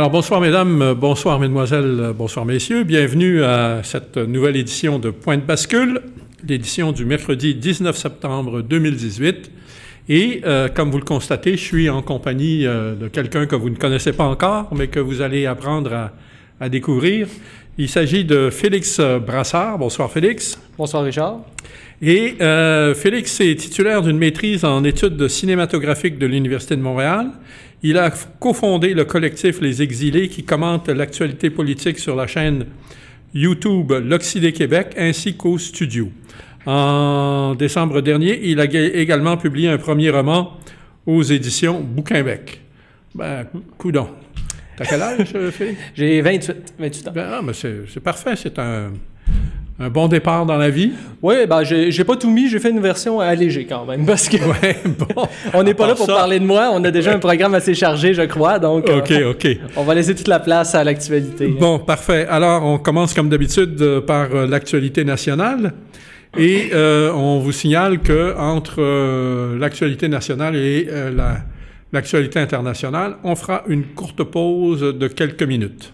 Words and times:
Alors 0.00 0.08
bonsoir 0.08 0.40
mesdames, 0.40 0.80
euh, 0.80 0.94
bonsoir 0.94 1.38
mesdemoiselles, 1.38 1.98
euh, 2.00 2.12
bonsoir 2.14 2.46
messieurs. 2.46 2.84
Bienvenue 2.84 3.44
à 3.44 3.82
cette 3.82 4.16
nouvelle 4.16 4.56
édition 4.56 4.98
de 4.98 5.10
Point 5.10 5.36
de 5.36 5.42
bascule, 5.42 6.00
l'édition 6.48 6.92
du 6.92 7.04
mercredi 7.04 7.54
19 7.54 7.94
septembre 7.94 8.62
2018. 8.62 9.50
Et 10.08 10.40
euh, 10.46 10.68
comme 10.68 10.90
vous 10.90 10.96
le 10.96 11.04
constatez, 11.04 11.52
je 11.58 11.62
suis 11.62 11.90
en 11.90 12.00
compagnie 12.00 12.62
de 12.62 13.08
quelqu'un 13.12 13.44
que 13.44 13.56
vous 13.56 13.68
ne 13.68 13.76
connaissez 13.76 14.14
pas 14.14 14.24
encore, 14.24 14.74
mais 14.74 14.88
que 14.88 15.00
vous 15.00 15.20
allez 15.20 15.44
apprendre 15.44 15.92
à, 15.92 16.12
à 16.60 16.70
découvrir. 16.70 17.28
Il 17.76 17.90
s'agit 17.90 18.24
de 18.24 18.48
Félix 18.48 18.98
Brassard. 19.00 19.76
Bonsoir 19.76 20.10
Félix. 20.10 20.58
Bonsoir 20.78 21.04
Richard. 21.04 21.40
Et 22.02 22.36
euh, 22.40 22.94
Félix 22.94 23.40
est 23.40 23.56
titulaire 23.56 24.00
d'une 24.00 24.16
maîtrise 24.16 24.64
en 24.64 24.84
études 24.84 25.28
cinématographiques 25.28 26.18
de 26.18 26.24
l'Université 26.24 26.74
de 26.74 26.80
Montréal. 26.80 27.26
Il 27.82 27.96
a 27.96 28.10
cofondé 28.38 28.92
le 28.92 29.04
collectif 29.04 29.60
Les 29.60 29.80
Exilés 29.80 30.28
qui 30.28 30.44
commente 30.44 30.88
l'actualité 30.88 31.48
politique 31.48 31.98
sur 31.98 32.14
la 32.14 32.26
chaîne 32.26 32.66
YouTube 33.32 33.92
L'Occidé 33.92 34.52
Québec 34.52 34.94
ainsi 34.98 35.34
qu'au 35.34 35.56
studio. 35.56 36.10
En 36.66 37.54
décembre 37.54 38.02
dernier, 38.02 38.38
il 38.50 38.60
a 38.60 38.64
également 38.64 39.38
publié 39.38 39.70
un 39.70 39.78
premier 39.78 40.10
roman 40.10 40.58
aux 41.06 41.22
éditions 41.22 41.80
Bouquinbec. 41.80 42.60
Ben, 43.14 43.46
coudon. 43.78 44.10
T'as 44.76 44.84
quel 44.84 45.00
âge, 45.00 45.32
Félix? 45.52 45.80
J'ai 45.94 46.20
28, 46.20 46.74
28 46.78 47.08
ans. 47.08 47.12
Ben, 47.14 47.28
ah, 47.32 47.40
mais 47.42 47.52
c'est 47.54 48.00
parfait. 48.00 48.36
C'est 48.36 48.58
un, 48.58 48.92
un 49.80 49.88
bon 49.88 50.08
départ 50.08 50.44
dans 50.44 50.58
la 50.58 50.68
vie? 50.68 50.92
Oui, 51.22 51.46
ben 51.48 51.62
j'ai 51.64 52.04
pas 52.04 52.16
tout 52.16 52.30
mis, 52.30 52.48
j'ai 52.48 52.58
fait 52.58 52.70
une 52.70 52.80
version 52.80 53.18
allégée 53.18 53.64
quand 53.64 53.86
même, 53.86 54.04
parce 54.04 54.28
que 54.28 54.36
ouais, 54.36 54.76
bon, 54.86 55.26
on 55.54 55.62
n'est 55.62 55.74
pas 55.74 55.86
là 55.86 55.94
pour 55.94 56.06
parler 56.06 56.38
de 56.38 56.44
moi, 56.44 56.70
on 56.72 56.84
a 56.84 56.90
déjà 56.90 57.14
un 57.14 57.18
programme 57.18 57.54
assez 57.54 57.74
chargé, 57.74 58.12
je 58.12 58.22
crois, 58.22 58.58
donc 58.58 58.88
euh, 58.88 58.98
OK, 58.98 59.12
OK. 59.30 59.48
on 59.76 59.84
va 59.84 59.94
laisser 59.94 60.14
toute 60.14 60.28
la 60.28 60.38
place 60.38 60.74
à 60.74 60.84
l'actualité. 60.84 61.48
Bon, 61.48 61.78
parfait. 61.78 62.26
Alors, 62.28 62.62
on 62.62 62.78
commence 62.78 63.14
comme 63.14 63.30
d'habitude 63.30 63.80
euh, 63.80 64.00
par 64.02 64.34
euh, 64.34 64.46
l'actualité 64.46 65.02
nationale. 65.04 65.72
Et 66.38 66.70
on 66.72 67.40
vous 67.40 67.50
signale 67.50 67.98
que 67.98 68.36
entre 68.38 69.56
l'actualité 69.58 70.06
nationale 70.06 70.54
et 70.54 70.86
l'actualité 71.92 72.38
internationale, 72.38 73.16
on 73.24 73.34
fera 73.34 73.64
une 73.66 73.82
courte 73.82 74.22
pause 74.22 74.80
de 74.80 75.08
quelques 75.08 75.42
minutes. 75.42 75.92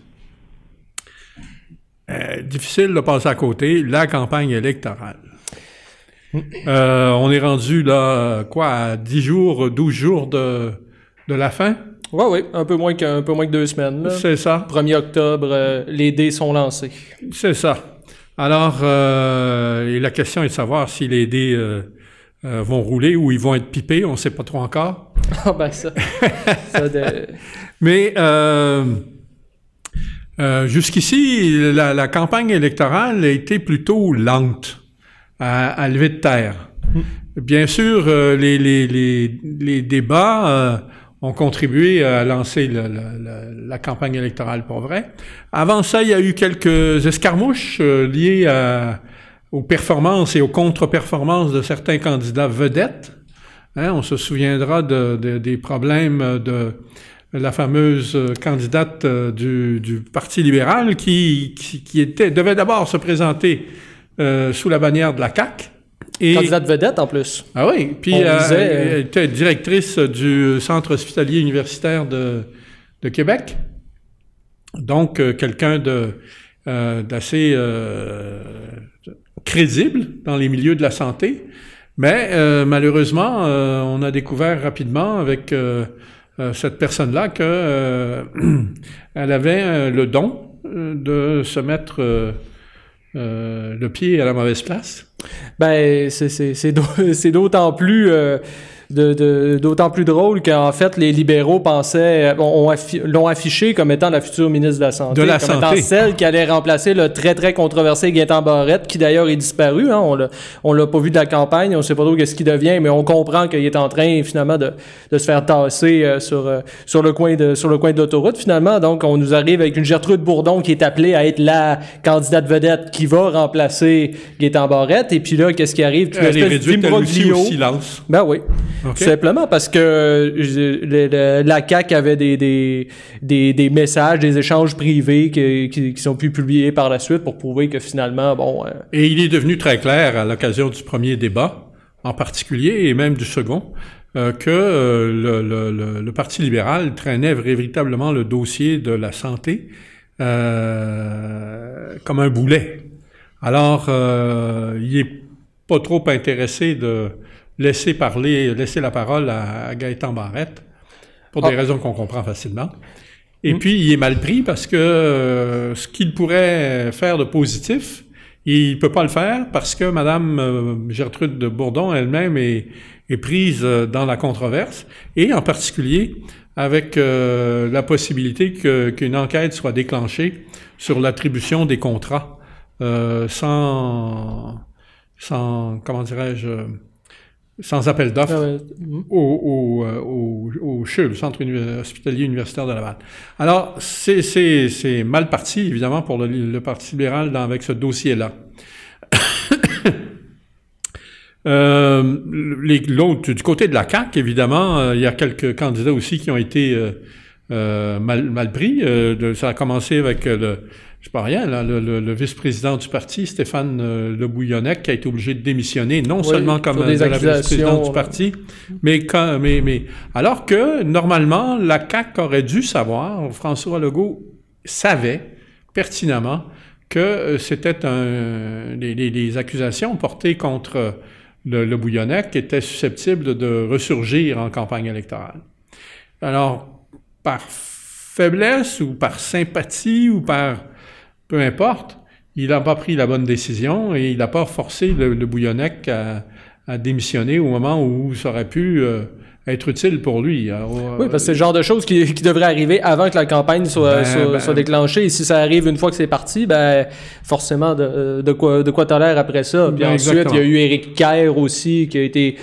Euh, 2.09 2.41
difficile 2.43 2.95
de 2.95 3.01
passer 3.01 3.29
à 3.29 3.35
côté, 3.35 3.83
la 3.83 4.07
campagne 4.07 4.51
électorale. 4.51 5.17
Euh, 6.67 7.11
on 7.11 7.33
est 7.33 7.41
rendu 7.41 7.83
là, 7.83 8.45
quoi, 8.45 8.69
à 8.69 8.97
10 8.97 9.23
jours, 9.23 9.71
12 9.71 9.93
jours 9.93 10.27
de, 10.29 10.71
de 11.27 11.35
la 11.35 11.51
fin? 11.51 11.77
Oui, 12.13 12.25
oui, 12.31 12.45
un 12.53 12.65
peu 12.65 12.77
moins 12.77 12.95
qu'un 12.95 13.23
peu 13.23 13.33
moins 13.33 13.47
que 13.47 13.51
deux 13.51 13.67
semaines. 13.67 14.09
C'est 14.11 14.37
ça. 14.37 14.69
1er 14.71 14.95
octobre, 14.97 15.49
euh, 15.51 15.85
les 15.89 16.13
dés 16.13 16.31
sont 16.31 16.53
lancés. 16.53 16.93
C'est 17.33 17.55
ça. 17.55 17.99
Alors, 18.39 18.85
et 18.85 19.99
la 19.99 20.11
question 20.11 20.45
est 20.45 20.49
de 20.49 20.53
savoir 20.53 20.89
si 20.89 21.09
les 21.09 21.27
dés 21.27 21.59
vont 22.43 22.83
rouler 22.83 23.17
ou 23.17 23.33
ils 23.33 23.41
vont 23.41 23.55
être 23.55 23.71
pipés, 23.71 24.05
on 24.05 24.13
ne 24.13 24.17
sait 24.17 24.31
pas 24.31 24.45
trop 24.45 24.59
encore. 24.59 25.15
Ah 25.45 25.53
ben 25.53 25.73
ça. 25.73 25.91
ça 26.69 26.89
de... 26.89 27.27
Mais 27.81 28.13
euh, 30.39 30.67
jusqu'ici, 30.67 31.73
la, 31.73 32.09
campagne 32.09 32.51
électorale 32.51 33.25
a 33.25 33.29
été 33.29 33.59
plutôt 33.59 34.13
lente 34.13 34.83
à, 35.39 35.89
lever 35.89 36.11
de 36.11 36.17
terre. 36.17 36.71
Bien 37.37 37.67
sûr, 37.67 38.05
euh, 38.07 38.37
les, 38.37 39.83
débats 39.83 40.49
euh, 40.49 40.79
ont 41.23 41.33
contribué 41.33 42.05
à 42.05 42.25
lancer 42.25 42.69
la, 42.69 43.79
campagne 43.79 44.15
électorale 44.15 44.67
pour 44.67 44.81
vrai. 44.81 45.13
Avant 45.53 45.83
ça, 45.83 46.03
il 46.03 46.09
y 46.09 46.15
a 46.15 46.21
eu 46.21 46.35
quelques 46.35 47.07
escarmouches 47.07 47.81
liées 47.81 48.47
aux 49.53 49.63
performances 49.63 50.37
et 50.37 50.43
aux 50.43 50.49
contre-performances 50.49 51.53
de 51.53 51.63
certains 51.63 51.99
candidats 51.99 52.49
vedettes. 52.49 53.13
Hein, 53.75 53.93
on 53.93 54.03
se 54.03 54.17
souviendra 54.17 54.83
de, 54.83 55.39
des 55.39 55.57
problèmes 55.57 56.39
de 56.39 56.73
la 57.33 57.53
fameuse 57.53 58.15
euh, 58.15 58.35
candidate 58.41 59.05
euh, 59.05 59.31
du, 59.33 60.05
Parti 60.13 60.43
libéral 60.43 60.97
qui, 60.97 61.55
qui, 61.57 62.01
était, 62.01 62.31
devait 62.31 62.55
d'abord 62.55 62.89
se 62.89 62.97
présenter 62.97 63.67
euh, 64.21 64.53
sous 64.53 64.69
la 64.69 64.79
bannière 64.79 65.15
de 65.15 65.21
la 65.21 65.35
CAQ. 65.35 65.65
Et, 66.21 66.35
candidate 66.35 66.67
vedette 66.67 66.99
en 66.99 67.07
plus. 67.07 67.45
Ah 67.55 67.69
oui, 67.69 67.95
puis 68.01 68.15
elle 68.15 69.01
était 69.01 69.29
directrice 69.29 69.99
du 69.99 70.61
Centre 70.61 70.95
hospitalier 70.95 71.41
universitaire 71.41 72.07
de, 72.07 72.43
de 73.03 73.09
Québec. 73.11 73.57
Donc, 74.75 75.17
quelqu'un 75.37 75.79
d'assez 76.67 77.59
crédible 79.45 80.07
dans 80.25 80.37
les 80.37 80.49
milieux 80.49 80.75
de 80.75 80.83
la 80.83 80.91
santé. 80.91 81.45
Mais 81.99 82.65
malheureusement, 82.65 83.45
on 83.45 84.03
a 84.03 84.11
découvert 84.11 84.63
rapidement 84.63 85.19
avec 85.19 85.53
cette 86.53 86.79
personne-là 86.79 87.29
qu'elle 87.29 87.47
euh, 87.49 88.25
avait 89.15 89.63
euh, 89.63 89.91
le 89.91 90.07
don 90.07 90.51
de 90.65 91.43
se 91.45 91.61
mettre 91.61 92.03
le 93.15 93.87
pied 93.89 94.21
à 94.21 94.25
la 94.25 94.33
mauvaise 94.35 94.63
place. 94.63 95.07
Ben, 95.59 96.11
c'est 96.11 96.73
d'autant 97.33 97.73
plus 97.73 98.11
d'autant 98.91 99.91
plus 99.91 100.05
drôle 100.05 100.43
qu'en 100.43 100.73
fait, 100.73 100.97
les 100.97 101.13
libéraux 101.13 101.61
pensaient, 101.61 102.35
l'ont 102.37 103.27
affiché 103.27 103.75
comme 103.75 103.91
étant 103.91 104.11
la 104.11 104.21
future 104.21 104.49
ministre 104.49 104.79
de 104.79 104.85
la 104.85 104.93
Santé. 104.93 105.21
De 105.21 105.27
la 105.27 105.39
comme 105.39 105.57
étant 105.57 105.77
celle 105.77 106.15
qui 106.15 106.25
allait 106.25 106.45
remplacer 106.45 106.95
le 106.95 107.13
très, 107.13 107.35
très 107.35 107.53
controversé 107.53 108.13
Gaétan 108.13 108.43
Barrette, 108.43 108.87
qui 108.87 108.99
d'ailleurs 108.99 109.29
est 109.29 109.37
disparu. 109.37 109.91
Hein, 109.91 110.03
on 110.65 110.73
l'a 110.73 110.87
pas 110.87 110.99
vu 111.01 111.11
de 111.11 111.17
la 111.17 111.27
campagne, 111.27 111.77
on 111.77 111.83
sait 111.83 111.95
pas 111.95 112.05
trop 112.05 112.17
qu'est-ce 112.17 112.35
qu'il 112.35 112.47
devient, 112.47 112.79
mais 112.81 112.89
on 112.89 113.05
comprend 113.05 113.49
qu'il 113.49 113.65
est 113.65 113.77
en 113.77 113.89
train, 113.89 114.23
finalement, 114.23 114.59
de, 114.59 114.73
de 115.11 115.19
se 115.19 115.25
faire 115.25 115.45
tasser 115.45 116.05
euh, 116.05 116.21
sur, 116.21 116.47
euh, 116.47 116.61
sur 116.87 117.03
le 117.03 117.13
coin 117.13 117.35
de, 117.35 117.55
sur 117.55 117.69
le 117.69 117.79
coin 117.79 117.93
de 117.93 117.99
l'autoroute, 117.99 118.39
finalement. 118.39 118.79
Donc, 118.81 119.05
on 119.05 119.17
nous 119.17 119.35
arrive 119.35 119.61
avec 119.61 119.77
une 119.77 119.85
Gertrude 119.85 120.21
Bourdon 120.21 120.61
qui 120.61 120.73
est 120.73 120.83
appelée 120.83 121.15
à 121.15 121.27
être 121.27 121.39
la 121.39 121.81
candidate 122.05 122.47
vedette 122.47 122.91
qui 122.93 123.07
va 123.07 123.31
remplacer 123.31 124.13
Gaétan 124.39 124.69
Barrette. 124.69 125.13
Et 125.13 125.21
puis 125.21 125.37
là, 125.37 125.53
qu'est-ce 125.53 125.75
qui 125.75 125.83
arrive? 125.83 126.11
Elle 126.21 126.39
est 126.39 126.45
réduite, 126.45 126.87
au 126.91 127.05
silence. 127.05 128.03
Ben 128.09 128.23
oui. 128.25 128.41
Simplement 128.95 129.47
parce 129.47 129.69
que 129.69 130.33
la 131.45 131.67
CAQ 131.67 131.95
avait 131.95 132.17
des, 132.17 132.37
des, 133.23 133.53
des, 133.53 133.71
messages, 133.71 134.19
des 134.19 134.39
échanges 134.39 134.77
privés 134.77 135.31
qui, 135.31 135.69
qui, 135.71 136.01
sont 136.01 136.17
plus 136.17 136.31
publiés 136.31 136.73
par 136.73 136.89
la 136.89 136.99
suite 136.99 137.25
pour 137.25 137.39
prouver 137.39 137.69
que 137.69 137.79
finalement, 137.79 138.35
bon... 138.37 138.67
Euh, 138.67 138.71
et 138.93 139.07
il 139.07 139.21
est 139.21 139.29
devenu 139.29 139.59
très 139.59 139.79
clair 139.79 140.17
à 140.17 140.25
l'occasion 140.25 140.69
du 140.69 140.83
premier 140.83 141.17
débat, 141.17 141.71
en 142.05 142.15
particulier, 142.15 142.87
et 142.89 142.95
même 142.95 143.15
du 143.15 143.25
second, 143.25 143.73
euh, 144.17 144.33
que 144.33 144.51
euh, 144.51 145.13
le, 145.13 145.43
le, 145.43 146.01
le, 146.01 146.13
Parti 146.13 146.43
libéral 146.43 146.95
traînait 146.95 147.35
véritablement 147.35 148.13
le 148.13 148.25
dossier 148.25 148.79
de 148.79 148.93
la 148.93 149.13
santé 149.13 149.69
comme 150.19 150.27
un 152.21 152.31
boulet. 152.31 152.79
Alors, 153.43 153.91
il 154.81 154.99
est 154.99 155.23
pas 155.67 155.79
trop 155.81 156.03
intéressé 156.09 156.75
de 156.75 157.11
laisser 157.59 157.95
parler, 157.95 158.55
laisser 158.55 158.81
la 158.81 158.91
parole 158.91 159.29
à, 159.31 159.75
Gaëtan 159.75 160.13
Barrette, 160.13 160.63
pour 161.33 161.43
des 161.43 161.55
ah. 161.55 161.57
raisons 161.57 161.79
qu'on 161.79 161.93
comprend 161.93 162.23
facilement. 162.23 162.71
Et 163.43 163.55
mm. 163.55 163.59
puis, 163.59 163.81
il 163.81 163.93
est 163.93 163.97
mal 163.97 164.21
pris 164.21 164.43
parce 164.43 164.67
que 164.67 164.77
euh, 164.77 165.75
ce 165.75 165.89
qu'il 165.89 166.15
pourrait 166.15 166.91
faire 166.93 167.19
de 167.19 167.25
positif, 167.25 168.05
il 168.45 168.79
peut 168.79 168.93
pas 168.93 169.03
le 169.03 169.09
faire 169.09 169.51
parce 169.53 169.75
que 169.75 169.91
Madame 169.91 170.39
euh, 170.39 170.91
Gertrude 170.91 171.39
de 171.39 171.49
Bourdon 171.49 171.93
elle-même 171.93 172.37
est, 172.37 172.69
est, 173.09 173.17
prise 173.17 173.61
euh, 173.65 173.87
dans 173.87 174.07
la 174.07 174.17
controverse 174.17 174.87
et 175.17 175.33
en 175.33 175.43
particulier 175.43 176.17
avec 176.59 176.97
la 176.97 177.83
possibilité 177.83 178.55
qu'une 178.55 179.15
enquête 179.15 179.53
soit 179.53 179.73
déclenchée 179.73 180.47
sur 180.79 181.01
l'attribution 181.01 181.67
des 181.67 181.79
contrats 181.79 182.39
sans, 182.81 184.59
sans, 185.19 185.83
comment 185.85 186.03
dirais-je, 186.03 186.49
sans 187.61 187.89
appel 187.89 188.13
d'offres 188.13 188.59
ah 188.59 188.63
au, 189.09 189.19
au, 189.19 189.85
au, 189.85 190.51
au 190.61 190.85
CHU, 190.85 191.09
le 191.09 191.15
Centre 191.15 191.43
hospitalier 191.81 192.25
universitaire 192.25 192.67
de 192.67 192.73
Laval. 192.73 192.97
Alors, 193.39 193.77
c'est 193.79 195.05
mal 195.05 195.31
parti, 195.31 195.61
évidemment, 195.61 196.03
pour 196.03 196.19
le, 196.19 196.27
le 196.27 196.61
Parti 196.61 196.91
libéral 196.93 197.33
dans, 197.33 197.43
avec 197.43 197.63
ce 197.63 197.73
dossier-là. 197.73 198.33
euh, 201.47 202.19
l'autre, 202.89 203.33
du 203.33 203.43
côté 203.43 203.69
de 203.69 203.75
la 203.75 203.89
CAQ, 203.89 204.19
évidemment, 204.19 204.79
euh, 204.79 204.95
il 204.95 205.01
y 205.01 205.07
a 205.07 205.13
quelques 205.13 205.59
candidats 205.59 205.95
aussi 205.95 206.19
qui 206.19 206.31
ont 206.31 206.37
été 206.37 206.79
euh, 207.51 207.99
mal, 207.99 208.31
mal, 208.31 208.53
pris. 208.53 208.81
De, 208.81 209.33
ça 209.35 209.49
a 209.51 209.55
commencé 209.55 209.97
avec 209.97 210.27
le, 210.27 210.59
c'est 211.07 211.13
pas 211.13 211.23
rien, 211.23 211.47
là, 211.47 211.63
le, 211.63 212.13
vice-président 212.15 212.77
du 212.77 212.89
parti, 212.89 213.29
Stéphane 213.29 213.79
euh, 213.81 214.17
Le 214.17 214.27
Bouillonnec, 214.27 214.83
qui 214.83 214.91
a 214.91 214.95
été 214.95 215.07
obligé 215.07 215.35
de 215.35 215.41
démissionner, 215.41 216.03
non 216.03 216.25
seulement 216.25 216.59
comme 216.59 216.79
euh, 216.79 216.91
vice-président 216.91 217.81
du 217.81 217.93
parti, 217.93 218.33
mais, 218.83 219.07
mais, 219.41 219.61
mais 219.61 219.85
alors 220.17 220.47
que, 220.47 220.83
normalement, 220.83 221.57
la 221.59 221.79
CAQ 221.89 222.21
aurait 222.21 222.43
dû 222.43 222.61
savoir, 222.65 223.33
François 223.33 223.79
Legault 223.79 224.21
savait 224.65 225.21
pertinemment 225.73 226.47
que 226.89 226.99
euh, 226.99 227.39
c'était 227.39 227.87
un, 227.87 228.75
les, 228.75 229.39
accusations 229.39 229.95
portées 229.95 230.37
contre 230.37 230.99
le, 231.45 231.65
le 231.65 231.77
Bouillonnec 231.77 232.35
étaient 232.35 232.61
susceptibles 232.61 233.39
de 233.39 233.69
ressurgir 233.71 234.39
en 234.39 234.51
campagne 234.51 234.87
électorale. 234.87 235.39
Alors, 236.21 236.67
par 237.23 237.43
faiblesse 237.43 238.81
ou 238.81 238.95
par 238.95 239.21
sympathie 239.21 240.09
ou 240.09 240.21
par 240.21 240.65
peu 241.29 241.41
importe, 241.41 241.99
il 242.35 242.49
n'a 242.49 242.61
pas 242.61 242.75
pris 242.75 242.97
la 242.97 243.07
bonne 243.07 243.25
décision 243.25 243.95
et 243.95 244.11
il 244.11 244.19
n'a 244.19 244.29
pas 244.29 244.45
forcé 244.45 244.93
le, 244.93 245.15
Bouillonnec 245.27 245.89
à, 245.89 246.25
démissionner 246.79 247.39
au 247.39 247.49
moment 247.49 247.83
où 247.85 248.15
ça 248.15 248.31
aurait 248.31 248.49
pu 248.49 248.81
euh, 248.81 249.05
être 249.49 249.69
utile 249.69 250.03
pour 250.03 250.23
lui. 250.23 250.51
Euh, 250.51 250.57
oui, 250.99 251.07
parce 251.09 251.23
que 251.23 251.27
c'est 251.27 251.33
le 251.33 251.39
genre 251.39 251.53
de 251.53 251.63
choses 251.63 251.87
qui, 251.87 252.13
qui 252.13 252.23
devrait 252.23 252.47
arriver 252.47 252.83
avant 252.83 253.09
que 253.09 253.15
la 253.15 253.27
campagne 253.27 253.65
soit, 253.67 254.03
ben, 254.03 254.33
ben, 254.33 254.41
soit, 254.41 254.55
déclenchée. 254.55 255.05
Et 255.05 255.09
si 255.09 255.25
ça 255.25 255.39
arrive 255.39 255.69
une 255.69 255.77
fois 255.77 255.91
que 255.91 255.97
c'est 255.97 256.09
parti, 256.09 256.47
ben 256.47 256.87
forcément, 257.23 257.77
de, 257.77 258.23
de 258.23 258.33
quoi 258.33 258.65
de 258.65 258.71
quoi 258.73 258.87
t'as 258.87 258.99
l'air 258.99 259.19
après 259.19 259.45
ça. 259.45 259.71
Puis 259.75 259.85
ben, 259.85 259.95
ensuite, 259.95 260.27
il 260.33 260.37
y 260.37 260.41
a 260.41 260.43
eu 260.43 260.57
Éric 260.57 260.95
Kerr 260.95 261.39
aussi 261.39 261.87
qui 261.89 261.99
a 261.99 262.03
été 262.03 262.37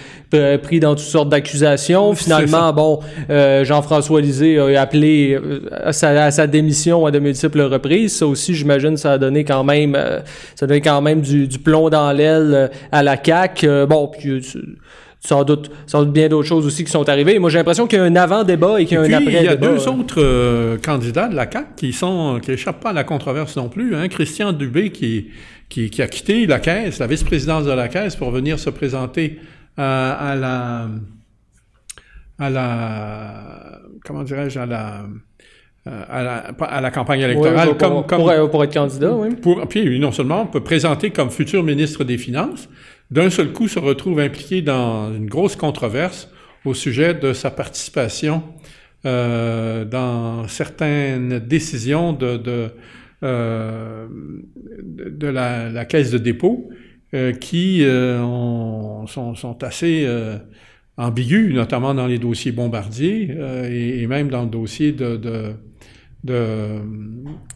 pris 0.63 0.79
dans 0.79 0.95
toutes 0.95 1.05
sortes 1.05 1.29
d'accusations. 1.29 2.15
Finalement, 2.15 2.71
bon, 2.71 2.99
euh, 3.29 3.65
Jean-François 3.65 4.21
Lisée 4.21 4.57
a 4.57 4.81
appelé 4.81 5.33
euh, 5.33 5.59
à 5.71 5.91
sa, 5.91 6.23
à 6.23 6.31
sa, 6.31 6.47
démission 6.47 7.05
à 7.05 7.11
de 7.11 7.19
multiples 7.19 7.61
reprises. 7.61 8.15
Ça 8.15 8.25
aussi, 8.25 8.55
j'imagine, 8.55 8.95
ça 8.95 9.11
a 9.11 9.17
donné 9.17 9.43
quand 9.43 9.65
même, 9.65 9.95
ça 10.55 10.63
a 10.63 10.67
donné 10.67 10.81
quand 10.81 11.01
même 11.01 11.19
du, 11.19 11.47
du 11.47 11.59
plomb 11.59 11.89
dans 11.89 12.11
l'aile 12.13 12.71
à 12.93 13.03
la 13.03 13.21
CAQ. 13.21 13.85
bon, 13.87 14.07
puis 14.07 14.41
sans 15.25 15.43
doute, 15.45 15.71
sans 15.87 16.03
doute 16.03 16.11
bien 16.11 16.27
d'autres 16.27 16.47
choses 16.47 16.65
aussi 16.65 16.83
qui 16.83 16.91
sont 16.91 17.07
arrivées. 17.07 17.39
Moi, 17.39 17.49
j'ai 17.49 17.57
l'impression 17.57 17.87
qu'il 17.87 17.97
y 17.97 18.01
a 18.01 18.05
un 18.05 18.15
avant-débat 18.15 18.81
et 18.81 18.85
qu'il 18.85 18.95
y 18.95 18.97
a 18.97 19.01
un 19.01 19.05
après-débat. 19.05 19.39
Il 19.39 19.45
y 19.45 19.47
a 19.47 19.55
deux 19.55 19.87
autres 19.87 20.21
euh, 20.21 20.77
candidats 20.77 21.29
de 21.29 21.35
la 21.35 21.49
CAQ 21.49 21.67
qui 21.77 21.93
sont 21.93 22.39
qui 22.41 22.51
échappent 22.51 22.81
pas 22.81 22.89
à 22.89 22.93
la 22.93 23.05
controverse 23.05 23.55
non 23.55 23.69
plus. 23.69 23.95
Hein. 23.95 24.09
Christian 24.09 24.51
Dubé 24.51 24.91
qui, 24.91 25.29
qui, 25.69 25.89
qui, 25.89 26.01
a 26.01 26.07
quitté 26.07 26.45
la 26.45 26.59
Caisse, 26.59 26.99
la 26.99 27.07
vice-présidence 27.07 27.63
de 27.63 27.71
la 27.71 27.87
Caisse, 27.87 28.17
pour 28.17 28.31
venir 28.31 28.59
se 28.59 28.69
présenter 28.69 29.39
à, 29.77 30.31
à 30.31 30.35
la 30.35 30.87
à 32.39 32.49
la 32.49 33.79
comment 34.03 34.23
dirais-je 34.23 34.59
à 34.59 34.65
la 34.65 35.05
à 35.85 36.23
la, 36.23 36.37
à 36.61 36.81
la 36.81 36.91
campagne 36.91 37.21
électorale 37.21 37.69
pour, 37.69 37.77
comme, 37.77 38.05
comme 38.05 38.49
pour, 38.49 38.63
être 38.63 38.73
candidat, 38.73 39.13
oui. 39.13 39.35
Pour, 39.35 39.67
puis 39.67 39.99
non 39.99 40.13
seulement 40.13 40.43
on 40.43 40.47
peut 40.47 40.63
présenter 40.63 41.09
comme 41.09 41.29
futur 41.29 41.61
ministre 41.61 42.05
des 42.05 42.17
Finances, 42.17 42.69
d'un 43.11 43.29
seul 43.29 43.53
coup 43.53 43.67
se 43.67 43.79
retrouve 43.79 44.19
impliqué 44.19 44.61
dans 44.61 45.13
une 45.13 45.27
grosse 45.27 45.55
controverse 45.55 46.29
au 46.65 46.73
sujet 46.73 47.13
de 47.13 47.33
sa 47.33 47.51
participation 47.51 48.43
euh, 49.05 49.85
dans 49.85 50.47
certaines 50.47 51.39
décisions 51.39 52.13
de, 52.13 52.71
euh, 53.23 54.07
la, 55.21 55.85
caisse 55.85 56.11
de 56.11 56.17
dépôt 56.17 56.69
euh, 57.13 57.33
qui 57.33 57.83
ont, 57.87 59.05
sont, 59.07 59.63
assez 59.63 60.07
ambiguës, 60.97 61.53
notamment 61.53 61.93
dans 61.93 62.07
les 62.07 62.19
dossiers 62.19 62.51
bombardiers 62.51 63.29
euh, 63.31 63.69
et, 63.69 64.05
même 64.07 64.29
dans 64.29 64.43
le 64.43 64.49
dossier 64.49 64.91
de 64.91 65.55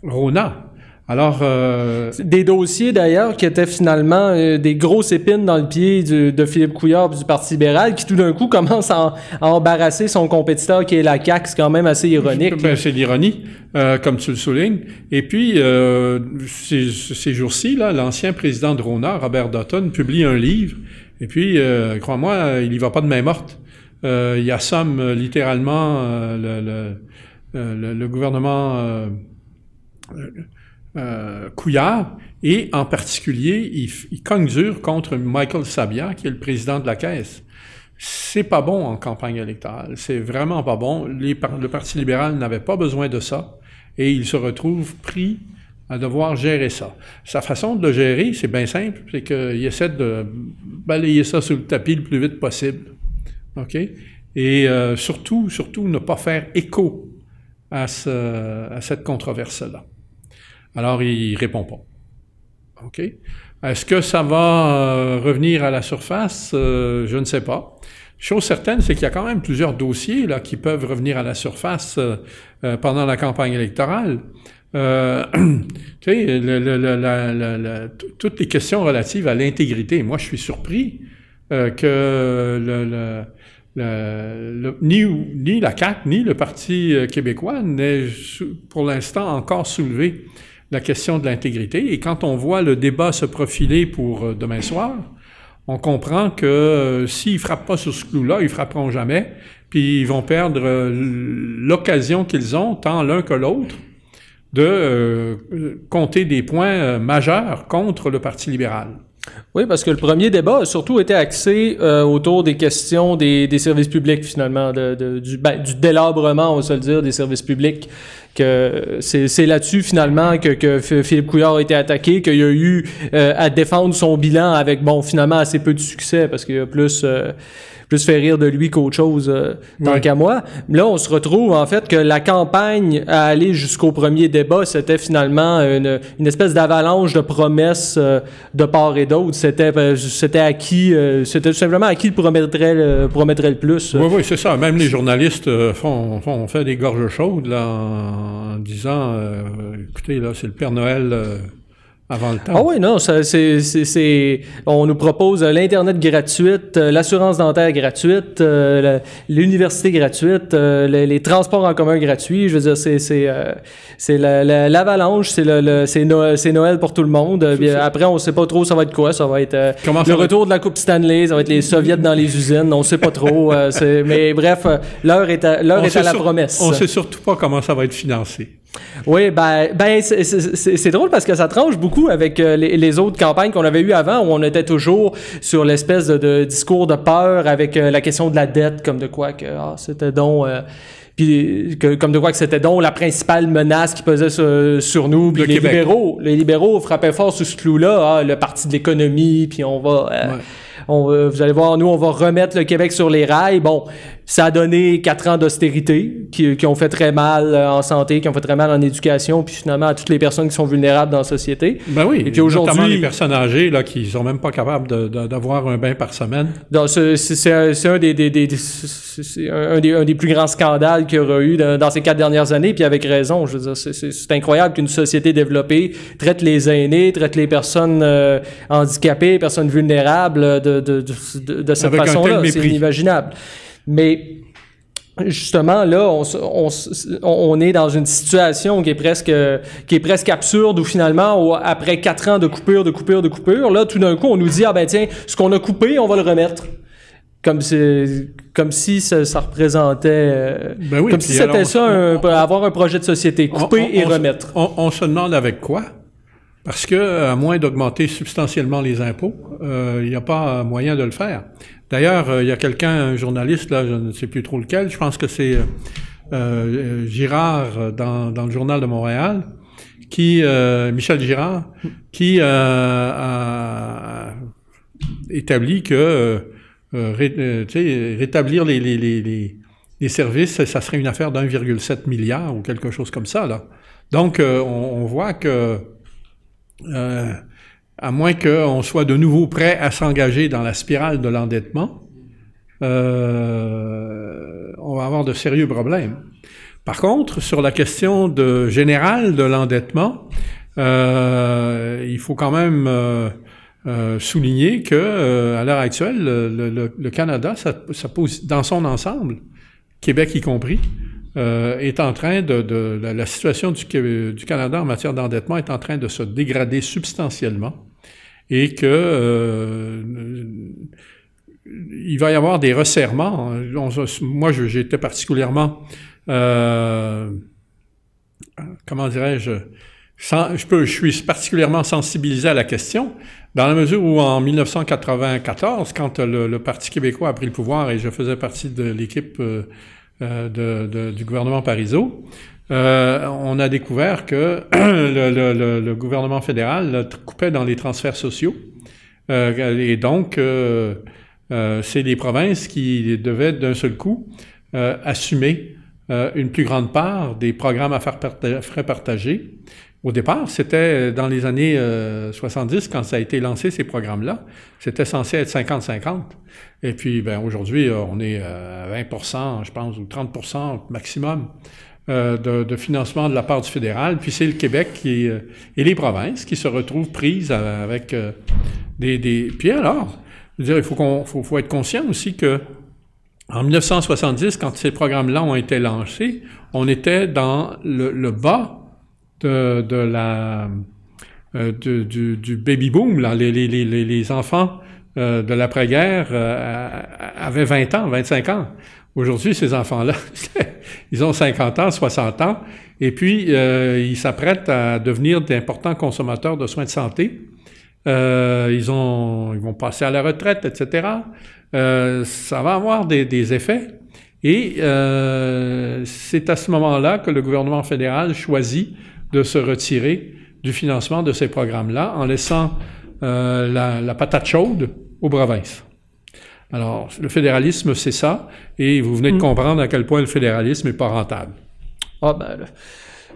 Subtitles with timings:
[0.03, 0.73] Rona.
[1.09, 6.04] Alors, euh, des dossiers d'ailleurs qui étaient finalement euh, des grosses épines dans le pied
[6.04, 10.86] de Philippe Couillard du Parti libéral, qui tout d'un coup commence à, embarrasser son compétiteur
[10.86, 12.56] qui est la CAQ, c'est quand même assez ironique.
[12.68, 13.45] Ben, c'est l'ironie,
[13.75, 14.80] euh, comme tu le soulignes.
[15.12, 15.54] Et puis,
[16.48, 20.75] ces, ces jours-ci, là, l'ancien président de Rona, Robert Dutton, publie un livre.
[21.21, 21.57] Et puis,
[22.01, 23.59] crois-moi, il y va pas de main morte.
[24.04, 26.01] il assomme littéralement
[26.36, 26.98] le,
[27.54, 29.07] le, le, gouvernement
[30.97, 36.39] euh, Couillard, et en particulier, il, il, cogne dur contre Michael Sabia, qui est le
[36.39, 37.44] président de la Caisse.
[37.97, 39.94] C'est pas bon en campagne électorale.
[39.95, 41.05] C'est vraiment pas bon.
[41.05, 43.57] Le Parti libéral n'avait pas besoin de ça,
[43.97, 45.39] et il se retrouve pris
[45.89, 46.95] à devoir gérer ça.
[47.23, 50.25] Sa façon de le gérer, c'est bien simple, c'est qu'il essaie de
[50.85, 52.94] balayer ça sous le tapis le plus vite possible.
[53.55, 53.75] OK?
[53.75, 57.09] Et euh, surtout, surtout, ne pas faire écho
[57.71, 59.83] à cette controverse-là.
[60.77, 61.79] Alors, il répond pas.
[62.85, 63.01] OK?
[63.63, 66.51] Est-ce que ça va euh, revenir à la surface?
[66.53, 67.75] Euh, je ne sais pas.
[68.19, 71.24] Chose certaine, c'est qu'il y a quand même plusieurs dossiers là, qui peuvent revenir à
[71.24, 74.19] la surface euh, pendant la campagne électorale.
[78.19, 80.03] toutes les questions relatives à l'intégrité.
[80.03, 81.01] Moi, je suis surpris
[81.49, 83.23] que
[84.81, 88.09] ni, ni la CAQ, ni le Parti québécois n'aient
[88.69, 90.25] pour l'instant encore soulevé
[90.71, 91.94] la question de l'intégrité.
[91.94, 94.94] Et quand on voit le débat se profiler pour euh, demain soir,
[95.68, 99.33] on comprend que euh, s'ils ne frappent pas sur ce clou-là, ils frapperont jamais,
[99.69, 100.92] puis ils vont perdre euh,
[101.59, 103.76] l'occasion qu'ils ont, tant l'un que l'autre,
[104.54, 105.38] de
[105.90, 108.88] compter des points majeurs contre le Parti libéral.
[109.54, 113.90] Oui, parce que le premier débat a surtout été axé autour des questions des, services
[113.90, 117.90] publics, finalement, du, ben, du délabrement, on va se le dire, des services publics
[118.37, 123.49] que c'est là-dessus finalement que, Philippe Couillard a été attaqué, qu'il a eu euh, à
[123.49, 127.01] défendre son bilan avec bon finalement assez peu de succès parce qu'il y a plus
[127.03, 127.31] euh,
[127.89, 129.53] plus fait rire de lui qu'autre chose euh,
[129.83, 130.44] tant qu'à moi.
[130.69, 134.97] Là, on se retrouve en fait que la campagne à aller jusqu'au premier débat, c'était
[134.97, 138.19] finalement une, une espèce d'avalanche de promesses euh,
[138.53, 139.35] de part et d'autre.
[139.35, 143.95] C'était euh, c'était à qui c'était tout simplement à qui promettrait le, promettrait le plus.
[143.95, 144.57] Oui, oui, c'est ça.
[144.57, 149.15] Même les journalistes font, font fait des gorges chaudes là, en, disant
[149.89, 151.13] écoutez, là, c'est le Père Noël
[152.09, 152.54] avant le temps.
[152.56, 158.40] Ah oui, non, ça, c'est, on nous propose euh, l'Internet gratuite, euh, l'assurance dentaire gratuite,
[158.40, 162.47] euh, l'université gratuite, euh, les, les transports en commun gratuits.
[162.47, 163.52] Je veux dire, c'est, c'est, euh,
[163.97, 166.06] c'est la- la- l'avalanche, c'est, le, le- c'est,
[166.54, 167.44] Noël, pour tout le monde.
[167.81, 169.11] Après, on sait pas trop ça va être quoi.
[169.11, 171.97] Ça va être Comment le retour de la Coupe Stanley, ça va être les soviets
[171.97, 173.52] dans les usines, on sait pas trop.
[174.06, 174.66] mais bref,
[175.04, 176.59] l'heure est à, l'heure est à la sur- promesse.
[176.61, 178.47] On sait surtout pas comment ça va être financé.
[179.06, 183.18] Oui, ben, ben c'est- drôle parce que ça tranche beaucoup avec euh, les, les autres
[183.18, 186.95] campagnes qu'on avait eues avant où on était toujours sur l'espèce de, de discours de
[186.95, 190.47] peur avec euh, la question de la dette, comme de quoi que ah, c'était donc.
[190.47, 190.62] euh,
[191.16, 195.07] puis que, comme de quoi que c'était donc la principale menace qui pesait sur, sur
[195.09, 195.31] nous.
[195.31, 195.71] Puis Le les Québec.
[195.71, 199.80] libéraux, les libéraux frappaient fort sur ce clou-là, ah, le parti de l'économie, puis on
[199.80, 200.36] va, Ouais.
[200.88, 203.59] on va- vous allez voir, nous on va remettre le Québec sur les rails.
[203.62, 203.86] Bon,
[204.29, 208.19] ça a donné quatre ans d'austérité qui, qui ont fait très mal euh, en santé,
[208.19, 210.65] qui ont fait très mal en éducation, puis finalement à toutes les personnes qui sont
[210.65, 211.77] vulnérables dans la société.
[211.87, 212.23] Ben oui.
[212.25, 215.27] Et puis aujourd'hui- Notamment les personnes âgées là, qui sont même pas capables de- de-
[215.27, 216.47] d'avoir un bain par semaine.
[216.69, 218.47] Donc, c'est un, c'est un des, des- des-
[219.49, 222.17] un, des, un des plus grands scandales qu'il y aura eu dans, dans ces quatre
[222.17, 223.45] dernières années, puis avec raison.
[223.45, 227.47] Je veux dire, c'est- c'est c'est incroyable qu'une société développée traite les aînés, traite les
[227.47, 232.41] personnes euh, handicapées, personnes vulnérables euh, de, de, de, de- cette façon-là.
[232.45, 233.29] C'est inimaginable.
[233.87, 234.37] Mais
[235.25, 236.21] justement là on,
[237.23, 239.31] on, est dans une situation qui est presque
[239.87, 243.71] qui est presque absurde où finalement après quatre ans de coupure de coupure de coupure
[243.71, 246.06] là tout d'un coup on nous dit ah ben tiens ce qu'on a coupé on
[246.07, 246.65] va le remettre
[247.44, 252.17] comme si comme si ça, ça représentait euh, Ben oui, comme si c'était ça un-
[252.17, 255.83] avoir un projet de société couper et remettre On, on se demande avec quoi?
[256.68, 261.04] Parce que, à moins d'augmenter substantiellement les impôts, euh, il n'y a pas moyen de
[261.04, 261.45] le faire.
[261.90, 264.90] D'ailleurs, euh, il y a quelqu'un, un journaliste, là, je ne sais plus trop lequel,
[264.90, 265.64] je pense que c'est euh,
[266.33, 269.44] euh, Girard dans, dans le Journal de Montréal,
[270.09, 270.44] qui,
[270.94, 271.71] Michel Girard,
[272.12, 274.33] qui a
[275.30, 276.44] établi que
[276.92, 279.56] rétablir les, les, les,
[280.02, 283.47] les, services, ça serait une affaire d'1,7 milliard ou quelque chose comme ça.
[283.47, 283.66] Là.
[284.12, 285.80] Donc, on, on voit que,
[286.85, 287.33] euh,
[287.97, 292.03] à moins qu'on soit de nouveau prêt à s'engager dans la spirale de l'endettement,
[292.83, 296.17] euh, on va avoir de sérieux problèmes.
[296.85, 298.33] Par contre, sur la question
[298.69, 300.29] générale de l'endettement,
[300.77, 302.87] euh, il faut quand même
[304.19, 309.37] souligner que à l'heure actuelle, le, Canada, ça pose, dans son ensemble,
[310.01, 310.79] Québec y compris,
[311.37, 315.97] euh, est en train de, la, situation du, Canada en matière d'endettement est en train
[315.97, 317.85] de se dégrader substantiellement
[318.49, 320.01] et que euh,
[321.65, 323.51] il va y avoir des resserrements.
[324.21, 325.83] Moi, j'étais particulièrement,
[326.27, 327.29] euh,
[328.87, 329.51] comment dirais-je,
[330.15, 333.13] je, je suis particulièrement sensibilisé à la question,
[333.53, 337.99] dans la mesure où en 1994, quand le, Parti québécois a pris le pouvoir et
[337.99, 339.39] je faisais partie de l'équipe
[340.21, 342.26] euh, du gouvernement Parizeau,
[342.71, 348.56] euh, on a découvert que le, gouvernement fédéral coupait dans les transferts sociaux.
[349.30, 350.40] Euh, et donc,
[351.50, 354.28] c'est les provinces qui devaient d'un seul coup
[354.74, 355.76] assumer
[356.09, 359.59] une plus grande part des programmes à faire parta- frais partagés.
[360.07, 364.45] Au départ, c'était dans les années euh, 70, quand ça a été lancé, ces programmes-là,
[364.80, 366.21] c'était censé être 50-50.
[366.81, 371.49] Et puis, ben, aujourd'hui, euh, on est euh, à 20% je pense, ou 30% maximum
[372.07, 374.18] euh, de, de financement de la part du fédéral.
[374.18, 375.42] Puis c'est le Québec euh,
[375.76, 378.31] et les provinces qui se retrouvent prises avec euh,
[378.97, 379.52] des, des...
[379.59, 380.18] Puis alors,
[380.57, 382.61] je veux dire, il faut, qu'on, faut, faut être conscient aussi que
[383.49, 388.86] en 1970, quand ces programmes-là ont été lancés, on était dans le, le bas
[389.41, 390.69] de, la,
[391.56, 393.19] euh, du, du baby boom.
[393.19, 393.35] Là.
[393.35, 394.79] Les, les, les, les- enfants
[395.17, 397.01] euh, de l'après-guerre euh,
[397.39, 398.67] avaient 20 ans, 25 ans.
[399.15, 400.13] Aujourd'hui, ces enfants-là,
[401.11, 402.59] ils ont 50 ans, 60 ans,
[403.01, 407.41] et puis ils s'apprêtent à devenir d'importants consommateurs de soins de santé.
[408.06, 411.07] Ils, ont, ils vont passer à la retraite, etc.
[411.73, 413.87] Ça va avoir des, des effets.
[414.44, 414.75] Et
[416.06, 418.95] c'est à ce moment-là que le gouvernement fédéral choisit
[419.33, 422.71] de se retirer du financement de ces programmes-là en laissant
[423.23, 424.89] euh, la, la patate chaude
[425.21, 425.83] aux provinces.
[426.73, 429.41] Alors, le fédéralisme, c'est ça, et vous venez de Mm.
[429.41, 431.51] comprendre à quel point le fédéralisme n'est pas rentable.
[432.21, 432.65] Ah ben là,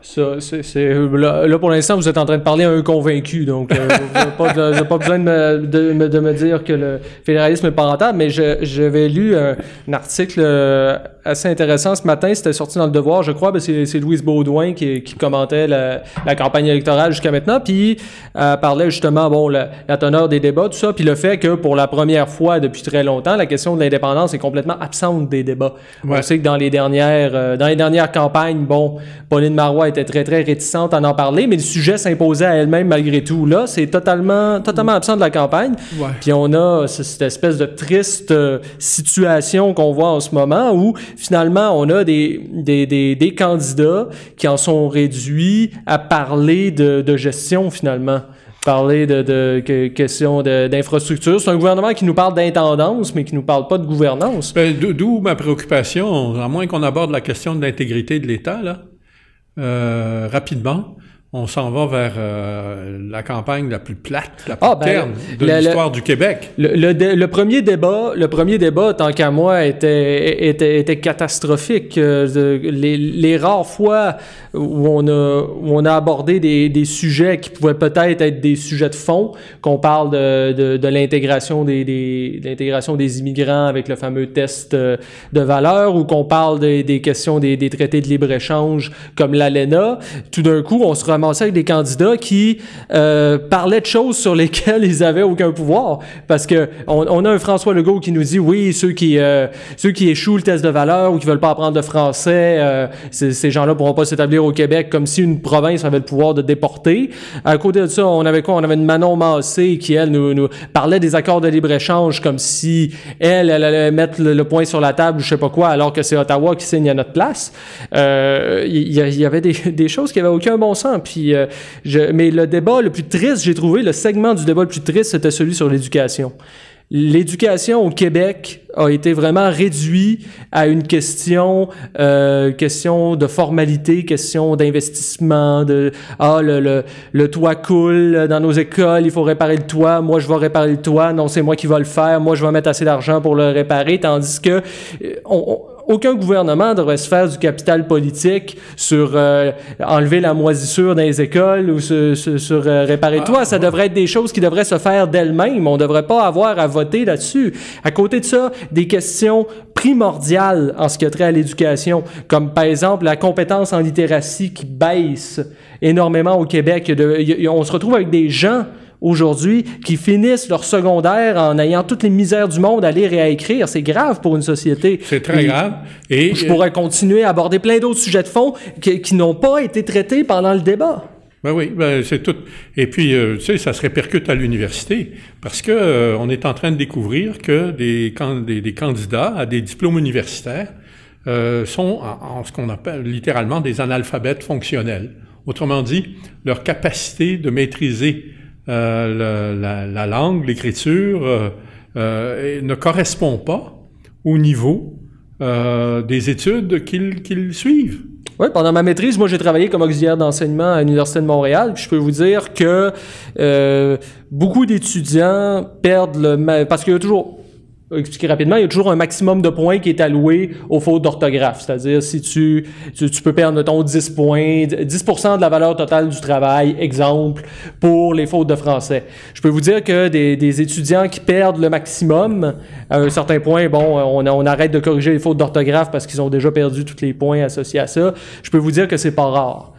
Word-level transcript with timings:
ça, 0.02 0.38
c'est, 0.40 0.94
là, 0.94 1.46
là, 1.48 1.60
pour 1.60 1.70
l'instant, 1.70 1.96
vous 1.96 2.10
êtes 2.10 2.18
en 2.18 2.26
train 2.26 2.40
de 2.40 2.44
parler 2.44 2.64
à 2.64 2.72
un 2.72 2.82
convaincu, 2.82 3.46
donc 3.46 3.72
euh, 3.72 3.88
vous 3.88 4.14
n'avez 4.14 4.86
pas, 4.88 4.98
besoin 4.98 5.20
de 5.20 5.24
me, 5.24 5.68
de, 5.68 5.94
me- 5.94 6.10
de 6.10 6.20
me 6.20 6.34
dire 6.34 6.64
que 6.64 6.74
le 6.74 7.00
fédéralisme 7.24 7.68
n'est 7.68 7.72
pas 7.72 7.86
rentable, 7.86 8.18
mais 8.18 8.30
j'avais 8.30 9.08
lu 9.08 9.36
un, 9.36 9.56
un 9.88 9.94
article 9.94 10.40
euh, 10.44 10.98
assez 11.24 11.48
intéressant 11.48 11.96
ce 11.96 12.06
matin. 12.06 12.34
C'était 12.34 12.54
sorti 12.54 12.78
dans 12.78 12.86
le 12.86 12.92
Devoir, 12.92 13.24
je 13.24 13.32
crois. 13.32 13.52
Ben, 13.52 13.60
c'est 13.60 14.00
Louise 14.00 14.24
Baudouin 14.24 14.74
qui, 14.74 15.02
qui 15.04 15.16
commentait 15.16 15.68
la, 15.68 16.02
la, 16.26 16.36
campagne 16.36 16.68
électorale 16.68 17.12
jusqu'à 17.12 17.32
maintenant. 17.32 17.60
Puis 17.60 17.98
elle 18.34 18.60
parlait 18.60 18.90
justement, 18.90 19.30
bon, 19.30 19.50
la, 19.50 19.70
la, 19.88 19.98
teneur 19.98 20.30
des 20.30 20.40
débats, 20.40 20.70
tout 20.70 20.78
ça. 20.78 20.94
Puis 20.94 21.04
le 21.04 21.16
fait 21.16 21.38
que 21.38 21.56
pour 21.56 21.76
la 21.76 21.88
première 21.88 22.30
fois 22.30 22.60
depuis 22.60 22.82
très 22.82 23.04
longtemps, 23.04 23.36
la 23.36 23.46
question 23.46 23.76
de 23.76 23.82
l'indépendance 23.82 24.34
est 24.34 24.40
complètement 24.40 24.78
absente 24.80 25.30
des 25.30 25.44
débats. 25.44 25.74
On 26.08 26.22
sait 26.22 26.40
que 26.40 26.44
dans 26.44 26.58
les 26.58 26.70
dernières, 26.70 27.32
euh, 27.34 27.58
dans 27.58 27.68
les 27.68 27.76
dernières 27.76 28.12
campagnes, 28.12 28.66
bon, 28.66 28.98
Pauline 29.30 29.54
Marois 29.54 29.90
était 29.90 30.04
très, 30.04 30.24
très 30.24 30.42
réticente 30.42 30.94
à 30.94 31.02
en 31.02 31.14
parler, 31.14 31.48
mais 31.48 31.56
le 31.56 31.62
sujet 31.62 31.98
s'imposait 31.98 32.46
à 32.46 32.56
elle-même 32.56 32.88
malgré 32.88 33.24
tout. 33.24 33.46
Là, 33.46 33.66
c'est 33.68 33.88
totalement, 33.88 34.60
totalement 34.62 34.94
absent 34.94 35.16
de 35.16 35.22
la 35.22 35.30
campagne. 35.30 35.74
Puis 36.20 36.34
on 36.34 36.54
a 36.54 36.88
cette 36.88 37.22
espèce 37.22 37.58
de 37.58 37.66
triste 37.66 38.32
euh, 38.32 38.60
situation 38.80 39.74
qu'on 39.74 39.92
voit 39.92 40.10
en 40.10 40.20
ce 40.20 40.34
moment 40.34 40.74
où 40.74 40.94
finalement 41.16 41.80
on 41.80 41.90
a 41.90 42.04
des, 42.04 42.42
des, 42.52 42.86
des, 42.86 43.36
candidats 43.36 44.10
qui 44.38 44.48
en 44.48 44.58
sont 44.58 44.88
réduits 44.90 45.72
à 45.86 46.00
parler 46.00 46.72
de, 46.72 47.18
gestion 47.18 47.70
finalement 47.70 48.22
parler 48.64 49.08
de, 49.08 49.60
questions 49.90 50.44
d'infrastructure. 50.44 51.42
C'est 51.42 51.50
un 51.50 51.58
gouvernement 51.58 51.94
qui 51.94 52.06
nous 52.06 52.14
parle 52.14 52.36
d'intendance, 52.36 53.16
mais 53.16 53.24
qui 53.24 53.34
nous 53.34 53.42
parle 53.42 53.68
pas 53.68 53.78
de 53.78 53.86
gouvernance. 53.86 54.54
Ben, 54.54 54.76
D'où 54.78 55.20
ma 55.20 55.36
préoccupation, 55.36 56.36
à 56.36 56.48
moins 56.48 56.68
qu'on 56.68 56.84
aborde 56.84 57.12
la 57.12 57.22
question 57.22 57.56
de 57.56 57.62
l'intégrité 57.62 58.20
de 58.20 58.28
l'État, 58.28 58.62
euh, 59.58 60.30
rapidement 60.32 60.96
on 61.34 61.48
s'en 61.48 61.72
va 61.72 61.86
vers 61.86 62.14
euh, 62.18 62.98
la 63.10 63.24
campagne 63.24 63.70
la 63.70 63.80
plus 63.80 63.96
plate, 63.96 64.44
la 64.50 64.58
plus 64.58 64.68
ah, 64.70 64.76
ben, 64.76 64.86
terne 64.86 65.12
de 65.40 65.46
l'histoire 65.46 65.90
du 65.90 66.02
Québec. 66.02 66.50
Le, 66.58 66.92
le, 66.92 67.28
premier 67.28 67.62
débat, 67.62 68.12
le 68.18 68.28
premier 68.28 68.58
débat, 68.58 68.94
tant 68.94 69.14
qu'à 69.14 69.32
moi, 69.32 69.64
était, 69.64 70.50
était, 70.50 70.78
était 70.80 71.00
catastrophique. 71.00 71.98
Euh, 71.98 72.60
les, 72.62 72.98
les, 72.98 73.38
rares 73.38 73.66
fois 73.66 74.18
où 74.54 74.90
on 74.90 75.08
a, 75.08 75.42
où 75.42 75.70
on 75.74 75.86
a 75.86 75.96
abordé 75.96 76.42
des, 76.42 76.68
des 76.68 76.84
sujets 76.84 77.40
qui 77.40 77.50
pouvaient 77.50 77.76
peut-être 77.76 78.22
être 78.22 78.42
des 78.42 78.58
sujets 78.58 78.90
de 78.90 78.96
fond, 78.96 79.32
qu'on 79.62 79.78
parle 79.78 80.10
de, 80.10 80.52
de, 80.52 80.76
de 80.76 80.88
l'intégration 80.90 81.64
des, 81.64 81.86
des, 81.86 82.42
l'intégration 82.44 82.98
des 82.98 83.20
immigrants 83.20 83.68
avec 83.68 83.88
le 83.88 83.96
fameux 83.96 84.28
test 84.34 84.74
euh, 84.74 84.98
de 85.32 85.40
valeur, 85.40 85.96
ou 85.96 86.04
qu'on 86.04 86.26
parle 86.26 86.60
des, 86.60 86.84
des 86.84 87.00
questions 87.00 87.40
des, 87.40 87.56
des 87.56 87.70
traités 87.70 88.02
de 88.02 88.08
libre-échange 88.08 88.92
comme 89.16 89.34
l'ALENA, 89.34 90.00
tout 90.30 90.42
d'un 90.42 90.62
coup, 90.62 90.82
on 90.84 90.94
se 90.94 91.06
avec 91.30 91.54
des 91.54 91.64
candidats 91.64 92.18
qui 92.18 92.60
euh, 92.94 93.38
parlaient 93.38 93.82
de 93.82 93.86
choses 93.86 94.18
sur 94.18 94.36
lesquelles 94.36 94.84
ils 94.84 95.04
avaient 95.04 95.22
aucun 95.22 95.52
pouvoir. 95.52 96.00
Parce 96.28 96.46
que 96.46 96.70
on, 96.88 97.26
a 97.26 97.30
un 97.30 97.40
François 97.40 97.74
Legault 97.74 98.00
qui 98.00 98.12
nous 98.12 98.24
dit 98.24 98.40
oui, 98.40 98.74
ceux 98.74 98.92
qui 98.92 99.18
euh, 99.18 99.48
ceux 99.78 99.92
qui 99.92 100.10
échouent 100.10 100.38
le 100.38 100.44
test 100.44 100.64
de 100.64 100.70
valeur 100.70 101.14
ou 101.14 101.18
qui 101.18 101.26
veulent 101.26 101.40
pas 101.40 101.52
apprendre 101.52 101.76
le 101.76 101.82
français, 101.82 102.58
euh, 102.60 102.88
ces 103.12 103.52
gens-là 103.52 103.76
pourront 103.76 103.94
pas 103.94 104.06
s'établir 104.06 104.44
au 104.44 104.52
Québec 104.52 104.90
comme 104.90 105.06
si 105.06 105.22
une 105.22 105.42
province 105.42 105.86
avait 105.86 106.00
le 106.00 106.06
pouvoir 106.06 106.34
de 106.34 106.42
déporter. 106.42 107.12
À 107.46 107.58
côté 107.58 107.82
de 107.82 107.88
ça, 107.88 108.06
on 108.06 108.26
avait 108.26 108.42
quoi? 108.42 108.56
On 108.56 108.64
avait 108.64 108.76
une 108.76 108.86
Manon 108.86 109.16
Massé 109.16 109.78
qui 109.78 109.94
elle 109.94 110.10
nous, 110.10 110.48
parlait 110.74 111.00
des 111.00 111.16
accords 111.16 111.42
de 111.42 111.48
libre 111.48 111.72
échange 111.72 112.22
comme 112.22 112.40
si 112.40 112.94
elle 113.20 113.50
elle 113.50 113.64
allait 113.64 113.92
mettre 113.92 114.22
le, 114.22 114.42
point 114.44 114.66
sur 114.66 114.82
la 114.82 114.94
table, 114.94 115.22
je 115.22 115.30
sais 115.30 115.38
pas 115.38 115.50
quoi, 115.50 115.70
alors 115.70 115.94
que 115.94 116.02
c'est 116.02 116.18
Ottawa 116.18 116.56
qui 116.56 116.66
signe 116.66 116.90
à 116.90 116.94
notre 116.94 117.14
place. 117.14 117.54
Il 117.94 118.92
y, 118.92 119.26
avait 119.26 119.42
des, 119.42 119.54
des 119.72 119.88
choses 119.88 120.12
qui 120.12 120.20
avaient 120.20 120.28
aucun 120.28 120.58
bon 120.58 120.74
sens. 120.74 121.00
Puis, 121.04 121.11
euh, 121.18 121.46
mais 122.14 122.32
le 122.32 122.48
débat 122.48 122.82
le 122.82 122.90
plus 122.90 123.04
triste, 123.04 123.44
j'ai 123.44 123.54
trouvé, 123.54 123.82
le 123.82 123.94
segment 123.94 124.34
du 124.34 124.46
débat 124.46 124.62
le 124.62 124.68
plus 124.68 124.82
triste, 124.82 125.12
c'était 125.12 125.32
celui 125.32 125.56
sur 125.56 125.70
l'éducation. 125.70 126.32
L'éducation 126.94 127.86
au 127.86 127.90
Québec 127.90 128.64
a 128.76 128.90
été 128.90 129.14
vraiment 129.14 129.50
réduit 129.50 130.28
à 130.52 130.68
une 130.68 130.84
question, 130.84 131.70
euh, 131.98 132.52
question 132.52 133.16
de 133.16 133.28
formalité, 133.28 134.04
question 134.04 134.58
d'investissement, 134.58 135.64
de 135.64 135.94
ah 136.20 136.42
le, 136.42 136.60
le, 136.60 136.84
le, 137.14 137.32
toit 137.32 137.56
coule 137.56 138.28
dans 138.30 138.42
nos 138.42 138.52
écoles, 138.52 139.06
il 139.06 139.12
faut 139.12 139.24
réparer 139.24 139.56
le 139.56 139.64
toit, 139.64 140.02
moi 140.02 140.20
je 140.20 140.28
vais 140.28 140.36
réparer 140.36 140.72
le 140.72 140.82
toit, 140.82 141.14
non 141.14 141.30
c'est 141.30 141.42
moi 141.42 141.56
qui 141.56 141.66
vais 141.66 141.80
le 141.80 141.86
faire, 141.86 142.20
moi 142.20 142.36
je 142.36 142.46
vais 142.46 142.52
mettre 142.52 142.68
assez 142.68 142.84
d'argent 142.84 143.22
pour 143.22 143.36
le 143.36 143.52
réparer, 143.52 143.98
tandis 144.02 144.42
que 144.42 144.62
euh, 145.02 145.16
on, 145.24 145.62
aucun 145.92 146.14
gouvernement 146.14 146.74
devrait 146.74 146.98
se 146.98 147.08
faire 147.08 147.28
du 147.28 147.38
capital 147.38 147.88
politique 147.88 148.58
sur 148.76 149.12
euh, 149.14 149.52
enlever 149.84 150.20
la 150.20 150.34
moisissure 150.34 150.96
dans 150.96 151.02
les 151.02 151.22
écoles 151.22 151.70
ou 151.70 151.80
sur, 151.80 152.18
sur, 152.18 152.64
euh, 152.66 152.86
réparer 152.86 153.24
toi. 153.24 153.46
Ça 153.46 153.60
devrait 153.60 153.88
être 153.88 153.94
des 153.94 154.08
choses 154.08 154.32
qui 154.32 154.40
devraient 154.40 154.64
se 154.64 154.78
faire 154.78 155.08
d'elles-mêmes. 155.08 155.68
On 155.68 155.74
ne 155.74 155.80
devrait 155.80 156.08
pas 156.08 156.26
avoir 156.26 156.58
à 156.60 156.68
voter 156.68 157.06
là-dessus. 157.06 157.54
À 157.84 157.92
côté 157.92 158.20
de 158.20 158.26
ça, 158.26 158.52
des 158.72 158.88
questions 158.88 159.46
primordiales 159.74 160.74
en 160.78 160.90
ce 160.90 160.98
qui 160.98 161.06
a 161.06 161.10
trait 161.10 161.26
à 161.26 161.32
l'éducation, 161.32 162.04
comme 162.28 162.54
par 162.54 162.66
exemple 162.66 163.06
la 163.06 163.16
compétence 163.16 163.74
en 163.74 163.80
littératie 163.80 164.54
qui 164.54 164.66
baisse 164.66 165.42
énormément 165.82 166.38
au 166.40 166.46
Québec. 166.46 166.92
on 167.50 167.64
se 167.64 167.72
retrouve 167.72 167.96
avec 167.96 168.10
des 168.10 168.30
gens 168.30 168.66
aujourd'hui 169.02 169.66
qui 169.84 169.98
finissent 169.98 170.48
leur 170.48 170.64
secondaire 170.64 171.38
en 171.38 171.58
ayant 171.58 171.84
toutes 171.84 172.04
les 172.04 172.10
misères 172.10 172.48
du 172.48 172.60
monde 172.60 172.86
à 172.86 172.92
lire 172.92 173.12
et 173.12 173.22
à 173.22 173.28
écrire. 173.28 173.68
C'est 173.68 173.82
grave 173.82 174.22
pour 174.22 174.36
une 174.36 174.44
société. 174.44 175.00
C'est 175.04 175.22
très 175.22 175.46
grave. 175.46 175.74
Et 176.10 176.36
je 176.36 176.46
pourrais 176.46 176.72
continuer 176.72 177.24
à 177.24 177.30
aborder 177.30 177.60
plein 177.60 177.80
d'autres 177.80 178.00
sujets 178.00 178.24
de 178.24 178.28
fond 178.28 178.54
qui, 178.80 179.16
n'ont 179.16 179.36
pas 179.36 179.62
été 179.62 179.84
traités 179.84 180.24
pendant 180.24 180.54
le 180.54 180.62
débat. 180.62 181.06
Ben 181.44 181.52
oui, 181.54 181.72
ben 181.76 182.04
c'est 182.04 182.22
tout. 182.22 182.36
Et 182.78 182.86
puis, 182.86 183.16
euh, 183.16 183.38
tu 183.38 183.46
sais, 183.46 183.58
ça 183.58 183.74
se 183.74 183.82
répercute 183.82 184.30
à 184.30 184.36
l'université 184.36 185.14
parce 185.42 185.64
que 185.64 185.72
euh, 185.72 186.16
on 186.20 186.30
est 186.30 186.46
en 186.46 186.54
train 186.54 186.72
de 186.72 186.78
découvrir 186.78 187.40
que 187.40 187.72
des, 187.72 188.14
des, 188.62 188.74
candidats 188.76 189.34
à 189.36 189.48
des 189.48 189.62
diplômes 189.62 189.98
universitaires 189.98 190.72
euh, 191.26 191.66
sont 191.66 192.00
en, 192.04 192.44
ce 192.44 192.52
qu'on 192.52 192.70
appelle 192.70 193.02
littéralement 193.04 193.60
des 193.60 193.82
analphabètes 193.82 194.44
fonctionnels. 194.44 195.14
Autrement 195.48 195.82
dit, 195.82 196.16
leur 196.46 196.64
capacité 196.64 197.38
de 197.38 197.50
maîtriser 197.50 198.26
euh, 198.72 199.54
la, 199.60 199.86
la, 199.86 200.08
langue, 200.08 200.46
l'écriture 200.48 201.26
euh, 201.26 201.50
euh, 201.98 202.62
ne 202.62 202.74
correspond 202.74 203.38
pas 203.38 203.78
au 204.24 204.38
niveau 204.38 204.98
des 205.40 206.30
études 206.30 206.86
qu'ils 206.86 207.54
suivent. 207.56 208.02
Oui, 208.38 208.50
pendant 208.54 208.72
ma 208.72 208.84
maîtrise, 208.84 209.18
moi 209.18 209.28
j'ai 209.28 209.40
travaillé 209.40 209.70
comme 209.70 209.82
auxiliaire 209.82 210.16
d'enseignement 210.16 210.74
à 210.74 210.82
l'Université 210.82 211.20
de 211.20 211.26
Montréal. 211.26 211.74
Je 211.76 211.90
peux 211.90 211.98
vous 211.98 212.12
dire 212.12 212.54
que 212.54 212.94
beaucoup 214.30 214.68
d'étudiants 214.68 215.68
perdent 215.82 216.18
le... 216.18 216.66
Parce 216.66 216.84
qu'il 216.84 216.94
y 216.94 216.96
a 216.96 217.00
toujours 217.00 217.40
expliquer 217.98 218.28
rapidement, 218.28 218.56
il 218.56 218.62
y 218.62 218.66
a 218.66 218.68
toujours 218.68 218.92
un 218.92 218.96
maximum 218.96 219.42
de 219.42 219.50
points 219.50 219.80
qui 219.80 219.90
est 219.90 220.02
alloué 220.02 220.52
aux 220.70 220.80
fautes 220.80 221.02
d'orthographe. 221.02 221.62
C'est-à-dire, 221.62 222.02
si 222.02 222.22
tu, 222.22 222.66
tu, 222.96 223.22
peux 223.22 223.34
perdre, 223.34 223.62
ton 223.64 223.84
10 223.84 224.10
points, 224.12 224.66
10% 224.66 225.36
de 225.38 225.42
la 225.42 225.50
valeur 225.50 225.76
totale 225.76 226.10
du 226.10 226.20
travail, 226.22 226.76
exemple, 226.80 227.44
pour 227.80 228.14
les 228.14 228.26
fautes 228.26 228.48
de 228.48 228.56
français. 228.56 229.04
Je 229.34 229.42
peux 229.42 229.50
vous 229.50 229.62
dire 229.62 229.84
que 229.84 230.08
des, 230.08 230.38
des 230.38 230.62
étudiants 230.62 231.08
qui 231.08 231.20
perdent 231.20 231.60
le 231.60 231.70
maximum, 231.70 232.56
à 232.90 233.00
un 233.00 233.10
certain 233.10 233.40
point, 233.40 233.68
bon, 233.68 234.00
on, 234.00 234.26
on 234.26 234.46
arrête 234.46 234.72
de 234.72 234.80
corriger 234.80 235.12
les 235.12 235.20
fautes 235.20 235.38
d'orthographe 235.38 235.92
parce 235.92 236.08
qu'ils 236.08 236.22
ont 236.22 236.30
déjà 236.30 236.52
perdu 236.52 236.86
tous 236.86 237.02
les 237.02 237.14
points 237.14 237.44
associés 237.44 237.80
à 237.80 237.88
ça. 237.88 238.14
Je 238.44 238.50
peux 238.50 238.58
vous 238.58 238.72
dire 238.72 238.88
que 238.88 238.98
c'est 238.98 239.16
pas 239.16 239.26
rare. 239.26 239.74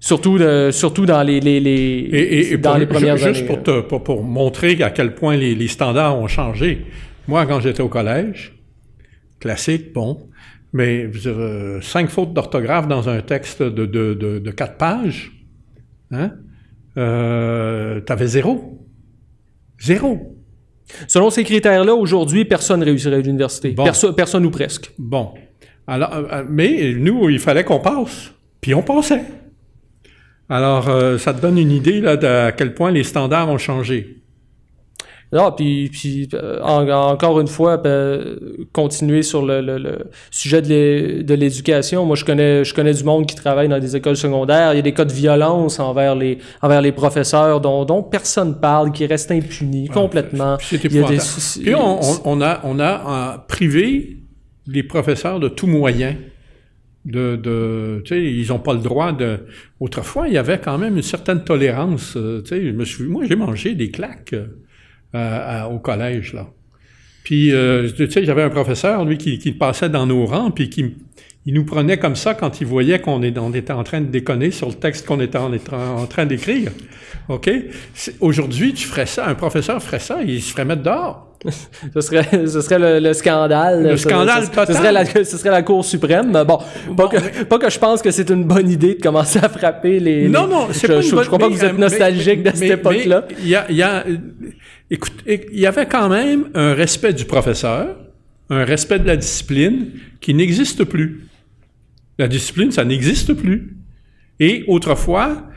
Surtout, 0.00 0.36
de, 0.38 0.68
surtout 0.70 1.06
dans 1.06 1.22
les, 1.22 1.40
les, 1.40 1.60
les, 1.60 1.70
et, 1.70 2.52
et, 2.52 2.56
dans 2.58 2.76
les 2.76 2.84
premières 2.84 3.16
juste 3.16 3.26
années. 3.26 3.38
Juste 3.38 3.46
pour, 3.46 3.62
te, 3.62 3.80
pour, 3.80 4.02
pour, 4.02 4.22
montrer 4.22 4.82
à 4.82 4.90
quel 4.90 5.14
point 5.14 5.34
les, 5.34 5.54
les 5.54 5.68
standards 5.68 6.18
ont 6.18 6.26
changé. 6.26 6.84
Moi, 7.28 7.46
quand 7.46 7.60
j'étais 7.60 7.82
au 7.82 7.88
collège, 7.88 8.54
classique, 9.40 9.92
bon, 9.92 10.28
mais 10.72 11.08
euh, 11.26 11.80
cinq 11.80 12.10
fautes 12.10 12.32
d'orthographe 12.32 12.88
dans 12.88 13.08
un 13.08 13.20
texte 13.20 13.62
de, 13.62 13.86
de, 13.86 14.14
de, 14.14 14.50
quatre 14.50 14.76
pages, 14.76 15.32
hein, 16.10 16.32
euh, 16.96 18.00
t'avais 18.00 18.26
zéro. 18.26 18.86
Zéro. 19.80 20.36
Selon 21.08 21.30
ces 21.30 21.44
critères-là, 21.44 21.94
aujourd'hui, 21.94 22.44
personne 22.44 22.80
ne 22.80 22.84
réussirait 22.84 23.16
à 23.16 23.20
l'université. 23.20 23.74
personne 24.16 24.44
ou 24.44 24.50
presque. 24.50 24.92
Bon. 24.98 25.32
Alors, 25.86 26.12
euh, 26.14 26.44
mais 26.48 26.94
nous, 26.94 27.28
il 27.28 27.38
fallait 27.38 27.64
qu'on 27.64 27.80
passe. 27.80 28.32
Puis 28.60 28.74
on 28.74 28.82
passait. 28.82 29.24
Alors, 30.48 30.88
euh, 30.88 31.18
ça 31.18 31.32
te 31.32 31.40
donne 31.40 31.58
une 31.58 31.70
idée 31.70 32.00
là, 32.00 32.16
de 32.16 32.26
à 32.26 32.52
quel 32.52 32.74
point 32.74 32.90
les 32.90 33.04
standards 33.04 33.48
ont 33.48 33.58
changé. 33.58 34.22
Non, 35.32 35.50
puis, 35.52 35.88
puis 35.90 36.28
euh, 36.34 36.60
encore 36.62 37.40
une 37.40 37.48
fois, 37.48 37.76
ben, 37.76 38.36
continuer 38.72 39.22
sur 39.22 39.44
le, 39.44 39.60
le, 39.60 40.10
sujet 40.30 40.62
de 40.62 41.34
l'éducation. 41.34 42.06
Moi, 42.06 42.16
je 42.16 42.24
connais, 42.24 42.64
je 42.64 42.72
connais 42.72 42.94
du 42.94 43.02
monde 43.04 43.26
qui 43.26 43.34
travaille 43.34 43.68
dans 43.68 43.78
des 43.78 43.96
écoles 43.96 44.16
secondaires. 44.16 44.72
Il 44.72 44.76
y 44.76 44.78
a 44.78 44.82
des 44.82 44.92
cas 44.92 45.04
de 45.04 45.12
violence 45.12 45.80
envers 45.80 46.14
les, 46.14 46.38
envers 46.62 46.80
les 46.80 46.92
professeurs 46.92 47.60
dont, 47.60 47.84
dont 47.84 48.02
personne 48.02 48.60
parle, 48.60 48.92
qui 48.92 49.06
restent 49.06 49.32
impunis 49.32 49.88
complètement. 49.88 50.56
Puis, 50.58 50.78
puis 50.78 51.74
on, 51.74 52.00
on, 52.24 52.40
a, 52.40 52.60
on 52.62 52.78
a 52.78 53.44
privé 53.48 54.18
les 54.66 54.82
professeurs 54.82 55.40
de 55.40 55.48
tout 55.48 55.66
moyen 55.66 56.16
de, 57.04 57.36
de 57.36 58.02
tu 58.04 58.14
sais, 58.14 58.24
ils 58.24 58.48
n'ont 58.48 58.58
pas 58.58 58.72
le 58.72 58.80
droit 58.80 59.12
de. 59.12 59.40
Autrefois, 59.80 60.28
il 60.28 60.34
y 60.34 60.38
avait 60.38 60.58
quand 60.58 60.78
même 60.78 60.96
une 60.96 61.02
certaine 61.02 61.44
tolérance. 61.44 62.16
Euh, 62.16 62.40
tu 62.42 62.48
sais, 62.48 62.64
je 62.64 62.70
me 62.70 62.84
suis, 62.84 63.04
moi, 63.04 63.24
j'ai 63.26 63.36
mangé 63.36 63.74
des 63.74 63.90
claques. 63.90 64.32
Euh, 64.32 64.46
au 65.70 65.78
collège, 65.78 66.34
là. 66.34 66.46
Puis, 67.24 67.52
euh, 67.52 67.88
tu 67.96 68.10
sais, 68.10 68.24
j'avais 68.24 68.42
un 68.42 68.50
professeur, 68.50 69.04
lui, 69.06 69.16
qui, 69.16 69.38
qui 69.38 69.52
passait 69.52 69.88
dans 69.88 70.06
nos 70.06 70.26
rangs, 70.26 70.50
puis 70.50 70.68
qui 70.68 70.94
il 71.46 71.52
nous 71.52 71.64
prenait 71.64 71.98
comme 71.98 72.16
ça 72.16 72.32
quand 72.32 72.60
il 72.62 72.66
voyait 72.66 73.00
qu'on 73.00 73.22
était 73.22 73.72
en 73.72 73.84
train 73.84 74.00
de 74.00 74.06
déconner 74.06 74.50
sur 74.50 74.68
le 74.68 74.74
texte 74.74 75.06
qu'on 75.06 75.20
était 75.20 75.36
en, 75.36 75.52
en, 75.52 76.06
train 76.06 76.24
d'écrire. 76.24 76.70
OK? 77.28 77.50
Aujourd'hui, 78.20 78.72
tu 78.72 78.86
ferais 78.86 79.04
ça, 79.04 79.26
un 79.26 79.34
professeur 79.34 79.82
ferait 79.82 79.98
ça, 79.98 80.18
il 80.26 80.40
se 80.40 80.52
ferait 80.52 80.64
mettre 80.64 80.82
dehors. 80.82 81.28
ce 81.94 82.00
serait, 82.00 82.46
ce 82.46 82.62
serait 82.62 83.00
le, 83.00 83.12
scandale. 83.12 83.82
Le 83.82 83.96
scandale 83.98 84.48
total. 84.48 84.66
Ce 84.68 84.72
serait, 84.72 84.92
la, 84.92 85.04
ce 85.24 85.36
serait 85.36 85.50
la 85.50 85.62
Cour 85.62 85.84
suprême. 85.84 86.32
Bon, 86.32 86.58
pas, 86.96 87.08
que, 87.08 87.44
pas 87.44 87.58
que 87.58 87.68
je 87.68 87.78
pense 87.78 88.00
que 88.00 88.10
c'est 88.10 88.30
une 88.30 88.44
bonne 88.44 88.70
idée 88.70 88.94
de 88.94 89.02
commencer 89.02 89.38
à 89.38 89.50
frapper 89.50 90.00
les... 90.00 90.28
Non, 90.30 90.46
non, 90.46 90.68
c'est 90.72 90.88
pas 90.88 90.96
une 90.96 91.02
je, 91.02 91.14
bonne... 91.14 91.24
Je 91.24 91.26
crois 91.26 91.38
pas 91.38 91.48
que 91.48 91.52
vous 91.52 91.64
êtes 91.64 91.76
nostalgique 91.76 92.42
de 92.42 92.50
cette 92.54 92.70
époque-là. 92.70 93.26
Il 93.40 93.48
y 93.48 93.56
a, 93.56 93.70
y 93.70 93.82
a, 93.82 94.04
écoute, 94.90 95.12
il 95.26 95.58
y 95.58 95.66
avait 95.66 95.86
quand 95.86 96.08
même 96.08 96.50
un 96.54 96.74
respect 96.74 97.12
du 97.12 97.24
professeur, 97.24 97.96
un 98.50 98.64
respect 98.64 98.98
de 98.98 99.06
la 99.06 99.16
discipline 99.16 99.92
qui 100.20 100.34
n'existe 100.34 100.84
plus. 100.84 101.26
La 102.18 102.28
discipline, 102.28 102.70
ça 102.70 102.84
n'existe 102.84 103.34
plus. 103.34 103.76
Et 104.40 104.64
autrefois, 104.66 105.48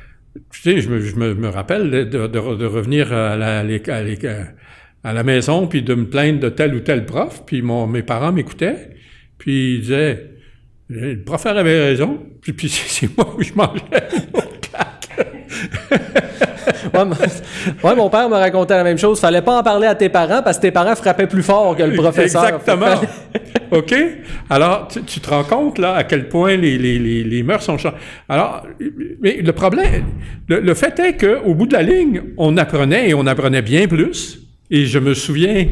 je 0.52 0.90
me, 0.90 1.48
rappelle 1.48 2.10
de, 2.10 2.38
revenir 2.68 3.12
à 3.14 3.36
la, 3.38 5.24
maison 5.24 5.68
puis 5.68 5.82
de 5.82 5.94
me 5.94 6.06
plaindre 6.06 6.40
de 6.40 6.50
tel 6.50 6.76
ou 6.76 6.80
tel 6.80 7.06
prof, 7.06 7.44
puis 7.46 7.62
mes 7.62 8.04
parents 8.04 8.32
m'écoutaient, 8.32 8.90
puis 9.38 9.76
ils 9.76 9.82
disaient 9.82 10.32
le 10.90 11.22
prof 11.22 11.46
avait 11.46 11.84
raison, 11.84 12.26
puis, 12.42 12.54
puis 12.54 12.70
c'est 12.88 13.16
moi 13.18 13.36
où 13.38 13.44
je 13.44 13.54
mangeais 13.54 13.82
ouais, 17.84 17.96
mon 17.96 18.10
père 18.10 18.30
me 18.30 18.36
racontait 18.36 18.76
la 18.76 18.84
même 18.84 18.98
chose. 18.98 19.20
Fallait 19.20 19.42
pas 19.42 19.60
en 19.60 19.64
parler 19.64 19.88
à 19.88 19.96
tes 19.96 20.10
parents 20.10 20.42
parce 20.44 20.58
que 20.58 20.64
tes 20.64 20.72
parents 20.72 20.96
frappaient 20.96 21.28
plus 21.28 21.44
fort 21.44 21.76
que 21.76 21.84
le 21.84 21.96
professeur. 21.96 22.44
Exactement. 22.44 23.02
OK? 23.72 23.94
Alors, 24.50 24.88
tu, 24.88 25.20
te 25.20 25.30
rends 25.30 25.44
compte, 25.44 25.78
là, 25.78 25.96
à 25.96 26.04
quel 26.04 26.30
point 26.30 26.56
les, 26.56 26.78
les, 26.78 27.00
les, 27.00 27.24
les 27.24 27.44
mœurs 27.44 27.64
sont 27.64 27.78
changées. 27.78 27.96
Alors, 28.30 28.66
mais 29.22 29.42
le 29.42 29.52
problème, 29.52 30.06
le, 30.48 30.74
fait 30.74 30.98
est 31.00 31.18
qu'au 31.18 31.54
bout 31.54 31.68
de 31.68 31.74
la 31.74 31.84
ligne, 31.84 32.22
on 32.38 32.56
apprenait 32.58 33.10
et 33.10 33.14
on 33.14 33.26
apprenait 33.26 33.62
bien 33.62 33.88
plus. 33.88 34.40
Et 34.70 34.86
je 34.86 35.00
me 35.00 35.14
souviens, 35.14 35.68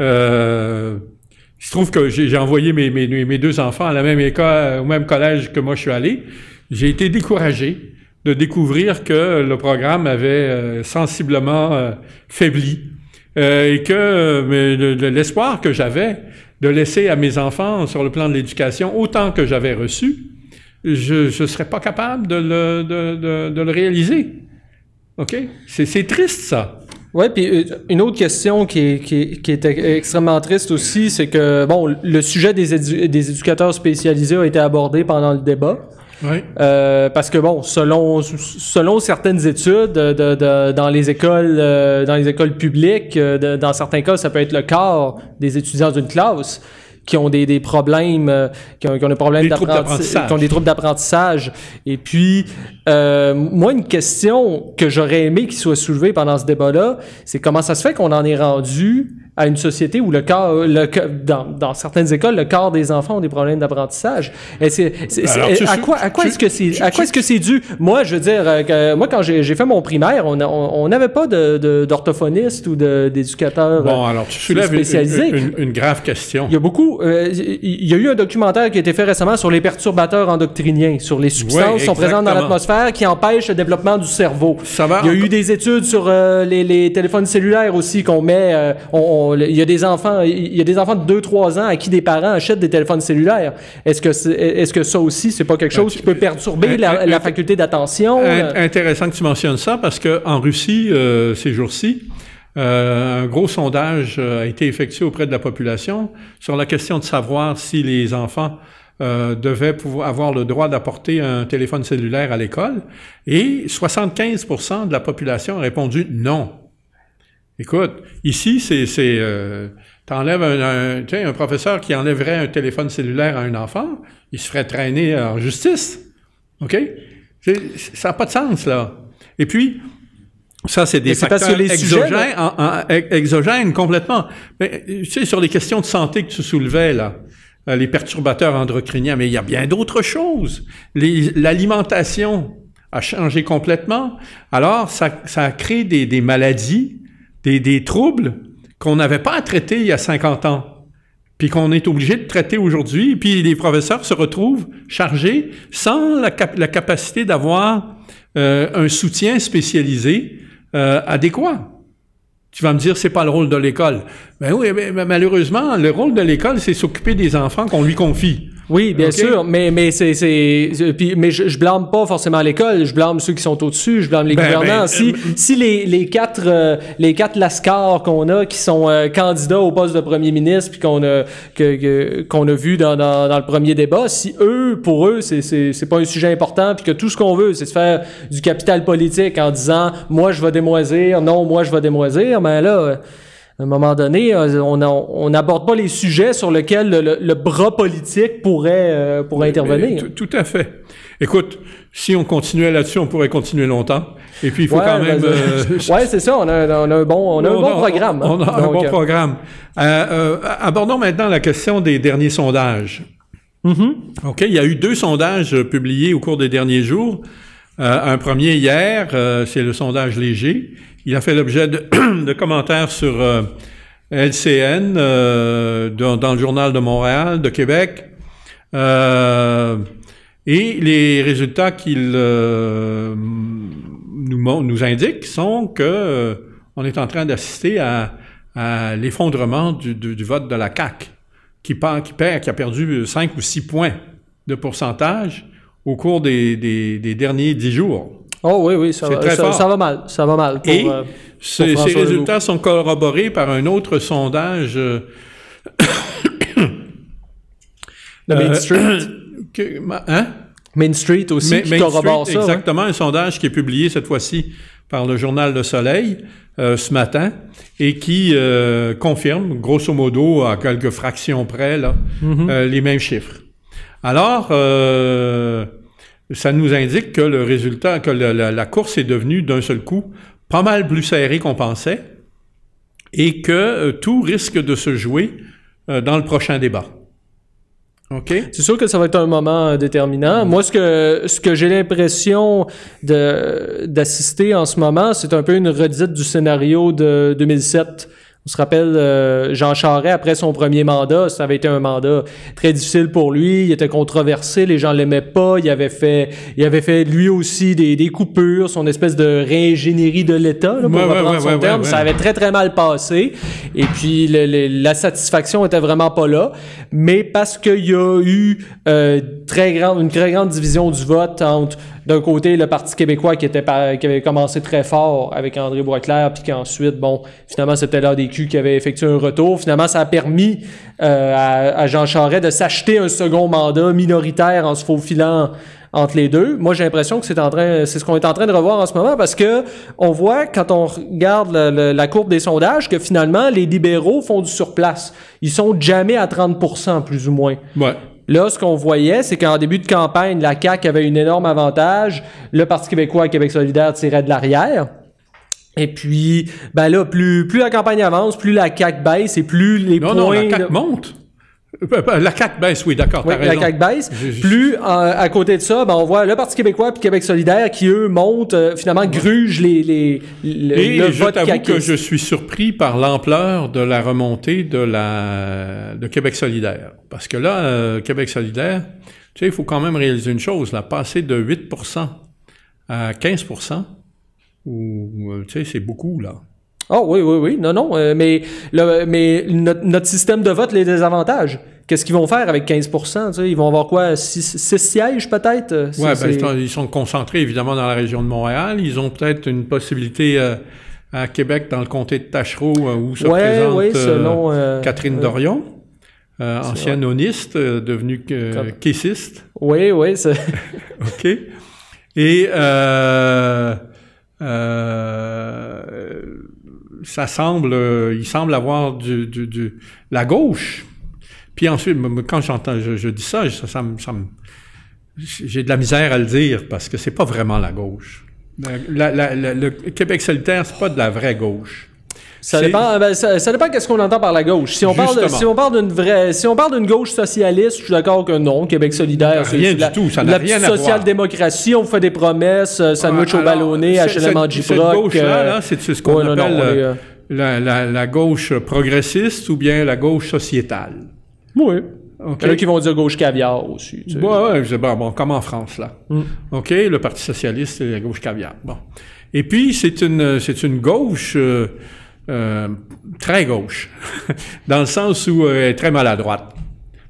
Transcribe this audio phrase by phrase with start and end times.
[0.00, 0.98] euh,
[1.60, 4.80] il se trouve que j'ai envoyé mes, mes, mes, deux enfants à la même école,
[4.80, 6.24] au même collège que moi je suis allé.
[6.70, 7.95] J'ai été découragé
[8.26, 11.92] de découvrir que le programme avait euh, sensiblement euh,
[12.28, 12.80] faibli
[13.38, 16.16] euh, et que l'espoir que j'avais
[16.60, 20.24] de laisser à mes enfants sur le plan de l'éducation autant que j'avais reçu,
[20.82, 24.26] je ne serais pas capable de le, de, de, le réaliser.
[25.18, 25.36] OK?
[25.68, 26.80] C'est triste, ça.
[27.14, 32.22] Oui, puis une autre question qui est, qui, extrêmement triste aussi, c'est que, bon, le
[32.22, 35.88] sujet des, des éducateurs spécialisés a été abordé pendant le débat.
[36.22, 36.42] Oui.
[36.60, 42.16] Euh, parce que bon, selon selon certaines études de, de, dans les écoles euh, dans
[42.16, 46.08] les écoles publiques, euh, dans certains cas, ça peut être le quart des étudiants d'une
[46.08, 46.62] classe
[47.06, 48.48] qui ont des, des problèmes, euh,
[48.80, 51.52] qui, ont, qui, ont, des problèmes d'apprentissage, qui ont des troubles d'apprentissage.
[51.86, 52.46] Et puis,
[52.88, 57.62] euh, moi, une question que j'aurais aimé qu'il soit soulevée pendant ce débat-là, c'est comment
[57.62, 60.88] ça se fait qu'on en est rendu à une société où le corps, le,
[61.24, 64.32] dans, dans certaines écoles, le corps des enfants ont des problèmes d'apprentissage.
[64.60, 64.92] Et c'est,
[65.68, 67.62] à quoi, à quoi est-ce que c'est, à quoi est-ce que c'est dû?
[67.78, 71.26] Moi, je veux dire, euh, que, moi, quand j'ai, fait mon primaire, on n'avait pas
[71.26, 75.28] de, d'orthophoniste ou d'éducateur Bon, alors, tu soulèves spécialisé.
[75.28, 76.46] Une, une, grave question.
[76.48, 79.04] Il y a beaucoup, euh, il y a eu un documentaire qui a été fait
[79.04, 83.48] récemment sur les perturbateurs endocriniens, sur les substances qui sont présentes dans l'atmosphère qui empêchent
[83.48, 84.56] le développement du cerveau.
[84.64, 88.02] Ça va il y a eu des études sur euh, les, les, téléphones cellulaires aussi
[88.02, 91.58] qu'on met, on il y a des enfants, il y a des enfants de 2-3
[91.58, 93.54] ans à qui des parents achètent des téléphones cellulaires.
[93.84, 97.20] Est-ce que, est, ce que ça aussi, c'est pas quelque chose qui peut perturber la,
[97.20, 98.20] faculté d'attention?
[98.54, 102.04] Intéressant que tu mentionnes ça parce que en Russie, euh, ces jours-ci,
[102.56, 106.10] euh, un gros sondage euh, a été effectué auprès de la population
[106.40, 108.58] sur la question de savoir si les enfants
[108.98, 112.80] devaient pouvoir avoir le droit d'apporter un téléphone cellulaire à l'école
[113.26, 116.50] et 75% de la population a répondu non.
[117.58, 119.68] Écoute, ici, c'est, c'est, euh,
[120.04, 124.48] t'enlèves un, un, un professeur qui enlèverait un téléphone cellulaire à un enfant, il se
[124.48, 126.00] ferait traîner en justice.
[126.60, 126.76] OK?
[127.94, 128.96] ça n'a pas de sens, là.
[129.38, 129.80] Et puis,
[130.64, 132.34] ça, c'est des facteurs exogènes,
[132.88, 134.26] exogènes complètement.
[134.58, 137.16] Mais, tu sais, sur les questions de santé que tu soulevais, là,
[137.68, 140.66] euh, les perturbateurs endocriniens, mais il y a bien d'autres choses.
[140.94, 142.56] l'alimentation
[142.92, 144.18] a changé complètement.
[144.52, 147.02] Alors, ça, ça a créé des, des maladies
[147.46, 148.34] des, troubles
[148.78, 150.86] qu'on n'avait pas à traiter il y a 50 ans,
[151.38, 156.30] puis qu'on est obligé de traiter aujourd'hui, puis les professeurs se retrouvent chargés sans la,
[156.30, 157.96] capacité d'avoir
[158.36, 160.40] euh, un soutien spécialisé
[160.74, 161.70] euh, adéquat.
[162.50, 164.02] Tu vas me dire, c'est pas le rôle de l'école.
[164.40, 168.48] Ben oui, mais malheureusement, le rôle de l'école, c'est s'occuper des enfants qu'on lui confie.
[168.68, 170.72] Oui, bien sûr, mais mais c'est c'est
[171.16, 174.26] mais je, je blâme pas forcément l'école, je blâme ceux qui sont au-dessus, je blâme
[174.26, 174.82] les ben, gouvernants.
[174.82, 178.88] Ben, si euh, si les, les quatre euh, les quatre lascars qu'on a qui sont
[178.88, 181.22] euh, candidats au poste de premier ministre puis qu'on a
[181.54, 185.42] que qu'on a vu dans, dans, dans le premier débat, si eux pour eux c'est
[185.42, 188.02] c'est c'est pas un sujet important puis que tout ce qu'on veut c'est de faire
[188.32, 192.60] du capital politique en disant moi je vais démoisir, non moi je vais démoisir, mais
[192.60, 193.00] ben là
[193.58, 198.42] à un moment donné, euh, on n'aborde pas les sujets sur lesquels le, bras politique
[198.42, 200.02] pourrait, euh, pourrait intervenir.
[200.14, 200.82] Tout, à fait.
[201.22, 201.58] Écoute,
[201.90, 204.04] si on continuait là-dessus, on pourrait continuer longtemps.
[204.42, 205.20] Et puis, il faut quand même...
[205.20, 206.36] Ben, euh, ouais, c'est ça.
[206.36, 208.20] On a, on a, un bon, on a un bon programme.
[208.22, 209.36] On a un bon programme.
[209.74, 213.04] abordons maintenant la question des derniers sondages.
[213.64, 213.94] Mm-hmm.
[214.28, 217.22] OK, il y a eu deux sondages publiés au cours des derniers jours.
[217.78, 219.08] Un premier hier,
[219.46, 223.42] c'est le sondage léger, il a fait l'objet de, commentaires sur, euh,
[224.10, 228.04] LCN, euh, dans, le Journal de Montréal, de Québec.
[228.74, 229.78] Euh,
[230.46, 236.34] et les résultats qu'ils euh, nous, indiquent sont que euh,
[236.76, 238.12] on est en train d'assister à,
[238.96, 241.08] l'effondrement du, vote de la CAQ,
[241.62, 243.92] qui, qui, perd, qui a perdu 5 ou 6 points
[244.46, 245.46] de pourcentage
[245.86, 248.12] au cours des, des- des derniers 10 jours.
[248.42, 249.54] Oh oui, oui, ça, va, très ça, fort.
[249.54, 250.02] ça va mal.
[250.08, 250.60] Ça va mal.
[250.62, 251.02] Pour, Et euh,
[251.40, 251.82] Ces, Legault.
[251.84, 255.00] résultats sont corroborés par un autre sondage euh,
[258.28, 258.98] le Main euh, Street.
[259.54, 260.26] que- hein?
[260.74, 262.40] Main Street aussi, Ma- qui Main corrobore Street, ça.
[262.40, 264.52] Exactement, un sondage qui est publié cette fois-ci
[264.88, 266.18] par le journal Le Soleil
[266.58, 267.32] euh, ce matin
[267.80, 272.50] et qui euh, confirme, grosso modo, à quelques fractions près, là, Mhm.
[272.50, 273.40] euh, les mêmes chiffres.
[274.02, 274.48] Alors,
[276.32, 280.12] ça nous indique que le résultat, que la, course est devenue d'un seul coup
[280.48, 282.02] pas mal plus serrée qu'on pensait
[283.12, 285.32] et que euh, tout risque de se jouer
[285.88, 286.84] euh, dans le prochain débat.
[288.10, 288.32] OK?
[288.52, 290.44] C'est sûr que ça va être un moment euh, déterminant.
[290.44, 292.66] Moi, ce que, ce que j'ai l'impression
[293.02, 298.08] d'assister en ce moment, c'est un peu une redite du scénario de 2007.
[298.48, 302.22] On se rappelle, euh, Jean Charest, après son premier mandat, ça avait été un mandat
[302.54, 303.64] très difficile pour lui.
[303.64, 305.56] Il était controversé, les gens l'aimaient pas.
[305.58, 310.22] Il avait fait, il avait fait lui aussi des, des coupures, son espèce de réingénierie
[310.22, 311.82] de l'État, pour Ouais, reprendre ouais, son ouais, terme.
[311.82, 313.32] Ça avait très très mal passé.
[313.74, 316.52] Et puis le- le- la satisfaction était vraiment pas là.
[316.92, 321.42] Mais parce qu'il y a eu euh, très grande, une très grande division du vote
[321.42, 326.32] entre d'un côté le Parti québécois qui était avait commencé très fort avec André Boisclair,
[326.32, 329.60] puis qu'ensuite, bon, finalement c'était l'ADQ qui avait effectué un retour.
[329.60, 330.60] Finalement, ça a permis
[331.02, 335.50] euh, à, Jean Charest de s'acheter un second mandat minoritaire en se faufilant
[335.92, 336.56] entre les deux.
[336.58, 338.78] Moi, j'ai l'impression que c'est en train, c'est ce qu'on est en train de revoir
[338.80, 339.64] en ce moment parce que
[339.98, 344.42] on voit quand on regarde le- la courbe des sondages que finalement les libéraux font
[344.42, 345.12] du surplace.
[345.42, 347.54] Ils sont jamais à 30% plus ou moins.
[347.76, 347.94] Ouais.
[348.28, 352.24] Là, ce qu'on voyait, c'est qu'en début de campagne, la CAQ avait un énorme avantage.
[352.52, 354.88] Le Parti québécois, Québec solidaire, tirait de l'arrière.
[355.76, 359.78] Et puis, ben là, plus, plus la campagne avance, plus la CAQ baisse et plus
[359.78, 360.16] les Non, points...
[360.16, 361.14] non, la CAQ là- monte.
[361.82, 363.60] Euh, euh, La CAQ baisse, oui, d'accord, oui, la.
[363.60, 364.10] CAQ baisse.
[364.12, 367.22] Je- Plus, euh, à côté de ça, ben, on voit le Parti québécois puis Québec
[367.22, 371.78] solidaire qui, eux, montent, euh, finalement, grugent les, les, le, Et le je t'avoue que
[371.80, 376.92] je suis surpris par l'ampleur de la remontée de la de Québec solidaire.
[377.10, 378.82] Parce que là, euh, Québec solidaire,
[379.34, 381.70] tu sais, il faut quand même réaliser une chose, là, passer de 8
[382.88, 383.44] à 15
[384.64, 386.34] ou, tu sais, c'est beaucoup, là.
[386.88, 387.56] Oh oui, oui, oui.
[387.60, 387.96] Non, non.
[387.96, 391.58] euh, mais le, mais notre, notre système de vote les désavantage.
[391.88, 392.98] Qu'est-ce qu'ils vont faire avec 15 tu
[393.32, 393.48] sais?
[393.50, 394.16] Ils vont avoir quoi?
[394.16, 395.72] 6 sièges peut-être?
[395.72, 398.80] Euh, Ouais, ben, ils sont- concentrés évidemment dans la région de Montréal.
[398.80, 400.56] Ils ont peut-être une possibilité euh,
[401.12, 404.50] à Québec, dans le comté de Tachereau, où se ouais, présente ouais, selon...
[404.52, 405.62] euh, Catherine Dorion,
[406.40, 408.24] ancienne oniste, euh, devenue
[408.80, 409.44] caissiste.
[409.60, 410.14] Oui, oui.
[411.00, 411.28] OK.
[412.16, 413.74] Et euh,
[417.06, 419.74] ça semble, euh, il semble avoir du, du- du-
[420.10, 420.84] la gauche.
[421.54, 424.12] Puis ensuite, quand j'entends, je, dis ça, ça, ça ça
[425.16, 428.26] j'ai de la misère à le dire parce que c'est pas vraiment la gauche.
[428.58, 431.88] Le Québec solitaire, c'est pas de la vraie gauche.
[432.48, 434.74] Ça dépend, ben, ça, ça dépend qu'est-ce qu'on entend par la gauche.
[434.76, 437.78] Si on parle, de- si on parle d'une vraie, si on parle d'une gauche socialiste,
[437.78, 438.66] je suis d'accord que non.
[438.68, 440.78] Québec solidaire, c'est Rien du la, tout, ça la n'a rien à voir.
[440.78, 441.74] social-démocratie.
[441.74, 445.44] On fait des promesses, euh, sandwich au Alors, ballonné, c'est- HLM en cette- gauche-là, euh,
[445.46, 446.94] là, c'est ce qu'on ouais, non, non, appelle euh,
[447.30, 450.94] la, la- la gauche progressiste ou bien la gauche sociétale.
[451.56, 451.76] Oui.
[452.24, 452.38] OK?
[452.42, 454.04] Il y en a qui vont dire gauche caviar aussi.
[454.04, 454.18] tu sais.
[454.20, 455.96] Ouais, bon, bon, comme en France, là.
[456.08, 456.20] Mm.
[456.52, 458.54] OK, le Parti socialiste et la gauche caviar.
[458.62, 458.76] Bon.
[459.34, 461.66] Et puis, c'est une, c'est une gauche euh,
[462.28, 462.68] euh,
[463.20, 463.88] très gauche,
[464.68, 466.54] dans le sens où euh, elle est très maladroite.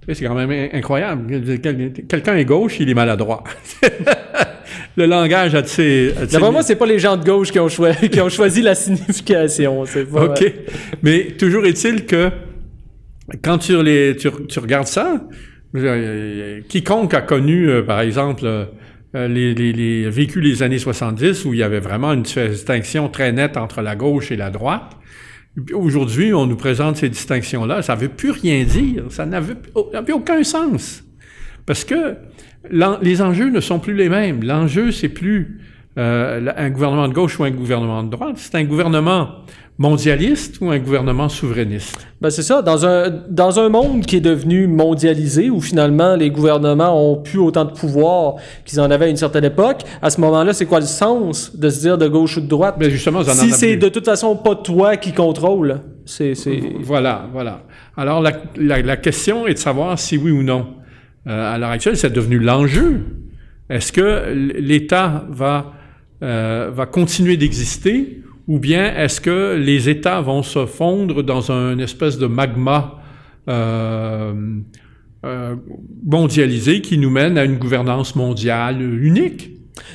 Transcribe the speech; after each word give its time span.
Tu 0.00 0.06
sais, 0.08 0.14
c'est 0.20 0.26
quand 0.26 0.34
même 0.34 0.50
in- 0.50 0.68
incroyable. 0.78 1.40
Quel- 1.62 1.92
Quelqu'un 2.08 2.36
est 2.36 2.44
gauche, 2.44 2.78
il 2.80 2.88
est 2.88 2.94
maladroit. 2.94 3.42
le 4.96 5.06
langage 5.06 5.54
a 5.54 5.62
de 5.62 5.66
ses... 5.66 6.12
D'après 6.30 6.50
moi, 6.52 6.62
c'est 6.62 6.76
pas 6.76 6.86
les 6.86 6.98
gens 6.98 7.16
de 7.16 7.24
gauche 7.24 7.50
qui 7.50 7.58
ont, 7.58 7.68
choi- 7.68 7.92
qui 8.12 8.20
ont 8.20 8.28
choisi 8.28 8.62
la 8.62 8.74
signification. 8.74 9.84
Pas, 10.12 10.24
OK. 10.26 10.52
Mais 11.02 11.32
toujours 11.38 11.64
est-il 11.66 12.06
que 12.06 12.30
quand 13.42 13.58
tu, 13.58 13.82
les, 13.82 14.16
tu, 14.16 14.28
tu 14.48 14.58
regardes 14.60 14.86
ça, 14.86 15.20
euh, 15.74 16.60
quiconque 16.68 17.12
a 17.14 17.20
connu, 17.22 17.68
euh, 17.68 17.82
par 17.82 18.00
exemple, 18.00 18.46
les, 19.14 19.54
les, 19.54 20.10
vécu 20.10 20.40
les 20.40 20.62
années 20.62 20.78
70 20.78 21.44
où 21.44 21.54
il 21.54 21.60
y 21.60 21.62
avait 21.62 21.80
vraiment 21.80 22.12
une 22.12 22.22
distinction 22.22 23.08
très 23.08 23.32
nette 23.32 23.56
entre 23.56 23.80
la 23.82 23.96
gauche 23.96 24.30
et 24.30 24.36
la 24.36 24.50
droite. 24.50 24.96
Aujourd'hui, 25.72 26.34
on 26.34 26.46
nous 26.46 26.56
présente 26.56 26.96
ces 26.96 27.08
distinctions-là. 27.08 27.80
Ça 27.80 27.96
ne 27.96 28.00
veut 28.00 28.08
plus 28.08 28.30
rien 28.30 28.64
dire. 28.64 29.04
Ça 29.08 29.24
n'avait 29.24 29.54
aucun 30.12 30.42
sens. 30.42 31.02
Parce 31.64 31.84
que 31.84 32.16
les 32.70 33.22
enjeux 33.22 33.50
ne 33.50 33.60
sont 33.60 33.78
plus 33.78 33.94
les 33.94 34.08
mêmes. 34.08 34.42
L'enjeu, 34.42 34.92
c'est 34.92 35.08
plus 35.08 35.60
euh, 35.98 36.52
un 36.56 36.70
gouvernement 36.70 37.08
de 37.08 37.14
gauche 37.14 37.38
ou 37.38 37.44
un 37.44 37.50
gouvernement 37.50 38.02
de 38.02 38.10
droite. 38.10 38.36
C'est 38.36 38.54
un 38.54 38.64
gouvernement 38.64 39.28
mondialiste 39.78 40.58
ou 40.60 40.70
un 40.70 40.78
gouvernement 40.78 41.28
souverainiste? 41.28 42.06
Ben 42.20 42.30
c'est 42.30 42.42
ça, 42.42 42.62
dans 42.62 42.86
un, 42.86 43.10
dans 43.28 43.58
un 43.60 43.68
monde 43.68 44.06
qui 44.06 44.16
est 44.16 44.20
devenu 44.20 44.66
mondialisé, 44.66 45.50
où 45.50 45.60
finalement 45.60 46.16
les 46.16 46.30
gouvernements 46.30 47.10
ont 47.10 47.16
plus 47.16 47.38
autant 47.38 47.64
de 47.64 47.72
pouvoir 47.72 48.36
qu'ils 48.64 48.80
en 48.80 48.90
avaient 48.90 49.06
à 49.06 49.08
une 49.08 49.16
certaine 49.16 49.44
époque, 49.44 49.82
à 50.00 50.10
ce 50.10 50.20
moment-là, 50.22 50.52
c'est 50.52 50.66
quoi 50.66 50.80
le 50.80 50.86
sens 50.86 51.56
de 51.56 51.68
se 51.68 51.80
dire 51.80 51.98
de 51.98 52.08
gauche 52.08 52.38
ou 52.38 52.40
de 52.40 52.46
droite? 52.46 52.76
Mais 52.78 52.90
justement, 52.90 53.22
ça 53.22 53.34
n'en 53.34 53.40
si 53.40 53.50
c'est 53.52 53.76
de 53.76 53.88
toute 53.88 54.06
façon 54.06 54.36
pas 54.36 54.54
toi 54.54 54.96
qui 54.96 55.12
contrôle. 55.12 55.80
C'est, 56.06 56.34
c'est... 56.34 56.60
Voilà, 56.80 57.26
voilà. 57.32 57.62
Alors, 57.96 58.20
la, 58.20 58.32
la, 58.56 58.80
la, 58.80 58.96
question 58.96 59.46
est 59.46 59.54
de 59.54 59.58
savoir 59.58 59.98
si 59.98 60.16
oui 60.16 60.30
ou 60.30 60.42
non. 60.42 60.66
Euh, 61.26 61.54
à 61.54 61.58
l'heure 61.58 61.70
actuelle, 61.70 61.96
c'est 61.96 62.12
devenu 62.12 62.38
l'enjeu. 62.38 63.00
Est-ce 63.68 63.92
que 63.92 64.32
l'État 64.32 65.24
va, 65.28 65.72
euh, 66.22 66.70
va 66.72 66.86
continuer 66.86 67.36
d'exister 67.36 68.22
ou 68.48 68.58
bien 68.58 68.94
est-ce 68.94 69.20
que 69.20 69.56
les 69.56 69.88
États 69.88 70.20
vont 70.20 70.42
se 70.42 70.66
fondre 70.66 71.22
dans 71.22 71.50
un 71.50 71.78
espèce 71.78 72.18
de 72.18 72.26
magma 72.26 73.00
euh, 73.48 74.32
euh, 75.24 75.56
mondialisé 76.04 76.80
qui 76.80 76.98
nous 76.98 77.10
mène 77.10 77.36
à 77.38 77.44
une 77.44 77.58
gouvernance 77.58 78.14
mondiale 78.14 78.80
unique? 78.80 79.50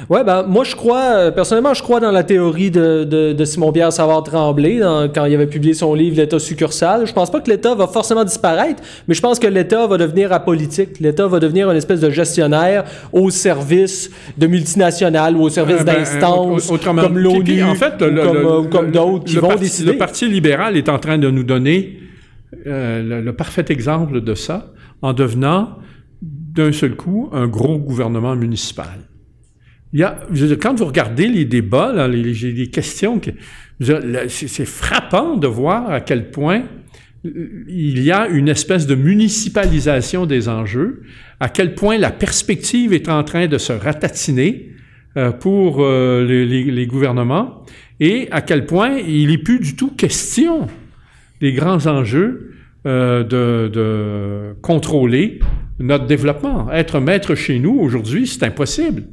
Ouais, 0.10 0.24
ben 0.24 0.44
moi 0.44 0.63
je 0.63 0.76
crois, 0.76 1.13
euh, 1.15 1.32
personnellement, 1.32 1.74
je 1.74 1.84
crois 1.84 2.00
dans 2.00 2.12
la 2.12 2.24
théorie 2.24 2.72
de, 2.72 3.04
de, 3.04 3.34
de 3.34 3.46
Simon-Pierre 3.46 3.91
Savard-Tremblay 3.91 4.80
quand 5.13 5.26
il 5.26 5.34
avait 5.34 5.48
publié 5.48 5.74
son 5.74 5.94
livre 5.94 6.17
L'État 6.17 6.39
succursal. 6.39 7.06
Je 7.06 7.13
pense 7.13 7.32
pas 7.32 7.39
que 7.39 7.50
l'État 7.50 7.76
va 7.76 7.88
forcément 7.88 8.24
disparaître, 8.24 8.82
mais 9.08 9.13
je 9.13 9.22
pense 9.22 9.39
que 9.39 9.48
l'État 9.48 9.88
va 9.88 9.98
devenir 9.98 10.32
apolitique. 10.34 11.00
L'État 11.00 11.28
va 11.28 11.39
devenir 11.39 11.70
une 11.70 11.78
espèce 11.78 12.00
de 12.00 12.10
gestionnaire 12.10 12.86
au 13.12 13.30
service 13.30 14.10
de 14.38 14.48
multinationales 14.48 15.36
ou 15.36 15.41
au 15.41 15.50
service 15.50 15.82
euh, 15.82 15.84
ben, 15.84 15.98
d'instances 15.98 16.72
comme 16.84 17.17
l'ONU 17.17 17.63
en 17.63 17.76
fait, 17.76 17.98
comme, 17.98 18.70
comme 18.70 18.91
d'autres 18.91 19.26
qui 19.26 19.38
vont 19.38 19.50
parti, 19.50 19.63
décider. 19.63 19.91
Le 19.94 19.98
Parti 19.98 20.28
libéral 20.28 20.78
est 20.78 20.89
en 20.89 21.00
train 21.00 21.17
de 21.17 21.30
nous 21.30 21.44
donner 21.44 22.00
euh, 22.67 23.02
le, 23.04 23.22
le 23.22 23.34
parfait 23.34 23.65
exemple 23.70 24.22
de 24.22 24.36
ça 24.36 24.72
en 25.02 25.13
devenant 25.13 25.78
d'un 26.22 26.72
seul 26.72 26.96
coup 26.96 27.30
un 27.34 27.48
gros 27.48 27.78
gouvernement 27.78 28.36
municipal. 28.36 29.00
Il 29.93 29.99
y 29.99 30.04
a, 30.04 30.17
quand 30.62 30.75
vous 30.75 30.86
regardez 30.86 31.27
les 31.27 31.45
débats, 31.45 32.08
les, 32.08 32.69
questions, 32.69 33.19
c'est 33.80 34.65
frappant 34.65 35.36
de 35.36 35.47
voir 35.47 35.89
à 35.89 35.99
quel 35.99 36.32
point 36.32 36.63
il 37.23 38.01
y 38.01 38.12
a 38.12 38.27
une 38.27 38.47
espèce 38.47 38.88
de 38.88 38.95
municipalisation 38.95 40.25
des 40.25 40.49
enjeux, 40.49 41.04
à 41.39 41.49
quel 41.49 41.75
point 41.75 41.97
la 41.97 42.12
perspective 42.12 42.93
est 42.93 43.10
en 43.10 43.23
train 43.23 43.47
de 43.47 43.58
se 43.58 43.73
ratatiner 43.73 44.71
euh, 45.17 45.32
pour 45.32 45.84
euh, 45.84 46.23
les, 46.25 46.63
les, 46.63 46.88
gouvernements, 46.88 47.63
et 47.99 48.27
à 48.32 48.41
quel 48.41 48.65
point 48.65 48.97
il 48.97 49.27
n'est 49.27 49.38
plus 49.38 49.60
du 49.60 49.75
tout 49.75 49.91
question 49.91 50.67
des 51.41 51.54
grands 51.54 51.86
enjeux 51.86 52.54
euh, 52.88 53.23
de, 53.23 53.67
de 53.67 54.56
contrôler 54.62 55.39
notre 55.80 56.06
développement. 56.06 56.71
Être 56.71 56.99
maître 56.99 57.36
chez 57.36 57.60
nous 57.60 57.77
aujourd'hui, 57.77 58.25
c'est 58.25 58.43
impossible. 58.43 59.04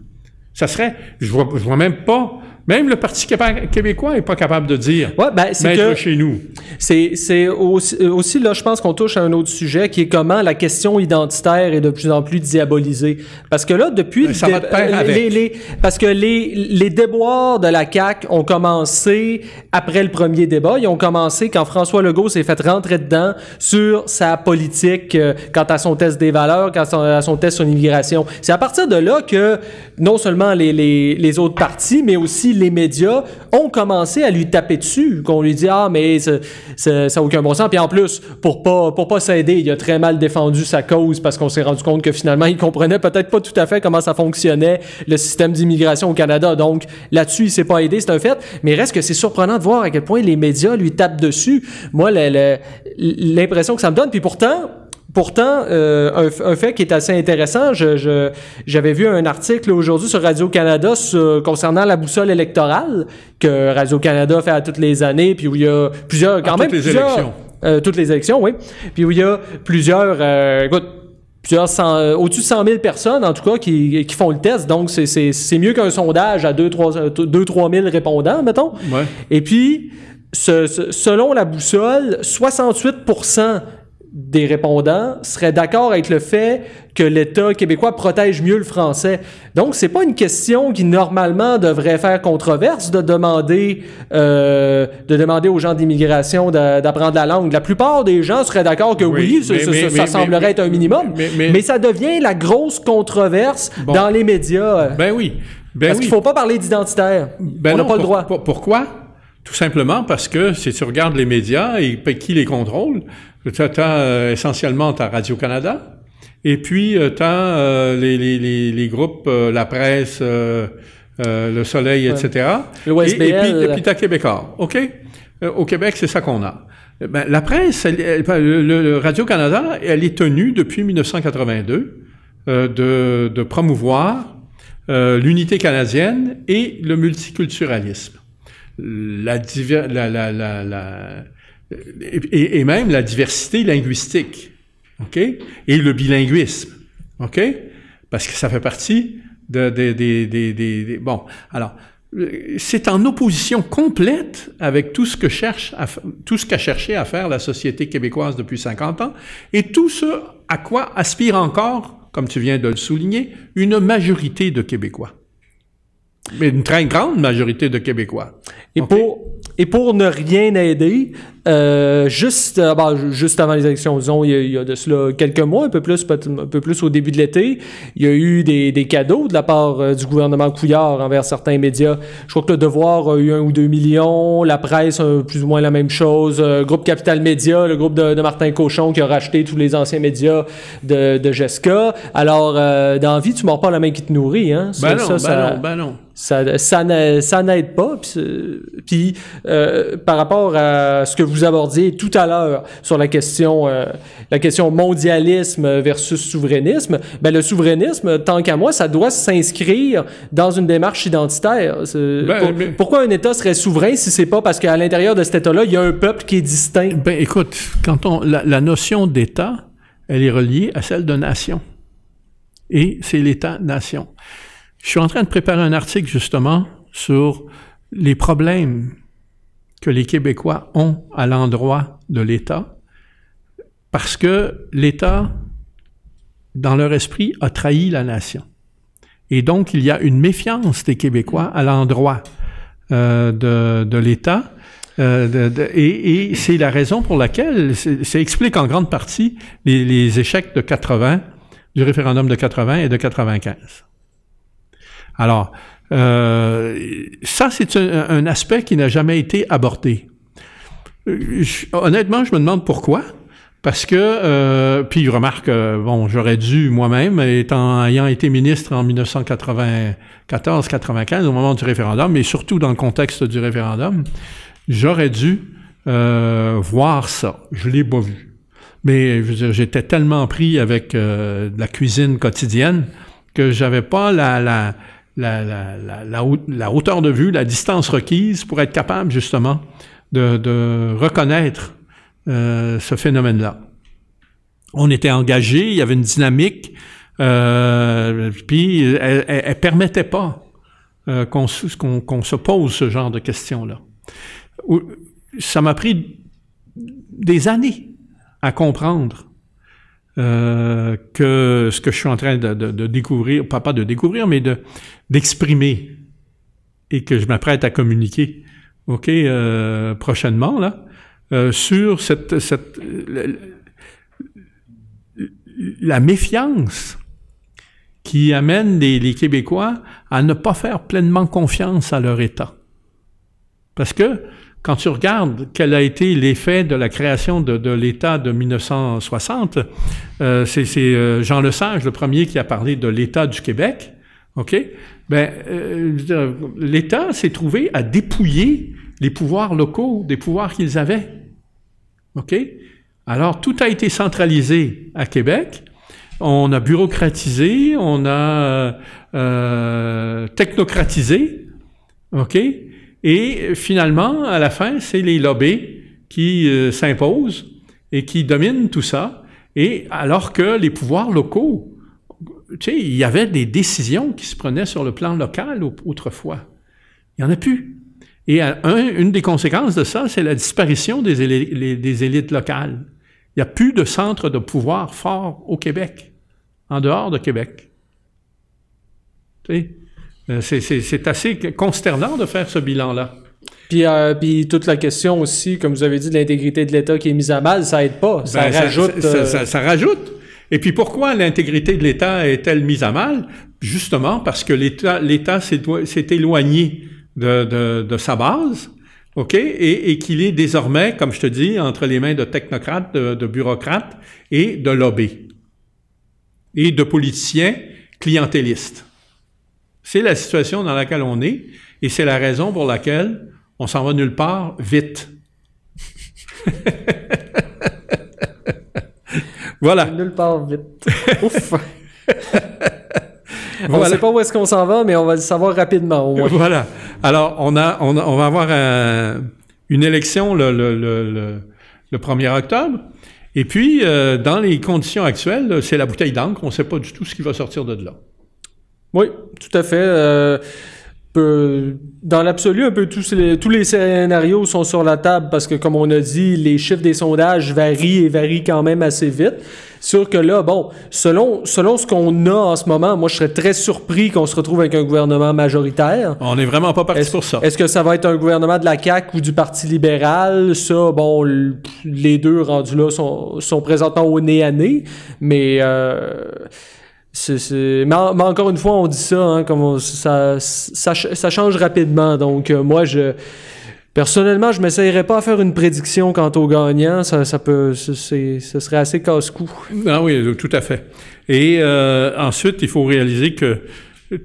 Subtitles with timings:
[0.58, 3.26] Ça serait, je vois, même pas même le Parti
[3.72, 6.38] québécois n'est pas capable de dire ouais, ben, c'est que chez nous.
[6.78, 10.08] C'est, c'est aussi, aussi, là, je pense qu'on touche à un autre sujet qui est
[10.08, 13.18] comment la question identitaire est de plus en plus diabolisée.
[13.48, 14.26] Parce que là, depuis...
[14.26, 15.16] Ben, ça va avec.
[15.16, 19.40] Les, les, parce que les, les déboires de la CAQ ont commencé
[19.72, 20.78] après le premier débat.
[20.78, 25.64] Ils ont commencé quand François Legault s'est fait rentrer dedans sur sa politique euh, quant
[25.64, 28.26] à son test des valeurs, quant à son test sur l'immigration.
[28.42, 29.58] C'est à partir de là que
[29.98, 34.50] non seulement les, les, les autres partis, mais aussi les médias ont commencé à lui
[34.50, 36.38] taper dessus, qu'on lui dit ah mais ça
[36.86, 37.68] n'a aucun bon sens.
[37.68, 41.20] Puis en plus pour pas pour pas s'aider, il a très mal défendu sa cause
[41.20, 44.00] parce qu'on s'est rendu compte que finalement il comprenait peut-être pas tout à fait comment
[44.00, 46.56] ça fonctionnait le système d'immigration au Canada.
[46.56, 48.38] Donc là-dessus il s'est pas aidé, c'est un fait.
[48.62, 51.64] Mais reste que c'est surprenant de voir à quel point les médias lui tapent dessus.
[51.92, 54.10] Moi l'impression que ça me donne.
[54.10, 54.70] Puis pourtant
[55.18, 60.22] Pourtant, euh, un, un, fait qui est assez intéressant, j'avais vu un article aujourd'hui sur
[60.22, 60.92] Radio-Canada
[61.44, 63.04] concernant la boussole électorale
[63.40, 66.56] que Radio-Canada fait à toutes les années, puis où il y a plusieurs, quand à
[66.58, 67.32] même toutes les plusieurs, élections.
[67.64, 68.52] Euh, toutes les élections, oui.
[68.94, 70.84] Puis où il y a plusieurs, euh, écoute,
[71.42, 74.68] plusieurs cent, au-dessus de 100 000 personnes, en tout cas, qui, qui font le test.
[74.68, 78.70] Donc, c'est mieux qu'un sondage à 2-3 000 répondants, mettons.
[78.92, 79.02] Ouais.
[79.32, 79.90] Et puis,
[80.32, 82.98] ce, ce, selon la boussole, 68
[84.12, 86.62] des répondants seraient d'accord avec le fait
[86.94, 89.20] que l'État québécois protège mieux le français.
[89.54, 95.48] Donc, c'est pas une question qui normalement devrait faire controverse de demander euh, de demander
[95.48, 97.52] aux gens d'immigration d'apprendre la langue.
[97.52, 100.52] La plupart des gens seraient d'accord que oui, mais, ça, mais, ça, mais, ça semblerait
[100.52, 101.14] être un minimum.
[101.36, 103.92] Mais, ça devient la grosse controverse bon.
[103.92, 104.88] dans les médias.
[104.90, 105.34] Ben oui.
[105.74, 106.06] Ben Parce oui.
[106.06, 107.28] qu'il faut pas parler d'identitaire.
[107.38, 108.22] Ben On n'a pas le droit.
[108.24, 108.86] pour, pourquoi?
[109.44, 113.02] Tout simplement parce que si tu regardes les médias et qui les contrôle,
[113.50, 116.00] tu as, euh, essentiellement ta Radio-Canada,
[116.44, 122.06] et puis euh, tu as euh, les, les, les, les, groupes, la presse, Le Soleil,
[122.06, 122.48] etc.
[122.86, 124.54] Le Et, puis, tu as Québécois.
[124.58, 124.78] OK?
[125.56, 126.66] Au Québec, c'est ça qu'on a.
[127.00, 131.98] Ben, la presse, elle- elle- le, Radio-Canada, elle est tenue depuis 1982
[132.48, 134.36] euh, de, de promouvoir
[134.90, 138.18] euh, l'unité canadienne et le multiculturalisme.
[138.78, 140.08] La, la,
[140.64, 141.24] la-
[141.70, 144.50] et, et même la diversité linguistique,
[145.00, 145.16] OK?
[145.16, 146.70] Et le bilinguisme,
[147.20, 147.40] OK?
[148.10, 151.74] Parce que ça fait partie de, de, de, de- de- bon, alors,
[152.16, 155.86] euh, c'est en opposition complète avec tout ce que cherche à
[156.24, 159.12] tout ce qu'a cherché à faire la société québécoise depuis 50 ans
[159.52, 160.06] et tout ce
[160.48, 165.14] à quoi aspire encore, comme tu viens de le souligner, une majorité de Québécois.
[166.38, 168.40] Mais une très grande majorité de Québécois.
[168.74, 171.12] Et, pour, et pour ne rien aider,
[171.48, 174.64] euh, juste, euh, bon, juste avant les élections, disons, il y, a, il y a
[174.64, 177.58] de cela quelques mois, un peu plus, un peu plus au début de l'été,
[177.96, 181.24] il y a eu des, des cadeaux de la part euh, du gouvernement Couillard envers
[181.24, 181.96] certains médias.
[182.26, 185.42] Je crois que le Devoir a eu un ou deux millions, la presse a plus
[185.42, 189.00] ou moins la même chose, groupe Capital Média, le groupe de, de Martin Cochon qui
[189.00, 190.44] a racheté tous les anciens médias
[190.82, 191.94] de, de Jessica.
[192.14, 194.70] Alors, dans la vie, tu mords pas la main qui te nourrit, hein?
[194.72, 195.92] Ça- Ben non, ça, ben ça- non, ben non.
[196.14, 197.98] ça, ça, n'a- ça n'aide pas.
[198.86, 199.14] Puis,
[199.46, 203.68] euh, par rapport à ce que vous vous abordiez tout à l'heure sur la question,
[203.68, 203.86] euh,
[204.30, 210.50] la question mondialisme versus souverainisme, ben le souverainisme, tant qu'à moi, ça doit s'inscrire dans
[210.50, 211.78] une démarche identitaire.
[211.94, 215.64] Ben, pourquoi un État serait souverain si c'est pas parce qu'à l'intérieur de cet État-là,
[215.64, 216.90] il y a un peuple qui est distinct?
[217.04, 219.68] Ben, écoute, quand on, la, la notion d'État,
[220.08, 221.60] elle est reliée à celle de nation.
[222.70, 224.08] Et c'est l'État-nation.
[224.82, 227.44] Je suis en train de préparer un article justement sur
[227.92, 228.94] les problèmes
[229.80, 232.76] que les Québécois ont à l'endroit de l'État,
[233.90, 235.32] parce que l'État,
[236.54, 238.44] dans leur esprit, a trahi la nation.
[239.30, 242.22] Et donc, il y a une méfiance des Québécois à l'endroit
[242.90, 243.32] euh,
[243.84, 244.52] de, l'État.
[244.98, 250.54] Euh, et, c'est la raison pour laquelle, ça explique en grande partie les, les, échecs
[250.54, 251.20] de 80,
[251.76, 253.56] du référendum de 80 et de 95.
[255.16, 255.52] Alors,
[255.90, 260.08] ça, c'est un, aspect qui n'a jamais été abordé.
[261.08, 263.02] Euh, honnêtement, je me demande pourquoi.
[263.62, 268.84] Parce que, euh, puis remarque, euh, bon, j'aurais dû moi-même, étant ayant été ministre en
[268.84, 274.04] 1994-95 au moment du référendum, mais surtout dans le contexte du référendum,
[274.68, 275.40] j'aurais dû
[275.88, 277.40] euh, voir ça.
[277.50, 278.36] Je l'ai pas vu.
[278.84, 282.86] Mais j'étais tellement pris avec la cuisine quotidienne
[283.34, 284.76] que j'avais pas la, la
[285.18, 289.60] la, hauteur de vue, la distance requise pour être capable justement
[290.12, 291.74] de, reconnaître
[292.28, 293.60] euh, ce phénomène-là.
[294.74, 296.74] On était engagé, il y avait une dynamique,
[297.20, 300.44] euh, puis elle, elle, permettait pas
[301.08, 303.80] euh, qu'on se pose ce genre de questions-là.
[305.38, 306.20] Ça m'a pris
[306.76, 307.90] des années
[308.42, 309.26] à comprendre
[310.18, 314.40] euh, que ce que je suis en train de, découvrir, pas, pas de découvrir, mais
[314.40, 314.58] de
[315.10, 315.96] d'exprimer
[316.90, 318.44] et que je m'apprête à communiquer,
[318.88, 320.84] ok, euh, prochainement là,
[321.32, 322.80] euh, sur cette, cette
[325.80, 326.98] la méfiance
[328.02, 332.54] qui amène les, les, Québécois à ne pas faire pleinement confiance à leur État.
[333.76, 334.24] Parce que
[334.62, 339.58] quand tu regardes quel a été l'effet de la création de, l'État de 1960,
[340.20, 343.92] euh, c'est euh, Jean Lesage, le premier, qui a parlé de l'État du Québec.
[344.36, 344.56] OK?
[345.08, 345.96] Ben, euh,
[346.58, 351.08] l'État s'est trouvé à dépouiller les pouvoirs locaux des pouvoirs qu'ils avaient.
[352.14, 352.34] OK?
[353.06, 355.62] Alors, tout a été centralisé à Québec.
[356.20, 358.76] On a bureaucratisé, on a
[360.34, 361.46] technocratisé.
[362.12, 362.36] OK?
[363.02, 365.60] Et finalement, à la fin, c'est les lobbies
[366.08, 367.46] qui euh, s'imposent
[367.92, 369.22] et qui dominent tout ça.
[369.56, 371.76] Et alors que les pouvoirs locaux,
[372.60, 376.46] tu sais, il y avait des décisions qui se prenaient sur le plan local autrefois.
[377.16, 377.76] Il n'y en a plus.
[378.26, 382.84] Et une des conséquences de ça, c'est la disparition des, des élites locales.
[383.34, 386.12] Il n'y a plus de centre de pouvoir fort au Québec,
[386.68, 387.70] en dehors de Québec.
[389.44, 389.70] Tu sais,
[390.40, 393.14] c'est assez consternant de faire ce bilan-là.
[393.68, 396.98] Puis, euh, puis toute la question aussi, comme vous avez dit, de l'intégrité de l'État
[396.98, 398.24] qui est mise à mal, ça aide pas.
[398.24, 399.00] Ça ben, rajoute.
[399.00, 400.12] Ça, ça, ça, rajoute.
[400.50, 403.28] Et puis pourquoi l'intégrité de l'État est-elle mise à mal?
[403.60, 406.84] Justement parce que l'État s'est éloigné
[407.16, 408.70] de, de, de, sa base,
[409.16, 409.34] OK?
[409.34, 413.14] Et, et qu'il est désormais, comme je te dis, entre les mains de technocrates, de,
[413.14, 413.96] de bureaucrates
[414.30, 415.28] et de lobbies.
[416.54, 417.54] Et de politiciens
[418.00, 418.87] clientélistes.
[419.90, 421.46] C'est la situation dans laquelle on est
[421.80, 425.08] et c'est la raison pour laquelle on s'en va nulle part vite.
[429.62, 429.86] voilà.
[429.86, 430.60] Nulle part vite.
[431.22, 431.54] Ouf.
[433.66, 436.12] on ne sait pas où est-ce qu'on s'en va, mais on va le savoir rapidement.
[436.12, 436.66] Voilà.
[437.02, 438.50] Alors, on, a, on, va avoir
[439.70, 441.40] une élection le, le, le,
[441.90, 442.80] le, 1er octobre.
[443.34, 446.44] Et puis, euh, dans les conditions actuelles, c'est la bouteille d'encre.
[446.44, 447.94] On ne sait pas du tout ce qui va sortir de là.
[448.94, 449.06] Oui,
[449.40, 449.76] tout à fait.
[449.76, 450.38] Euh,
[452.02, 455.54] dans l'absolu, un peu tous les, tous les scénarios sont sur la table parce que,
[455.54, 459.34] comme on a dit, les chiffres des sondages varient et varient quand même assez vite.
[459.80, 463.28] Sûr que là, bon, selon, selon ce qu'on a en ce moment, moi, je serais
[463.28, 466.16] très surpris qu'on se retrouve avec un gouvernement majoritaire.
[466.20, 467.40] On n'est vraiment pas parti pour ça.
[467.42, 470.54] Est-ce que ça va être un gouvernement de la CAQ ou du Parti libéral?
[470.56, 471.24] Ça, bon,
[471.84, 474.84] les deux rendus là sont, sont présentement au nez à nez,
[475.20, 475.58] mais...
[475.60, 476.24] Euh,
[477.28, 482.16] Mais, encore une fois, on dit ça, hein, comme ça, ça, change rapidement.
[482.16, 483.12] Donc, euh, moi, je.
[483.94, 487.02] Personnellement, je m'essayerais pas à faire une prédiction quant au gagnant.
[487.02, 489.50] Ça, ça peut, c'est, ce serait assez casse-cou.
[489.86, 490.84] Ah oui, tout à fait.
[491.28, 493.60] Et euh, ensuite, il faut réaliser que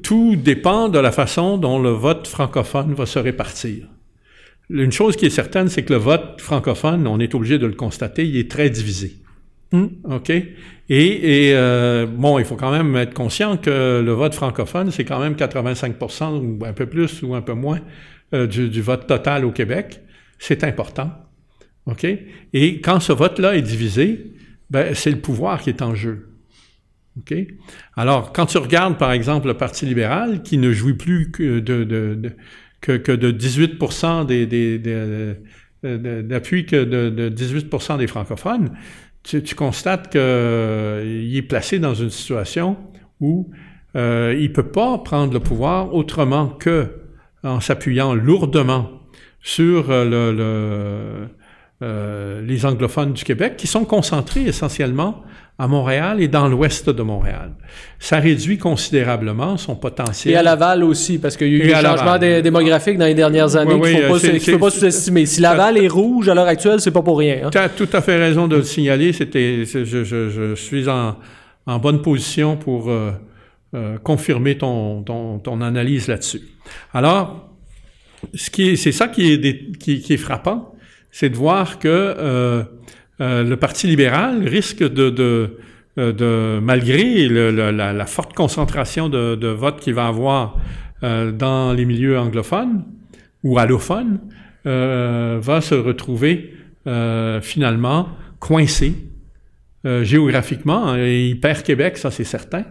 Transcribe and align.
tout 0.04 0.36
dépend 0.36 0.90
de 0.90 1.00
la 1.00 1.12
façon 1.12 1.58
dont 1.58 1.80
le 1.80 1.90
vote 1.90 2.28
francophone 2.28 2.94
va 2.94 3.06
se 3.06 3.20
répartir. 3.20 3.88
une 4.70 4.92
chose 4.92 5.16
qui 5.16 5.26
est 5.26 5.32
certaine, 5.32 5.70
c'est 5.70 5.84
que 5.84 5.94
le 5.94 6.00
vote 6.00 6.40
francophone, 6.40 7.08
on 7.08 7.20
est 7.20 7.34
obligé 7.34 7.58
de 7.58 7.66
le 7.66 7.74
constater, 7.74 8.26
il 8.26 8.38
est 8.38 8.52
très 8.52 8.70
divisé. 8.70 9.23
Hmm. 9.74 9.88
OK? 10.04 10.30
Et, 10.30 10.46
et 10.90 11.56
euh, 11.56 12.06
bon, 12.06 12.38
il 12.38 12.46
faut 12.46 12.56
quand 12.56 12.72
même 12.72 12.96
être 12.96 13.16
conscient 13.16 13.58
que 13.58 14.02
le 14.06 14.12
vote 14.12 14.36
francophone, 14.36 14.92
c'est 14.92 15.04
quand 15.04 15.20
même 15.20 15.36
85 15.36 15.96
ou 16.22 16.64
un 16.64 16.74
peu 16.74 16.86
plus 16.86 17.24
ou 17.24 17.34
un 17.34 17.42
peu 17.42 17.54
moins 17.54 17.82
euh, 18.36 18.46
du, 18.46 18.82
vote 18.82 19.08
total 19.08 19.46
au 19.46 19.52
Québec. 19.52 20.02
C'est 20.38 20.64
important. 20.64 21.12
OK? 21.88 22.06
Et 22.54 22.82
quand 22.82 23.00
ce 23.00 23.14
vote-là 23.14 23.56
est 23.56 23.64
divisé, 23.64 24.34
ben, 24.70 24.94
c'est 24.94 25.10
le 25.10 25.20
pouvoir 25.20 25.60
qui 25.60 25.72
est 25.72 25.82
en 25.82 25.96
jeu. 25.96 26.30
OK? 27.18 27.34
Alors, 27.96 28.32
quand 28.32 28.46
tu 28.46 28.60
regardes, 28.60 29.00
par 29.00 29.12
exemple, 29.12 29.48
le 29.48 29.56
Parti 29.56 29.88
libéral, 29.88 30.44
qui 30.44 30.60
ne 30.60 30.72
jouit 30.72 30.94
plus 30.94 31.32
que 31.32 31.60
de, 31.60 32.36
que, 32.80 33.12
de 33.12 33.32
18 33.32 33.80
des, 34.28 34.46
des, 34.46 34.78
des 34.78 35.34
d'appui 35.84 36.66
que 36.66 36.84
de, 36.84 37.10
de 37.10 37.30
18% 37.30 37.98
des 37.98 38.08
francophones, 38.08 38.72
tu, 39.24 39.56
constates 39.56 40.10
qu'il 40.12 40.20
euh, 40.22 41.36
est 41.36 41.42
placé 41.42 41.80
dans 41.80 41.94
une 41.94 42.10
situation 42.10 42.78
où 43.22 43.50
euh, 43.96 44.36
il 44.38 44.52
peut 44.52 44.68
pas 44.68 44.98
prendre 44.98 45.34
le 45.34 45.40
pouvoir 45.40 45.94
autrement 45.94 46.48
que 46.48 47.00
en 47.44 47.60
s'appuyant 47.60 48.14
lourdement 48.14 48.90
sur 49.42 49.88
euh, 49.90 51.28
les 52.42 52.66
anglophones 52.66 53.14
du 53.14 53.24
Québec, 53.24 53.58
qui 53.58 53.68
sont 53.68 53.86
concentrés 53.86 54.44
essentiellement 54.44 55.24
à 55.60 55.68
Montréal 55.68 56.20
et 56.20 56.28
dans 56.28 56.48
l'ouest 56.48 56.90
de 56.90 57.04
Montréal. 57.04 57.52
Ça 58.00 58.20
réduit 58.20 58.58
considérablement 58.58 59.56
son 59.58 59.76
potentiel. 59.76 60.34
Et 60.34 60.38
à 60.38 60.44
Laval 60.44 60.84
aussi, 60.84 61.20
parce 61.20 61.38
qu'il 61.38 61.48
y 61.50 61.62
a 61.62 61.66
eu 61.66 61.68
des 61.68 61.76
changements 61.76 62.18
démographiques 62.18 62.98
dans 62.98 63.06
les 63.06 63.14
dernières 63.14 63.56
années 63.56 63.80
qu'il 63.80 64.34
ne 64.34 64.40
faut, 64.40 64.60
pas 64.60 64.72
sous-estimer. 64.72 65.26
Si 65.26 65.42
Laval 65.42 65.78
est 65.78 65.88
rouge 65.88 66.28
à 66.28 66.34
l'heure 66.34 66.48
actuelle, 66.48 66.82
c'est 66.82 66.92
pas 66.92 67.04
pour 67.04 67.20
rien. 67.20 67.42
Hein? 67.46 67.50
Tu 67.52 67.58
as 67.58 67.70
tout 67.70 67.90
à 67.94 68.02
fait 68.02 68.18
raison 68.18 68.48
de 68.48 68.58
le 68.58 68.64
signaler. 68.64 69.14
C'était, 69.14 69.64
je, 69.66 69.86
je, 69.86 70.04
je, 70.04 70.56
suis 70.56 70.90
en, 70.90 71.18
en, 71.68 71.80
bonne 71.80 72.02
position 72.02 72.58
pour 72.58 72.90
euh, 72.90 73.12
euh, 73.76 73.98
confirmer 74.00 74.58
ton, 74.58 75.04
ton, 75.04 75.38
ton 75.38 75.62
analyse 75.62 76.08
là-dessus. 76.08 76.42
Alors, 76.94 77.50
ce 78.34 78.50
qui 78.50 78.70
est, 78.70 78.76
c'est 78.76 78.92
ça 78.92 79.08
qui 79.08 79.34
est, 79.34 79.78
qui, 79.78 80.02
qui 80.02 80.14
est 80.14 80.18
frappant, 80.18 80.74
c'est 81.12 81.30
de 81.30 81.36
voir 81.36 81.78
que 81.78 81.88
euh, 81.88 82.64
euh, 83.24 83.44
le 83.44 83.56
Parti 83.56 83.88
libéral 83.88 84.46
risque 84.46 84.84
de, 84.84 85.58
euh, 85.98 86.62
malgré 86.62 87.30
la, 87.30 88.06
forte 88.06 88.34
concentration 88.34 89.08
de, 89.08 89.48
votes 89.48 89.80
qu'il 89.80 89.94
va 89.94 90.08
avoir 90.08 90.58
euh, 91.04 91.32
dans 91.32 91.74
les 91.74 91.86
milieux 91.86 92.20
anglophones 92.20 92.84
ou 93.44 93.58
allophones, 93.60 94.20
va 94.66 95.62
se 95.62 95.76
retrouver 95.76 96.54
finalement 97.42 98.10
coincé 98.40 98.94
géographiquement. 99.86 100.96
Et 100.96 101.28
il 101.28 101.40
perd 101.40 101.64
Québec, 101.64 101.98
ça 101.98 102.12
c'est 102.12 102.24
certain. 102.24 102.64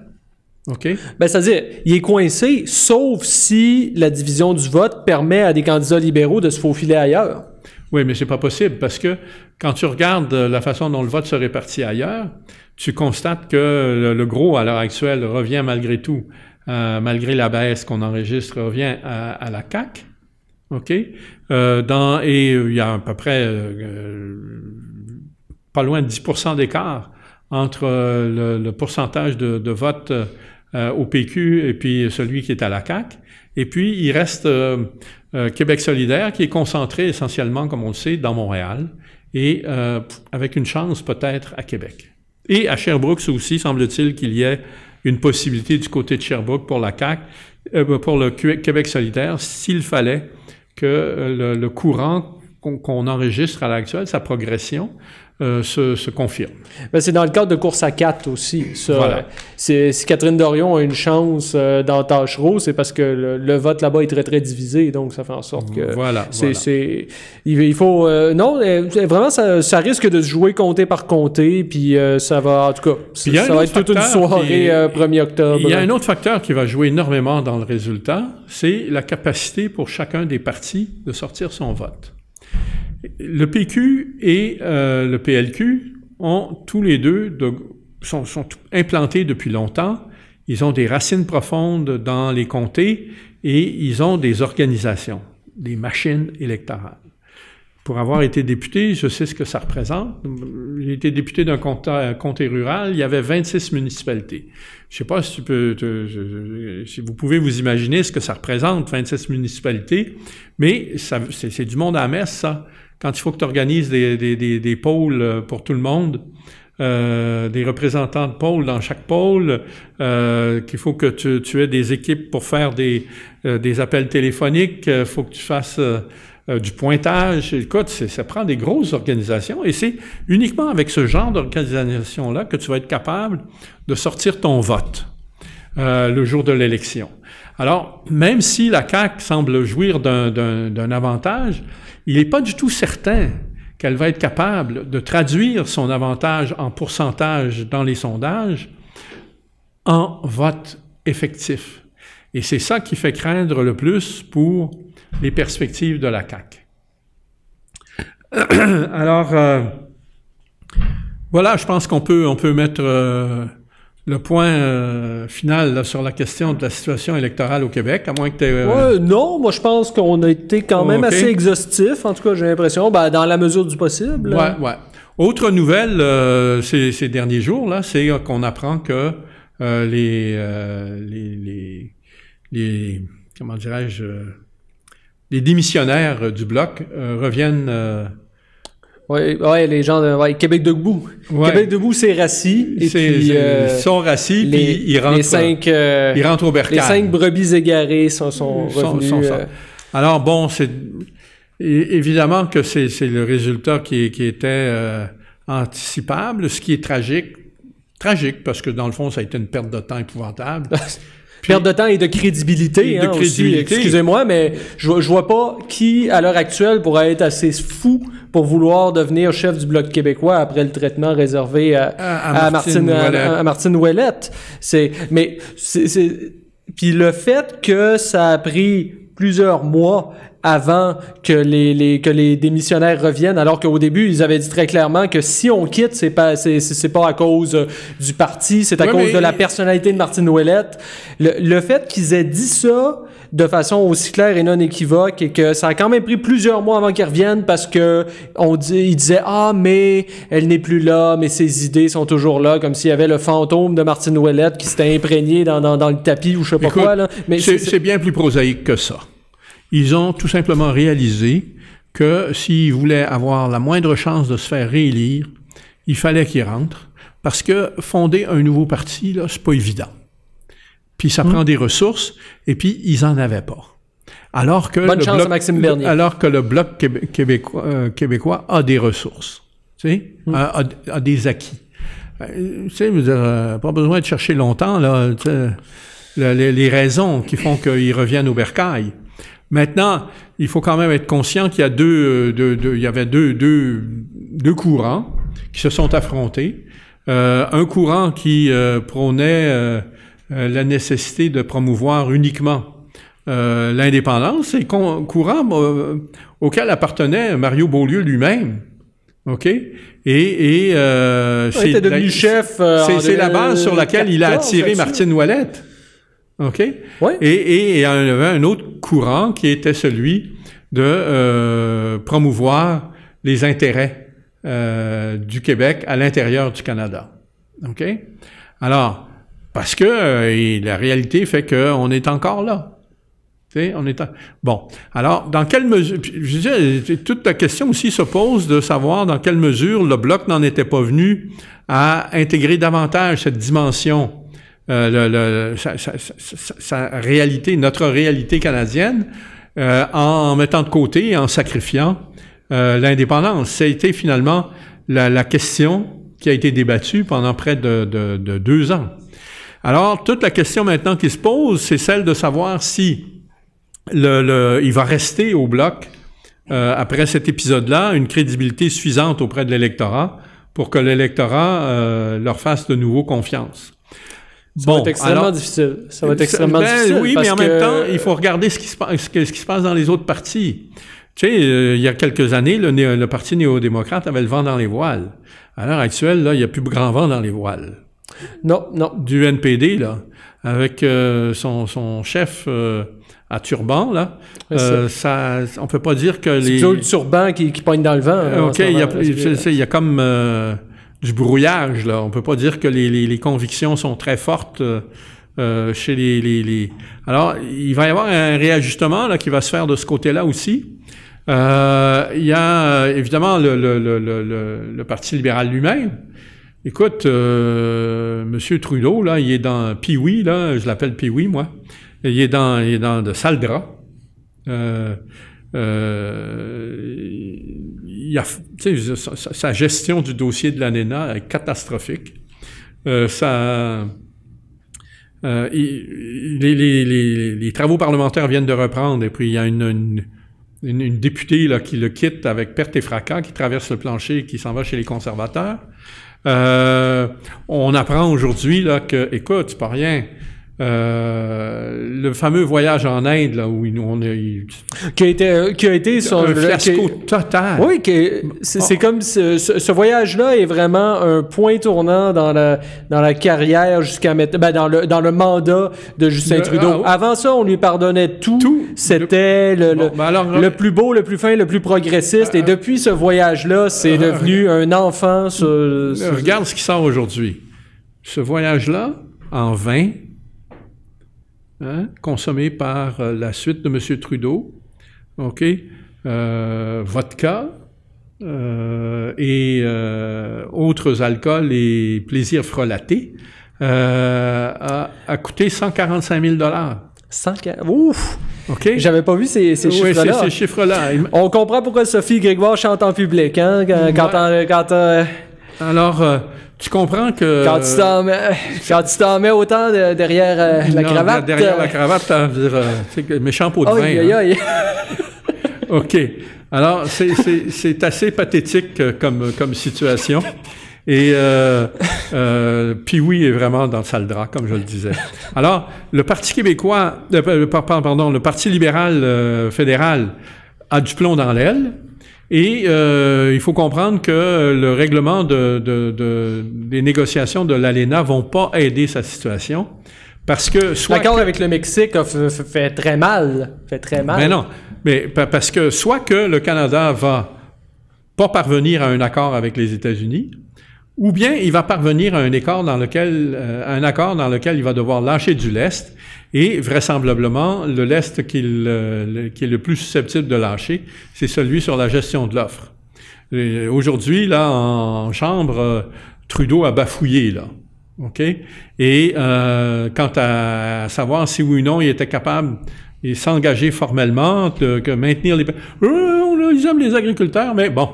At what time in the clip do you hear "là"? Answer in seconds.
165.75-165.85, 177.69-177.83, 250.81-251.17, 252.41-252.59, 256.97-257.09, 269.13-269.27, 284.79-285.11, 332.43-332.79, 386.23-386.35, 389.79-389.99, 393.93-394.19, 401.85-402.03, 409.09-409.19, 419.03-419.19, 420.23-420.57, 441.47-441.61, 453.35-453.49, 564.27-564.51, 567.31-567.45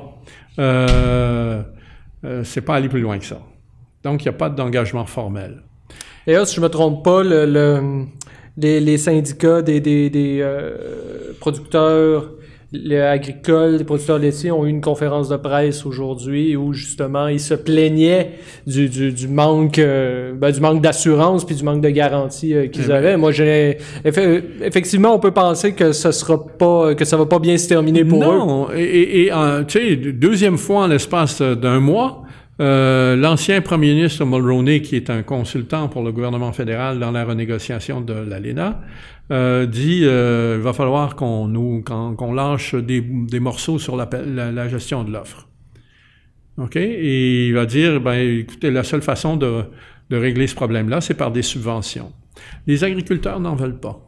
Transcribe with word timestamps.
euh, 0.59 1.63
euh, 2.25 2.45
c'est 2.45 2.61
pas 2.61 2.75
aller 2.77 2.89
plus 2.89 3.01
loin 3.01 3.19
que 3.19 3.25
ça. 3.25 3.41
Donc, 4.05 4.23
il 4.25 4.29
n'y 4.29 4.35
a 4.35 4.39
pas 4.39 4.51
d'engagement 4.51 5.07
formel. 5.07 5.63
D'ailleurs, 6.27 6.47
si 6.47 6.57
je 6.57 6.61
me 6.61 6.69
trompe 6.69 7.05
pas, 7.05 7.23
le, 7.23 7.47
le- 7.47 8.05
les, 8.57 8.99
syndicats 8.99 9.63
des, 9.63 10.41
euh, 10.43 11.33
producteurs 11.41 12.33
les 12.71 12.99
agricoles, 13.01 13.77
les 13.79 13.85
producteurs 13.85 14.19
laitiers 14.19 14.51
ont 14.53 14.67
eu 14.67 14.69
une 14.69 14.83
conférence 14.83 15.31
de 15.31 15.37
presse 15.37 15.87
aujourd'hui 15.87 16.55
où 16.55 16.75
justement 16.75 17.27
ils 17.29 17.41
se 17.41 17.55
plaignaient 17.55 18.33
du, 18.67 18.91
du, 18.91 19.11
du 19.13 19.27
manque 19.27 19.79
euh, 19.79 20.35
ben, 20.35 20.51
du 20.51 20.61
manque 20.61 20.83
d'assurance 20.83 21.47
puis 21.47 21.55
du 21.57 21.65
manque 21.65 21.81
de 21.81 21.89
garantie 21.89 22.55
euh, 22.55 22.67
qu'ils 22.67 22.85
Eh 22.85 22.89
ben. 22.89 22.95
avaient. 22.97 23.17
Moi, 23.17 23.33
j'ai 23.33 23.79
effe- 24.05 24.43
effectivement, 24.63 25.15
on 25.15 25.19
peut 25.19 25.31
penser 25.31 25.73
que 25.73 25.93
ce 25.93 26.13
sera 26.13 26.47
pas 26.47 26.95
que 26.95 27.07
ça 27.07 27.17
va 27.17 27.25
pas 27.25 27.39
bien 27.39 27.57
se 27.57 27.69
terminer 27.69 28.05
pour 28.05 28.23
eux. 28.23 28.27
non, 28.27 28.69
et, 28.77 29.27
et, 29.29 29.33
tu 29.67 29.79
sais, 29.79 29.97
deuxième 29.97 30.59
fois 30.59 30.83
en 30.83 30.87
l'espace 30.89 31.41
d'un 31.41 31.81
mois, 31.81 32.23
euh, 32.61 33.17
l'ancien 33.17 33.61
premier 33.63 33.95
ministre 33.95 34.25
Mulroney, 34.27 34.83
qui 34.83 34.97
est 34.97 35.09
un 35.11 35.23
consultant 35.23 35.89
pour 35.89 36.03
le 36.03 36.13
gouvernement 36.13 36.53
fédéral 36.53 36.99
dans 36.99 37.13
la 37.13 37.25
renégociation 37.25 38.01
de 38.03 38.13
l'ALENA, 38.13 38.81
euh, 39.31 39.67
dit 39.67 40.01
euh, 40.05 40.57
il 40.59 40.63
va 40.63 40.73
falloir 40.73 41.17
qu'on 41.17 41.49
nous 41.49 41.83
qu'on, 41.83 42.33
lâche 42.33 42.75
des, 42.75 43.01
des 43.01 43.41
morceaux 43.41 43.79
sur 43.79 43.97
la, 43.97 44.09
la, 44.27 44.53
la 44.53 44.69
gestion 44.69 45.05
de 45.05 45.13
l'offre. 45.13 45.49
OK? 46.57 46.77
Et 46.77 47.49
il 47.49 47.55
va 47.55 47.67
dire, 47.67 48.01
ben, 48.01 48.15
écoutez, 48.15 48.71
la 48.71 48.83
seule 48.83 49.03
façon 49.03 49.37
de, 49.37 49.65
de 50.11 50.17
régler 50.17 50.47
ce 50.47 50.55
problème-là, 50.55 51.01
c'est 51.01 51.15
par 51.15 51.31
des 51.31 51.43
subventions. 51.43 52.13
Les 52.67 52.85
agriculteurs 52.85 53.41
n'en 53.41 53.55
veulent 53.55 53.81
pas. 53.81 54.01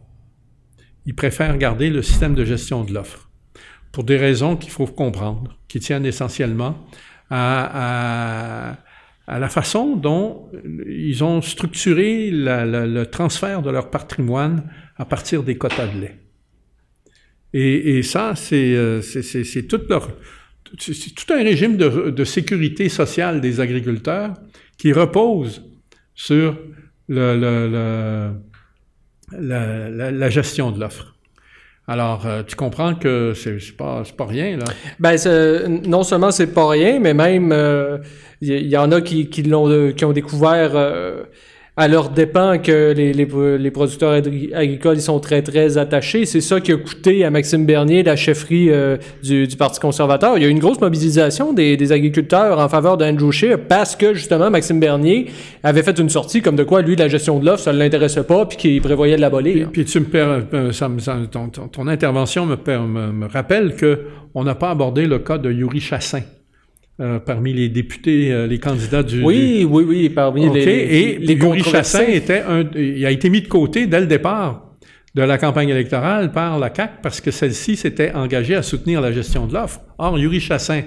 Ils 1.06 1.14
préfèrent 1.14 1.56
garder 1.58 1.90
le 1.90 2.02
système 2.02 2.34
de 2.34 2.44
gestion 2.44 2.84
de 2.84 2.92
l'offre 2.92 3.30
pour 3.92 4.04
des 4.04 4.16
raisons 4.16 4.56
qu'il 4.56 4.70
faut 4.70 4.86
comprendre, 4.86 5.56
qui 5.68 5.80
tiennent 5.80 6.06
essentiellement 6.06 6.76
à, 7.30 8.70
à, 8.70 8.76
à 9.30 9.38
la 9.38 9.48
façon 9.48 9.94
dont 9.94 10.50
ils 10.88 11.22
ont 11.22 11.40
structuré 11.40 12.30
le 12.32 13.04
transfert 13.04 13.62
de 13.62 13.70
leur 13.70 13.88
patrimoine 13.88 14.64
à 14.96 15.04
partir 15.04 15.44
des 15.44 15.56
quotas 15.56 15.86
de 15.86 16.00
lait. 16.00 16.16
Et, 17.52 18.02
ça, 18.02 18.34
c'est 18.34 18.74
euh, 18.74 19.00
c'est- 19.02 19.68
tout 19.68 19.82
un 19.92 21.42
régime 21.44 21.76
de, 21.76 22.24
sécurité 22.24 22.88
sociale 22.88 23.40
des 23.40 23.60
agriculteurs 23.60 24.34
qui 24.76 24.92
repose 24.92 25.62
sur 26.14 26.58
la 27.08 28.32
gestion 30.28 30.72
de 30.72 30.80
l'offre. 30.80 31.14
Alors, 31.86 32.26
euh, 32.26 32.42
tu 32.46 32.56
comprends 32.56 32.94
que 32.94 33.32
c'est 33.34 33.76
pas, 33.76 34.02
pas 34.16 34.26
rien, 34.26 34.56
là. 34.56 34.64
Ben, 35.00 35.16
non 35.86 36.02
seulement 36.02 36.30
c'est 36.30 36.54
pas 36.54 36.68
rien, 36.68 37.00
mais 37.00 37.14
même 37.14 37.50
euh, 37.52 37.98
il 38.40 38.48
y, 38.48 38.68
y 38.68 38.76
en 38.76 38.92
a 38.92 39.00
qui, 39.00 39.42
l'ont 39.42 39.68
euh, 39.68 39.92
ont 40.04 40.12
découvert 40.12 40.72
euh, 40.74 41.24
à 41.80 41.88
leur 41.88 42.10
dépens 42.10 42.58
que 42.58 42.92
les, 42.92 43.14
les, 43.14 43.26
les 43.58 43.70
producteurs 43.70 44.12
agri- 44.12 44.52
agricoles 44.54 44.96
ils 44.98 45.02
sont 45.02 45.18
très 45.18 45.40
très 45.40 45.78
attachés. 45.78 46.26
C'est 46.26 46.42
ça 46.42 46.60
qui 46.60 46.72
a 46.72 46.76
coûté 46.76 47.24
à 47.24 47.30
Maxime 47.30 47.64
Bernier 47.64 48.02
la 48.02 48.16
chefferie 48.16 48.68
euh, 48.70 48.98
du, 49.22 49.46
du 49.46 49.56
Parti 49.56 49.80
conservateur. 49.80 50.36
Il 50.36 50.42
y 50.42 50.44
a 50.44 50.48
eu 50.48 50.50
une 50.50 50.58
grosse 50.58 50.80
mobilisation 50.80 51.54
des, 51.54 51.78
des 51.78 51.90
agriculteurs 51.92 52.58
en 52.58 52.68
faveur 52.68 52.98
d'Andrew 52.98 53.32
Scheer 53.32 53.56
parce 53.66 53.96
que 53.96 54.12
justement 54.12 54.50
Maxime 54.50 54.78
Bernier 54.78 55.30
avait 55.62 55.82
fait 55.82 55.98
une 55.98 56.10
sortie 56.10 56.42
comme 56.42 56.56
de 56.56 56.64
quoi 56.64 56.82
lui 56.82 56.96
la 56.96 57.08
gestion 57.08 57.38
de 57.38 57.46
l'offre 57.46 57.62
ça 57.64 57.72
ne 57.72 57.78
l'intéressait 57.78 58.24
pas 58.24 58.44
puis 58.44 58.58
qu'il 58.58 58.82
prévoyait 58.82 59.16
de 59.16 59.22
l'abolir. 59.22 59.68
Puis 59.72 59.86
tu 59.86 60.00
me 60.00 60.04
per- 60.04 60.40
euh, 60.52 60.72
ça 60.72 60.90
ça- 60.98 61.16
ton, 61.32 61.48
ton- 61.48 61.86
intervention 61.88 62.44
me, 62.44 62.56
me, 62.56 63.10
me 63.12 63.26
rappelle 63.26 63.74
que 63.74 64.00
on 64.34 64.44
n'a 64.44 64.54
pas 64.54 64.68
abordé 64.70 65.06
le 65.06 65.18
cas 65.18 65.38
de 65.38 65.50
Yuri 65.50 65.80
Chassin 65.80 66.20
euh, 67.00 67.18
parmi 67.18 67.52
les 67.52 67.68
députés, 67.68 68.30
euh, 68.32 68.46
les 68.46 68.58
candidats 68.58 69.02
du. 69.02 69.22
Oui, 69.22 69.66
oui, 69.68 69.84
oui, 69.88 70.08
parmi 70.10 70.48
les, 70.52 70.64
les, 70.64 70.72
Et 70.72 71.18
les 71.18 71.34
Yuri 71.34 71.62
Chassin 71.62 72.04
était 72.06 72.42
un, 72.46 72.64
il 72.76 73.04
a 73.06 73.10
été 73.10 73.30
mis 73.30 73.40
de 73.40 73.48
côté 73.48 73.86
dès 73.86 74.00
le 74.00 74.06
départ 74.06 74.66
de 75.14 75.22
la 75.22 75.38
campagne 75.38 75.70
électorale 75.70 76.30
par 76.32 76.58
la 76.58 76.70
CAC 76.70 77.02
parce 77.02 77.20
que 77.20 77.30
celle-ci 77.30 77.76
s'était 77.76 78.12
engagée 78.12 78.54
à 78.54 78.62
soutenir 78.62 79.00
la 79.00 79.12
gestion 79.12 79.46
de 79.46 79.54
l'offre. 79.54 79.80
Or, 79.98 80.18
Yuri 80.18 80.40
Chassin, 80.40 80.82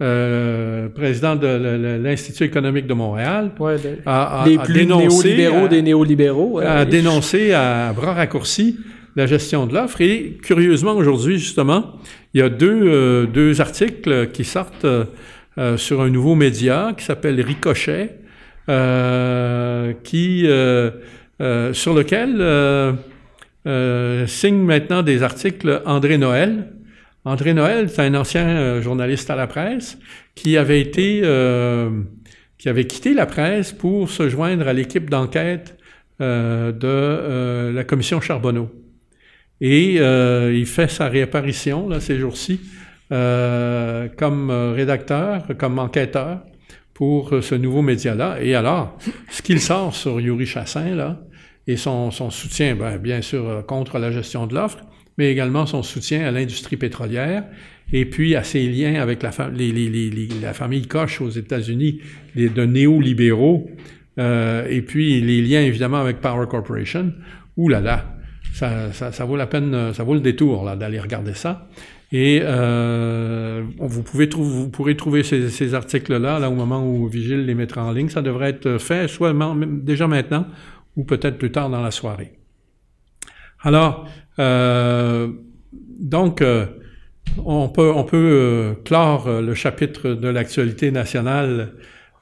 euh, 0.00 0.88
président 0.88 1.36
de 1.36 2.00
l'Institut 2.02 2.44
économique 2.44 2.86
de 2.86 2.94
Montréal, 2.94 3.50
Ouais, 3.58 3.76
a, 4.04 4.42
a- 4.42 4.46
les 4.48 4.58
a 4.58 4.62
plus 4.62 4.74
dénoncé, 4.74 5.28
néolibéraux 5.28 5.64
a- 5.64 5.68
des 5.68 5.82
néolibéraux. 5.82 6.58
a 6.60 6.84
dénoncé 6.84 7.52
à 7.52 7.92
bras 7.94 8.12
raccourcis 8.14 8.78
la 9.16 9.26
gestion 9.26 9.66
de 9.66 9.72
l'offre. 9.74 10.00
Et 10.02 10.36
curieusement, 10.42 10.92
aujourd'hui, 10.94 11.38
justement, 11.38 11.92
il 12.34 12.40
y 12.40 12.42
a 12.42 12.48
deux, 12.50 12.80
euh, 12.84 13.26
deux 13.26 13.60
articles 13.62 14.28
qui 14.32 14.44
sortent 14.44 14.84
euh, 14.84 15.04
euh, 15.58 15.78
sur 15.78 16.02
un 16.02 16.10
nouveau 16.10 16.34
média 16.34 16.92
qui 16.98 17.02
s'appelle 17.02 17.40
Ricochet, 17.40 18.18
euh, 18.68 19.94
qui, 20.04 20.46
euh, 20.46 20.90
sur 21.72 21.94
lequel 21.94 22.36
signe 24.28 24.62
maintenant 24.62 25.02
des 25.02 25.22
articles 25.22 25.80
André 25.86 26.18
Noël. 26.18 26.72
André 27.24 27.54
Noël, 27.54 27.88
c'est 27.88 28.02
un 28.02 28.14
ancien 28.14 28.82
journaliste 28.82 29.30
à 29.30 29.36
la 29.36 29.46
presse 29.46 29.98
qui 30.34 30.58
avait 30.58 30.80
été, 30.80 31.22
qui 32.58 32.68
avait 32.68 32.86
quitté 32.86 33.14
la 33.14 33.26
presse 33.26 33.72
pour 33.72 34.10
se 34.10 34.28
joindre 34.28 34.68
à 34.68 34.72
l'équipe 34.72 35.08
d'enquête 35.10 35.76
de 36.20 37.72
la 37.74 37.84
commission 37.84 38.20
Charbonneau. 38.20 38.70
Et 39.60 39.94
il 39.94 40.66
fait 40.66 40.88
sa 40.88 41.08
réapparition 41.08 41.88
là, 41.88 41.98
ces 41.98 42.18
jours-ci 42.18 42.60
euh, 43.12 44.08
comme 44.16 44.50
rédacteur, 44.50 45.44
comme 45.58 45.78
enquêteur 45.78 46.40
pour 46.94 47.34
ce 47.42 47.54
nouveau 47.54 47.82
média-là. 47.82 48.38
Et 48.40 48.54
alors, 48.54 48.98
ce 49.30 49.42
qu'il 49.42 49.60
sort 49.60 49.94
sur 49.94 50.18
Yuri 50.18 50.46
Chassin, 50.46 50.94
là, 50.94 51.20
et 51.66 51.76
son, 51.76 52.10
soutien, 52.30 52.76
ben, 52.76 52.96
bien 52.98 53.22
sûr, 53.22 53.48
euh, 53.48 53.62
contre 53.62 53.98
la 53.98 54.10
gestion 54.12 54.46
de 54.46 54.54
l'offre, 54.54 54.78
mais 55.18 55.30
également 55.32 55.66
son 55.66 55.82
soutien 55.82 56.26
à 56.26 56.30
l'industrie 56.30 56.76
pétrolière, 56.76 57.44
et 57.92 58.04
puis 58.04 58.36
à 58.36 58.44
ses 58.44 58.68
liens 58.68 59.00
avec 59.00 59.22
la, 59.22 59.32
famille 59.32 60.86
Koch 60.86 61.20
aux 61.20 61.30
États-Unis, 61.30 62.00
de 62.36 62.64
néolibéraux, 62.64 63.70
euh, 64.18 64.66
et 64.68 64.82
puis 64.82 65.20
les 65.20 65.42
liens 65.42 65.62
évidemment 65.62 65.98
avec 65.98 66.20
Power 66.20 66.46
Corporation. 66.48 67.12
Ouh 67.56 67.68
là 67.68 67.80
là, 67.80 68.16
ça, 68.52 69.24
vaut 69.24 69.36
la 69.36 69.46
peine, 69.46 69.92
ça 69.92 70.02
vaut 70.02 70.14
le 70.14 70.20
détour 70.20 70.64
là 70.64 70.76
d'aller 70.76 70.98
regarder 70.98 71.34
ça. 71.34 71.68
Et 72.12 72.40
euh, 72.42 73.64
vous, 73.78 74.02
pouvez 74.02 74.28
vous 74.28 74.70
pourrez 74.70 74.96
trouver 74.96 75.22
ces, 75.22 75.50
ces 75.50 75.74
articles-là 75.74 76.38
là, 76.38 76.48
au 76.48 76.54
moment 76.54 76.86
où 76.86 77.08
Vigile 77.08 77.46
les 77.46 77.54
mettra 77.54 77.84
en 77.84 77.92
ligne. 77.92 78.08
Ça 78.08 78.22
devrait 78.22 78.50
être 78.50 78.78
fait 78.78 79.08
soit 79.08 79.34
déjà 79.82 80.06
maintenant 80.06 80.46
ou 80.96 81.04
peut-être 81.04 81.36
plus 81.36 81.50
tard 81.50 81.68
dans 81.68 81.82
la 81.82 81.90
soirée. 81.90 82.32
Alors, 83.60 84.08
donc, 84.38 86.44
on 87.44 87.68
peut, 87.68 87.92
on 87.94 88.04
peut 88.04 88.76
clore 88.84 89.42
le 89.42 89.54
chapitre 89.54 90.10
de 90.10 90.28
l'actualité 90.28 90.90
nationale 90.90 91.74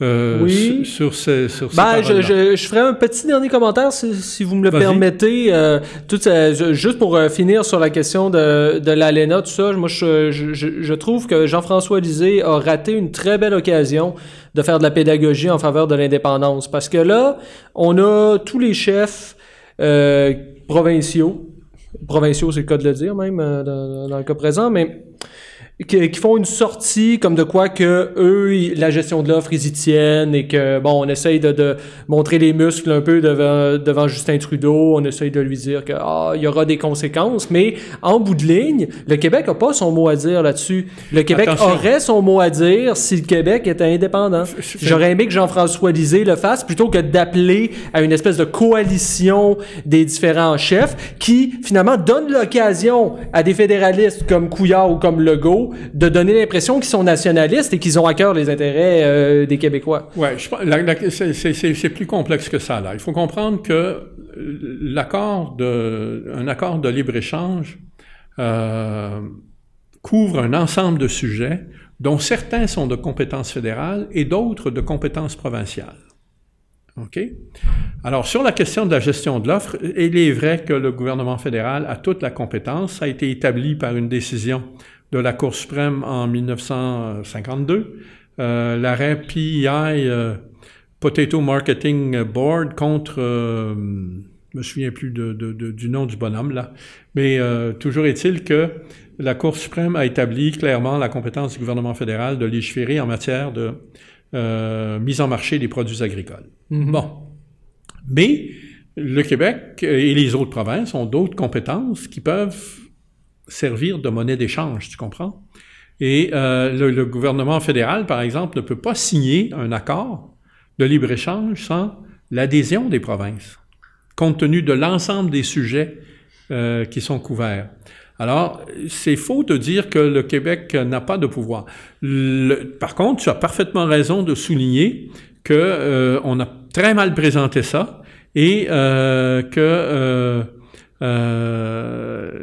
euh, 0.03 0.41
oui. 0.43 0.85
sur, 0.85 1.15
ces, 1.15 1.49
sur 1.49 1.69
ben, 1.73 2.03
je, 2.03 2.21
je, 2.21 2.57
je, 2.57 2.67
ferai 2.67 2.81
un 2.81 2.95
petit 2.95 3.29
dernier 3.29 3.49
commentaire 3.49 3.93
si, 3.93 4.13
si 4.17 4.43
vous 4.43 4.57
me 4.57 4.65
le 4.65 4.73
permettez. 4.73 5.53
Euh, 5.53 5.79
tout, 6.09 6.19
juste 6.73 6.99
pour 6.99 7.15
euh, 7.15 7.29
finir 7.29 7.65
sur 7.65 7.79
la 7.79 7.91
question 7.91 8.29
de, 8.29 8.81
de 8.81 8.91
l'ALENA, 8.91 9.43
tout 9.43 9.51
ça, 9.51 9.73
moi 9.73 9.89
je, 9.89 10.95
trouve 10.95 11.29
que 11.29 11.47
Jean-François 11.47 12.01
Lisée 12.01 12.43
a 12.43 12.59
raté 12.59 12.93
une 12.93 13.13
très 13.13 13.39
belle 13.39 13.55
occasion 13.55 14.15
de 14.55 14.63
faire 14.63 14.79
de 14.79 14.83
la 14.83 14.91
pédagogie 14.91 15.51
en 15.51 15.59
faveur 15.59 15.87
de 15.87 15.95
l'indépendance. 15.95 16.69
Parce 16.69 16.89
que 16.89 16.99
là, 16.99 17.39
on 17.77 17.97
a 17.99 18.39
tous 18.39 18.59
les 18.59 18.75
chefs 18.75 19.37
provinciaux, 20.67 21.51
provinciaux 22.09 22.51
c'est 22.51 22.61
le 22.61 22.67
cas 22.67 22.79
de 22.79 22.85
le 22.85 22.95
dire 22.95 23.15
même 23.15 23.37
dans, 23.37 24.09
dans 24.09 24.19
le 24.19 24.25
cas 24.25 24.35
présent, 24.35 24.71
mais 24.71 25.05
qui, 25.83 26.09
font 26.21 26.37
une 26.37 26.45
sortie 26.45 27.19
comme 27.19 27.35
de 27.35 27.43
quoi 27.43 27.69
que 27.69 28.13
eux, 28.17 28.75
la 28.77 28.91
gestion 28.91 29.25
de 29.25 29.29
l'offre, 29.29 29.53
ils 29.53 29.67
y 29.67 29.73
tiennent 29.73 30.33
et 30.33 30.47
que, 30.47 30.79
bon, 30.79 31.05
on 31.05 31.09
essaye 31.09 31.41
de, 31.41 31.51
de, 31.51 31.77
montrer 32.07 32.39
les 32.39 32.53
muscles 32.53 32.93
un 32.93 33.01
peu 33.01 33.21
devant, 33.21 33.77
devant 33.77 34.07
Justin 34.07 34.39
Trudeau, 34.39 34.95
on 34.97 35.05
essaye 35.05 35.33
de 35.33 35.41
lui 35.41 35.57
dire 35.57 35.85
que, 35.85 35.93
ah, 35.97 36.35
il 36.37 36.43
y 36.43 36.47
aura 36.47 36.65
des 36.65 36.79
conséquences, 36.79 37.51
mais 37.51 37.75
en 38.03 38.21
bout 38.21 38.37
de 38.37 38.45
ligne, 38.45 38.87
le 39.09 39.17
Québec 39.17 39.47
a 39.49 39.55
pas 39.55 39.73
son 39.73 39.91
mot 39.91 40.09
à 40.09 40.15
dire 40.15 40.45
là-dessus. 40.45 40.87
Le 41.13 41.25
Québec 41.25 41.49
aurait 41.61 41.99
son 41.99 42.23
mot 42.23 42.39
à 42.39 42.51
dire 42.51 42.97
si 42.97 43.17
le 43.17 43.23
Québec 43.23 43.67
était 43.67 43.85
indépendant. 43.85 44.45
J'aurais 44.81 45.11
aimé 45.11 45.27
que 45.27 45.33
Jean-François 45.33 45.91
Lisée 45.91 46.23
le 46.23 46.37
fasse 46.37 46.63
plutôt 46.63 46.89
que 46.89 46.99
d'appeler 46.99 47.73
à 47.93 48.03
une 48.03 48.13
espèce 48.13 48.37
de 48.37 48.45
coalition 48.45 49.59
des 49.85 50.05
différents 50.05 50.57
chefs 50.57 51.17
qui, 51.19 51.55
finalement, 51.65 51.97
donne 51.97 52.31
l'occasion 52.31 53.15
à 53.33 53.43
des 53.43 53.55
fédéralistes 53.55 54.25
comme 54.29 54.49
Couillard 54.49 54.93
ou 54.93 54.97
comme 54.97 55.21
Legault 55.21 55.64
de 55.93 56.09
donner 56.09 56.35
l'impression 56.35 56.77
qu'ils 56.77 56.91
sont 56.91 57.05
nationalistes 57.05 57.73
et 57.73 57.79
qu'ils 57.79 57.99
ont 57.99 58.07
à 58.07 58.15
cœur 58.15 58.35
les 58.35 58.51
intérêts 58.51 59.03
euh, 59.05 59.47
des 59.47 59.59
Québécois. 59.59 60.11
Oui, 60.17 60.29
c'est 60.39 61.91
plus 61.91 62.07
complexe 62.07 62.49
que 62.49 62.59
ça. 62.59 62.81
Là. 62.81 62.95
Il 62.95 63.01
faut 63.01 63.13
comprendre 63.13 63.63
que 63.63 63.99
l'accord 64.37 65.57
un 65.61 66.49
accord 66.49 66.79
de 66.79 66.89
libre-échange 66.89 67.79
euh, 68.39 69.21
couvre 70.03 70.41
un 70.41 70.55
ensemble 70.55 70.99
de 70.99 71.09
sujets 71.09 71.67
dont 72.01 72.19
certains 72.19 72.67
sont 72.67 72.87
de 72.87 72.97
compétences 72.97 73.53
fédérales 73.53 74.09
et 74.13 74.25
d'autres 74.25 74.71
de 74.71 74.81
compétences 74.81 75.37
provinciales. 75.37 75.97
OK? 76.97 77.19
Alors, 78.05 78.27
sur 78.27 78.43
la 78.43 78.53
question 78.53 78.87
de 78.87 78.93
la 78.93 79.01
gestion 79.01 79.41
de 79.41 79.49
l'offre, 79.49 79.77
il 79.83 80.17
est 80.17 80.31
vrai 80.31 80.65
que 80.65 80.73
le 80.73 80.93
gouvernement 80.93 81.39
fédéral 81.39 81.87
a 81.89 81.97
toute 81.97 82.23
la 82.23 82.31
compétence. 82.31 82.99
Ça 82.99 83.07
a 83.07 83.09
été 83.09 83.31
établi 83.31 83.75
par 83.75 83.97
une 83.97 84.09
décision 84.09 84.63
de 85.15 85.19
la 85.21 85.33
Cour 85.33 85.55
suprême 85.55 86.03
en 86.03 86.27
1952, 86.27 88.01
euh, 88.41 88.77
l'arrêt 88.77 89.23
PEI, 89.23 90.09
euh, 90.09 90.35
Potato 90.99 91.41
Marketing 91.41 92.25
Board, 92.25 92.75
contre, 92.75 93.21
euh, 93.21 93.75
je 94.53 94.59
me 94.59 94.63
souviens 94.65 94.91
plus 94.91 95.11
de, 95.11 95.33
du 95.33 95.89
nom 95.89 96.07
du 96.07 96.17
bonhomme 96.17 96.51
là, 96.51 96.73
mais 97.15 97.39
euh, 97.39 97.73
toujours 97.73 98.07
est-il 98.07 98.43
que 98.43 98.71
la 99.21 99.37
Cour 99.37 99.57
suprême 99.57 99.95
a 99.95 100.05
établi 100.05 100.51
clairement 100.51 100.99
la 100.99 101.09
compétence 101.09 101.53
du 101.53 101.61
gouvernement 101.61 101.95
fédéral 101.95 102.37
de 102.37 102.47
légiférer 102.47 102.99
en 102.99 103.07
matière 103.07 103.53
de 103.53 103.71
mise 104.99 105.21
en 105.21 105.29
marché 105.29 105.61
des 105.61 105.69
produits 105.69 106.03
agricoles. 106.03 106.51
Mm-hmm. 106.73 106.91
Bon. 106.91 107.09
Mais 108.09 108.51
le 108.97 109.23
Québec 109.23 109.79
et 109.83 110.13
les 110.13 110.35
autres 110.35 110.51
provinces 110.51 110.93
ont 110.93 111.07
d'autres 111.07 111.37
compétences 111.37 112.09
qui 112.09 112.21
peuvent 112.21 112.84
servir 113.49 113.99
de 113.99 114.09
monnaie 114.09 114.37
d'échange, 114.37 114.89
tu 114.89 114.97
comprends? 114.97 115.43
Et 116.01 116.31
euh, 116.33 116.91
le, 116.91 117.05
gouvernement 117.05 117.61
fédéral, 117.61 118.07
par 118.07 118.21
exemple, 118.21 118.57
ne 118.57 118.63
peut 118.63 118.77
pas 118.77 118.95
signer 118.95 119.51
un 119.55 119.71
accord 119.73 120.35
de 120.79 120.85
libre-échange 120.85 121.63
sans 121.63 121.97
l'adhésion 122.31 122.89
des 122.89 123.01
provinces, 123.01 123.59
compte 124.17 124.39
tenu 124.39 124.63
de 124.63 124.73
l'ensemble 124.73 125.31
des 125.31 125.45
sujets 125.45 125.99
euh, 126.51 126.85
qui 126.85 127.01
sont 127.01 127.21
couverts. 127.21 127.71
Alors, 128.19 128.65
c'est 128.89 129.17
faux 129.17 129.45
de 129.45 129.57
dire 129.57 129.89
que 129.89 129.99
le 129.99 130.23
Québec 130.23 130.75
n'a 130.75 131.01
pas 131.01 131.19
de 131.19 131.27
pouvoir. 131.27 131.67
par 132.79 132.95
contre, 132.95 133.23
tu 133.23 133.29
as 133.29 133.35
parfaitement 133.35 133.87
raison 133.87 134.23
de 134.23 134.35
souligner 134.35 135.11
que 135.43 135.53
euh, 135.55 136.21
on 136.23 136.39
a 136.41 136.49
très 136.73 136.95
mal 136.95 137.15
présenté 137.15 137.63
ça 137.63 138.03
et 138.37 138.67
que 138.67 139.53
euh, 139.59 140.43
les, 141.01 142.37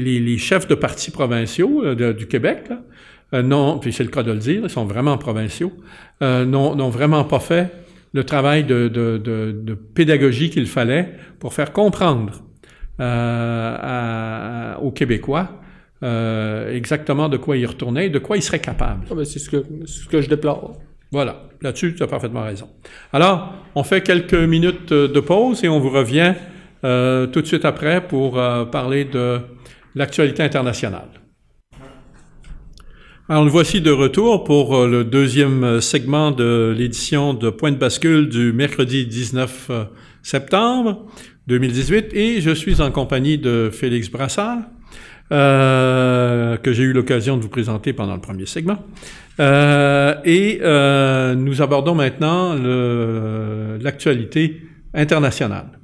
les, 0.00 0.20
les, 0.20 0.38
chefs 0.38 0.66
de 0.66 0.74
partis 0.74 1.10
provinciaux 1.10 1.84
euh, 1.84 2.12
du 2.12 2.26
Québec, 2.26 2.64
là, 2.68 2.80
euh, 3.32 3.42
non, 3.42 3.78
puis 3.78 3.92
c'est 3.92 4.02
le 4.02 4.10
cas 4.10 4.22
de 4.22 4.32
le 4.32 4.38
dire, 4.38 4.62
ils 4.64 4.70
sont 4.70 4.84
vraiment 4.84 5.16
provinciaux, 5.18 5.72
euh, 6.22 6.44
n'ont 6.44 6.90
vraiment 6.90 7.24
pas 7.24 7.40
fait 7.40 7.72
le 8.12 8.24
travail 8.24 8.64
de, 8.64 8.88
de, 8.88 9.18
de, 9.18 9.52
de 9.52 9.74
pédagogie 9.74 10.50
qu'il 10.50 10.66
fallait 10.66 11.12
pour 11.38 11.54
faire 11.54 11.72
comprendre 11.72 12.42
euh, 13.00 14.74
aux 14.76 14.90
Québécois 14.90 15.60
euh, 16.02 16.74
exactement 16.74 17.28
de 17.28 17.36
quoi 17.36 17.56
ils 17.56 17.66
retournaient 17.66 18.06
et 18.06 18.10
de 18.10 18.18
quoi 18.18 18.36
ils 18.36 18.42
seraient 18.42 18.58
capables. 18.58 19.06
Ah 19.10 19.14
ben 19.14 19.24
c'est 19.24 19.38
ce 19.38 19.48
que, 19.48 19.64
ce 19.84 20.08
que 20.08 20.20
je 20.20 20.28
déplore. 20.28 20.78
Voilà, 21.12 21.48
là-dessus, 21.60 21.94
tu 21.94 22.02
as 22.02 22.06
parfaitement 22.06 22.42
raison. 22.42 22.68
Alors, 23.12 23.54
on 23.74 23.82
fait 23.82 24.00
quelques 24.00 24.34
minutes 24.34 24.92
de 24.92 25.20
pause 25.20 25.62
et 25.64 25.68
on 25.68 25.78
vous 25.78 25.90
revient 25.90 26.34
euh, 26.84 27.26
tout 27.26 27.42
de 27.42 27.46
suite 27.46 27.64
après 27.64 28.06
pour 28.06 28.38
euh, 28.38 28.64
parler 28.64 29.04
de 29.04 29.40
l'actualité 29.94 30.42
internationale. 30.42 31.08
Alors, 33.28 33.44
nous 33.44 33.50
voici 33.50 33.80
de 33.80 33.90
retour 33.90 34.44
pour 34.44 34.76
euh, 34.76 34.88
le 34.88 35.04
deuxième 35.04 35.80
segment 35.80 36.30
de 36.32 36.74
l'édition 36.76 37.34
de 37.34 37.50
Point 37.50 37.72
de 37.72 37.76
bascule 37.76 38.28
du 38.28 38.52
mercredi 38.52 39.06
19 39.06 39.70
septembre 40.22 41.06
2018 41.46 42.12
et 42.12 42.40
je 42.40 42.50
suis 42.50 42.80
en 42.80 42.90
compagnie 42.90 43.38
de 43.38 43.70
Félix 43.72 44.10
Brassard, 44.10 44.58
euh, 45.32 46.56
que 46.56 46.72
j'ai 46.72 46.82
eu 46.82 46.92
l'occasion 46.92 47.36
de 47.36 47.42
vous 47.42 47.48
présenter 47.48 47.92
pendant 47.92 48.14
le 48.14 48.20
premier 48.20 48.46
segment. 48.46 48.78
Euh, 49.38 50.16
et 50.24 50.58
euh, 50.60 51.36
nous 51.36 51.62
abordons 51.62 51.94
maintenant 51.94 52.54
l'actualité 53.80 54.62
internationale 54.92 55.79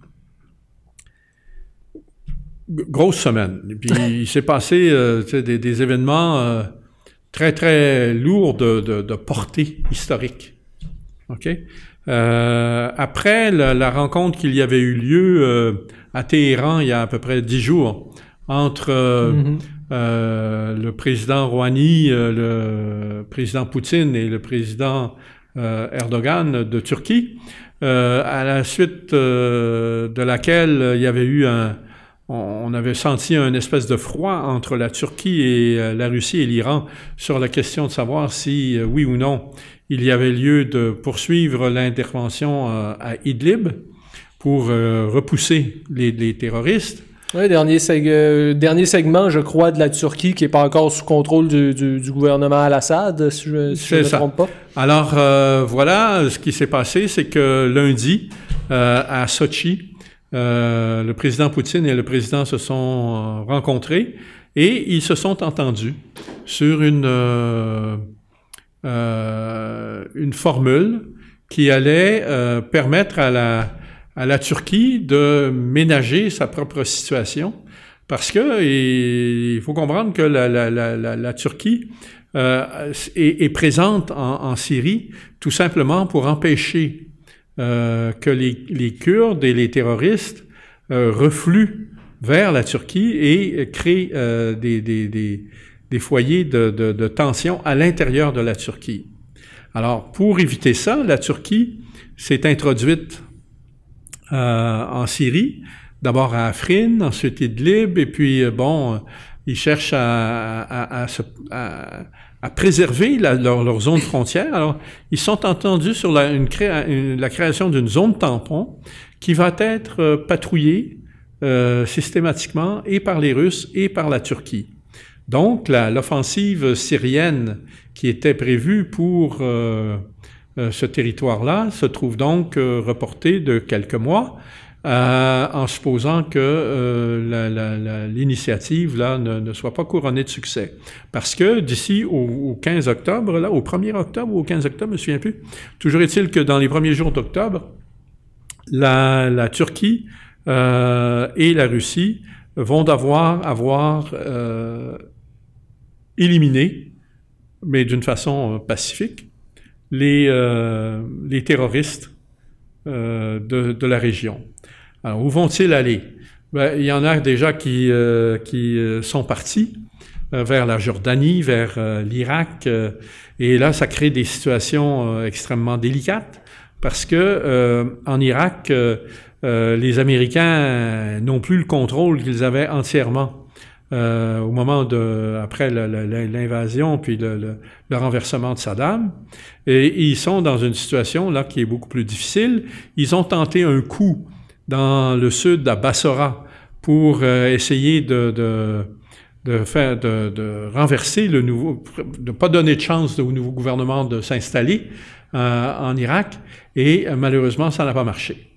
grosse 2.68 3.16
semaine. 3.16 3.62
Et 3.70 3.74
puis 3.74 3.90
il 4.20 4.26
s'est 4.26 4.42
passé 4.42 4.88
euh, 4.90 5.22
des, 5.22 5.58
des, 5.58 5.82
événements 5.82 6.38
euh, 6.38 6.62
très, 7.32 7.52
très 7.52 8.14
lourds 8.14 8.54
de, 8.54 8.80
de, 8.80 9.02
de 9.02 9.14
portée 9.14 9.82
historique. 9.90 10.54
OK? 11.28 11.48
Euh, 12.08 12.90
après 12.96 13.50
la, 13.50 13.74
la 13.74 13.90
rencontre 13.90 14.38
qu'il 14.38 14.54
y 14.54 14.62
avait 14.62 14.78
eu 14.78 14.94
lieu 14.94 15.88
à 16.14 16.22
Téhéran 16.22 16.78
il 16.78 16.86
y 16.86 16.92
a 16.92 17.02
à 17.02 17.08
peu 17.08 17.18
près 17.18 17.42
dix 17.42 17.60
jours 17.60 18.14
entre 18.46 18.92
mm-hmm. 18.92 19.58
le 19.90 20.90
président 20.92 21.48
Rouhani, 21.48 22.10
le 22.10 23.26
président 23.28 23.66
Poutine 23.66 24.14
et 24.14 24.28
le 24.28 24.38
président 24.38 25.16
Erdogan 25.56 26.62
de 26.62 26.78
Turquie, 26.80 27.40
à 27.82 28.44
la 28.44 28.62
suite 28.62 29.12
de 29.12 30.22
laquelle 30.22 30.92
il 30.94 31.00
y 31.00 31.08
avait 31.08 31.24
eu 31.24 31.44
un, 31.44 31.76
on 32.29 32.74
avait 32.74 32.95
senti 32.95 33.37
un 33.37 33.55
espèce 33.55 33.87
de 33.87 33.97
froid 33.97 34.33
entre 34.33 34.77
la 34.77 34.91
Turquie 34.91 35.43
et 35.43 35.79
euh, 35.79 35.95
la 35.95 36.09
Russie 36.09 36.41
et 36.41 36.47
l'Iran 36.47 36.87
sur 37.16 37.39
la 37.39 37.49
question 37.49 37.87
de 37.87 37.93
savoir 37.93 38.33
si, 38.33 38.77
euh, 38.77 38.85
oui 38.85 39.05
ou 39.05 39.16
non, 39.16 39.43
il 39.91 40.03
y 40.03 40.11
avait 40.11 40.33
lieu 40.33 40.64
de 40.64 40.91
poursuivre 40.91 41.68
l'intervention 41.68 42.68
euh, 42.68 42.95
à 42.99 43.14
Idlib 43.24 43.68
pour 44.41 44.66
repousser 44.66 45.83
les, 45.91 46.37
terroristes. 46.37 47.03
Oui, 47.35 47.49
dernier, 47.49 47.79
dernier 48.55 48.87
segment, 48.87 49.29
je 49.29 49.41
crois, 49.41 49.72
de 49.72 49.81
la 49.81 49.91
Turquie 49.91 50.35
qui 50.35 50.45
n'est 50.45 50.49
pas 50.49 50.62
encore 50.62 50.93
sous 50.93 51.05
contrôle 51.05 51.49
du, 51.49 52.12
gouvernement 52.12 52.61
Al-Assad, 52.61 53.29
si 53.31 53.49
je, 53.49 53.51
ne 53.51 53.70
me 53.70 54.09
trompe 54.09 54.37
pas. 54.37 54.49
Alors, 54.77 55.14
voilà, 55.66 56.31
ce 56.31 56.39
qui 56.39 56.53
s'est 56.53 56.68
passé, 56.68 57.09
c'est 57.09 57.24
que 57.24 57.68
lundi, 57.74 58.29
à 58.70 59.27
Sochi, 59.27 59.95
euh, 60.35 61.05
le 61.05 61.14
président 61.14 61.51
Poutine 61.51 61.87
et 61.87 61.95
le 61.95 62.03
président 62.03 62.45
se 62.45 62.59
sont 62.59 62.74
euh, 62.74 63.43
rencontrés 63.45 64.16
et 64.57 64.93
ils 64.95 65.03
se 65.03 65.14
sont 65.14 65.43
entendus 65.45 65.95
sur 66.45 66.83
une, 66.83 67.05
euh, 67.07 67.97
une 70.14 70.33
formule 70.33 71.03
qui 71.49 71.70
allait 71.70 72.27
permettre 72.72 73.20
à 73.20 73.31
la, 73.31 73.77
à 74.16 74.27
la 74.27 74.39
Turquie 74.41 74.99
de 74.99 75.53
ménager 75.55 76.29
sa 76.31 76.49
propre 76.49 76.83
situation 76.83 77.55
parce 78.09 78.33
que 78.33 78.62
il 78.62 79.61
faut 79.61 79.74
comprendre 79.74 80.12
que 80.12 80.22
la, 80.22 80.49
la, 80.49 80.70
la, 80.70 81.35
Turquie 81.35 81.89
est, 82.35 83.53
présente 83.53 84.11
en, 84.11 84.43
en, 84.43 84.57
Syrie 84.57 85.11
tout 85.39 85.53
simplement 85.53 86.07
pour 86.07 86.27
empêcher 86.27 87.05
euh, 87.59 88.12
que 88.12 88.30
les, 88.30 88.64
les, 88.68 88.94
Kurdes 88.94 89.42
et 89.44 89.54
les 89.54 89.70
terroristes 89.70 90.44
euh, 90.90 91.11
refluent 91.11 91.90
vers 92.22 92.52
la 92.52 92.64
Turquie 92.64 93.12
et 93.12 93.70
créent 93.70 94.11
des, 94.61 94.80
des, 94.80 95.09
des, 95.09 95.44
des, 95.90 95.98
foyers 95.98 96.44
de, 96.44 96.70
de, 96.70 96.92
de 96.92 97.09
tension 97.09 97.64
à 97.64 97.74
l'intérieur 97.74 98.32
de 98.32 98.40
la 98.40 98.54
Turquie. 98.54 99.07
Alors, 99.74 100.11
pour 100.12 100.40
éviter 100.40 100.74
ça, 100.74 101.02
la 101.04 101.18
Turquie 101.18 101.80
s'est 102.16 102.46
introduite 102.46 103.22
en 104.30 105.07
Syrie, 105.07 105.62
d'abord 106.02 106.34
à 106.34 106.48
Afrin, 106.48 107.00
ensuite 107.00 107.40
Idlib, 107.42 107.98
et 107.98 108.07
puis, 108.07 108.50
bon, 108.50 109.00
ils 109.46 109.57
cherchent 109.57 109.92
à, 109.92 110.62
à, 110.62 111.04
à, 111.04 111.07
à 111.50 112.07
préserver 112.51 113.18
la, 113.18 113.34
leur, 113.34 113.80
zone 113.80 114.01
frontière. 114.01 114.55
Alors, 114.55 114.78
ils 115.11 115.18
sont 115.18 115.44
entendus 115.47 115.94
sur 115.94 116.12
la, 116.12 117.28
création 117.30 117.70
d'une 117.70 117.88
zone 117.88 118.18
tampon 118.18 118.76
qui 119.20 119.34
va 119.34 119.55
être 119.59 120.01
euh, 120.01 120.16
patrouillée 120.16 120.99
euh, 121.42 121.86
systématiquement 121.86 122.82
et 122.84 123.01
par 123.01 123.20
les 123.20 123.32
Russes 123.32 123.68
et 123.74 123.88
par 123.88 124.09
la 124.09 124.20
Turquie. 124.20 124.70
Donc, 125.28 125.68
l'offensive 125.68 126.74
syrienne 126.74 127.59
qui 127.94 128.09
était 128.09 128.34
prévue 128.34 128.88
pour 128.88 129.38
euh, 129.40 129.97
ce 130.57 130.86
territoire-là 130.86 131.70
se 131.70 131.84
trouve 131.84 132.16
donc 132.16 132.55
reportée 132.55 133.40
de 133.40 133.59
quelques 133.59 133.97
mois 133.97 134.38
euh, 134.87 135.49
en 135.53 135.66
supposant 135.66 136.22
que 136.22 136.39
euh, 136.39 138.07
l'initiative 138.07 138.97
ne, 138.97 139.41
ne, 139.41 139.53
soit 139.53 139.74
pas 139.74 139.84
couronnée 139.84 140.22
de 140.22 140.28
succès. 140.28 140.74
Parce 141.11 141.34
que 141.34 141.59
d'ici 141.59 142.05
au, 142.05 142.51
au, 142.51 142.55
15 142.55 142.87
octobre, 142.87 143.41
là, 143.41 143.51
au 143.51 143.62
1er 143.62 143.97
octobre 143.97 144.32
ou 144.32 144.39
au 144.39 144.45
15 144.45 144.64
octobre, 144.64 144.93
je 144.93 144.93
me 144.93 144.97
souviens 144.97 145.18
plus, 145.18 145.43
toujours 145.80 146.03
est-il 146.03 146.30
que 146.30 146.39
dans 146.39 146.59
les 146.59 146.68
premiers 146.68 146.93
jours 146.93 147.11
d'octobre, 147.11 147.68
la, 148.70 149.49
Turquie 149.51 150.07
euh, 150.47 151.26
et 151.34 151.53
la 151.53 151.66
Russie 151.66 152.22
vont 152.55 152.84
devoir 152.84 153.45
avoir 153.45 154.14
éliminé, 156.16 156.93
mais 157.64 157.84
d'une 157.84 158.05
façon 158.05 158.61
pacifique, 158.61 159.28
les, 159.91 160.26
terroristes 161.45 162.12
de, 162.87 163.87
la 163.87 163.99
région. 163.99 164.45
Alors, 165.07 165.22
où 165.22 165.30
vont-ils 165.30 165.72
aller? 165.72 166.00
Ben, 166.52 166.72
il 166.76 166.84
y 166.84 166.90
en 166.90 167.04
a 167.04 167.20
déjà 167.20 167.52
qui, 167.52 167.92
euh, 167.92 168.38
qui 168.38 168.76
euh, 168.76 169.02
sont 169.02 169.22
partis 169.22 169.74
euh, 170.34 170.42
vers 170.42 170.66
la 170.66 170.78
Jordanie, 170.78 171.42
vers 171.42 171.78
l'Irak, 172.04 172.68
et 173.38 173.57
là, 173.57 173.72
ça 173.72 173.86
crée 173.86 174.11
des 174.11 174.24
situations 174.24 175.22
extrêmement 175.22 175.78
délicates 175.78 176.42
parce 176.80 177.04
que 177.04 177.96
en 178.04 178.20
Irak, 178.20 178.72
les 179.42 179.98
Américains 180.00 181.20
n'ont 181.20 181.38
plus 181.38 181.59
le 181.59 181.64
contrôle 181.64 182.22
qu'ils 182.22 182.42
avaient 182.42 182.68
entièrement. 182.68 183.46
Au 183.92 184.50
moment 184.50 184.84
de 184.84 185.38
après 185.40 185.70
l'invasion 185.70 186.98
puis 186.98 187.16
le, 187.16 187.59
renversement 187.92 188.54
de 188.54 188.59
Saddam 188.59 189.12
et 189.68 190.09
ils 190.09 190.16
sont 190.16 190.42
dans 190.42 190.59
une 190.59 190.74
situation 190.74 191.30
là 191.30 191.44
qui 191.44 191.61
est 191.61 191.66
beaucoup 191.66 191.88
plus 191.88 192.02
difficile 192.02 192.64
ils 192.96 193.14
ont 193.14 193.22
tenté 193.22 193.62
un 193.62 193.80
coup 193.82 194.26
dans 194.68 195.14
le 195.14 195.30
sud, 195.30 195.66
à 195.68 195.76
Bassora, 195.76 196.44
pour 196.82 197.20
euh, 197.22 197.52
essayer 197.52 198.00
de, 198.00 198.30
de, 199.44 199.64
faire, 199.64 199.98
de, 199.98 200.30
de, 200.34 200.70
renverser 200.72 201.28
le 201.28 201.42
nouveau, 201.42 201.82
de 202.18 202.32
pas 202.32 202.48
donner 202.48 202.76
de 202.76 202.80
chance 202.80 203.18
au 203.18 203.32
nouveau 203.32 203.52
gouvernement 203.52 204.04
de 204.04 204.20
s'installer 204.20 204.88
euh, 205.34 205.78
en 205.80 205.96
Irak, 205.96 206.38
et 206.74 207.08
euh, 207.08 207.16
malheureusement, 207.16 207.70
ça 207.70 207.84
n'a 207.84 207.92
pas 207.92 208.04
marché. 208.04 208.52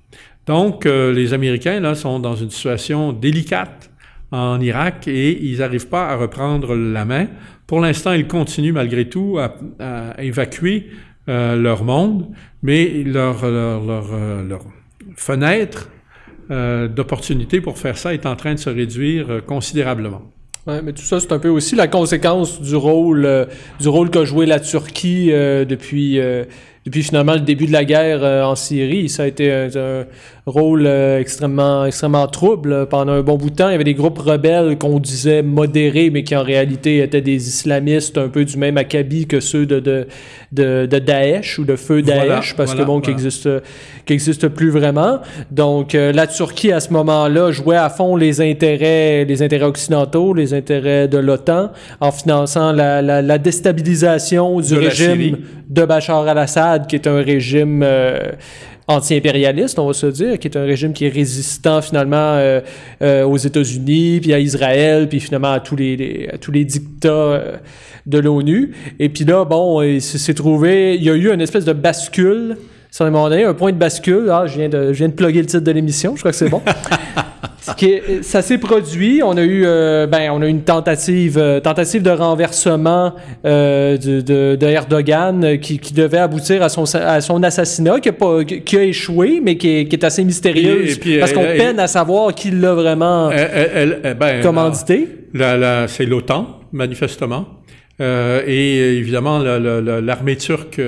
Donc, 0.45 0.86
les 0.86 1.34
Américains, 1.34 1.80
là, 1.80 1.93
sont 1.93 2.20
dans 2.20 2.36
une 2.36 2.49
situation 2.49 3.14
délicate 3.14 3.91
en 4.32 4.60
Irak 4.60 5.07
et 5.07 5.43
ils 5.43 5.60
n'arrivent 5.60 5.89
pas 5.89 6.07
à 6.07 6.16
reprendre 6.16 6.76
la 6.76 7.05
main. 7.05 7.28
Pour 7.68 7.82
l'instant, 7.82 8.14
ils 8.14 8.26
continuent 8.26 8.74
malgré 8.74 9.07
tout 9.10 9.38
à, 9.38 10.16
évacuer 10.18 10.88
leur 11.28 11.84
monde, 11.84 12.32
mais 12.64 13.03
leur, 13.05 13.47
leur, 13.47 13.86
leur, 13.86 14.43
leur 14.43 14.62
fenêtre 15.16 15.89
euh, 16.52 16.88
d'opportunités 16.88 17.62
pour 17.62 17.78
faire 17.78 17.97
ça 17.97 18.14
est 18.14 18.26
en 18.26 18.36
train 18.36 18.56
de 18.56 18.60
se 18.60 18.70
réduire 18.70 19.30
euh, 19.30 19.39
considérablement. 19.41 20.24
Ouais, 20.66 20.82
mais 20.82 20.93
tout 20.93 21.04
ça, 21.04 21.20
c'est 21.20 21.32
un 21.32 21.39
peu 21.39 21.50
aussi 21.50 21.76
la 21.76 21.88
conséquence 21.88 22.60
du 22.62 22.76
rôle, 22.76 23.26
euh, 23.26 23.45
du 23.80 23.88
rôle 23.88 24.10
qu'a 24.10 24.26
joué 24.26 24.45
la 24.47 24.60
Turquie 24.60 25.28
depuis, 25.28 26.20
depuis 26.90 27.04
finalement 27.04 27.34
le 27.34 27.42
début 27.42 27.68
de 27.68 27.72
la 27.72 27.86
guerre 27.86 28.24
en 28.48 28.56
Syrie. 28.56 29.10
Ça 29.10 29.24
a 29.24 29.28
été 29.28 29.52
un, 29.52 29.68
un 29.76 30.06
rôle 30.48 30.88
extrêmement, 30.88 31.86
extrêmement 31.86 32.26
trouble 32.28 32.88
pendant 32.90 33.14
un 33.14 33.22
bon 33.22 33.38
bout 33.38 33.52
de 33.52 33.56
temps. 33.56 33.70
Il 33.70 33.74
y 33.74 33.76
avait 33.76 33.84
des 33.84 33.94
groupes 33.94 34.18
rebelles 34.18 34.76
qu'on 34.80 35.00
disait 35.00 35.44
modérés, 35.44 36.10
mais 36.10 36.24
qui 36.24 36.36
en 36.36 36.42
réalité 36.42 37.04
étaient 37.04 37.22
des 37.22 37.48
islamistes 37.48 38.18
un 38.18 38.30
peu 38.30 38.44
du 38.44 38.58
même 38.58 38.78
acabit 38.78 39.28
que 39.28 39.40
ceux 39.40 39.68
de, 39.68 39.80
de, 39.80 40.08
de, 40.52 40.88
de 40.88 41.00
Daesh 41.00 41.60
ou 41.60 41.64
de 41.64 41.76
feu 41.76 42.02
Daesh, 42.02 42.16
voilà, 42.18 42.42
parce 42.58 42.72
voilà, 42.72 42.82
que 42.82 42.88
bon, 42.88 42.94
voilà. 42.94 43.06
qui 43.06 43.12
existe, 43.12 43.50
qui 44.08 44.14
existe 44.14 44.48
plus 44.48 44.72
vraiment. 44.72 45.20
Donc, 45.52 45.94
la 45.94 46.26
Turquie 46.26 46.72
à 46.72 46.80
ce 46.80 46.92
moment-là 46.94 47.52
jouait 47.52 47.78
à 47.78 47.90
fond 47.90 48.16
les 48.16 48.42
intérêts, 48.42 49.26
les 49.26 49.44
intérêts 49.44 49.66
occidentaux, 49.66 50.34
les 50.34 50.56
intérêts 50.56 51.08
de 51.08 51.20
l'OTAN 51.20 51.70
en 52.00 52.12
finançant 52.12 52.72
la, 52.72 53.04
la, 53.04 53.22
la 53.22 53.38
déstabilisation 53.38 54.60
du 54.60 54.74
de 54.74 54.80
régime 54.80 55.38
de 55.70 55.86
Bachar 55.86 56.28
al-Assad, 56.28 56.79
qui 56.88 56.96
est 56.96 57.08
un 57.08 57.22
régime 57.22 57.82
euh, 57.84 58.32
anti-impérialiste, 58.88 59.80
on 59.80 59.88
va 59.88 59.94
se 59.94 60.08
dire, 60.08 60.40
qui 60.40 60.48
est 60.48 60.58
un 60.58 60.66
régime 60.66 60.94
qui 60.94 61.06
est 61.06 61.10
résistant 61.10 61.82
finalement 61.82 62.16
euh, 62.18 62.62
euh, 63.02 63.24
aux 63.24 63.38
États-Unis, 63.38 64.20
puis 64.22 64.34
à 64.34 64.40
Israël, 64.40 65.08
puis 65.08 65.20
finalement 65.20 65.52
à 65.52 65.60
tous 65.60 65.76
les, 65.76 66.30
tous 66.42 66.52
les 66.52 66.66
dictats 66.66 67.60
de 68.06 68.18
l'ONU. 68.18 68.72
Et 69.00 69.10
puis 69.10 69.26
là, 69.26 69.46
bon, 69.46 69.82
il 69.82 70.02
s'est 70.02 70.34
trouvé, 70.34 70.96
il 70.96 71.04
y 71.04 71.10
a 71.10 71.14
eu 71.14 71.32
une 71.32 71.42
espèce 71.42 71.66
de 71.66 71.74
bascule 71.74 72.58
sur 72.92 73.06
un 73.06 73.12
moment 73.12 73.30
donné, 73.30 73.44
un 73.44 73.54
point 73.54 73.72
de 73.72 73.78
bascule. 73.78 74.30
Ah, 74.32 74.46
je 74.48 74.58
viens 74.58 74.70
de, 74.70 74.94
je 74.94 74.98
viens 74.98 75.10
de 75.10 75.14
plugger 75.14 75.42
le 75.42 75.46
titre 75.46 75.64
de 75.64 75.72
l'émission, 75.72 76.16
je 76.16 76.22
crois 76.22 76.32
que 76.32 76.38
c'est 76.38 76.50
bon. 76.50 76.62
Est, 77.82 78.24
ça 78.24 78.42
s'est 78.42 78.58
produit. 78.58 79.22
On 79.24 79.38
a 79.38 79.44
eu, 79.44 79.64
euh, 79.66 80.08
ben, 80.08 80.32
on 80.32 80.42
a 80.42 80.48
eu 80.48 80.50
une 80.50 80.64
tentative, 80.64 81.38
euh, 81.38 81.60
tentative 81.60 82.02
de 82.02 82.10
renversement 82.10 83.14
euh, 83.46 83.98
de, 83.98 84.22
de, 84.22 84.56
de, 84.56 84.68
Erdogan 84.68 85.60
qui, 85.60 85.80
qui, 85.80 85.94
devait 85.94 86.18
aboutir 86.18 86.64
à 86.64 86.70
son, 86.70 86.84
à 86.96 87.22
son 87.22 87.44
assassinat, 87.44 88.00
qui 88.00 88.10
a, 88.10 88.14
pas, 88.14 88.44
qui 88.44 88.78
a 88.78 88.84
échoué, 88.84 89.40
mais 89.44 89.58
qui 89.58 89.70
est, 89.70 89.86
qui 89.86 89.96
est 89.96 90.04
assez 90.04 90.24
mystérieuse. 90.24 91.00
Et, 91.06 91.16
et 91.16 91.20
parce 91.20 91.32
qu'on 91.32 91.44
peine 91.44 91.80
à 91.80 91.88
savoir 91.88 92.34
qui 92.34 92.52
l'a 92.52 92.74
vraiment 92.74 93.30
elle, 93.32 94.00
elle, 94.04 94.16
ben, 94.16 94.42
commandité. 94.42 95.08
C'est 95.88 96.06
l'OTAN, 96.06 96.62
manifestement. 96.72 97.46
Euh, 98.02 98.42
et 98.48 98.98
évidemment, 98.98 99.40
l'armée 99.40 100.38
turque 100.38 100.82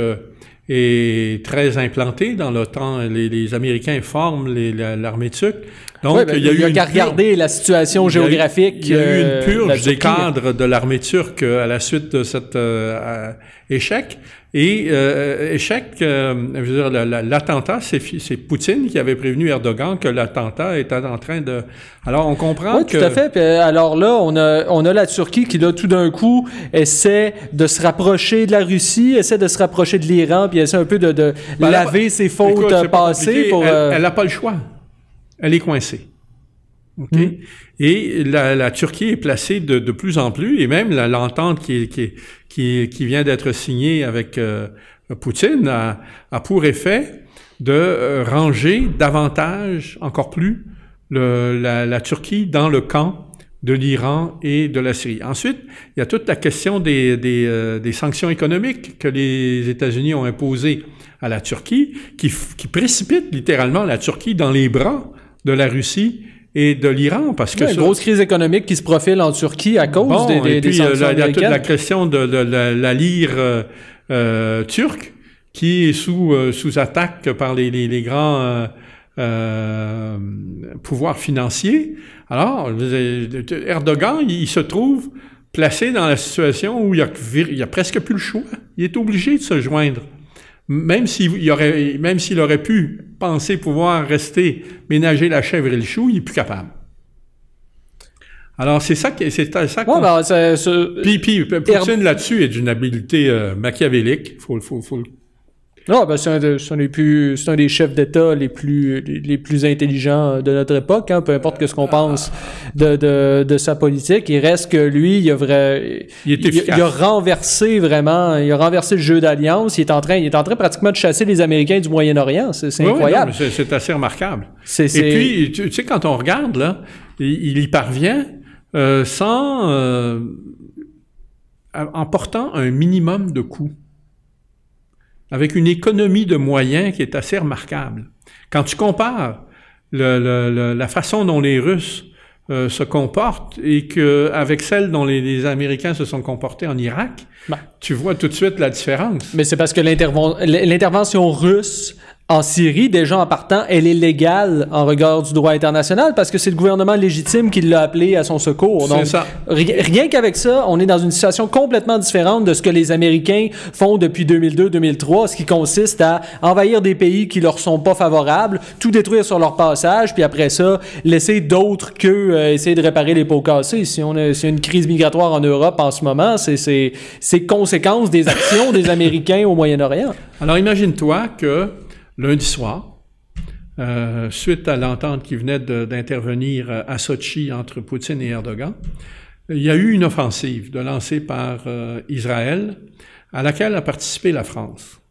est 0.73 1.45
très 1.45 1.77
implantée 1.77 2.35
dans 2.35 2.49
l'OTAN. 2.49 2.99
Les, 3.09 3.27
les, 3.27 3.53
Américains 3.53 3.99
forment 4.01 4.53
l'armée 4.53 5.29
turque. 5.29 5.57
Donc, 6.03 6.15
ouais, 6.15 6.25
ben, 6.25 6.35
il 6.37 6.45
y 6.45 6.49
a, 6.49 6.69
eu 6.69 6.73
qu'à 6.73 6.85
regarder 6.85 7.35
la 7.35 7.47
situation 7.47 8.09
géographique. 8.09 8.77
Il 8.81 8.87
y 8.89 8.95
a 8.95 9.19
eu, 9.19 9.21
une 9.21 9.45
purge 9.45 9.81
des 9.83 9.97
cadres 9.97 10.53
de 10.53 10.63
l'armée 10.63 10.99
turque 10.99 11.43
à 11.43 11.67
la 11.67 11.79
suite 11.79 12.15
de 12.15 12.23
cet 12.23 12.55
euh, 12.55 13.31
échec. 13.69 14.17
Et 14.53 14.87
euh, 14.89 15.53
échec, 15.53 15.85
euh, 16.01 16.33
je 16.55 16.59
veux 16.59 16.89
dire, 16.89 17.05
l'attentat, 17.05 17.79
c'est 17.81 18.35
Poutine 18.35 18.87
qui 18.87 18.99
avait 18.99 19.15
prévenu 19.15 19.47
Erdogan 19.47 19.97
que 19.97 20.09
l'attentat 20.09 20.77
était 20.77 20.95
en 20.95 21.17
train 21.17 21.39
de. 21.39 21.63
Alors 22.05 22.27
on 22.27 22.35
comprend 22.35 22.79
oui, 22.79 22.85
que. 22.85 22.97
tout 22.97 23.03
à 23.03 23.09
fait. 23.11 23.31
Puis, 23.31 23.41
alors 23.41 23.95
là, 23.95 24.17
on 24.19 24.35
a 24.35 24.65
on 24.67 24.83
a 24.83 24.91
la 24.91 25.07
Turquie 25.07 25.45
qui 25.45 25.57
là 25.57 25.71
tout 25.71 25.87
d'un 25.87 26.11
coup 26.11 26.49
essaie 26.73 27.33
de 27.53 27.65
se 27.65 27.81
rapprocher 27.81 28.45
de 28.45 28.51
la 28.51 28.65
Russie, 28.65 29.15
essaie 29.17 29.37
de 29.37 29.47
se 29.47 29.57
rapprocher 29.57 29.99
de 29.99 30.05
l'Iran, 30.05 30.49
puis 30.49 30.59
essaie 30.59 30.77
un 30.77 30.85
peu 30.85 30.99
de, 30.99 31.13
de 31.13 31.33
ben, 31.57 31.69
laver 31.69 32.09
ses 32.09 32.27
fautes 32.27 32.51
écoute, 32.51 32.87
passées 32.89 33.45
pour. 33.49 33.65
Elle 33.65 34.01
n'a 34.01 34.11
pas 34.11 34.23
le 34.23 34.29
choix 34.29 34.55
elle 35.41 35.53
est 35.53 35.59
coincée. 35.59 36.07
OK? 36.97 37.11
Mmh. 37.13 37.31
Et 37.79 38.23
la, 38.23 38.55
la, 38.55 38.71
Turquie 38.71 39.09
est 39.09 39.17
placée 39.17 39.59
de, 39.59 39.79
de, 39.79 39.91
plus 39.91 40.17
en 40.17 40.31
plus, 40.31 40.61
et 40.61 40.67
même 40.67 40.91
l'entente 40.91 41.59
qui, 41.59 41.87
qui, 41.87 42.13
qui, 42.49 42.89
qui, 42.89 43.05
vient 43.05 43.23
d'être 43.23 43.51
signée 43.53 44.03
avec 44.03 44.37
euh, 44.37 44.67
Poutine 45.19 45.67
a, 45.67 46.01
a, 46.31 46.39
pour 46.41 46.65
effet 46.65 47.23
de 47.59 47.71
euh, 47.71 48.23
ranger 48.27 48.87
davantage, 48.97 49.97
encore 50.01 50.29
plus, 50.29 50.65
le, 51.09 51.59
la, 51.59 51.85
la, 51.85 52.01
Turquie 52.01 52.45
dans 52.45 52.69
le 52.69 52.81
camp 52.81 53.27
de 53.63 53.73
l'Iran 53.73 54.39
et 54.41 54.67
de 54.67 54.79
la 54.79 54.93
Syrie. 54.93 55.21
Ensuite, 55.23 55.57
il 55.95 55.99
y 55.99 56.01
a 56.01 56.05
toute 56.05 56.27
la 56.27 56.35
question 56.35 56.79
des, 56.79 57.17
des, 57.17 57.45
euh, 57.45 57.79
des 57.79 57.91
sanctions 57.91 58.29
économiques 58.29 58.97
que 58.97 59.07
les 59.07 59.69
États-Unis 59.69 60.13
ont 60.13 60.25
imposées 60.25 60.83
à 61.21 61.29
la 61.29 61.39
Turquie, 61.39 61.93
qui, 62.17 62.33
qui 62.57 62.67
précipitent 62.67 63.31
littéralement 63.31 63.83
la 63.83 63.97
Turquie 63.97 64.33
dans 64.33 64.51
les 64.51 64.67
bras 64.69 65.11
de 65.45 65.51
la 65.51 65.67
Russie 65.67 66.25
et 66.53 66.75
de 66.75 66.89
l'Iran 66.89 67.33
parce 67.33 67.55
que 67.55 67.63
une 67.63 67.77
grosse 67.77 67.99
crise 67.99 68.19
économique 68.19 68.65
qui 68.65 68.75
se 68.75 68.83
profile 68.83 69.21
en 69.21 69.31
Turquie 69.31 69.77
à 69.77 69.87
cause 69.87 70.07
bon, 70.07 70.25
des, 70.25 70.41
des, 70.41 70.57
et 70.57 70.61
puis, 70.61 70.71
des 70.71 70.77
sanctions 70.77 71.05
euh, 71.05 71.13
il 71.13 71.19
y 71.19 71.21
a 71.21 71.27
toute 71.31 71.43
la 71.43 71.59
question 71.59 72.05
de, 72.05 72.25
de, 72.25 72.43
de 72.43 72.51
la, 72.51 72.73
la, 72.73 72.93
lire 72.93 73.31
euh, 73.35 73.63
euh, 74.11 74.63
turque 74.63 75.13
qui 75.53 75.85
est 75.85 75.93
sous 75.93 76.33
euh, 76.33 76.51
sous 76.51 76.77
attaque 76.79 77.31
par 77.33 77.55
les, 77.55 77.71
les, 77.71 77.87
les 77.87 78.01
grands 78.01 78.67
euh, 79.19 80.17
pouvoir 80.83 81.17
financier. 81.17 81.95
Alors, 82.29 82.71
Erdogan, 83.67 84.19
il 84.27 84.47
se 84.47 84.61
trouve 84.61 85.09
placé 85.51 85.91
dans 85.91 86.07
la 86.07 86.15
situation 86.15 86.81
où 86.81 86.95
il 86.95 86.97
n'y 87.53 87.61
a, 87.61 87.65
a, 87.65 87.67
presque 87.67 87.99
plus 87.99 88.13
le 88.13 88.19
choix. 88.19 88.41
Il 88.77 88.85
est 88.85 88.95
obligé 88.95 89.37
de 89.37 89.43
se 89.43 89.59
joindre. 89.59 90.01
Même 90.73 91.05
s'il 91.05 91.51
aurait, 91.51 91.97
même 91.99 92.17
s'il 92.17 92.39
aurait 92.39 92.63
pu 92.63 93.01
penser 93.19 93.57
pouvoir 93.57 94.07
rester 94.07 94.63
ménager 94.89 95.27
la 95.27 95.41
chèvre 95.41 95.67
et 95.67 95.75
le 95.75 95.81
chou, 95.81 96.07
il 96.07 96.15
n'est 96.15 96.21
plus 96.21 96.33
capable. 96.33 96.69
Alors, 98.57 98.81
c'est 98.81 98.95
ça, 98.95 99.13
c'est 99.17 99.51
ça. 99.51 99.83
Ouais, 99.85 100.01
ben, 100.01 101.01
Puis, 101.03 101.19
puis, 101.19 101.43
Poutine 101.43 102.03
là-dessus 102.03 102.43
est 102.43 102.47
d'une 102.47 102.69
habileté 102.69 103.29
euh, 103.29 103.53
machiavélique. 103.53 104.39
Faut, 104.39 104.61
faut, 104.61 104.81
faut, 104.81 105.03
non, 105.87 106.05
ben 106.05 106.15
c'est 106.15 106.29
un, 106.29 106.39
des 106.77 106.89
plus, 106.89 107.37
c'est 107.37 107.49
un 107.49 107.55
des 107.55 107.67
chefs 107.67 107.93
d'État 107.95 108.35
les 108.35 108.49
plus, 108.49 109.01
les, 109.01 109.37
plus 109.39 109.65
intelligents 109.65 110.39
de 110.41 110.51
notre 110.51 110.75
époque, 110.75 111.09
hein, 111.09 111.21
peu 111.21 111.33
importe 111.33 111.57
que 111.57 111.65
ce 111.65 111.73
qu'on 111.73 111.87
pense 111.87 112.31
de, 112.75 112.95
de, 112.95 113.43
de, 113.47 113.57
sa 113.57 113.75
politique. 113.75 114.29
Il 114.29 114.39
reste 114.39 114.71
que 114.71 114.77
lui, 114.77 115.19
il 115.19 115.31
a 115.31 115.35
vrai, 115.35 116.07
il, 116.25 116.33
il, 116.33 116.71
a 116.71 116.87
renversé 116.87 117.79
vraiment, 117.79 118.37
il 118.37 118.51
a 118.51 118.57
renversé 118.57 118.95
le 118.95 119.01
jeu 119.01 119.19
d'alliance. 119.19 119.79
Il 119.79 119.81
est 119.81 119.91
en 119.91 120.01
train, 120.01 120.17
il 120.17 120.25
est 120.25 120.35
en 120.35 120.43
train 120.43 120.55
pratiquement 120.55 120.91
de 120.91 120.95
chasser 120.95 121.25
les 121.25 121.41
Américains 121.41 121.79
du 121.79 121.89
Moyen-Orient. 121.89 122.53
C'est, 122.53 122.69
c'est 122.69 122.85
incroyable. 122.85 123.33
c'est, 123.33 123.73
assez 123.73 123.93
remarquable. 123.93 124.49
C'est, 124.63 124.95
Et 124.95 125.13
puis, 125.15 125.51
tu, 125.51 125.71
sais, 125.71 125.83
quand 125.83 126.05
on 126.05 126.15
regarde 126.15 126.57
là, 126.57 126.81
il, 127.19 127.57
y 127.57 127.67
parvient 127.67 128.27
euh, 128.75 129.03
sans, 129.03 129.71
euh, 129.71 130.19
en 131.73 132.05
portant 132.05 132.53
un 132.53 132.69
minimum 132.69 133.31
de 133.31 133.41
coûts 133.41 133.71
avec 135.31 135.55
une 135.55 135.67
économie 135.67 136.25
de 136.25 136.37
moyens 136.37 136.95
qui 136.95 137.01
est 137.01 137.15
assez 137.15 137.37
remarquable. 137.37 138.05
Quand 138.49 138.63
tu 138.63 138.75
compares 138.75 139.43
la 139.91 140.87
façon 140.87 141.25
dont 141.25 141.41
les 141.41 141.59
Russes 141.59 142.05
euh, 142.49 142.69
se 142.69 142.83
comportent 142.83 143.59
et 143.63 143.87
que 143.87 144.29
avec 144.33 144.61
celle 144.61 144.91
dont 144.91 145.05
les, 145.05 145.45
Américains 145.45 145.93
se 145.93 146.05
sont 146.05 146.21
comportés 146.21 146.67
en 146.67 146.77
Irak, 146.77 147.25
ben. 147.47 147.57
tu 147.79 147.93
vois 147.93 148.15
tout 148.15 148.27
de 148.27 148.33
suite 148.33 148.59
la 148.59 148.69
différence. 148.69 149.33
Mais 149.33 149.43
c'est 149.43 149.55
parce 149.55 149.73
que 149.73 149.79
l'intervention 149.79 151.31
russe 151.31 151.95
en 152.31 152.41
Syrie, 152.43 152.87
déjà 152.87 153.19
en 153.19 153.27
partant, 153.27 153.63
elle 153.67 153.85
est 153.85 153.93
légale 153.93 154.65
en 154.71 154.85
regard 154.85 155.21
du 155.21 155.33
droit 155.33 155.51
international 155.51 156.13
parce 156.15 156.31
que 156.31 156.37
c'est 156.37 156.49
le 156.49 156.55
gouvernement 156.55 156.95
légitime 156.95 157.49
qui 157.49 157.59
l'a 157.59 157.81
appelé 157.81 158.15
à 158.15 158.23
son 158.23 158.39
secours. 158.39 158.87
Donc, 158.87 159.05
ça. 159.05 159.25
rien 159.47 160.07
qu'avec 160.07 160.37
ça, 160.37 160.63
on 160.69 160.79
est 160.79 160.85
dans 160.85 160.97
une 160.97 161.11
situation 161.11 161.47
complètement 161.47 161.97
différente 161.97 162.45
de 162.45 162.53
ce 162.53 162.61
que 162.61 162.69
les 162.69 162.93
Américains 162.93 163.49
font 163.73 163.97
depuis 163.97 164.23
2002-2003, 164.23 165.27
ce 165.27 165.35
qui 165.35 165.45
consiste 165.45 165.99
à 165.99 166.21
envahir 166.41 166.81
des 166.81 166.95
pays 166.95 167.27
qui 167.27 167.41
leur 167.41 167.59
sont 167.59 167.79
pas 167.79 167.95
favorables, 167.95 168.61
tout 168.79 168.91
détruire 168.91 169.25
sur 169.25 169.37
leur 169.37 169.57
passage, 169.57 170.13
puis 170.13 170.23
après 170.23 170.49
ça, 170.49 170.79
laisser 171.03 171.41
d'autres 171.41 171.93
que 171.93 172.07
euh, 172.07 172.53
essayer 172.53 172.75
de 172.75 172.81
réparer 172.81 173.13
les 173.13 173.25
pots 173.25 173.41
cassés. 173.41 173.83
Si 173.83 174.01
on 174.01 174.15
a, 174.15 174.33
si 174.33 174.47
une 174.47 174.61
crise 174.61 174.87
migratoire 174.87 175.33
en 175.33 175.41
Europe 175.41 175.75
en 175.79 175.91
ce 175.91 176.05
moment, 176.05 176.37
c'est 176.37 177.41
conséquences 177.45 178.09
des 178.09 178.29
actions 178.29 178.71
des 178.71 178.89
Américains 178.89 179.45
au 179.45 179.53
Moyen-Orient. 179.53 180.13
Alors 180.39 180.57
imagine-toi 180.57 181.27
que 181.37 181.67
lundi 182.21 182.45
soir, 182.45 182.99
euh, 183.79 184.29
suite 184.29 184.67
à 184.67 184.77
l'entente 184.77 185.23
qui 185.23 185.35
venait 185.35 185.59
d'intervenir 185.59 186.69
à 186.69 186.97
Sochi 186.97 187.51
entre 187.51 187.81
Poutine 187.81 188.21
et 188.21 188.27
Erdogan, 188.27 188.73
il 189.49 189.57
y 189.57 189.71
a 189.71 189.75
eu 189.75 189.91
une 189.91 190.03
offensive 190.03 190.71
lancée 190.77 191.19
par 191.19 191.63
euh, 191.65 192.01
Israël 192.09 192.77
à 193.33 193.41
laquelle 193.41 193.75
a 193.75 193.81
participé 193.81 194.31
la 194.31 194.43
France. 194.43 195.01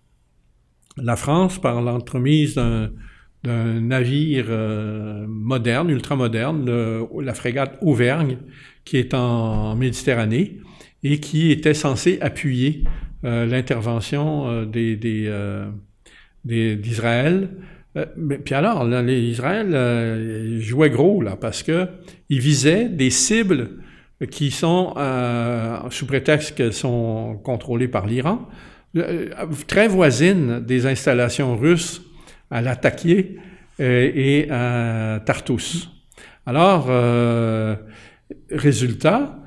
La 0.96 1.16
France, 1.16 1.60
par 1.60 1.82
l'entremise 1.82 2.54
d'un 2.54 3.80
navire 3.80 4.46
euh, 4.48 5.26
moderne, 5.26 5.90
ultramoderne, 5.90 6.70
la 7.20 7.34
frégate 7.34 7.76
Auvergne, 7.82 8.38
qui 8.84 8.98
est 8.98 9.14
en, 9.14 9.74
Méditerranée 9.74 10.60
et 11.02 11.18
qui 11.18 11.50
était 11.50 11.74
censée 11.74 12.18
appuyer 12.20 12.84
l'intervention 13.22 14.64
des 14.64 14.96
d'Israël. 16.44 17.50
Euh, 17.96 18.06
puis 18.44 18.54
alors, 18.54 18.84
là, 18.84 19.02
Israël 19.02 19.70
euh, 19.72 20.60
jouait 20.60 20.90
gros 20.90 21.22
là 21.22 21.36
parce 21.36 21.62
que 21.62 21.88
il 22.28 22.40
visait 22.40 22.88
des 22.88 23.10
cibles 23.10 23.70
qui 24.30 24.50
sont 24.50 24.94
euh, 24.96 25.78
sous 25.90 26.06
prétexte 26.06 26.54
qu'elles 26.54 26.74
sont 26.74 27.40
contrôlées 27.42 27.88
par 27.88 28.06
l'Iran, 28.06 28.48
très 29.66 29.88
voisines 29.88 30.60
des 30.60 30.86
installations 30.86 31.56
russes 31.56 32.02
à 32.50 32.60
Latakia 32.60 33.22
et 33.78 34.46
à 34.50 35.22
Tartus. 35.24 35.88
Alors, 36.44 36.90
résultat, 38.50 39.38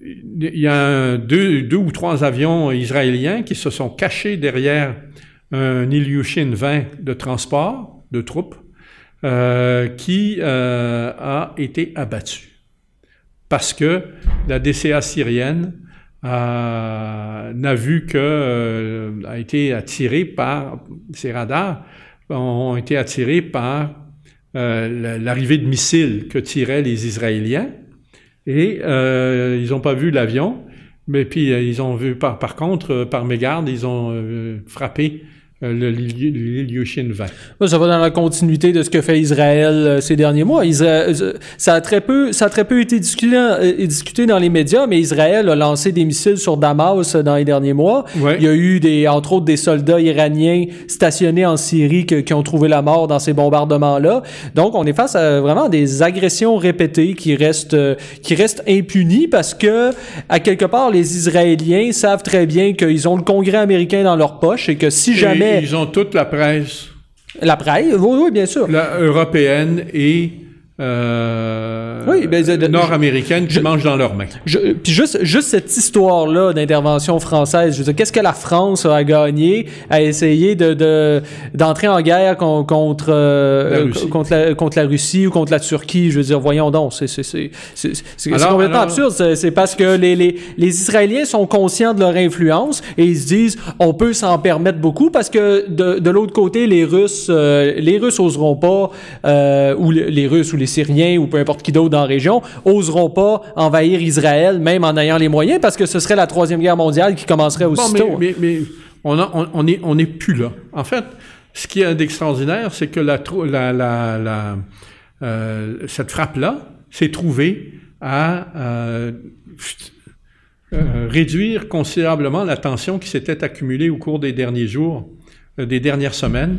il 0.00 0.58
y 0.58 0.66
a 0.66 1.18
deux, 1.18 1.76
ou 1.76 1.90
trois 1.90 2.24
avions 2.24 2.72
israéliens 2.72 3.42
qui 3.42 3.54
se 3.54 3.68
sont 3.68 3.90
cachés 3.90 4.36
derrière 4.38 4.94
un 5.52 5.90
Ilyushin 5.90 6.50
20 6.54 7.02
de 7.02 7.12
transport 7.12 8.02
de 8.10 8.20
troupes 8.20 8.56
euh, 9.24 9.88
qui 9.88 10.38
euh, 10.40 11.12
a 11.18 11.54
été 11.56 11.92
abattu. 11.94 12.50
Parce 13.48 13.72
que 13.72 14.02
la 14.48 14.58
DCA 14.58 15.00
syrienne 15.00 15.74
n'a 16.22 17.74
vu 17.74 18.06
que 18.06 18.16
euh, 18.18 19.22
a 19.26 19.38
été 19.38 19.72
attirée 19.72 20.24
par 20.24 20.82
ces 21.12 21.32
radars 21.32 21.84
ont 22.30 22.76
été 22.76 22.96
attirés 22.96 23.42
par 23.42 23.94
l'arrivée 24.54 25.58
de 25.58 25.66
missiles 25.66 26.28
que 26.28 26.38
tiraient 26.38 26.82
les 26.82 27.06
Israéliens. 27.06 27.68
Et 28.46 28.80
ils 28.80 29.68
n'ont 29.70 29.80
pas 29.80 29.94
vu 29.94 30.10
l'avion 30.10 30.64
mais 31.06 31.24
puis 31.24 31.50
ils 31.50 31.82
ont 31.82 31.96
vu 31.96 32.16
par, 32.16 32.38
par 32.38 32.56
contre 32.56 33.04
par 33.04 33.24
mégarde 33.24 33.68
ils 33.68 33.86
ont 33.86 34.58
frappé 34.66 35.22
euh, 35.22 35.33
le 35.72 35.90
l'Ilyushin 35.90 37.08
20. 37.10 37.66
Ça 37.66 37.78
va 37.78 37.86
dans 37.86 37.98
la 37.98 38.10
continuité 38.10 38.72
de 38.72 38.82
ce 38.82 38.90
que 38.90 39.00
fait 39.00 39.18
Israël 39.18 39.72
euh, 39.72 40.00
ces 40.00 40.16
derniers 40.16 40.44
mois. 40.44 40.64
Israël, 40.64 41.14
euh, 41.20 41.32
ça, 41.58 41.74
a 41.74 41.80
très 41.80 42.00
peu, 42.00 42.32
ça 42.32 42.46
a 42.46 42.48
très 42.48 42.64
peu 42.64 42.80
été 42.80 43.00
discuté, 43.00 43.36
discuté 43.86 44.26
dans 44.26 44.38
les 44.38 44.48
médias, 44.48 44.86
mais 44.86 44.98
Israël 44.98 45.48
a 45.48 45.54
lancé 45.54 45.92
des 45.92 46.04
missiles 46.04 46.38
sur 46.38 46.56
Damas 46.56 47.16
dans 47.16 47.36
les 47.36 47.44
derniers 47.44 47.72
mois. 47.72 48.04
Il 48.16 48.42
y 48.42 48.48
a 48.48 48.54
eu, 48.54 48.80
des, 48.80 49.08
entre 49.08 49.34
autres, 49.34 49.44
des 49.44 49.56
soldats 49.56 50.00
iraniens 50.00 50.64
stationnés 50.88 51.46
en 51.46 51.56
Syrie 51.56 52.06
qui 52.06 52.34
ont 52.34 52.42
trouvé 52.42 52.68
la 52.68 52.82
mort 52.82 53.06
dans 53.06 53.18
ces 53.18 53.32
bombardements-là. 53.32 54.22
Donc, 54.54 54.74
on 54.74 54.84
est 54.84 54.92
face 54.92 55.16
à 55.16 55.40
vraiment 55.40 55.68
des 55.68 56.02
agressions 56.02 56.56
répétées 56.56 57.14
qui 57.14 57.36
restent, 57.36 57.76
qui 58.22 58.34
restent 58.34 58.62
impunies 58.68 59.28
parce 59.28 59.54
que, 59.54 59.90
à 60.28 60.40
quelque 60.40 60.64
part, 60.64 60.90
les 60.90 61.16
Israéliens 61.16 61.92
savent 61.92 62.22
très 62.22 62.46
bien 62.46 62.72
qu'ils 62.72 63.08
ont 63.08 63.16
le 63.16 63.22
Congrès 63.22 63.58
américain 63.58 64.04
dans 64.04 64.16
leur 64.16 64.38
poche 64.38 64.68
et 64.68 64.76
que 64.76 64.90
si 64.90 65.14
jamais 65.14 65.53
ils 65.62 65.76
ont 65.76 65.86
toute 65.86 66.14
la 66.14 66.24
presse. 66.24 66.88
La 67.40 67.56
presse, 67.56 67.94
oui, 67.98 68.18
oui, 68.24 68.30
bien 68.30 68.46
sûr. 68.46 68.68
La 68.68 68.98
européenne 68.98 69.86
et 69.92 70.30
euh, 70.80 72.02
oui, 72.08 72.26
ben, 72.26 72.44
nord-américaines 72.66 73.46
qui 73.46 73.60
mangent 73.60 73.84
dans 73.84 73.94
leurs 73.94 74.14
mains. 74.14 74.26
puis 74.44 74.92
juste, 74.92 75.22
juste 75.22 75.48
cette 75.48 75.74
histoire-là 75.76 76.52
d'intervention 76.52 77.20
française, 77.20 77.74
je 77.74 77.78
veux 77.78 77.84
dire, 77.84 77.94
qu'est-ce 77.94 78.12
que 78.12 78.18
la 78.18 78.32
France 78.32 78.84
a 78.84 79.04
gagné 79.04 79.66
à 79.88 80.02
essayer 80.02 80.56
de, 80.56 81.22
d'entrer 81.54 81.86
en 81.86 82.00
guerre 82.00 82.36
contre, 82.36 83.06
euh, 83.10 83.92
contre, 84.10 84.32
la, 84.32 84.54
contre 84.54 84.78
la 84.78 84.86
Russie 84.86 85.28
ou 85.28 85.30
contre 85.30 85.52
la 85.52 85.60
Turquie? 85.60 86.10
Je 86.10 86.16
veux 86.16 86.24
dire, 86.24 86.40
voyons 86.40 86.72
donc, 86.72 86.92
c'est, 86.92 87.06
c'est, 87.06 87.22
c'est, 87.22 87.50
c'est, 88.16 88.30
complètement 88.32 88.80
absurde. 88.80 89.12
C'est, 89.12 89.52
parce 89.52 89.76
que 89.76 89.94
les, 89.96 90.16
les, 90.16 90.40
les 90.58 90.80
Israéliens 90.80 91.24
sont 91.24 91.46
conscients 91.46 91.94
de 91.94 92.00
leur 92.00 92.16
influence 92.16 92.82
et 92.98 93.04
ils 93.04 93.18
se 93.18 93.28
disent, 93.28 93.58
on 93.78 93.94
peut 93.94 94.12
s'en 94.12 94.40
permettre 94.40 94.78
beaucoup 94.78 95.10
parce 95.10 95.30
que 95.30 95.66
de, 95.68 96.00
de 96.00 96.10
l'autre 96.10 96.32
côté, 96.32 96.66
les 96.66 96.84
Russes, 96.84 97.28
euh, 97.30 97.74
les 97.76 97.96
Russes 97.98 98.18
oseront 98.18 98.56
pas, 98.56 98.90
ou 99.78 99.92
les 99.92 100.26
Russes 100.26 100.52
ou 100.52 100.56
les 100.56 100.63
les 100.64 100.66
Syriens 100.66 101.18
ou 101.18 101.26
peu 101.26 101.38
importe 101.38 101.62
qui 101.62 101.72
d'autre 101.72 101.90
dans 101.90 102.00
la 102.00 102.06
région 102.06 102.42
oseront 102.64 103.10
pas 103.10 103.42
envahir 103.54 104.00
Israël, 104.00 104.58
même 104.58 104.84
en 104.84 104.96
ayant 104.96 105.18
les 105.18 105.28
moyens, 105.28 105.60
parce 105.60 105.76
que 105.76 105.86
ce 105.86 106.00
serait 106.00 106.16
la 106.16 106.26
troisième 106.26 106.60
guerre 106.60 106.76
mondiale 106.76 107.14
qui 107.14 107.26
commencerait 107.26 107.66
aussitôt. 107.66 108.16
mais, 108.18 108.34
mais, 108.38 108.60
on, 109.04 109.18
on, 109.52 109.66
est, 109.66 109.80
on 109.82 109.98
est 109.98 110.06
plus 110.06 110.34
là. 110.34 110.50
En 110.72 110.84
fait, 110.84 111.04
ce 111.52 111.68
qui 111.68 111.82
est 111.82 111.94
d'extraordinaire, 111.94 112.72
c'est 112.72 112.88
que 112.88 113.00
la, 113.00 113.20
la, 113.72 114.56
euh, 115.22 115.78
cette 115.86 116.10
frappe-là 116.10 116.68
s'est 116.90 117.10
trouvée 117.10 117.74
à 118.00 118.48
euh, 118.56 119.12
euh, 120.72 121.06
réduire 121.08 121.68
considérablement 121.68 122.44
la 122.44 122.56
tension 122.56 122.98
qui 122.98 123.08
s'était 123.08 123.44
accumulée 123.44 123.90
au 123.90 123.98
cours 123.98 124.18
des 124.18 124.32
derniers 124.32 124.66
jours, 124.66 125.08
des 125.58 125.80
dernières 125.80 126.14
semaines. 126.14 126.58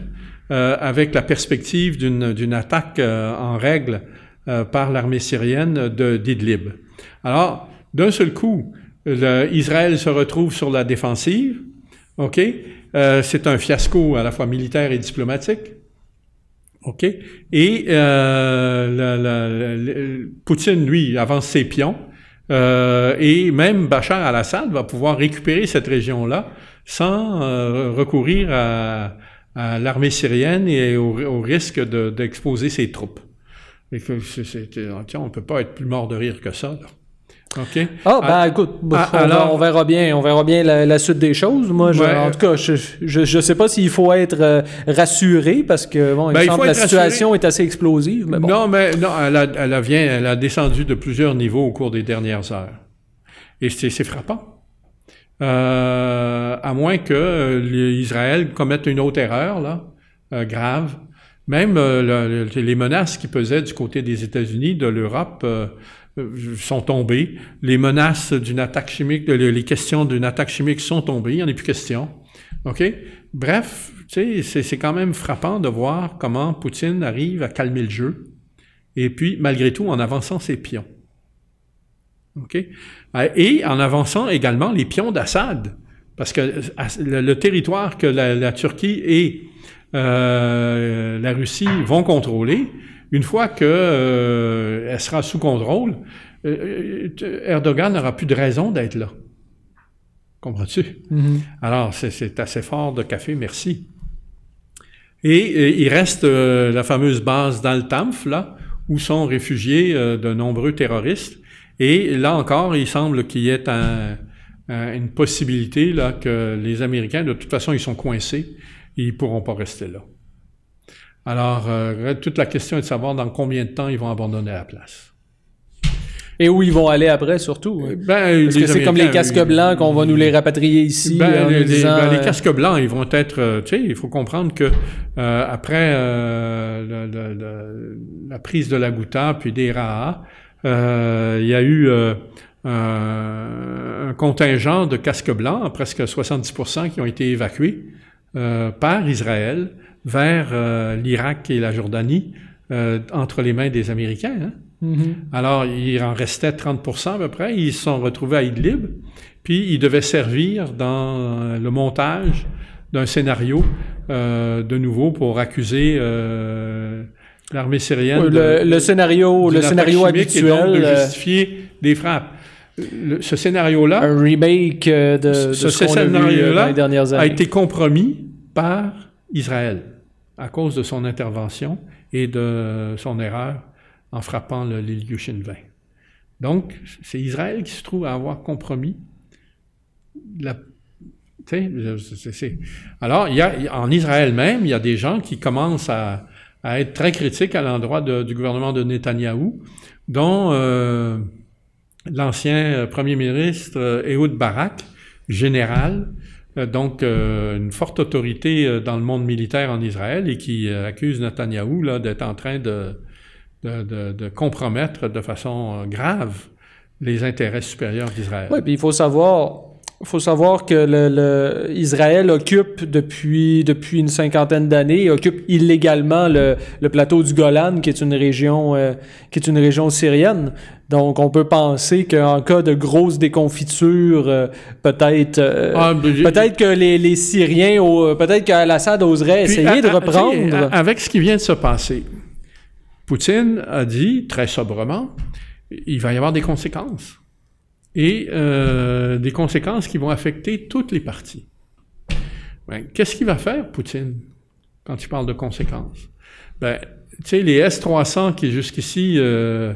Euh, 0.51 0.77
avec 0.79 1.15
la 1.15 1.23
perspective 1.23 1.97
d'une 1.97 2.53
attaque 2.53 2.99
euh, 2.99 3.35
en 3.35 3.57
règle 3.57 4.01
euh, 4.47 4.63
par 4.63 4.91
l'armée 4.91 5.17
syrienne 5.17 5.89
d'Idlib. 5.89 6.69
Alors, 7.23 7.67
d'un 7.95 8.11
seul 8.11 8.31
coup, 8.31 8.71
Israël 9.07 9.97
se 9.97 10.09
retrouve 10.09 10.53
sur 10.53 10.69
la 10.69 10.83
défensive. 10.83 11.61
OK? 12.17 12.39
C'est 12.93 13.47
un 13.47 13.57
fiasco 13.57 14.15
à 14.15 14.23
la 14.23 14.31
fois 14.31 14.45
militaire 14.45 14.91
et 14.91 14.99
diplomatique. 14.99 15.73
OK? 16.83 17.03
Et 17.51 17.85
Poutine, 20.45 20.85
lui, 20.85 21.17
avance 21.17 21.47
ses 21.47 21.65
pions. 21.65 21.95
Et 22.49 23.51
même 23.51 23.87
Bachar 23.87 24.25
al-Assad 24.25 24.71
va 24.71 24.83
pouvoir 24.83 25.17
récupérer 25.17 25.65
cette 25.65 25.87
région-là 25.87 26.51
sans 26.85 27.39
recourir 27.95 28.49
à, 28.51 29.17
l'armée 29.55 30.09
syrienne 30.09 30.67
et 30.67 30.97
au, 30.97 31.41
risque 31.41 31.79
d'exposer 31.79 32.69
ses 32.69 32.91
troupes. 32.91 33.19
Et 33.91 33.99
que 33.99 35.17
on 35.17 35.23
ne 35.25 35.29
peut 35.29 35.41
pas 35.41 35.61
être 35.61 35.75
plus 35.75 35.85
mort 35.85 36.07
de 36.07 36.15
rire 36.15 36.41
que 36.41 36.51
ça. 36.51 36.77
Là. 36.81 36.87
OK? 37.57 37.87
Ah, 38.03 38.19
ben 38.21 38.27
ah, 38.29 38.47
écoute, 38.47 38.71
ah, 38.91 39.09
on, 39.13 39.17
alors, 39.17 39.53
on, 39.53 39.57
verra 39.57 39.85
bien, 39.85 40.15
on 40.17 40.21
verra 40.21 40.43
bien 40.43 40.63
la, 40.63 40.99
suite 40.99 41.19
des 41.19 41.33
choses. 41.33 41.69
Moi, 41.69 41.91
en 41.95 42.31
tout 42.31 42.39
cas, 42.39 42.55
je 42.55 42.75
je, 43.01 43.39
sais 43.39 43.55
pas 43.55 43.67
s'il 43.67 43.89
faut 43.89 44.11
être 44.11 44.41
euh, 44.41 44.61
rassuré 44.87 45.63
parce 45.63 45.87
que 45.87 46.13
bon, 46.13 46.31
il 46.31 46.33
ben, 46.33 46.45
semble 46.45 46.63
que 46.63 46.67
la 46.67 46.73
situation 46.73 47.33
est 47.33 47.45
assez 47.45 47.63
explosive. 47.63 48.27
Mais 48.27 48.39
bon. 48.39 48.47
Non, 48.47 48.67
mais 48.67 48.91
non, 48.97 49.09
elle 49.25 49.37
a, 49.37 49.47
elle 49.57 49.73
a, 49.73 49.81
vient, 49.81 50.01
elle 50.01 50.25
a 50.25 50.35
descendu 50.35 50.83
de 50.83 50.95
plusieurs 50.95 51.33
niveaux 51.33 51.65
au 51.65 51.71
cours 51.71 51.91
des 51.91 52.03
dernières 52.03 52.51
heures. 52.51 52.73
Et 53.61 53.69
c'est 53.69 54.03
frappant. 54.03 54.54
Euh, 55.41 56.57
à 56.61 56.73
moins 56.73 56.97
que 56.97 57.13
euh, 57.13 57.91
Israël 57.91 58.51
commette 58.53 58.85
une 58.85 58.99
autre 58.99 59.19
erreur, 59.19 59.59
là, 59.61 59.85
euh, 60.33 60.45
grave. 60.45 60.97
Même 61.47 61.75
euh, 61.77 62.45
les 62.55 62.75
menaces 62.75 63.17
qui 63.17 63.27
pesaient 63.27 63.61
du 63.61 63.73
côté 63.73 64.01
des 64.01 64.23
États-Unis, 64.23 64.75
de 64.75 64.87
l'Europe, 64.87 65.45
sont 66.57 66.81
tombées. 66.81 67.35
Les 67.61 67.77
menaces 67.77 68.33
d'une 68.33 68.59
attaque 68.59 68.89
chimique, 68.89 69.27
les 69.27 69.63
questions 69.63 70.05
d'une 70.05 70.23
attaque 70.23 70.49
chimique 70.49 70.79
sont 70.79 71.01
tombées. 71.01 71.33
Il 71.33 71.35
n'y 71.37 71.43
en 71.43 71.47
a 71.47 71.53
plus 71.53 71.65
question. 71.65 72.09
OK? 72.63 72.81
Bref, 73.33 73.91
c'est 74.07 74.77
quand 74.77 74.93
même 74.93 75.13
frappant 75.13 75.59
de 75.59 75.67
voir 75.67 76.17
comment 76.17 76.53
Poutine 76.53 77.03
arrive 77.03 77.43
à 77.43 77.49
calmer 77.49 77.83
le 77.83 77.89
jeu. 77.89 78.23
Et 78.95 79.09
puis, 79.11 79.37
malgré 79.39 79.71
tout, 79.71 79.87
en 79.87 79.99
avançant 79.99 80.39
ses 80.39 80.57
pions. 80.57 80.85
OK? 82.41 82.57
Euh, 83.15 83.29
et 83.35 83.65
en 83.65 83.79
avançant 83.79 84.27
également 84.27 84.71
les 84.71 84.85
pions 84.85 85.11
d'Assad. 85.11 85.75
Parce 86.17 86.31
que 86.31 86.41
euh, 86.41 87.21
le, 87.21 87.35
territoire 87.35 87.97
que 87.97 88.07
la, 88.07 88.51
Turquie 88.51 89.01
et 89.05 89.49
euh, 89.93 91.19
la 91.19 91.33
Russie 91.33 91.67
vont 91.85 92.03
contrôler, 92.03 92.67
une 93.11 93.23
fois 93.23 93.47
qu'elle 93.47 93.67
euh, 93.67 94.97
sera 94.97 95.21
sous 95.21 95.39
contrôle, 95.39 95.97
euh, 96.45 97.09
Erdogan 97.45 97.93
n'aura 97.93 98.15
plus 98.15 98.25
de 98.25 98.35
raison 98.35 98.71
d'être 98.71 98.95
là. 98.95 99.11
Comprends-tu? 100.41 100.81
Mm-hmm. 101.11 101.39
Alors, 101.61 101.93
c'est 101.93 102.39
assez 102.39 102.61
fort 102.61 102.93
de 102.93 103.03
café, 103.03 103.35
merci. 103.35 103.87
Et, 105.23 105.81
il 105.81 105.89
reste 105.89 106.23
la 106.23 106.83
fameuse 106.83 107.21
base 107.21 107.61
d'Al-Tamf, 107.61 108.25
là, 108.25 108.57
où 108.89 108.99
sont 108.99 109.25
réfugiés 109.25 109.93
de 109.93 110.33
nombreux 110.35 110.73
terroristes. 110.73 111.39
Et 111.79 112.15
là 112.17 112.35
encore, 112.35 112.75
il 112.75 112.87
semble 112.87 113.27
qu'il 113.27 113.41
y 113.41 113.49
ait 113.49 113.63
une 114.69 115.09
possibilité 115.09 115.93
là, 115.93 116.13
que 116.13 116.59
les 116.61 116.81
Américains, 116.81 117.23
de 117.23 117.33
toute 117.33 117.49
façon, 117.49 117.73
ils 117.73 117.79
sont 117.79 117.95
coincés, 117.95 118.55
et 118.97 119.03
ils 119.03 119.13
ne 119.13 119.17
pourront 119.17 119.41
pas 119.41 119.53
rester 119.53 119.87
là. 119.87 119.99
Alors, 121.25 121.65
euh, 121.67 122.13
toute 122.13 122.37
la 122.37 122.45
question 122.45 122.77
est 122.77 122.81
de 122.81 122.85
savoir 122.85 123.15
dans 123.15 123.27
combien 123.29 123.65
de 123.65 123.71
temps 123.71 123.87
ils 123.87 123.97
vont 123.97 124.11
abandonner 124.11 124.51
la 124.51 124.63
place. 124.63 125.11
Et 126.37 126.49
où 126.49 126.61
ils 126.61 126.71
vont 126.71 126.89
aller 126.89 127.07
après, 127.07 127.39
surtout. 127.39 127.81
Hein? 127.83 127.95
Ben, 128.05 128.43
Parce 128.43 128.57
que 128.57 128.67
c'est 128.67 128.83
comme 128.83 128.97
les 128.97 129.09
casques 129.09 129.41
blancs 129.45 129.77
qu'on 129.77 129.93
va 129.93 130.05
nous 130.05 130.17
les 130.17 130.31
rapatrier 130.31 130.81
ici. 130.81 131.17
Ben, 131.17 131.47
les, 131.49 131.63
ben, 131.81 131.85
euh, 131.85 132.23
casques 132.23 132.53
blancs, 132.53 132.77
ils 132.79 132.89
vont 132.89 133.07
être. 133.09 133.39
Euh, 133.39 133.61
tu 133.61 133.77
sais, 133.77 133.81
il 133.83 133.95
faut 133.95 134.09
comprendre 134.09 134.53
que 134.53 134.69
après 135.15 135.93
la 138.29 138.39
prise 138.39 138.67
de 138.67 138.75
la 138.75 138.91
Ghouta 138.91 139.37
puis 139.39 139.53
des 139.53 139.71
Raha, 139.71 140.23
il 140.65 141.45
y 141.45 141.53
a 141.53 141.61
eu 141.61 141.89
un 142.65 144.13
contingent 144.17 144.87
de 144.87 144.97
casques 144.97 145.31
blancs, 145.31 145.71
presque 145.73 146.01
70% 146.01 146.89
qui 146.89 146.99
ont 146.99 147.05
été 147.05 147.29
évacués 147.29 147.85
par 148.33 149.07
Israël 149.07 149.69
vers 150.05 150.49
euh, 150.51 150.95
l'Irak 150.95 151.49
et 151.49 151.59
la 151.59 151.71
Jordanie 151.71 152.33
euh, 152.71 152.99
entre 153.11 153.41
les 153.41 153.53
mains 153.53 153.69
des 153.69 153.89
Américains. 153.89 154.37
Hein? 154.41 154.51
Mm-hmm. 154.83 155.13
Alors, 155.33 155.65
il 155.65 156.01
en 156.03 156.13
restait 156.13 156.51
30% 156.51 157.15
à 157.15 157.17
peu 157.17 157.27
près. 157.27 157.55
Ils 157.55 157.73
se 157.73 157.83
sont 157.83 157.99
retrouvés 157.99 158.37
à 158.37 158.43
Idlib, 158.43 158.85
puis 159.43 159.73
ils 159.73 159.79
devaient 159.79 160.01
servir 160.01 160.71
dans 160.71 161.57
le 161.59 161.69
montage 161.71 162.45
d'un 162.93 163.05
scénario 163.05 163.65
euh, 164.09 164.63
de 164.63 164.77
nouveau 164.77 165.11
pour 165.11 165.39
accuser 165.39 165.97
l'armée 167.55 167.79
syrienne. 167.79 168.27
le, 168.27 168.79
scénario, 168.79 169.49
le 169.49 169.61
scénario 169.61 170.05
habituel. 170.05 170.45
Et 170.45 170.49
donc 170.49 170.75
de 170.75 170.95
justifier 170.95 171.69
des 171.81 171.95
frappes. 171.95 172.33
ce 173.21 173.35
scénario-là. 173.35 174.03
Un 174.03 174.19
remake 174.19 174.87
de, 174.87 175.33
ce, 175.33 175.53
ce 175.53 175.87
scénario-là 175.87 176.73
a 177.17 177.25
été 177.25 177.47
compromis 177.47 178.29
par 178.53 178.93
Israël 179.33 179.81
à 180.37 180.49
cause 180.49 180.75
de 180.75 180.83
son 180.83 181.05
intervention 181.05 181.79
et 182.11 182.27
de 182.27 182.95
son 182.97 183.19
erreur 183.19 183.61
en 184.11 184.21
frappant 184.21 184.65
le 184.65 184.81
l'Ilyushin 184.81 185.39
20. 185.41 185.53
Donc, 186.41 186.73
c'est 187.01 187.19
Israël 187.19 187.63
qui 187.63 187.71
se 187.71 187.83
trouve 187.83 188.05
à 188.05 188.13
avoir 188.13 188.43
compromis 188.43 188.97
la, 190.39 190.55
alors, 193.01 193.27
il 193.27 193.35
y 193.35 193.41
a, 193.41 193.79
en 193.79 193.91
Israël 193.91 194.33
même, 194.33 194.61
il 194.63 194.69
y 194.69 194.73
a 194.73 194.79
des 194.79 194.97
gens 194.97 195.19
qui 195.19 195.37
commencent 195.37 195.89
à, 195.89 196.25
être 196.65 196.93
très 196.93 197.11
critiques 197.11 197.55
à 197.55 197.61
l'endroit 197.61 198.01
du 198.01 198.33
gouvernement 198.33 198.73
de 198.73 198.83
Netanyahou, 198.83 199.61
dont 200.07 200.51
euh, 200.51 201.17
l'ancien 202.11 202.87
premier 202.87 203.15
ministre 203.15 203.79
euh, 203.79 204.03
Ehud 204.05 204.33
Barak, 204.33 204.83
général, 205.27 206.07
euh, 206.57 206.65
donc 206.65 207.03
euh, 207.03 207.57
une 207.57 207.71
forte 207.71 207.99
autorité 207.99 208.65
euh, 208.65 208.79
dans 208.79 208.95
le 208.95 209.03
monde 209.03 209.25
militaire 209.25 209.71
en 209.71 209.81
Israël 209.81 210.29
et 210.29 210.37
qui 210.37 210.69
accuse 210.69 211.19
Netanyahou 211.19 211.99
d'être 211.99 212.21
en 212.21 212.35
train 212.35 212.59
de, 212.59 212.97
compromettre 214.35 215.07
de 215.09 215.21
façon 215.21 215.85
grave 215.87 216.45
les 217.01 217.23
intérêts 217.23 217.61
supérieurs 217.61 218.09
d'Israël. 218.09 218.47
Oui, 218.51 218.61
puis 218.61 218.73
il 218.73 218.79
faut 218.79 218.93
savoir, 218.93 219.64
il 220.01 220.07
faut 220.07 220.19
savoir 220.19 220.65
que 220.65 220.73
le, 220.73 221.71
Israël 221.71 222.29
occupe 222.29 222.83
depuis, 222.83 223.63
depuis 223.63 223.99
une 223.99 224.09
cinquantaine 224.09 224.67
d'années, 224.67 225.09
occupe 225.09 225.45
illégalement 225.47 226.27
le, 226.27 226.57
le, 226.81 226.89
plateau 226.89 227.23
du 227.23 227.33
Golan, 227.33 227.79
qui 227.79 227.89
est 227.89 228.01
une 228.01 228.13
région, 228.13 228.75
euh, 228.75 228.93
qui 229.31 229.39
est 229.39 229.47
une 229.47 229.57
région 229.57 229.89
syrienne. 229.89 230.51
Donc, 230.89 231.17
on 231.17 231.29
peut 231.29 231.45
penser 231.45 232.05
qu'en 232.05 232.41
cas 232.41 232.61
de 232.61 232.73
grosse 232.73 233.17
déconfiture, 233.17 234.27
euh, 234.27 234.47
peut-être, 234.83 235.39
euh, 235.39 235.73
ah, 235.75 235.93
peut-être 235.95 236.57
que 236.57 236.75
les, 236.75 236.97
les 236.97 237.15
Syriens, 237.15 237.81
peut-être 238.15 238.43
qu'Al-Assad 238.43 239.01
oserait 239.01 239.43
essayer 239.43 239.81
de 239.81 239.87
reprendre. 239.87 240.69
Avec 240.73 240.99
ce 240.99 241.09
qui 241.09 241.19
vient 241.19 241.37
de 241.37 241.41
se 241.41 241.53
passer, 241.53 242.03
Poutine 243.05 243.63
a 243.67 243.85
dit 243.85 244.27
très 244.27 244.47
sobrement, 244.47 245.15
il 245.71 246.01
va 246.01 246.13
y 246.13 246.17
avoir 246.17 246.33
des 246.33 246.41
conséquences 246.41 247.19
et 247.95 248.27
euh, 248.31 249.17
des 249.17 249.31
conséquences 249.31 249.87
qui 249.87 249.97
vont 249.97 250.09
affecter 250.09 250.67
toutes 250.67 250.91
les 250.91 250.99
parties. 250.99 251.47
Ben, 252.67 252.85
Qu'est-ce 252.93 253.15
qu'il 253.15 253.25
va 253.25 253.37
faire, 253.37 253.71
Poutine, 253.71 254.21
quand 254.83 255.01
il 255.01 255.07
parle 255.07 255.25
de 255.25 255.33
conséquences? 255.33 256.09
Ben, 256.59 256.79
tu 257.23 257.29
sais, 257.29 257.41
les 257.41 257.55
S-300 257.57 258.35
qui 258.35 258.51
jusqu'ici 258.51 259.15
euh, 259.17 259.73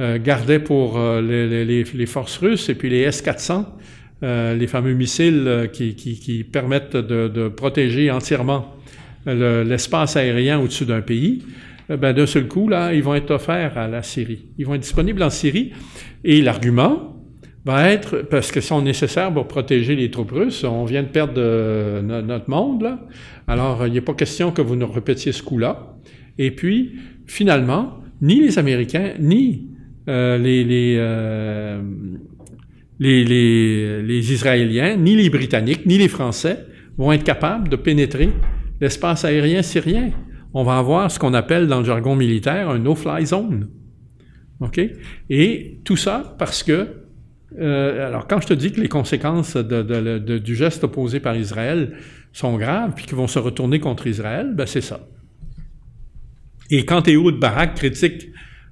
euh, 0.00 0.18
gardaient 0.18 0.60
pour 0.60 0.96
euh, 0.96 1.20
les, 1.20 2.06
forces 2.06 2.36
russes, 2.36 2.68
et 2.68 2.76
puis 2.76 2.88
les 2.88 3.00
S-400, 3.00 3.64
euh, 4.22 4.54
les 4.54 4.68
fameux 4.68 4.94
missiles 4.94 5.68
qui, 5.72 5.96
qui, 5.96 6.20
qui 6.20 6.44
permettent 6.44 6.96
de, 6.96 7.26
de, 7.26 7.48
protéger 7.48 8.10
entièrement 8.10 8.74
l'espace 9.26 10.16
aérien 10.16 10.60
au-dessus 10.60 10.86
d'un 10.86 11.00
pays, 11.00 11.42
ben, 11.88 12.12
d'un 12.12 12.26
seul 12.26 12.46
coup, 12.46 12.68
là, 12.68 12.94
ils 12.94 13.02
vont 13.02 13.14
être 13.14 13.32
offerts 13.32 13.76
à 13.76 13.88
la 13.88 14.02
Syrie. 14.02 14.46
Ils 14.56 14.66
vont 14.66 14.74
être 14.74 14.82
disponibles 14.82 15.22
en 15.22 15.30
Syrie. 15.30 15.72
Et 16.22 16.40
l'argument, 16.42 17.17
va 17.64 17.90
être, 17.90 18.22
parce 18.22 18.50
que 18.50 18.60
sont 18.60 18.82
nécessaires 18.82 19.32
pour 19.32 19.46
protéger 19.48 19.96
les 19.96 20.10
troupes 20.10 20.30
russes. 20.30 20.64
On 20.64 20.84
vient 20.84 21.02
de 21.02 21.08
perdre 21.08 21.34
euh, 21.36 22.02
notre 22.02 22.48
monde, 22.48 22.82
là. 22.82 23.00
Alors, 23.46 23.86
il 23.86 23.92
n'est 23.92 24.00
pas 24.00 24.14
question 24.14 24.52
que 24.52 24.62
vous 24.62 24.76
nous 24.76 24.86
répétiez 24.86 25.32
ce 25.32 25.42
coup-là. 25.42 25.96
Et 26.38 26.50
puis, 26.50 26.92
finalement, 27.26 28.00
ni 28.20 28.40
les 28.40 28.58
Américains, 28.58 29.14
ni 29.18 29.68
euh, 30.08 30.38
euh, 30.38 31.82
les, 32.98 33.24
les, 34.02 34.32
Israéliens, 34.32 34.96
ni 34.96 35.16
les 35.16 35.30
Britanniques, 35.30 35.86
ni 35.86 35.98
les 35.98 36.08
Français 36.08 36.64
vont 36.96 37.12
être 37.12 37.24
capables 37.24 37.68
de 37.68 37.76
pénétrer 37.76 38.30
l'espace 38.80 39.24
aérien 39.24 39.62
syrien. 39.62 40.10
On 40.54 40.64
va 40.64 40.78
avoir 40.78 41.10
ce 41.10 41.18
qu'on 41.18 41.34
appelle 41.34 41.66
dans 41.66 41.80
le 41.80 41.84
jargon 41.84 42.16
militaire 42.16 42.70
un 42.70 42.78
no-fly 42.78 43.26
zone. 43.26 43.68
OK? 44.60 44.80
Et 45.30 45.80
tout 45.84 45.96
ça 45.96 46.34
parce 46.38 46.62
que 46.62 46.88
euh, 47.58 48.06
alors, 48.06 48.26
quand 48.26 48.40
je 48.40 48.48
te 48.48 48.54
dis 48.54 48.72
que 48.72 48.80
les 48.80 48.88
conséquences 48.88 49.56
du 49.56 50.54
geste 50.54 50.84
opposé 50.84 51.20
par 51.20 51.36
Israël 51.36 51.96
sont 52.32 52.56
graves, 52.56 52.92
puis 52.94 53.06
qu'ils 53.06 53.16
vont 53.16 53.26
se 53.26 53.38
retourner 53.38 53.80
contre 53.80 54.06
Israël, 54.06 54.52
ben 54.54 54.66
c'est 54.66 54.82
ça. 54.82 55.00
Et 56.70 56.84
quand 56.84 57.08
Ehud 57.08 57.38
Barak 57.38 57.74
critique 57.76 58.28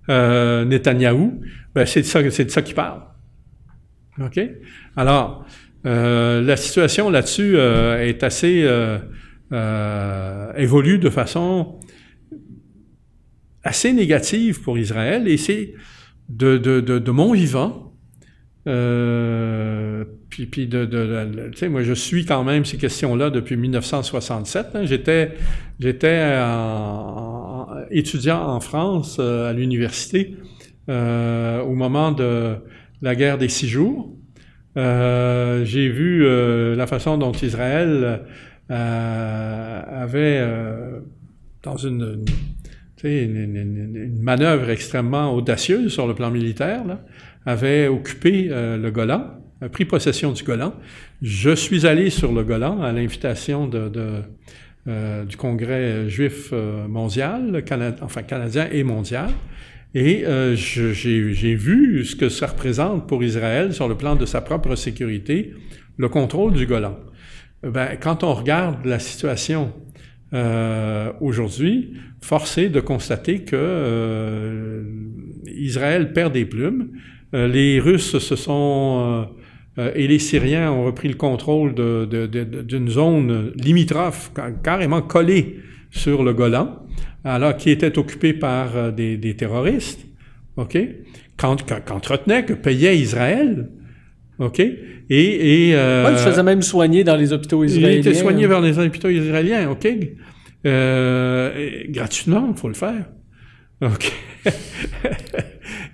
euh, 0.09 0.65
Netanyahou, 0.65 1.41
ben 1.75 1.87
c'est 1.87 2.03
de 2.03 2.07
ça, 2.07 2.31
c'est 2.31 2.45
de 2.45 2.51
ça 2.51 2.63
qu'il 2.63 2.75
parle. 2.75 3.03
OK? 4.21 4.41
Alors, 4.97 5.47
euh, 5.87 6.43
la 6.43 6.57
situation 6.57 7.11
là-dessus 7.11 7.57
euh, 7.57 8.07
est 8.07 8.23
assez 8.23 8.63
euh, 8.65 8.99
euh, 9.53 10.53
évolue 10.57 10.99
de 10.99 11.11
façon 11.11 11.79
assez 13.63 13.93
négative 13.93 14.63
pour 14.63 14.79
Israël 14.79 15.29
et 15.29 15.37
c'est 15.37 15.75
de, 16.29 16.59
de, 16.59 16.81
de, 16.81 16.99
de 16.99 17.11
mon 17.11 17.33
vivant. 17.33 17.86
Euh, 18.67 20.05
puis, 20.29 20.47
puis 20.47 20.67
de, 20.67 20.85
tu 21.53 21.59
sais, 21.59 21.69
moi 21.69 21.83
je 21.83 21.93
suis 21.93 22.25
quand 22.25 22.43
même 22.43 22.65
ces 22.65 22.79
questions-là 22.79 23.31
depuis 23.31 23.57
1967. 23.57 24.67
Hein. 24.75 24.85
J'étais, 24.85 25.33
j'étais 25.79 26.37
étudiant 27.91 28.43
en 28.43 28.61
France 28.61 29.19
euh, 29.21 29.49
à 29.49 29.53
l'université 29.53 30.37
euh, 30.89 31.61
au 31.63 31.75
moment 31.75 32.11
de 32.11 32.57
la 33.03 33.15
guerre 33.15 33.39
des 33.39 33.49
six 33.49 33.69
jours. 33.69 34.13
J'ai 34.75 35.89
vu 35.89 36.27
la 36.77 36.87
façon 36.87 37.17
dont 37.19 37.33
Israël 37.33 38.21
avait, 38.69 40.45
dans 41.63 41.77
une, 41.77 42.25
une, 43.05 43.37
une, 43.37 43.97
une, 43.97 44.21
manœuvre 44.21 44.69
extrêmement 44.69 45.33
audacieuse 45.33 45.93
sur 45.93 46.07
le 46.07 46.15
plan 46.15 46.31
militaire, 46.31 46.85
là, 46.85 47.01
avait 47.47 47.89
occupé 47.89 48.49
euh, 48.51 48.77
le 48.77 48.91
Golan, 48.91 49.31
a 49.63 49.69
pris 49.69 49.85
possession 49.85 50.33
du 50.33 50.43
Golan. 50.43 50.75
Je 51.23 51.55
suis 51.55 51.87
allé 51.87 52.11
sur 52.11 52.33
le 52.33 52.45
Golan 52.45 52.83
à 52.83 52.93
l'invitation 52.93 53.67
de, 53.67 53.89
de 53.89 54.09
euh, 54.89 55.25
du 55.25 55.37
Congrès 55.37 56.09
juif 56.09 56.53
mondial, 56.89 57.65
Canada, 57.65 57.97
enfin 58.03 58.23
canadien 58.23 58.69
et 58.71 58.85
mondial. 58.85 59.31
Et 59.95 60.27
euh, 60.27 60.55
j'ai 60.55 61.55
vu 61.55 62.05
ce 62.05 62.17
que 62.17 62.29
ça 62.29 62.49
représente 62.49 63.07
pour 63.09 63.25
Israël 63.25 63.73
sur 63.73 63.89
le 63.89 63.97
plan 63.97 64.15
de 64.15 64.27
sa 64.27 64.43
propre 64.43 64.75
sécurité, 64.75 65.55
le 65.97 66.09
contrôle 66.11 66.53
du 66.53 66.67
Golan. 66.67 66.99
Ben, 67.63 67.97
quand 67.99 68.23
on 68.23 68.35
regarde 68.35 68.85
la 68.85 68.99
situation 68.99 69.73
euh, 70.35 71.13
aujourd'hui, 71.21 71.95
forcé 72.21 72.69
de 72.69 72.81
constater 72.81 73.45
que 73.45 73.57
euh, 73.57 74.83
Israël 75.47 76.13
perd 76.13 76.33
des 76.33 76.45
plumes. 76.45 76.91
Euh, 77.37 77.47
les 77.47 77.79
Russes 77.79 78.19
se 78.19 78.35
sont 78.35 79.29
euh, 79.79 79.93
et 79.95 80.09
les 80.09 80.19
Syriens 80.19 80.73
ont 80.73 80.85
repris 80.87 81.09
le 81.09 81.15
contrôle 81.15 81.75
d'une 81.75 82.89
zone 82.89 83.53
limitrophe, 83.57 84.33
carrément 84.65 85.03
collée 85.03 85.61
sur 85.91 86.25
le 86.25 86.33
Golan 86.33 86.87
alors 87.27 87.57
qui 87.57 87.71
était 87.71 87.99
occupé 87.99 88.33
par 88.33 88.77
euh, 88.77 88.91
des, 88.91 89.17
des, 89.17 89.35
terroristes, 89.35 90.07
OK, 90.57 90.79
qu'entretenait, 91.37 92.45
que 92.45 92.55
payait 92.55 92.97
Israël, 92.97 93.69
OK, 94.39 94.61
et... 94.61 94.71
et 95.09 95.75
euh, 95.75 96.07
ouais, 96.07 96.13
il 96.13 96.19
se 96.19 96.29
faisait 96.29 96.43
même 96.43 96.63
soigner 96.63 97.05
dans 97.05 97.17
les 97.17 97.33
hôpitaux 97.33 97.65
israéliens. 97.65 97.91
Il 97.91 97.99
était 97.99 98.15
soigné 98.15 98.47
vers 98.47 98.61
les 98.61 98.79
hôpitaux 98.79 99.09
israéliens, 99.09 99.71
OK, 99.71 99.89
euh, 100.67 101.83
gratuitement, 101.89 102.49
il 102.55 102.59
faut 102.59 102.69
le 102.69 102.75
faire. 102.75 103.07
OK. 103.83 104.13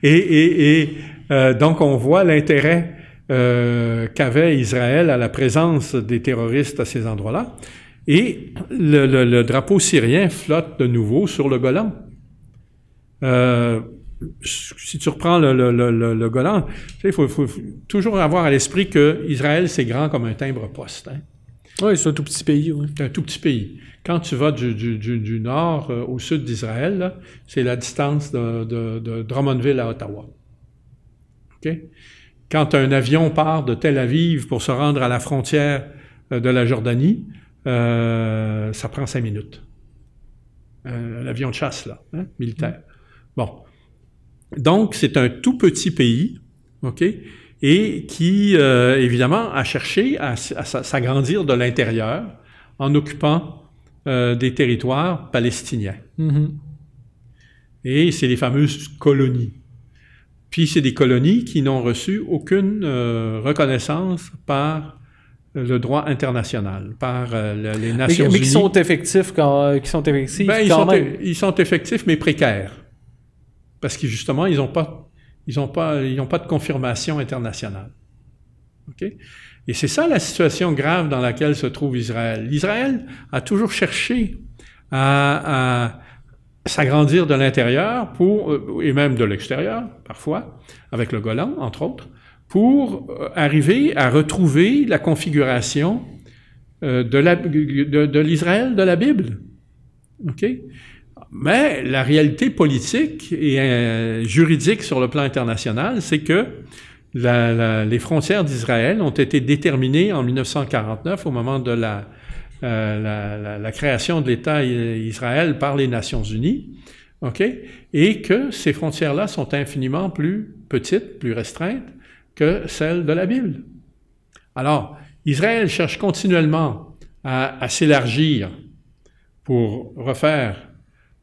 et 0.02 0.16
et, 0.16 0.82
et 0.82 0.96
euh, 1.32 1.54
donc, 1.54 1.80
on 1.80 1.96
voit 1.96 2.24
l'intérêt 2.24 2.94
euh, 3.30 4.06
qu'avait 4.14 4.58
Israël 4.58 5.08
à 5.08 5.16
la 5.16 5.30
présence 5.30 5.94
des 5.94 6.20
terroristes 6.20 6.78
à 6.78 6.84
ces 6.84 7.06
endroits-là. 7.06 7.56
Et 8.06 8.52
le, 8.70 9.06
le, 9.06 9.24
le, 9.24 9.42
drapeau 9.42 9.78
syrien 9.78 10.28
flotte 10.28 10.78
de 10.78 10.86
nouveau 10.86 11.26
sur 11.26 11.48
le 11.48 11.58
Golan. 11.58 11.92
Euh, 13.22 13.80
si 14.44 14.98
tu 14.98 15.08
reprends 15.08 15.38
le, 15.38 15.52
le 15.52 16.30
Golan, 16.30 16.66
il 17.02 17.12
faut, 17.12 17.26
faut, 17.28 17.46
toujours 17.88 18.20
avoir 18.20 18.44
à 18.44 18.50
l'esprit 18.50 18.88
que 18.90 19.24
Israël, 19.28 19.68
c'est 19.68 19.84
grand 19.84 20.08
comme 20.08 20.26
un 20.26 20.34
timbre-poste. 20.34 21.08
Hein. 21.08 21.20
Oui, 21.82 21.96
c'est 21.96 22.08
un 22.08 22.12
tout 22.12 22.24
petit 22.24 22.44
pays. 22.44 22.72
Oui. 22.72 22.88
C'est 22.96 23.04
un 23.04 23.08
tout 23.08 23.22
petit 23.22 23.38
pays. 23.38 23.80
Quand 24.04 24.20
tu 24.20 24.34
vas 24.34 24.52
du, 24.52 24.74
du, 24.74 24.98
du, 24.98 25.18
du 25.18 25.40
nord 25.40 25.90
au 26.08 26.18
sud 26.18 26.44
d'Israël, 26.44 27.14
c'est 27.46 27.62
la 27.62 27.76
distance 27.76 28.32
de, 28.32 28.64
de, 28.64 28.98
de, 28.98 29.22
Drummondville 29.22 29.80
à 29.80 29.88
Ottawa. 29.88 30.26
Quand 32.50 32.74
un 32.74 32.92
avion 32.92 33.30
part 33.30 33.64
de 33.64 33.74
Tel 33.74 33.98
Aviv 33.98 34.46
pour 34.46 34.60
se 34.62 34.70
rendre 34.70 35.02
à 35.02 35.08
la 35.08 35.20
frontière 35.20 35.88
euh, 36.32 36.40
de 36.40 36.50
la 36.50 36.66
Jordanie, 36.66 37.26
euh, 37.66 38.72
ça 38.72 38.88
prend 38.88 39.06
cinq 39.06 39.22
minutes. 39.22 39.62
Euh, 40.86 41.22
L'avion 41.22 41.50
de 41.50 41.54
chasse, 41.54 41.86
là, 41.86 42.02
hein, 42.12 42.26
militaire. 42.38 42.80
Bon. 43.36 43.48
Donc, 44.56 44.94
c'est 44.94 45.16
un 45.16 45.28
tout 45.28 45.56
petit 45.56 45.90
pays, 45.92 46.40
OK, 46.82 47.02
et 47.62 48.06
qui, 48.06 48.56
euh, 48.56 49.00
évidemment, 49.00 49.52
a 49.52 49.64
cherché 49.64 50.18
à, 50.18 50.32
à 50.32 50.64
s'agrandir 50.64 51.44
de 51.44 51.54
l'intérieur 51.54 52.24
en 52.78 52.94
occupant 52.94 53.58
des 54.04 54.52
territoires 54.52 55.30
palestiniens. 55.30 55.94
Mm 56.18 56.30
-hmm. 56.30 56.48
Et 57.84 58.10
c'est 58.10 58.26
les 58.26 58.36
fameuses 58.36 58.88
colonies. 58.98 59.52
Puis 60.52 60.68
c'est 60.68 60.82
des 60.82 60.94
colonies 60.94 61.44
qui 61.44 61.62
n'ont 61.62 61.82
reçu 61.82 62.18
aucune 62.28 62.82
euh, 62.84 63.40
reconnaissance 63.42 64.30
par 64.46 65.00
le 65.54 65.78
droit 65.78 66.04
international 66.06 66.94
par 66.98 67.30
euh, 67.34 67.74
les 67.74 67.92
Nations 67.92 68.26
mais, 68.26 68.30
mais 68.32 68.38
Unies. 68.38 68.46
qui 68.46 68.52
sont 68.52 68.72
effectifs 68.72 69.32
quand, 69.32 69.64
euh, 69.64 69.78
qui 69.78 69.88
sont 69.88 70.02
effectifs 70.02 70.46
ben, 70.46 70.60
ils, 70.60 70.68
quand 70.68 70.86
sont 70.86 70.90
même. 70.92 71.16
ils 71.22 71.34
sont 71.34 71.54
effectifs 71.56 72.04
mais 72.06 72.16
précaires 72.16 72.72
parce 73.80 73.96
que 73.96 74.06
justement 74.06 74.46
ils 74.46 74.56
n'ont 74.56 74.68
pas 74.68 75.10
ils 75.46 75.58
ont 75.58 75.68
pas 75.68 76.02
ils 76.02 76.20
ont 76.20 76.26
pas 76.26 76.38
de 76.38 76.46
confirmation 76.46 77.18
internationale. 77.18 77.90
OK? 78.88 79.10
Et 79.68 79.74
c'est 79.74 79.88
ça 79.88 80.06
la 80.06 80.18
situation 80.18 80.72
grave 80.72 81.08
dans 81.08 81.20
laquelle 81.20 81.54
se 81.56 81.66
trouve 81.66 81.96
Israël. 81.96 82.48
Israël 82.50 83.06
a 83.30 83.40
toujours 83.40 83.72
cherché 83.72 84.36
à, 84.90 85.86
à 85.86 86.01
s'agrandir 86.66 87.26
de 87.26 87.34
l'intérieur 87.34 88.12
pour 88.12 88.82
et 88.82 88.92
même 88.92 89.16
de 89.16 89.24
l'extérieur 89.24 89.84
parfois 90.04 90.60
avec 90.92 91.10
le 91.12 91.20
Golan 91.20 91.54
entre 91.58 91.82
autres 91.82 92.08
pour 92.48 93.08
arriver 93.34 93.96
à 93.96 94.10
retrouver 94.10 94.84
la 94.84 94.98
configuration 94.98 96.02
euh, 96.84 97.04
de, 97.04 98.18
l'Israël 98.18 98.74
de 98.74 98.82
la 98.82 98.96
Bible. 98.96 99.38
OK? 100.28 100.44
Mais 101.30 101.82
la 101.84 102.02
réalité 102.02 102.50
politique 102.50 103.32
et 103.32 103.60
euh, 103.60 104.24
juridique 104.24 104.82
sur 104.82 105.00
le 105.00 105.06
plan 105.06 105.22
international, 105.22 106.02
c'est 106.02 106.20
que 106.20 106.46
les 107.14 107.98
frontières 108.00 108.42
d'Israël 108.42 109.00
ont 109.00 109.10
été 109.10 109.40
déterminées 109.40 110.12
en 110.12 110.24
1949 110.24 111.24
au 111.24 111.30
moment 111.30 111.60
de 111.60 111.70
la, 111.70 112.08
euh, 112.62 113.58
la 113.58 113.72
création 113.72 114.20
de 114.20 114.28
l'État 114.28 114.64
Israël 114.64 115.58
par 115.58 115.76
les 115.76 115.88
Nations 115.88 116.22
Unies. 116.22 116.70
OK? 117.22 117.42
Et 117.92 118.20
que 118.20 118.50
ces 118.50 118.72
frontières-là 118.72 119.26
sont 119.28 119.54
infiniment 119.54 120.10
plus 120.10 120.56
petites, 120.68 121.18
plus 121.18 121.32
restreintes 121.32 121.88
que 122.34 122.64
celle 122.66 123.06
de 123.06 123.12
la 123.12 123.26
Bible. 123.26 123.62
Alors, 124.54 124.98
Israël 125.24 125.68
cherche 125.68 125.98
continuellement 125.98 126.96
à, 127.24 127.68
s'élargir 127.68 128.50
pour 129.44 129.94
refaire 129.96 130.68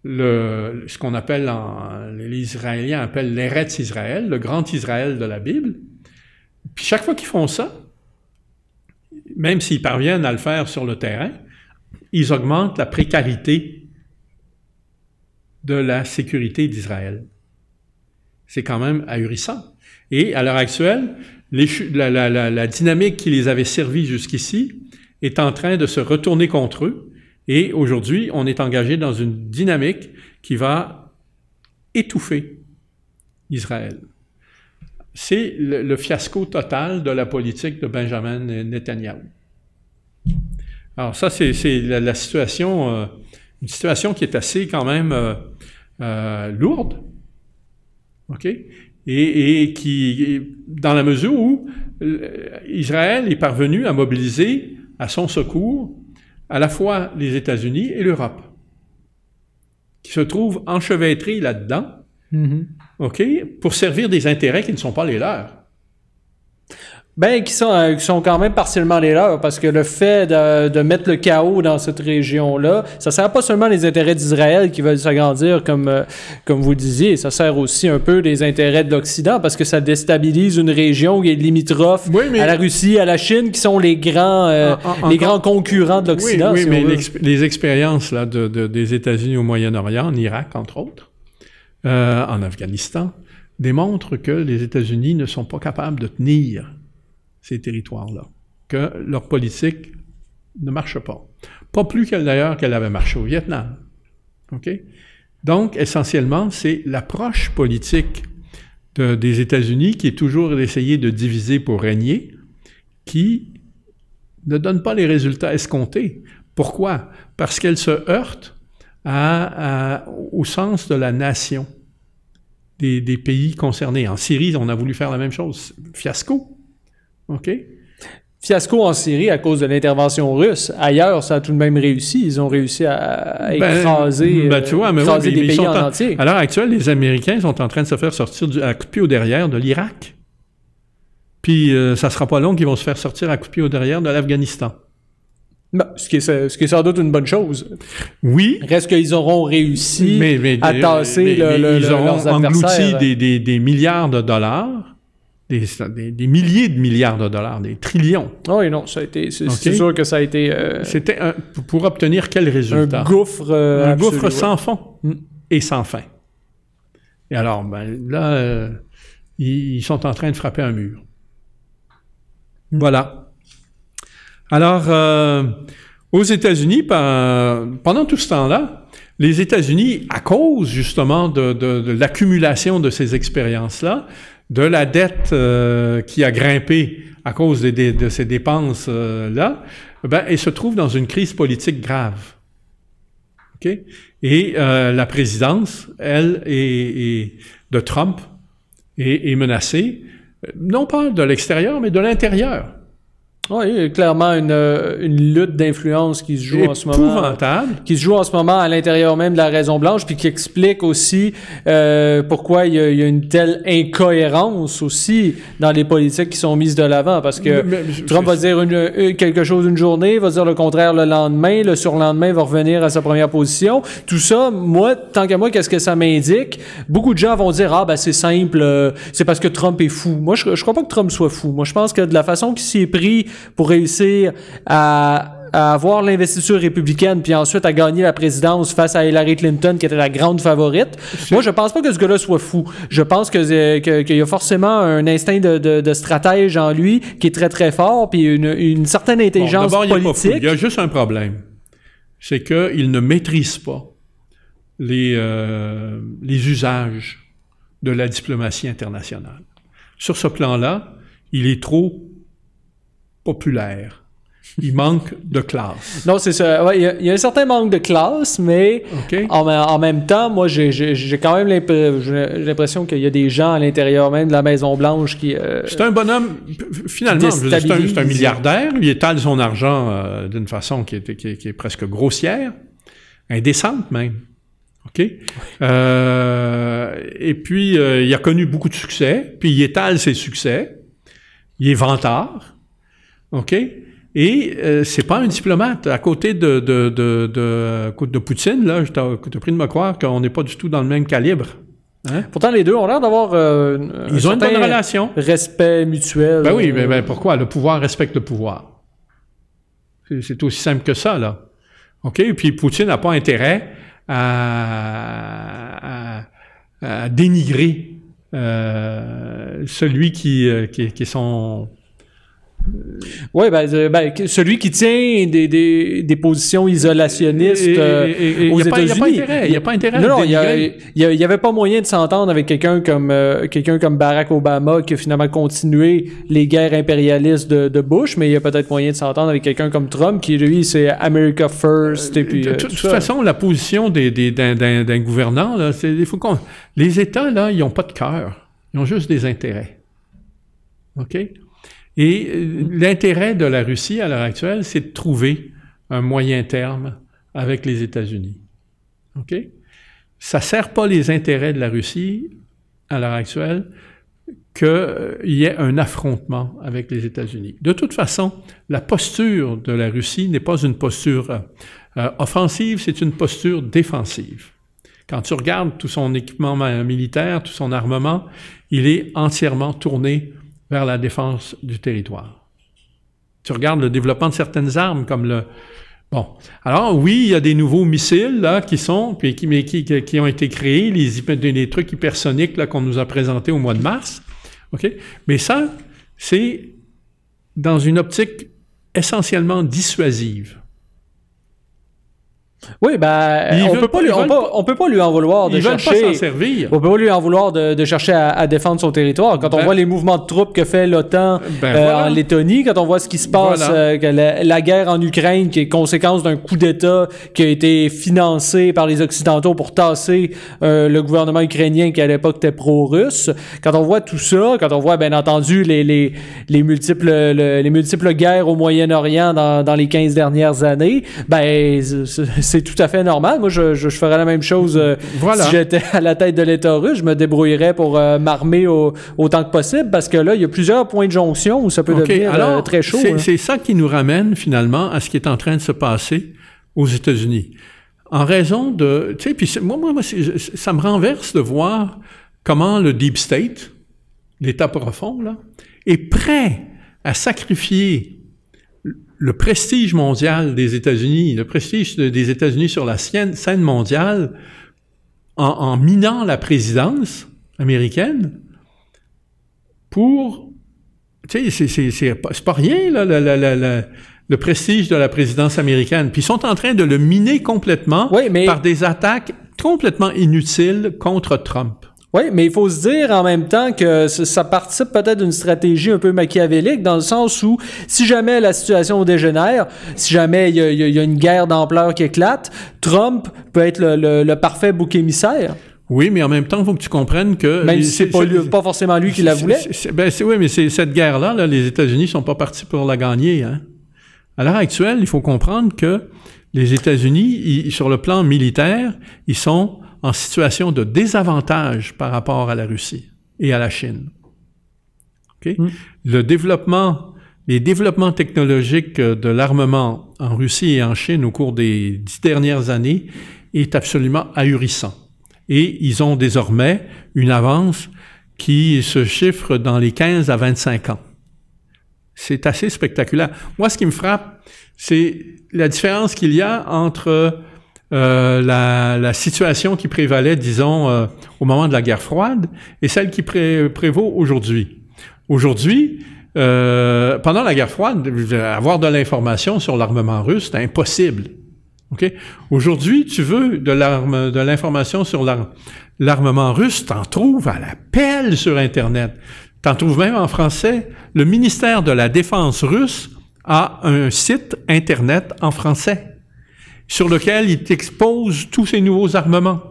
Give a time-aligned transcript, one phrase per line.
[0.05, 5.75] ce qu'on appelle, en, les Israéliens appellent l'Eretz Israël, le grand Israël de la Bible.
[6.75, 7.88] Puis chaque fois qu'ils font ça,
[9.39, 11.31] même s'ils parviennent à le faire sur le terrain,
[12.11, 13.87] ils augmentent la précarité
[15.63, 17.25] de la sécurité d'Israël.
[18.47, 19.63] C'est quand même ahurissant.
[20.11, 21.15] Et à l'heure actuelle,
[21.51, 24.73] la, dynamique qui les avait servis jusqu'ici
[25.21, 27.13] est en train de se retourner contre eux.
[27.47, 30.09] Et aujourd'hui, on est engagé dans une dynamique
[30.41, 31.13] qui va
[31.93, 32.59] étouffer
[33.49, 34.01] Israël.
[35.21, 39.19] C'est le, fiasco total de la politique de Benjamin Netanyahu.
[40.95, 43.05] Alors ça, c'est la, la, situation, euh,
[43.61, 45.33] une situation qui est assez quand même euh,
[45.99, 47.03] euh, lourde.
[48.29, 48.45] OK?
[48.45, 48.63] et,
[49.61, 51.69] et, qui, dans la mesure où
[52.69, 55.93] Israël est parvenu à mobiliser à son secours
[56.47, 58.41] à la fois les États-Unis et l'Europe,
[60.01, 61.98] qui se trouvent enchevêtrés là-dedans,
[62.31, 62.67] Mhm.
[62.99, 63.23] OK,
[63.61, 65.55] pour servir des intérêts qui ne sont pas les leurs.
[67.17, 70.25] Ben, qui sont, euh, qui sont quand même partiellement les leurs, parce que le fait
[70.25, 74.71] de, de mettre le chaos dans cette région-là, ça sert pas seulement les intérêts d'Israël
[74.71, 76.03] qui veulent s'agrandir, comme, euh,
[76.45, 79.81] comme vous disiez, ça sert aussi un peu les intérêts de l'Occident, parce que ça
[79.81, 83.59] déstabilise une région qui est limitrophe Oui, mais- à la Russie, à la Chine, qui
[83.59, 86.53] sont les grands, euh, En- en- les grands concurrents de l'Occident.
[86.53, 90.51] Oui, oui si mais les expériences là, de, de- des États-Unis au Moyen-Orient, en Irak,
[90.55, 91.08] entre autres,
[91.85, 93.13] euh, en Afghanistan,
[93.59, 96.73] démontrent que les États-Unis ne sont pas capables de tenir
[97.41, 98.27] ces territoires-là,
[98.67, 99.91] que leur politique
[100.61, 101.25] ne marche pas.
[101.71, 103.77] Pas plus d'ailleurs qu'elle avait marché au Vietnam.
[105.43, 108.23] Donc, essentiellement, c'est l'approche politique
[108.95, 112.35] de- des États-Unis qui est toujours d'essayer de diviser pour régner,
[113.05, 113.53] qui
[114.47, 116.23] ne donne pas les résultats escomptés.
[116.55, 117.09] Pourquoi?
[117.37, 118.58] Parce qu'elle se heurte
[119.05, 121.65] à- à- au sens de la nation
[122.79, 124.07] des, des pays concernés.
[124.07, 125.73] En Syrie, on a voulu faire la même chose.
[125.93, 126.57] Fiasco.
[127.27, 127.49] OK?
[128.41, 130.71] Fiasco en Syrie à cause de l'intervention russe.
[130.79, 132.23] Ailleurs, ça a tout de même réussi.
[132.25, 135.47] Ils ont réussi à, à Ben, écraser, ben, tu vois, mais oui, écraser mais des
[135.47, 136.15] pays en en- entier.
[136.17, 138.85] À l'heure actuelle, les Américains sont en train de se faire sortir du, à coup
[138.85, 140.15] de pied au derrière de l'Irak.
[141.41, 143.61] Puis, euh, ça sera pas long qu'ils vont se faire sortir à coup de pied
[143.61, 144.73] au derrière de l'Afghanistan.
[145.71, 147.77] Ben, ce, qui est, ce qui est sans doute une bonne chose.
[148.23, 152.27] Oui, Reste qu'ils auront réussi mais, mais- à tasser mais- le- ils le- auront leurs
[152.27, 154.95] englouti des, des- des milliards de dollars,
[155.47, 158.31] des, milliers de milliards de dollars, des trillions.
[158.47, 159.29] Ah Oui, non, ça a été.
[159.29, 161.35] C'est sûr que ça a été euh, C'était un-
[161.67, 163.03] pour obtenir quel un résultat?
[163.03, 163.51] gouffre.
[163.51, 165.11] euh, un absolu, gouffre sans fond Mm.
[165.51, 166.01] et sans fin.
[167.29, 168.69] Et alors, ben, là, euh,
[169.37, 171.03] ils, ils sont en train de frapper un mur.
[172.71, 173.28] Voilà.
[174.51, 175.43] Alors, euh,
[176.11, 178.87] aux États-Unis, pendant tout ce temps-là,
[179.19, 184.07] les États-Unis, à cause justement de, l'accumulation de ces expériences-là,
[184.49, 189.63] de la dette euh, qui a grimpé à cause de ces dépenses-là,
[190.03, 192.35] ben, ils se trouvent dans une crise politique grave.
[193.55, 193.77] OK?
[194.21, 197.33] Et euh, la présidence, elle, est,
[197.71, 198.21] de Trump,
[198.97, 200.01] est, menacée,
[200.45, 202.73] euh, non pas de l'extérieur, mais de l'intérieur.
[203.51, 206.87] Oui, il y a clairement une, euh, une lutte d'influence qui se joue en ce
[206.87, 207.13] moment.
[207.15, 207.69] Épouvantable.
[207.83, 210.27] Qui se joue en ce moment à l'intérieur même de la Raison Blanche, puis qui
[210.27, 211.33] explique aussi
[211.67, 216.29] euh, pourquoi il y, a, il y a une telle incohérence aussi dans les politiques
[216.29, 217.21] qui sont mises de l'avant.
[217.21, 220.45] Parce que Mais- mais- Trump va dire une- une- quelque chose une journée, va dire
[220.45, 223.81] le contraire le lendemain, le surlendemain va revenir à sa première position.
[224.05, 226.59] Tout ça, moi, tant qu'à moi, qu'est-ce que ça m'indique?
[226.87, 229.89] Beaucoup de gens vont dire ah ben c'est simple, euh, c'est parce que Trump est
[229.89, 230.17] fou.
[230.21, 231.51] Moi, je, je crois pas que Trump soit fou.
[231.51, 233.25] Moi, je pense que de la façon qu'il s'y est pris
[233.55, 234.33] pour réussir
[234.65, 239.77] à à avoir l'investiture républicaine puis ensuite à gagner la présidence face à Hillary Clinton
[239.79, 240.89] qui était la grande favorite.
[241.31, 242.65] Moi, je pense pas que ce gars-là soit fou.
[242.91, 246.55] Je pense que euh, que- qu'il y a forcément un instinct de, de, de stratège
[246.55, 249.87] en lui qui est très très fort puis une, une certaine Bon, intelligence fou.
[249.89, 250.33] politique.
[250.37, 251.41] Il y a juste un problème.
[252.19, 253.85] C'est qu'il ne maîtrise pas
[254.77, 257.17] les, euh, les usages
[257.81, 259.41] de la diplomatie internationale.
[259.97, 260.93] Sur ce plan-là,
[261.31, 262.03] il est trop
[263.33, 263.91] populaire.
[264.61, 266.03] Il manque de classe.
[266.05, 266.65] Non, c'est ça.
[266.65, 268.83] Ouais, Il y, a- il y a un certain manque de classe, mais
[269.29, 270.71] en, même temps, moi, j'ai-
[271.21, 275.17] quand même l'impression qu'il y a des gens à l'intérieur même de la Maison Blanche
[275.17, 275.35] qui.
[275.35, 276.37] euh, C'est un bonhomme,
[276.87, 278.71] finalement, c'est un, un milliardaire.
[278.81, 282.51] Il étale son argent euh, d'une façon qui est, qui, est, qui est presque grossière,
[283.29, 284.15] indécente même.
[284.87, 284.99] OK?
[285.61, 290.75] Euh, et puis, il a connu beaucoup de succès, puis il étale ses succès.
[291.59, 292.55] Il est vantard.
[293.31, 293.53] OK?
[294.15, 295.85] Et euh, c'est pas un diplomate.
[295.87, 299.99] À côté de, de, de, de, de Poutine, là, je t'ai pris de me croire
[299.99, 301.45] qu'on n'est pas du tout dans le même calibre.
[302.09, 302.23] Hein?
[302.31, 305.11] Pourtant, les deux ont l'air d'avoir euh, un Ils ont une bonne relation.
[305.15, 306.41] respect mutuel.
[306.43, 307.35] Ben oui, Euh, ben, ben pourquoi?
[307.35, 308.81] Le pouvoir respecte le pouvoir.
[310.07, 311.41] C'est- C'est aussi simple que ça, là.
[312.03, 312.19] OK?
[312.21, 313.73] Et puis Poutine n'a pas intérêt
[314.07, 316.25] à, à-
[316.81, 317.91] à dénigrer
[318.33, 321.69] euh, celui qui, euh, qui, qui est son...
[323.33, 328.47] Oui, ben, euh, ben, celui qui tient des, des, des positions isolationnistes et- euh, et-
[328.47, 329.21] et aux États-Unis.
[329.47, 330.77] il y a pas intérêt Non, il y, a- dénigrer.
[330.95, 333.79] il y a- il y avait pas moyen de s'entendre avec quelqu'un comme euh, quelqu'un
[333.79, 338.33] comme Barack Obama qui a finalement continué les guerres impérialistes de, de Bush, mais il
[338.33, 342.17] y a peut-être moyen de s'entendre avec quelqu'un comme Trump qui lui c'est America First
[342.17, 346.19] et puis de euh, toute, façon, la position des- d'un, gouvernant, là, il faut
[346.75, 348.47] les États, là, ils n'ont pas de cœur.
[348.73, 349.79] Ils ont juste des intérêts.
[350.99, 351.17] OK?
[351.99, 355.51] Et euh, l'intérêt de la Russie à l'heure actuelle, c'est de trouver
[355.91, 356.97] un moyen terme
[357.35, 358.39] avec les États-Unis.
[359.15, 359.35] OK?
[360.19, 362.29] ça sert pas les intérêts de la Russie
[362.89, 363.71] à l'heure actuelle
[364.53, 367.55] qu'il y ait un affrontement avec les États-Unis.
[367.61, 368.33] De toute façon,
[368.67, 371.41] la posture de la Russie n'est pas une posture
[371.97, 374.49] euh, offensive, c'est une posture défensive.
[375.07, 378.25] Quand tu regardes tout son équipement militaire, tout son armement,
[378.69, 380.33] il est entièrement tourné
[380.69, 382.47] vers la défense du territoire.
[383.43, 385.43] Tu regardes le développement de certaines armes comme le...
[386.11, 386.27] Bon,
[386.63, 390.49] alors oui, il y a des nouveaux missiles là qui sont, qui, qui ont été
[390.49, 394.23] créés, les, les trucs hypersoniques là qu'on nous a présentés au mois de mars.
[394.71, 394.91] OK?
[395.27, 395.71] Mais ça,
[396.17, 396.73] c'est
[397.55, 398.47] dans une optique
[398.95, 400.57] essentiellement dissuasive.
[402.81, 406.01] Oui, ben, on peut, pas lui, on, peut, pas lui en vouloir de chercher.
[406.01, 406.69] Pas servir.
[406.71, 409.39] On peut pas lui en vouloir de, chercher à, défendre son territoire.
[409.39, 412.65] Quand on ben- voit les mouvements de troupes que fait l'OTAN ben euh, en Lettonie,
[412.65, 415.67] quand on voit ce qui se passe, euh, que la, guerre en Ukraine, qui est
[415.69, 420.31] conséquence d'un coup d'État qui a été financé par les Occidentaux pour tasser
[420.61, 423.29] euh, le gouvernement ukrainien qui à l'époque était pro-russe.
[423.63, 426.13] Quand on voit tout ça, quand on voit bien entendu les, les,
[426.49, 431.41] les multiples les multiples guerres au Moyen-Orient dans, dans les 15 dernières années, ben
[432.49, 433.39] c'est tout à fait normal.
[433.39, 434.95] Moi, je, je, ferais la même chose euh,
[435.35, 436.97] si j'étais à la tête de l'État russe.
[436.97, 440.47] Je me débrouillerais pour euh, m'armer autant que possible parce que là, il y a
[440.47, 442.97] plusieurs points de jonction où ça peut devenir euh, très chaud.
[443.05, 443.17] Hein.
[443.17, 446.33] C'est ça qui nous ramène finalement à ce qui est en train de se passer
[446.75, 447.51] aux États-Unis.
[448.11, 449.15] En raison de...
[449.19, 451.99] Tu sais, puis moi, moi, moi ça me renverse de voir
[452.43, 453.71] comment le Deep State,
[454.41, 455.37] l'État profond, là,
[455.85, 456.61] est prêt
[457.03, 458.18] à sacrifier
[459.19, 464.33] le prestige mondial des États-Unis, le prestige des États-Unis sur la scène mondiale,
[465.35, 467.27] en, minant la présidence
[467.59, 468.39] américaine,
[469.89, 470.49] pour,
[471.29, 476.11] tu sais, c'est pas, rien, là, le prestige de la présidence américaine.
[476.11, 478.09] Puis ils sont en train de le miner complètement
[478.45, 481.78] par des attaques complètement inutiles contre Trump.
[482.11, 485.91] Oui, mais il faut se dire en même temps que ça participe peut-être d'une stratégie
[485.91, 487.57] un peu machiavélique dans le sens où
[487.87, 492.49] si jamais la situation dégénère, si jamais il y, a, une guerre d'ampleur qui éclate,
[492.81, 495.55] Trump peut être le, parfait bouc émissaire.
[495.87, 497.63] Oui, mais en même temps, il faut que tu comprennes que...
[497.63, 498.19] Même si c'est pas,
[498.49, 499.59] pas forcément lui qui la voulait.
[499.93, 503.43] Ben, oui, mais cette guerre-là, là, les États-Unis sont pas partis pour la gagner.
[503.43, 503.61] Hein.
[504.37, 506.09] À l'heure actuelle, il faut comprendre que
[506.53, 508.93] les États-Unis, sur le plan militaire,
[509.27, 513.09] ils sont en situation de désavantage par rapport à la Russie
[513.39, 514.09] et à la Chine.
[515.45, 515.69] Hmm.
[516.03, 517.13] Le développement,
[517.47, 522.69] les développements technologiques de l'armement en Russie et en Chine au cours des dix dernières
[522.69, 523.07] années
[523.53, 524.93] est absolument ahurissant.
[525.47, 526.85] Et ils ont désormais
[527.15, 527.89] une avance
[528.37, 530.99] qui se chiffre dans les 15 à 25 ans.
[532.15, 533.29] C'est assez spectaculaire.
[533.57, 534.43] Moi, ce qui me frappe,
[534.77, 537.39] c'est la différence qu'il y a entre
[537.91, 541.07] euh, la, situation qui prévalait, disons, euh,
[541.39, 542.45] au moment de la guerre froide
[542.81, 544.83] et celle qui prévaut aujourd'hui.
[545.27, 546.05] Aujourd'hui,
[546.37, 551.23] euh, pendant la guerre froide, avoir de l'information sur l'armement russe, c'est impossible.
[551.91, 552.13] Okay?
[552.51, 555.25] Aujourd'hui, tu veux de l'arme, de l'information sur
[555.99, 559.13] l'armement russe, t'en trouves à la pelle sur Internet.
[559.63, 560.89] T'en trouves même en français.
[561.15, 563.09] Le ministère de la Défense russe
[563.45, 566.18] a un site Internet en français
[566.89, 569.61] sur lequel il t'expose tous ces nouveaux armements.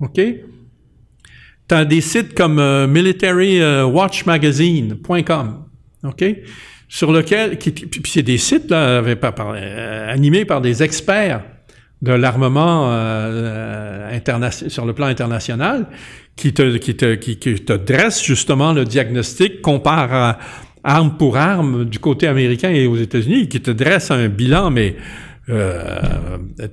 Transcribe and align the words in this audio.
OK? 0.00 0.14
Tu 0.14 1.74
as 1.74 1.84
des 1.84 2.00
sites 2.00 2.32
comme 2.32 2.58
euh, 2.60 2.86
militarywatchmagazine.com. 2.86 5.64
OK? 6.04 6.24
Sur 6.88 7.12
lequel, 7.12 7.58
puis 7.58 8.02
c'est 8.06 8.22
des 8.22 8.38
sites 8.38 8.70
là, 8.70 9.02
euh, 9.02 10.10
animés 10.10 10.46
par 10.46 10.62
des 10.62 10.82
experts 10.82 11.42
de 12.00 12.12
l'armement 12.12 12.92
euh, 12.92 14.16
sur 14.68 14.86
le 14.86 14.92
plan 14.94 15.06
international 15.06 15.88
qui 16.36 16.54
te, 16.54 16.76
qui, 16.76 16.94
te, 16.94 17.16
qui, 17.16 17.36
te 17.36 17.72
dresse 17.72 18.24
justement 18.24 18.72
le 18.72 18.84
diagnostic, 18.84 19.60
compare 19.60 20.38
arme 20.84 21.16
pour 21.18 21.36
arme 21.36 21.84
du 21.84 21.98
côté 21.98 22.28
américain 22.28 22.70
et 22.70 22.86
aux 22.86 22.96
États-Unis, 22.96 23.48
qui 23.48 23.60
te 23.60 23.70
dresse 23.70 24.10
un 24.10 24.28
bilan, 24.28 24.70
mais 24.70 24.96
euh, 24.96 25.27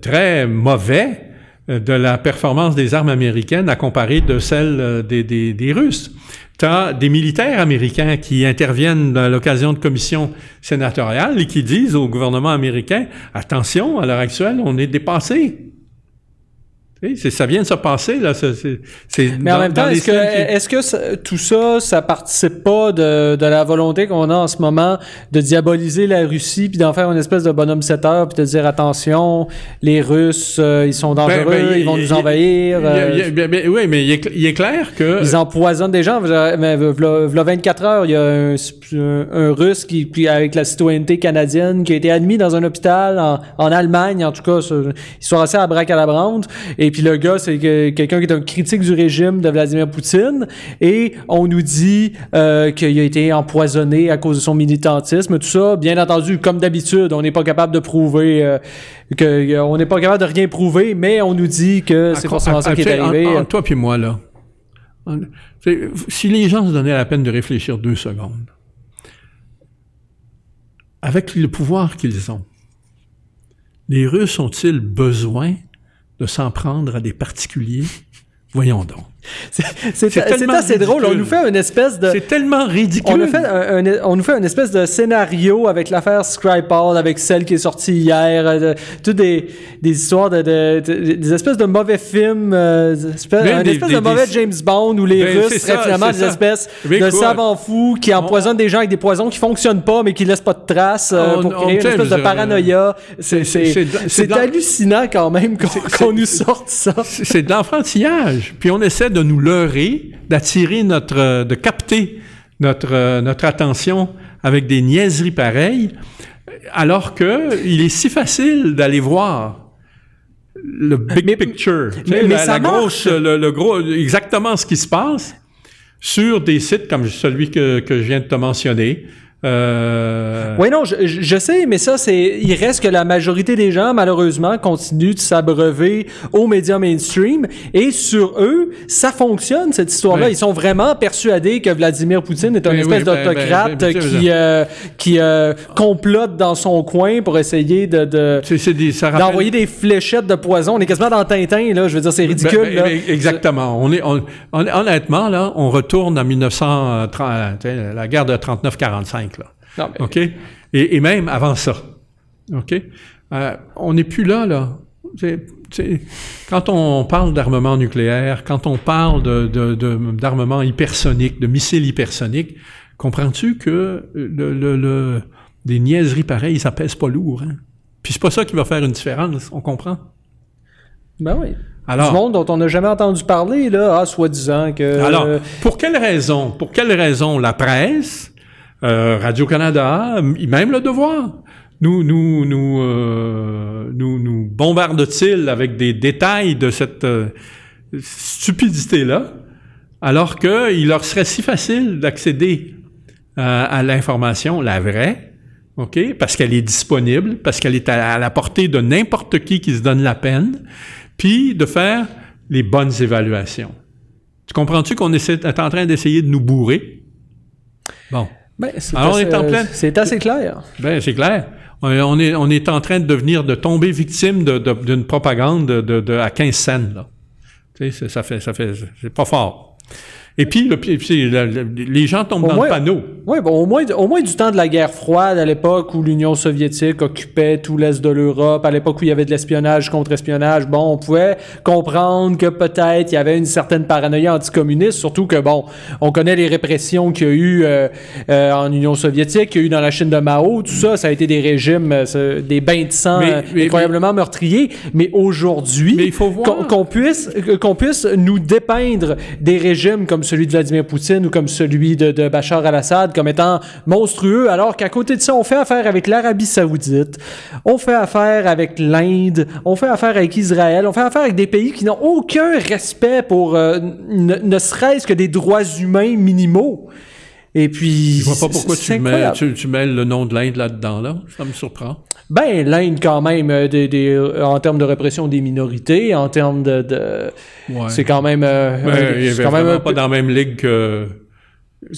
très 0.02 0.47
mauvais 0.47 1.22
de 1.68 1.93
la 1.93 2.18
performance 2.18 2.76
des 2.76 2.93
armes 2.93 3.10
américaines 3.10 3.69
à 3.69 3.76
comparer 3.76 4.22
de 4.22 4.38
celle 4.38 4.77
euh, 4.80 5.02
des 5.02 5.73
Russes. 5.73 6.11
Tu 6.57 6.65
as 6.65 6.93
des 6.93 7.10
militaires 7.10 7.60
américains 7.60 8.15
qui 8.18 8.45
interviennent 8.45 9.18
à 9.18 9.27
l'occasion 9.27 9.73
de 9.73 9.80
commissions 9.80 10.31
sénatoriales 10.61 11.39
et 11.39 11.47
qui 11.47 11.64
disent 11.64 11.95
au 11.95 12.07
gouvernement 12.07 12.52
américain, 12.52 13.07
attention, 13.34 13.99
à 13.99 14.06
l'heure 14.06 14.19
actuelle, 14.19 14.61
on 14.64 14.77
est 14.77 14.88
dépassé 14.88 15.57
ça 17.15 17.45
vient 17.45 17.61
de 17.61 17.68
se 17.68 17.73
passer, 17.73 18.19
là. 18.19 18.34
Mais 19.40 19.52
en 19.52 19.60
même 19.60 19.73
temps, 19.73 19.90
est-ce 19.90 20.06
que, 20.06 20.11
est 20.11 20.68
que 20.68 21.15
tout 21.15 21.38
ça, 21.38 21.80
ça 21.80 22.02
participe 22.02 22.64
pas 22.64 22.91
de, 22.91 23.36
de 23.36 23.45
la 23.45 23.64
volonté 23.64 24.07
qu'on 24.07 24.30
a 24.30 24.36
en 24.36 24.48
ce 24.48 24.57
moment 24.60 24.98
de 25.32 25.41
diaboliser 25.41 26.07
la 26.07 26.26
Russie, 26.26 26.69
puis 26.69 26.77
d'en 26.77 26.94
faire 26.94 27.11
une 27.11 27.18
espèce 27.18 27.44
de 27.44 27.52
bonhomme 27.52 27.82
7 27.82 28.06
heures, 28.06 28.27
puis 28.27 28.41
de 28.41 28.48
dire 28.48 28.65
attention, 28.65 29.48
les 29.82 30.02
Russes, 30.02 30.57
euh, 30.60 30.86
ils 30.88 30.94
sont 30.94 31.14
ben, 31.14 31.27
dangereux, 31.27 31.69
ben, 31.69 31.77
ils 31.77 31.86
vont 31.86 31.98
nous 31.98 32.14
envahir. 32.14 32.80
oui, 32.82 33.88
mais 33.88 34.03
il 34.06 34.45
est, 34.45 34.53
clair 34.53 34.94
que... 34.95 35.19
Ils 35.22 35.36
empoisonnent 35.36 35.91
des 35.91 36.03
gens. 36.03 36.22
Mais, 36.22 36.76
v'là 36.76 37.44
24 37.44 37.84
heures, 37.84 38.06
il 38.06 38.11
y 38.11 38.15
a 38.15 38.23
un, 38.23 38.56
un, 39.34 39.53
Russe 39.53 39.86
qui, 39.86 40.27
avec 40.27 40.56
la 40.56 40.65
citoyenneté 40.65 41.19
canadienne, 41.19 41.84
qui 41.84 41.94
a 41.94 41.95
été 41.95 42.11
admis 42.11 42.38
dans 42.38 42.56
un 42.56 42.64
hôpital 42.64 43.19
en, 43.19 43.40
en 43.57 43.72
Allemagne, 43.72 44.26
en 44.26 44.32
tout 44.32 44.44
cas, 44.44 44.60
histoire 45.22 45.41
assez 45.41 45.57
à 45.57 45.68
braque 45.68 45.90
à 45.91 45.95
la 45.95 46.06
brande, 46.06 46.45
et 46.77 46.91
puis 46.95 47.03
le 47.03 47.17
gars, 47.17 47.38
c'est 47.39 47.57
que, 47.57 47.89
quelqu'un 47.89 48.19
qui 48.19 48.26
est 48.26 48.31
un 48.31 48.39
critique 48.39 48.80
du 48.80 48.93
régime 48.93 49.41
de 49.41 49.49
Vladimir 49.49 49.91
Poutine. 49.91 50.47
Et 50.80 51.15
on 51.27 51.45
nous 51.45 51.61
dit 51.61 52.13
euh, 52.34 52.72
qu'il 52.72 52.97
a 52.97 53.03
été 53.03 53.34
empoisonné 53.34 54.09
à 54.09 54.15
cause 54.15 54.38
de 54.38 54.41
son 54.41 54.55
militantisme, 54.55 55.38
tout 55.38 55.45
ça. 55.45 55.76
Bien 55.76 56.01
entendu, 56.01 56.38
comme 56.38 56.57
d'habitude, 56.57 57.11
on 57.11 57.22
n'est 57.22 57.34
pas 57.34 57.43
capable 57.43 57.73
de 57.73 57.80
prouver 57.80 58.45
euh, 58.45 58.59
que 59.17 59.59
on 59.59 59.76
n'est 59.76 59.85
pas 59.85 59.99
capable 59.99 60.22
de 60.26 60.34
rien 60.34 60.47
prouver, 60.47 60.95
mais 60.95 61.22
on 61.22 61.34
nous 61.34 61.47
dit 61.47 61.84
que 61.84 62.13
c'est 62.15 62.30
forcément 62.30 62.61
ça 62.61 62.73
qui 62.73 62.84
est 62.84 62.97
arrivé. 62.97 63.27
En, 63.27 63.43
toi 63.43 63.61
puis 63.61 63.76
moi 63.76 63.97
là. 63.97 64.17
Si 66.07 66.30
les 66.30 66.47
gens 66.47 66.65
se 66.65 66.72
donnaient 66.72 66.93
la 66.93 67.03
peine 67.03 67.23
de 67.23 67.31
réfléchir 67.31 67.77
deux 67.77 67.95
secondes, 67.95 68.49
avec 71.01 71.35
le 71.35 71.49
pouvoir 71.49 71.97
qu'ils 71.97 72.31
ont, 72.31 72.45
les 73.89 74.07
Russes 74.07 74.39
ont-ils 74.39 74.80
besoin 74.80 75.55
de 76.20 76.26
s'en 76.26 76.52
prendre 76.52 76.96
à 76.96 77.02
des 77.02 77.14
particuliers? 77.14 77.86
Voyons 78.54 78.86
donc. 78.86 79.06
C'est 79.93 80.18
assez 80.18 80.77
drôle. 80.77 81.06
On 81.06 81.15
nous 81.15 81.26
fait 81.26 81.47
une 81.47 81.56
espèce 81.56 81.99
de. 81.99 82.10
C'est 82.11 82.27
tellement 82.27 82.65
ridicule. 82.65 83.23
On, 83.23 83.27
fait 83.27 84.02
on 84.03 84.15
nous 84.15 84.23
fait 84.23 84.38
une 84.38 84.45
espèce 84.45 84.72
de 84.72 84.85
scénario 84.85 85.68
avec 85.68 85.89
l'affaire 85.89 86.26
Scripal, 86.26 86.97
avec 86.97 87.19
celle 87.19 87.45
qui 87.45 87.56
est 87.56 87.60
sortie 87.60 87.93
hier, 87.93 88.43
euh, 88.45 88.73
toutes 89.03 89.15
des, 89.15 89.47
des 89.81 89.91
histoires 89.91 90.30
de, 90.30 90.41
de, 90.41 90.80
des 91.15 91.34
espèces 91.34 91.57
de 91.57 91.65
mauvais 91.65 91.97
films, 91.97 92.53
euh, 92.53 92.95
espèce, 93.14 93.52
un 93.52 93.64
espèce 93.64 93.91
de 93.91 93.99
mauvais 93.99 94.26
James 94.31 94.53
Bond 94.64 94.97
où 94.97 95.06
les 95.06 95.23
ben, 95.23 95.43
Russes 95.43 95.61
seraient 95.61 95.84
finalement 95.84 96.11
des 96.11 96.23
espèces 96.23 96.69
de 96.85 97.10
savants 97.10 97.56
fous 97.56 97.97
qui 97.99 98.14
empoisonnent 98.14 98.57
des 98.57 98.69
gens 98.69 98.80
avec 98.80 98.89
des 98.89 98.97
poisons 98.97 99.30
qui 99.30 99.38
fonctionnent 99.38 99.81
pas 99.81 100.03
mais 100.03 100.14
qui 100.14 100.26
laissent 100.26 100.41
pas 100.41 100.53
de 100.53 100.73
traces 100.73 101.14
euh, 101.14 101.41
pour 101.41 101.53
créer 101.56 101.80
une 101.80 101.88
espèce 101.88 102.10
de 102.10 102.22
paranoïa. 102.22 102.95
C'est 103.19 104.31
hallucinant 104.31 105.06
quand 105.11 105.30
même 105.30 105.57
qu'on 105.97 106.14
nous 106.14 106.26
sorte 106.26 106.69
ça. 106.69 106.93
C'est 107.03 107.43
de 107.43 107.52
l'enfantillage. 107.52 108.53
Puis 108.60 108.72
on 108.72 108.81
essaie 108.81 109.10
de 109.16 109.24
nous 109.24 109.40
leurrer, 109.40 110.12
d'attirer 110.30 110.84
notre, 110.84 111.44
de 111.44 111.56
capter 111.56 112.20
notre, 112.60 113.22
notre 113.22 113.46
attention 113.46 114.10
avec 114.44 114.68
des 114.68 114.82
niaiseries 114.82 115.32
pareilles, 115.32 115.92
alors 116.72 117.16
que 117.16 117.66
il 117.66 117.82
est 117.82 117.90
si 117.90 118.10
facile 118.10 118.76
d'aller 118.76 119.00
voir 119.00 119.72
le 120.64 120.98
big 120.98 121.38
picture, 121.38 121.92
mais, 122.08 122.24
la, 122.24 122.60
grosse, 122.60 123.08
le, 123.08 123.52
gros, 123.52 123.80
exactement 123.82 124.58
ce 124.58 124.66
qui 124.66 124.78
se 124.78 124.88
passe 124.88 125.36
sur 126.00 126.42
des 126.42 126.60
sites 126.60 126.88
comme 126.88 127.08
celui 127.08 127.50
que, 127.52 127.80
que 127.80 127.98
je 127.98 128.04
viens 128.04 128.20
de 128.20 128.26
te 128.26 128.36
mentionner, 128.36 129.06
euh... 129.44 130.56
Oui, 130.57 130.70
non, 130.70 130.84
je, 130.86 131.38
sais, 131.38 131.66
mais 131.66 131.78
ça, 131.78 131.98
c'est. 131.98 132.40
Il 132.41 132.53
reste 132.56 132.82
que 132.82 132.88
la 132.88 133.03
majorité 133.03 133.56
des 133.56 133.72
gens, 133.72 133.94
malheureusement, 133.94 134.57
continuent 134.57 135.14
de 135.14 135.20
s'abreuver 135.20 136.07
aux 136.34 136.48
médias 136.48 136.80
mainstream. 136.80 137.45
Et 137.74 137.91
sur 137.91 138.40
eux, 138.40 138.72
ça 138.88 139.12
fonctionne, 139.12 139.74
cette 139.74 139.91
histoire-là. 139.91 140.30
Ils 140.30 140.38
sont 140.38 140.53
vraiment 140.53 140.95
persuadés 140.95 141.62
que 141.62 141.70
Vladimir 141.70 142.24
Poutine 142.24 142.56
est 142.56 142.66
un 142.66 142.74
espèce 142.74 143.03
ben, 143.03 143.14
ben, 143.14 143.24
d'autocrate 143.24 143.80
ben, 143.80 143.94
qui, 143.94 144.30
euh, 144.30 144.66
qui 144.98 145.20
euh, 145.20 145.53
complote 145.76 146.38
dans 146.38 146.56
son 146.56 146.82
coin 146.84 147.22
pour 147.22 147.38
essayer 147.38 147.88
de. 147.88 148.06
d'envoyer 148.06 149.52
des 149.52 149.68
fléchettes 149.68 150.28
de 150.28 150.36
poison. 150.36 150.76
On 150.76 150.80
est 150.80 150.86
quasiment 150.86 151.10
dans 151.10 151.26
Tintin, 151.26 151.74
là. 151.74 151.88
Je 151.88 151.95
veux 151.95 152.02
dire, 152.02 152.14
c'est 152.14 152.26
ridicule. 152.26 152.74
là. 152.74 152.86
exactement. 152.90 153.80
On 153.80 153.91
est, 153.91 154.02
honnêtement, 154.52 155.30
là, 155.30 155.52
on 155.56 155.70
retourne 155.70 156.18
à 156.18 156.24
1930, 156.24 157.66
la 157.94 158.07
guerre 158.07 158.26
de 158.26 158.36
39-45. 158.36 159.24
OK? 159.99 160.19
Et, 160.73 160.99
même 160.99 161.30
avant 161.30 161.56
ça. 161.56 161.76
OK? 162.53 162.73
Euh, 163.34 163.57
on 163.76 163.93
n'est 163.93 164.03
plus 164.03 164.23
là, 164.23 164.45
là. 164.45 164.77
quand 166.49 166.69
on 166.69 167.06
parle 167.06 167.34
d'armement 167.34 167.77
nucléaire, 167.77 168.43
quand 168.43 168.68
on 168.68 168.77
parle 168.77 169.23
d'armement 170.18 170.61
de, 170.61 170.65
hypersonique, 170.65 171.39
de 171.39 171.47
missiles 171.47 171.85
hypersoniques, 171.85 172.56
comprends-tu 172.97 173.57
que 173.57 174.10
le, 174.14 175.22
des 175.65 175.80
niaiseries 175.80 176.23
pareilles, 176.23 176.60
ça 176.60 176.72
pèse 176.72 176.95
pas 176.95 177.07
lourd, 177.07 177.43
hein? 177.43 177.56
Puis 178.03 178.14
c'est 178.14 178.22
pas 178.22 178.30
ça 178.30 178.45
qui 178.45 178.56
va 178.56 178.65
faire 178.65 178.84
une 178.84 178.91
différence, 178.91 179.49
on 179.52 179.61
comprend? 179.61 179.97
Ben 181.19 181.35
oui. 181.39 181.56
Alors, 181.88 182.10
du 182.10 182.14
monde 182.14 182.34
dont 182.34 182.45
on 182.49 182.57
n'a 182.57 182.68
jamais 182.68 182.88
entendu 182.88 183.23
parler, 183.23 183.72
là, 183.72 183.99
ah, 183.99 184.06
soi-disant 184.06 184.73
que... 184.73 184.99
Alors, 185.02 185.27
pour 185.61 185.77
quelle 185.77 185.97
raison? 185.97 186.52
Pour 186.52 186.72
quelle 186.72 186.91
raison 186.91 187.39
la 187.39 187.53
presse 187.53 188.31
euh, 188.84 189.18
Radio-Canada, 189.18 190.22
même 190.22 190.72
le 190.72 190.81
devoir, 190.81 191.34
nous, 191.81 192.03
nous, 192.03 192.45
nous, 192.45 192.81
euh, 192.81 193.89
nous, 193.93 194.19
nous 194.19 194.49
bombarde-t-il 194.49 195.49
avec 195.49 195.77
des 195.77 195.93
détails 195.93 196.56
de 196.56 196.69
cette 196.69 197.03
euh, 197.03 197.30
stupidité-là, 197.99 199.34
alors 200.02 200.38
qu'il 200.38 200.88
leur 200.88 201.03
serait 201.03 201.26
si 201.26 201.41
facile 201.41 201.99
d'accéder 201.99 202.76
à 203.38 203.84
l'information, 203.84 204.61
la 204.61 204.80
vraie, 204.80 205.34
OK? 205.77 206.14
Parce 206.18 206.35
qu'elle 206.35 206.53
est 206.53 206.61
disponible, 206.61 207.38
parce 207.38 207.60
qu'elle 207.60 207.76
est 207.76 207.89
à, 207.89 208.18
la 208.18 208.30
portée 208.30 208.68
de 208.68 208.80
n'importe 208.80 209.39
qui 209.39 209.60
qui 209.60 209.76
se 209.76 209.81
donne 209.81 210.02
la 210.02 210.15
peine, 210.15 210.64
puis 211.18 211.53
de 211.53 211.65
faire 211.65 212.07
les 212.49 212.64
bonnes 212.64 212.91
évaluations. 213.02 213.73
Tu 214.47 214.53
comprends-tu 214.53 214.95
qu'on 214.95 215.11
est 215.11 215.60
en 215.60 215.69
train 215.69 215.85
d'essayer 215.85 216.22
de 216.22 216.27
nous 216.27 216.39
bourrer? 216.39 217.03
Bon. 218.11 218.27
Ben, 218.57 218.72
Alors, 218.95 219.15
on 219.15 219.19
est 219.19 219.34
en 219.34 219.44
plein. 219.44 219.65
C'est 219.65 219.98
assez 219.98 220.18
clair. 220.18 220.61
Ben, 220.80 221.02
c'est 221.02 221.14
clair. 221.14 221.48
On 221.82 222.19
est, 222.19 222.34
on 222.34 222.49
est 222.49 222.69
en 222.69 222.82
train 222.82 222.99
de 222.99 223.06
devenir, 223.06 223.44
de 223.44 223.53
tomber 223.53 223.91
victime 223.91 224.44
d'une 224.44 225.06
propagande 225.06 225.68
de, 225.68 225.99
de, 225.99 226.18
à 226.18 226.30
15 226.30 226.56
cents, 226.56 226.82
là. 226.95 227.07
Tu 227.76 227.91
sais, 227.91 228.07
ça 228.07 228.23
fait, 228.23 228.40
ça 228.40 228.53
fait, 228.53 228.72
c'est 229.02 229.14
pas 229.14 229.26
fort. 229.26 229.77
Et 230.38 230.45
puis, 230.45 230.70
les 230.70 232.07
gens 232.07 232.26
tombent 232.26 232.48
dans 232.48 232.64
le 232.64 232.70
panneau. 232.70 233.02
Oui, 233.28 233.40
bon, 233.41 233.60
au 233.60 233.66
moins, 233.66 233.84
au 233.98 234.07
moins 234.07 234.22
du 234.22 234.36
temps 234.36 234.52
de 234.52 234.57
la 234.57 234.68
guerre 234.68 234.91
froide, 234.91 235.40
à 235.40 235.45
l'époque 235.45 235.95
où 235.95 236.03
l'Union 236.03 236.36
soviétique 236.36 237.02
occupait 237.02 237.57
tout 237.57 237.76
l'est 237.76 237.99
de 237.99 238.10
l'Europe, 238.10 238.64
à 238.66 238.70
l'époque 238.70 239.02
où 239.02 239.03
il 239.03 239.07
y 239.07 239.12
avait 239.12 239.26
de 239.26 239.32
l'espionnage 239.32 239.90
contre 239.90 240.12
espionnage, 240.12 240.68
bon, 240.68 240.91
on 240.91 240.98
pouvait 240.98 241.38
comprendre 241.64 242.38
que 242.38 242.45
peut-être 242.48 243.12
il 243.12 243.16
y 243.16 243.18
avait 243.18 243.36
une 243.36 243.45
certaine 243.45 243.86
paranoïa 243.86 244.36
anticommuniste, 244.36 244.99
surtout 244.99 245.26
que, 245.26 245.40
bon, 245.40 245.66
on 246.02 246.12
connaît 246.12 246.36
les 246.36 246.48
répressions 246.48 247.12
qu'il 247.12 247.28
y 247.28 247.30
a 247.30 247.34
eu 247.34 247.64
euh, 247.64 247.88
euh, 248.30 248.52
en 248.52 248.72
Union 248.72 248.94
soviétique, 248.94 249.49
qu'il 249.49 249.62
y 249.62 249.64
a 249.64 249.68
eu 249.68 249.70
dans 249.70 249.82
la 249.82 249.90
Chine 249.90 250.10
de 250.10 250.20
Mao, 250.20 250.62
tout 250.62 250.74
ça, 250.74 250.95
ça 250.95 251.07
a 251.07 251.12
été 251.12 251.26
des 251.26 251.40
régimes, 251.40 251.91
euh, 251.91 252.41
des 252.41 252.62
bains 252.62 252.84
de 252.84 252.91
sang 252.91 253.22
incroyablement 253.56 254.14
meurtriers. 254.14 254.70
Mais 254.94 255.10
aujourd'hui, 255.14 256.14
qu'on 256.68 256.86
puisse, 256.86 257.32
qu'on 257.60 257.74
puisse 257.74 258.06
nous 258.06 258.38
dépeindre 258.38 259.16
des 259.41 259.57
régimes 259.57 260.06
comme 260.06 260.24
celui 260.26 260.45
de 260.47 260.52
Vladimir 260.52 260.85
Poutine 260.85 261.26
ou 261.26 261.30
comme 261.30 261.47
celui 261.47 261.95
de, 261.95 262.27
Bachar 262.27 262.65
al-Assad 262.65 263.14
comme 263.14 263.27
étant 263.27 263.60
monstrueux, 263.85 264.49
alors 264.49 264.76
qu'à 264.76 264.89
côté 264.89 265.15
de 265.15 265.22
ça, 265.22 265.35
on 265.35 265.43
fait 265.43 265.56
affaire 265.56 265.88
avec 265.88 266.07
l'Arabie 266.07 266.45
saoudite, 266.45 267.18
on 267.64 267.77
fait 267.77 267.93
affaire 267.93 268.47
avec 268.47 268.80
l'Inde, 268.80 269.47
on 269.64 269.76
fait 269.76 269.88
affaire 269.88 270.18
avec 270.18 270.35
Israël, 270.35 270.88
on 270.88 270.93
fait 270.93 271.02
affaire 271.02 271.22
avec 271.22 271.35
des 271.35 271.47
pays 271.47 271.72
qui 271.72 271.85
n'ont 271.85 271.99
aucun 272.02 272.60
respect 272.60 273.22
pour 273.22 273.56
euh, 273.56 273.80
ne, 274.10 274.60
serait-ce 274.60 275.07
que 275.07 275.14
des 275.14 275.27
droits 275.27 275.64
humains 275.64 276.15
minimaux. 276.18 276.89
Et 277.57 277.69
puis. 277.69 278.19
Je 278.19 278.26
vois 278.26 278.48
pas 278.48 278.52
pourquoi 278.52 278.76
tu 278.76 278.99
mets, 278.99 279.32
tu, 279.32 279.68
mets, 279.68 279.86
le 279.86 280.03
nom 280.03 280.26
de 280.26 280.36
l'Inde 280.36 280.57
là-dedans, 280.57 281.02
là. 281.02 281.15
Ça 281.38 281.45
me 281.45 281.53
surprend. 281.53 282.03
Ben, 282.30 282.68
l'Inde, 282.68 282.99
quand 283.02 283.22
même, 283.22 283.49
euh, 283.49 283.68
des, 283.68 284.10
euh, 284.10 284.44
en 284.44 284.60
termes 284.60 284.77
de 284.77 284.84
répression 284.84 285.27
des 285.27 285.41
minorités, 285.41 286.14
en 286.14 286.27
termes 286.27 286.64
de. 286.64 287.32
C'est 287.88 288.03
quand 288.03 288.22
même. 288.22 288.44
Euh, 288.44 288.77
ben, 288.84 289.34
c'est 289.34 289.41
quand 289.44 289.52
même 289.52 289.80
pas 289.80 289.94
dans 289.94 290.02
la 290.03 290.07
même 290.10 290.30
ligue 290.30 290.57
que 290.57 291.07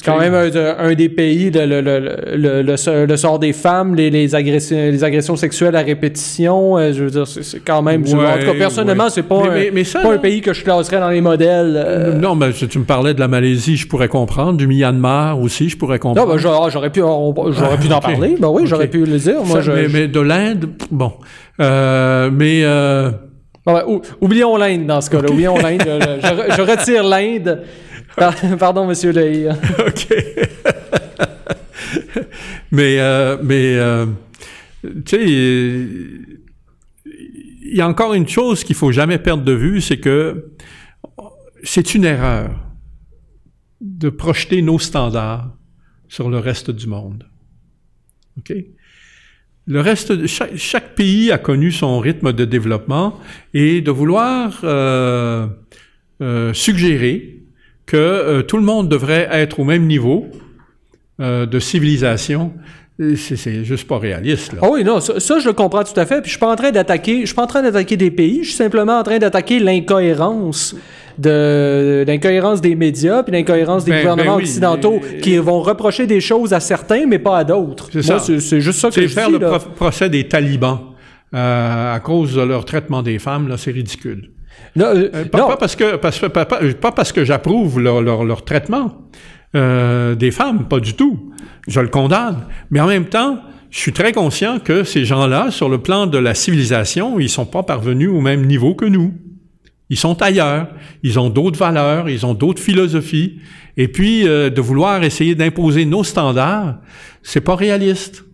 quand 0.03 0.19
même 0.19 0.33
un, 0.33 0.93
des 0.93 1.09
pays, 1.09 1.49
le, 1.49 1.65
le, 1.65 2.61
le, 2.61 3.05
le, 3.05 3.17
sort 3.17 3.39
des 3.39 3.53
femmes, 3.53 3.95
les, 3.95 4.09
les, 4.09 4.35
agressions, 4.35 4.75
les 4.75 5.03
agressions 5.03 5.35
sexuelles 5.35 5.75
à 5.75 5.81
répétition. 5.81 6.77
Euh, 6.77 6.91
je 6.91 7.05
veux 7.05 7.09
dire, 7.09 7.27
c'est 7.27 7.63
quand 7.63 7.81
même. 7.81 8.01
en 8.01 8.05
tout 8.05 8.17
cas, 8.17 8.53
personnellement, 8.57 9.09
c'est 9.09 9.23
pas, 9.23 9.43
un, 9.43 10.03
pas 10.03 10.13
un 10.13 10.17
pays 10.17 10.41
que 10.41 10.53
je 10.53 10.63
classerais 10.63 10.99
dans 10.99 11.09
les 11.09 11.21
modèles. 11.21 11.81
Euh. 11.85 12.13
Non, 12.13 12.35
mais 12.35 12.51
si 12.51 12.67
tu 12.67 12.79
me 12.79 12.83
parlais 12.83 13.13
de 13.13 13.19
la 13.19 13.27
Malaisie, 13.27 13.77
je 13.77 13.87
pourrais 13.87 14.09
comprendre. 14.09 14.57
Du 14.57 14.67
Myanmar 14.67 15.39
aussi, 15.39 15.69
je 15.69 15.77
pourrais 15.77 15.99
comprendre. 15.99 16.27
Non, 16.27 16.33
ben, 16.33 16.69
j'aurais 16.69 16.89
pu, 16.89 16.99
j'aurais 17.01 17.77
pu 17.77 17.91
en 17.91 17.99
parler. 17.99 18.35
Ben 18.39 18.49
oui, 18.49 18.63
j'aurais 18.65 18.87
pu 18.87 19.05
le 19.05 19.17
dire. 19.17 19.43
Moi, 19.45 19.61
mais, 19.67 19.87
mais, 19.87 20.07
de 20.07 20.19
l'Inde, 20.19 20.69
bon. 20.91 21.13
Euh, 21.61 22.29
mais. 22.31 22.61
Euh... 22.63 23.11
oublions 24.19 24.57
l'Inde 24.57 24.85
dans 24.85 25.01
ce 25.01 25.09
cas-là. 25.09 25.29
Oublions 25.29 25.57
l'Inde. 25.57 25.81
je, 25.83 26.55
je, 26.55 26.61
retire 26.61 27.03
l'Inde. 27.03 27.61
Pardon, 28.60 28.88
monsieur 28.88 29.11
Leï. 29.11 29.48
OK. 29.80 30.07
mais, 32.72 32.99
euh, 32.99 33.38
mais 33.44 33.76
euh, 33.76 34.07
tu 35.06 35.18
sais, 35.18 35.23
il 37.06 37.76
y 37.76 37.81
a 37.81 37.88
encore 37.88 38.14
une 38.14 38.27
chose 38.27 38.64
qu'il 38.64 38.76
faut 38.76 38.91
jamais 38.91 39.19
perdre 39.19 39.44
de 39.44 39.52
vue, 39.52 39.81
c'est 39.81 39.99
que 39.99 40.53
c'est 41.64 41.94
une 41.94 42.06
erreur 42.06 42.52
de 43.81 44.10
projeter 44.10 44.61
nos 44.61 44.80
standards 44.80 45.56
sur 46.07 46.30
le 46.30 46.39
reste 46.39 46.72
du 46.72 46.88
monde. 46.88 47.26
OK? 48.38 48.53
le 49.69 49.81
reste, 49.81 50.27
chaque, 50.27 50.95
pays 50.95 51.30
a 51.30 51.38
connu 51.38 51.73
son 51.73 51.99
rythme 51.99 52.31
de 52.31 52.45
développement 52.45 53.19
et 53.53 53.81
de 53.81 53.91
vouloir 53.91 54.61
euh, 54.64 55.49
suggérer 56.53 57.36
que 57.88 57.97
euh, 57.97 58.43
tout 58.43 58.57
le 58.57 58.64
monde 58.64 58.89
devrait 58.89 59.27
être 59.31 59.59
au 59.59 59.64
même 59.64 59.88
niveau 59.88 60.27
euh, 61.19 61.47
de 61.47 61.59
civilisation, 61.59 62.53
c'est 63.15 63.64
juste 63.64 63.88
pas 63.88 63.97
réaliste. 63.97 64.53
Là. 64.53 64.59
Oh 64.64 64.69
oui, 64.73 64.84
non, 64.84 64.99
ça, 64.99 65.19
ça, 65.19 65.39
je 65.39 65.47
le 65.47 65.53
comprends 65.53 65.84
tout 65.84 65.99
à 65.99 66.05
fait. 66.05 66.22
Puis 66.22 66.26
je 66.26 66.31
suis 66.31 66.39
pas 66.39 66.51
en 66.51 66.55
train 66.55 66.72
d'attaquer, 66.72 67.22
je 67.22 67.27
suis 67.27 67.35
pas 67.35 67.43
en 67.43 67.47
train 67.47 67.61
d'attaquer 67.61 67.95
des 67.95 68.11
pays. 68.11 68.39
Je 68.43 68.49
suis 68.49 68.57
simplement 68.57 68.99
en 68.99 69.03
train 69.03 69.18
d'attaquer 69.18 69.59
l'incohérence 69.59 70.76
de 71.18 72.03
l'incohérence 72.05 72.61
des 72.61 72.76
médias 72.76 73.23
puis 73.23 73.31
l'incohérence 73.31 73.85
des 73.85 73.91
ben, 73.91 73.97
gouvernements 74.01 74.35
ben 74.35 74.38
oui, 74.38 74.43
occidentaux 74.43 75.01
qui 75.22 75.38
vont 75.38 75.61
reprocher 75.61 76.05
des 76.05 76.22
choses 76.22 76.53
à 76.53 76.59
certains 76.59 77.07
mais 77.07 77.18
pas 77.18 77.39
à 77.39 77.43
d'autres. 77.43 77.89
C'est 77.91 78.03
ça. 78.03 78.19
C'est 78.19 78.61
juste 78.61 78.80
ça 78.80 78.91
que 78.91 79.01
je 79.01 79.07
faire 79.07 79.27
dis, 79.27 79.34
le 79.34 79.39
là. 79.39 79.59
procès 79.76 80.09
des 80.09 80.27
talibans 80.27 80.80
euh, 81.34 81.95
à 81.95 81.99
cause 81.99 82.35
de 82.35 82.41
leur 82.41 82.65
traitement 82.65 83.01
des 83.01 83.18
femmes 83.19 83.47
là, 83.47 83.57
c'est 83.57 83.72
ridicule. 83.72 84.30
Non, 84.75 84.85
euh, 84.85 85.09
euh, 85.13 85.25
pas, 85.25 85.39
non. 85.39 85.47
Pas, 85.47 85.57
parce 85.57 85.75
que 85.75 85.95
parce, 85.95 86.19
pas, 86.19 86.45
pas 86.45 86.91
parce 86.91 87.11
que 87.11 87.25
j'approuve 87.25 87.79
leur, 87.79 88.01
leur, 88.01 88.23
leur, 88.23 88.45
traitement 88.45 89.09
euh, 89.55 90.15
des 90.15 90.31
femmes, 90.31 90.67
pas 90.67 90.79
du 90.79 90.93
tout. 90.93 91.31
Je 91.67 91.79
le 91.79 91.88
condamne, 91.88 92.45
mais 92.69 92.79
en 92.79 92.88
même 92.88 93.05
temps, 93.05 93.39
je 93.69 93.79
suis 93.79 93.93
très 93.93 94.13
conscient 94.13 94.59
que 94.59 94.84
ces 94.84 95.03
gens-là, 95.05 95.51
sur 95.51 95.69
le 95.69 95.79
plan 95.79 96.07
de 96.07 96.17
la 96.17 96.35
civilisation, 96.35 97.19
ils 97.19 97.29
sont 97.29 97.45
pas 97.45 97.63
parvenus 97.63 98.09
au 98.09 98.21
même 98.21 98.45
niveau 98.45 98.75
que 98.75 98.85
nous. 98.85 99.13
Ils 99.89 99.97
sont 99.97 100.21
ailleurs, 100.21 100.67
ils 101.03 101.17
ont 101.17 101.29
d'autres 101.29 101.57
valeurs, 101.57 102.09
ils 102.09 102.25
ont 102.25 102.34
d'autres 102.34 102.61
philosophies, 102.61 103.39
et 103.77 103.88
puis 103.88 104.27
euh, 104.27 104.49
de 104.49 104.61
vouloir 104.61 105.03
essayer 105.03 105.34
d'imposer 105.34 105.85
nos 105.85 106.03
standards, 106.03 106.75
c'est 107.23 107.41
pas 107.41 107.55
réaliste. 107.55 108.25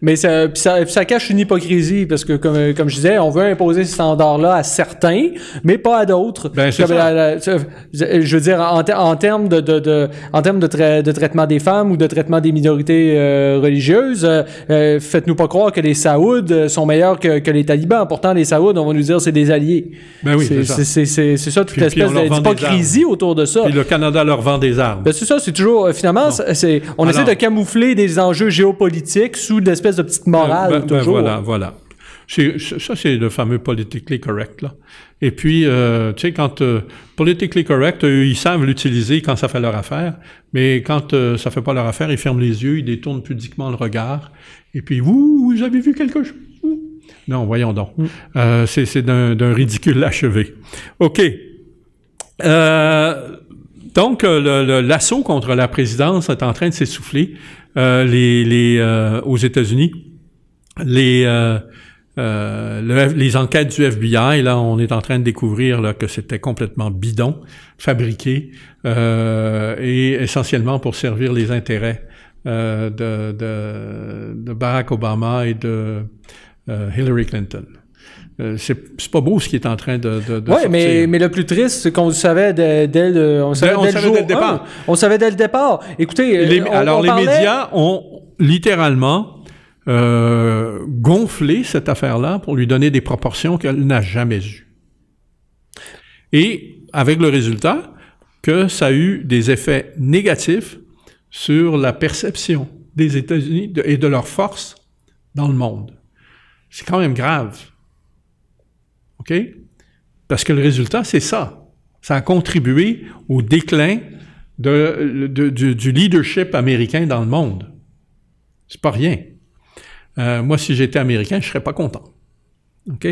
Mais 0.00 0.16
ça, 0.16 0.46
ça, 0.54 0.86
ça, 0.86 1.04
cache 1.04 1.30
une 1.30 1.38
hypocrisie 1.38 2.06
parce 2.06 2.24
que, 2.24 2.34
comme, 2.34 2.74
comme 2.74 2.88
je 2.88 2.96
disais, 2.96 3.18
on 3.18 3.30
veut 3.30 3.42
imposer 3.42 3.84
ce 3.84 3.94
standard-là 3.94 4.54
à 4.56 4.62
certains, 4.62 5.28
mais 5.62 5.78
pas 5.78 5.98
à 5.98 6.06
d'autres. 6.06 6.48
Ben, 6.48 6.70
je 6.70 8.34
veux 8.34 8.40
dire, 8.40 8.60
en, 8.60 8.80
en 8.80 9.16
termes 9.16 9.48
de, 9.48 9.60
de, 9.60 9.78
de, 9.78 10.08
en 10.32 10.42
termes 10.42 10.60
de, 10.60 10.66
tra 10.66 11.02
de 11.02 11.12
traitement 11.12 11.46
des 11.46 11.58
femmes 11.58 11.90
ou 11.90 11.96
de 11.96 12.06
traitement 12.06 12.40
des 12.40 12.52
minorités 12.52 13.14
euh, 13.16 13.60
religieuses, 13.62 14.28
euh, 14.70 15.00
faites-nous 15.00 15.34
pas 15.34 15.48
croire 15.48 15.72
que 15.72 15.80
les 15.80 15.94
Saouds 15.94 16.68
sont 16.68 16.86
meilleurs 16.86 17.18
que, 17.18 17.38
que, 17.38 17.50
les 17.50 17.64
talibans. 17.64 18.06
Pourtant, 18.08 18.32
les 18.32 18.44
Saouds, 18.44 18.76
on 18.76 18.86
va 18.86 18.92
nous 18.92 19.02
dire, 19.02 19.20
c'est 19.20 19.32
des 19.32 19.50
alliés. 19.50 19.90
Ben 20.22 20.36
oui, 20.36 20.46
c'est 20.46 20.64
ça. 20.64 20.84
C'est 20.84 21.36
ça, 21.36 21.64
toute 21.64 21.76
puis, 21.76 21.84
espèce 21.84 22.12
d'hypocrisie 22.12 23.04
autour 23.04 23.34
de 23.34 23.44
ça. 23.44 23.62
Puis 23.64 23.72
le 23.72 23.84
Canada 23.84 24.24
leur 24.24 24.40
vend 24.40 24.58
des 24.58 24.78
armes. 24.78 25.02
Ben, 25.02 25.12
c'est 25.12 25.24
ça, 25.24 25.38
c'est 25.38 25.52
toujours, 25.52 25.90
finalement, 25.92 26.30
c'est 26.30 26.82
on 26.98 27.04
Alors, 27.04 27.14
essaie 27.14 27.24
de 27.24 27.34
camoufler 27.34 27.94
des 27.94 28.18
enjeux 28.18 28.50
géopolitiques 28.50 29.36
sous 29.36 29.60
espèce 29.68 29.96
de 29.96 30.02
petite 30.02 30.26
morale 30.26 30.70
ben, 30.70 30.80
ben, 30.80 30.98
toujours. 30.98 31.20
Voilà, 31.20 31.40
voilà. 31.40 31.74
Ça, 32.26 32.96
c'est 32.96 33.16
le 33.16 33.28
fameux 33.28 33.58
politically 33.58 34.18
correct, 34.18 34.62
là. 34.62 34.74
Et 35.20 35.30
puis, 35.30 35.64
euh, 35.66 36.12
tu 36.12 36.22
sais, 36.22 36.32
quand 36.32 36.60
euh, 36.60 36.80
politically 37.16 37.64
correct, 37.64 38.04
eux, 38.04 38.26
ils 38.26 38.36
savent 38.36 38.64
l'utiliser 38.64 39.20
quand 39.22 39.36
ça 39.36 39.48
fait 39.48 39.60
leur 39.60 39.76
affaire, 39.76 40.14
mais 40.52 40.82
quand 40.82 41.12
euh, 41.12 41.36
ça 41.36 41.50
fait 41.50 41.62
pas 41.62 41.72
leur 41.72 41.86
affaire, 41.86 42.10
ils 42.10 42.18
ferment 42.18 42.40
les 42.40 42.62
yeux, 42.62 42.78
ils 42.78 42.84
détournent 42.84 43.22
pudiquement 43.22 43.68
le 43.70 43.76
regard, 43.76 44.32
et 44.74 44.82
puis, 44.82 45.00
vous, 45.00 45.50
vous 45.50 45.62
avez 45.62 45.80
vu 45.80 45.94
quelque 45.94 46.22
chose? 46.22 46.34
Non, 47.28 47.44
voyons 47.46 47.72
donc. 47.72 47.96
Mm. 47.96 48.04
Euh, 48.36 48.66
c'est 48.66 49.02
d'un 49.02 49.54
ridicule 49.54 50.02
achevé. 50.04 50.54
OK. 50.98 51.22
Euh, 52.44 53.36
donc, 53.94 54.24
l'assaut 54.24 55.22
contre 55.22 55.54
la 55.54 55.68
présidence 55.68 56.28
est 56.28 56.42
en 56.42 56.52
train 56.52 56.68
de 56.68 56.74
s'essouffler 56.74 57.34
euh, 57.34 57.38
les, 57.76 58.44
les, 58.44 58.78
euh, 58.78 59.20
aux 59.22 59.36
États-Unis. 59.36 59.92
Les, 60.84 61.24
euh, 61.24 61.58
le, 62.16 63.12
les 63.12 63.36
enquêtes 63.36 63.76
du 63.76 63.84
FBI, 63.84 64.42
là, 64.42 64.58
on 64.58 64.78
est 64.78 64.92
en 64.92 65.00
train 65.00 65.18
de 65.18 65.24
découvrir 65.24 65.80
là, 65.80 65.94
que 65.94 66.06
c'était 66.06 66.38
complètement 66.38 66.90
bidon, 66.90 67.40
fabriqué, 67.78 68.52
et 68.84 70.12
essentiellement 70.20 70.78
pour 70.78 70.94
servir 70.94 71.32
les 71.32 71.50
intérêts 71.50 72.06
de, 72.44 72.90
de, 72.90 74.34
de, 74.36 74.52
Barack 74.52 74.92
Obama 74.92 75.46
et 75.46 75.54
de 75.54 76.02
Hillary 76.68 77.26
Clinton. 77.26 77.64
Euh, 78.40 78.56
c'est 78.58 79.10
pas 79.10 79.20
beau 79.20 79.38
ce 79.38 79.48
qui 79.48 79.54
est 79.54 79.66
en 79.66 79.76
train 79.76 79.98
de, 79.98 80.20
de, 80.26 80.40
de 80.40 80.50
Oui, 80.50 80.62
mais, 80.68 81.06
mais 81.06 81.20
le 81.20 81.30
plus 81.30 81.46
triste, 81.46 81.82
c'est 81.82 81.92
qu'on 81.92 82.10
savait 82.10 82.52
dès, 82.52 82.88
dès, 82.88 83.10
le, 83.10 83.44
on 83.44 83.54
savait, 83.54 83.80
dès, 83.80 83.92
savait 83.92 84.08
le 84.08 84.12
dès 84.14 84.20
le 84.20 84.26
départ. 84.26 84.54
1. 84.54 84.62
On 84.88 84.94
savait 84.96 85.18
dès 85.18 85.30
le 85.30 85.36
départ. 85.36 85.80
Écoutez, 85.98 86.44
les, 86.44 86.62
on, 86.62 86.72
alors 86.72 86.98
on 86.98 87.02
les 87.02 87.08
parlait... 87.08 87.26
médias 87.26 87.68
ont 87.72 88.02
littéralement 88.40 89.44
euh, 89.86 90.80
gonflé 90.88 91.62
cette 91.62 91.88
affaire-là 91.88 92.40
pour 92.40 92.56
lui 92.56 92.66
donner 92.66 92.90
des 92.90 93.00
proportions 93.00 93.56
qu'elle 93.56 93.86
n'a 93.86 94.00
jamais 94.00 94.44
eues. 94.44 94.66
Et 96.32 96.80
avec 96.92 97.20
le 97.20 97.28
résultat 97.28 97.94
que 98.42 98.66
ça 98.66 98.86
a 98.86 98.92
eu 98.92 99.22
des 99.24 99.52
effets 99.52 99.92
négatifs 99.96 100.78
sur 101.30 101.76
la 101.76 101.92
perception 101.92 102.68
des 102.96 103.16
États-Unis 103.16 103.72
et 103.84 103.96
de 103.96 104.06
leur 104.06 104.26
force 104.26 104.74
dans 105.34 105.48
le 105.48 105.54
monde. 105.54 105.92
C'est 106.70 106.86
quand 106.86 106.98
même 106.98 107.14
grave. 107.14 107.58
OK? 109.24 109.36
Parce 110.28 110.44
que 110.44 110.52
le 110.52 110.62
résultat, 110.62 111.04
c'est 111.04 111.20
ça. 111.20 111.68
Ça 112.02 112.16
a 112.16 112.20
contribué 112.20 113.04
au 113.28 113.42
déclin 113.42 113.98
de, 114.58 115.28
de, 115.30 115.48
du, 115.48 115.74
du, 115.74 115.92
leadership 115.92 116.54
américain 116.54 117.06
dans 117.06 117.20
le 117.20 117.26
monde. 117.26 117.70
C'est 118.68 118.80
pas 118.80 118.90
rien. 118.90 119.18
Euh, 120.18 120.42
moi, 120.42 120.58
si 120.58 120.74
j'étais 120.74 120.98
américain, 120.98 121.40
je 121.40 121.48
serais 121.48 121.62
pas 121.62 121.72
content. 121.72 122.04
OK? 122.90 123.08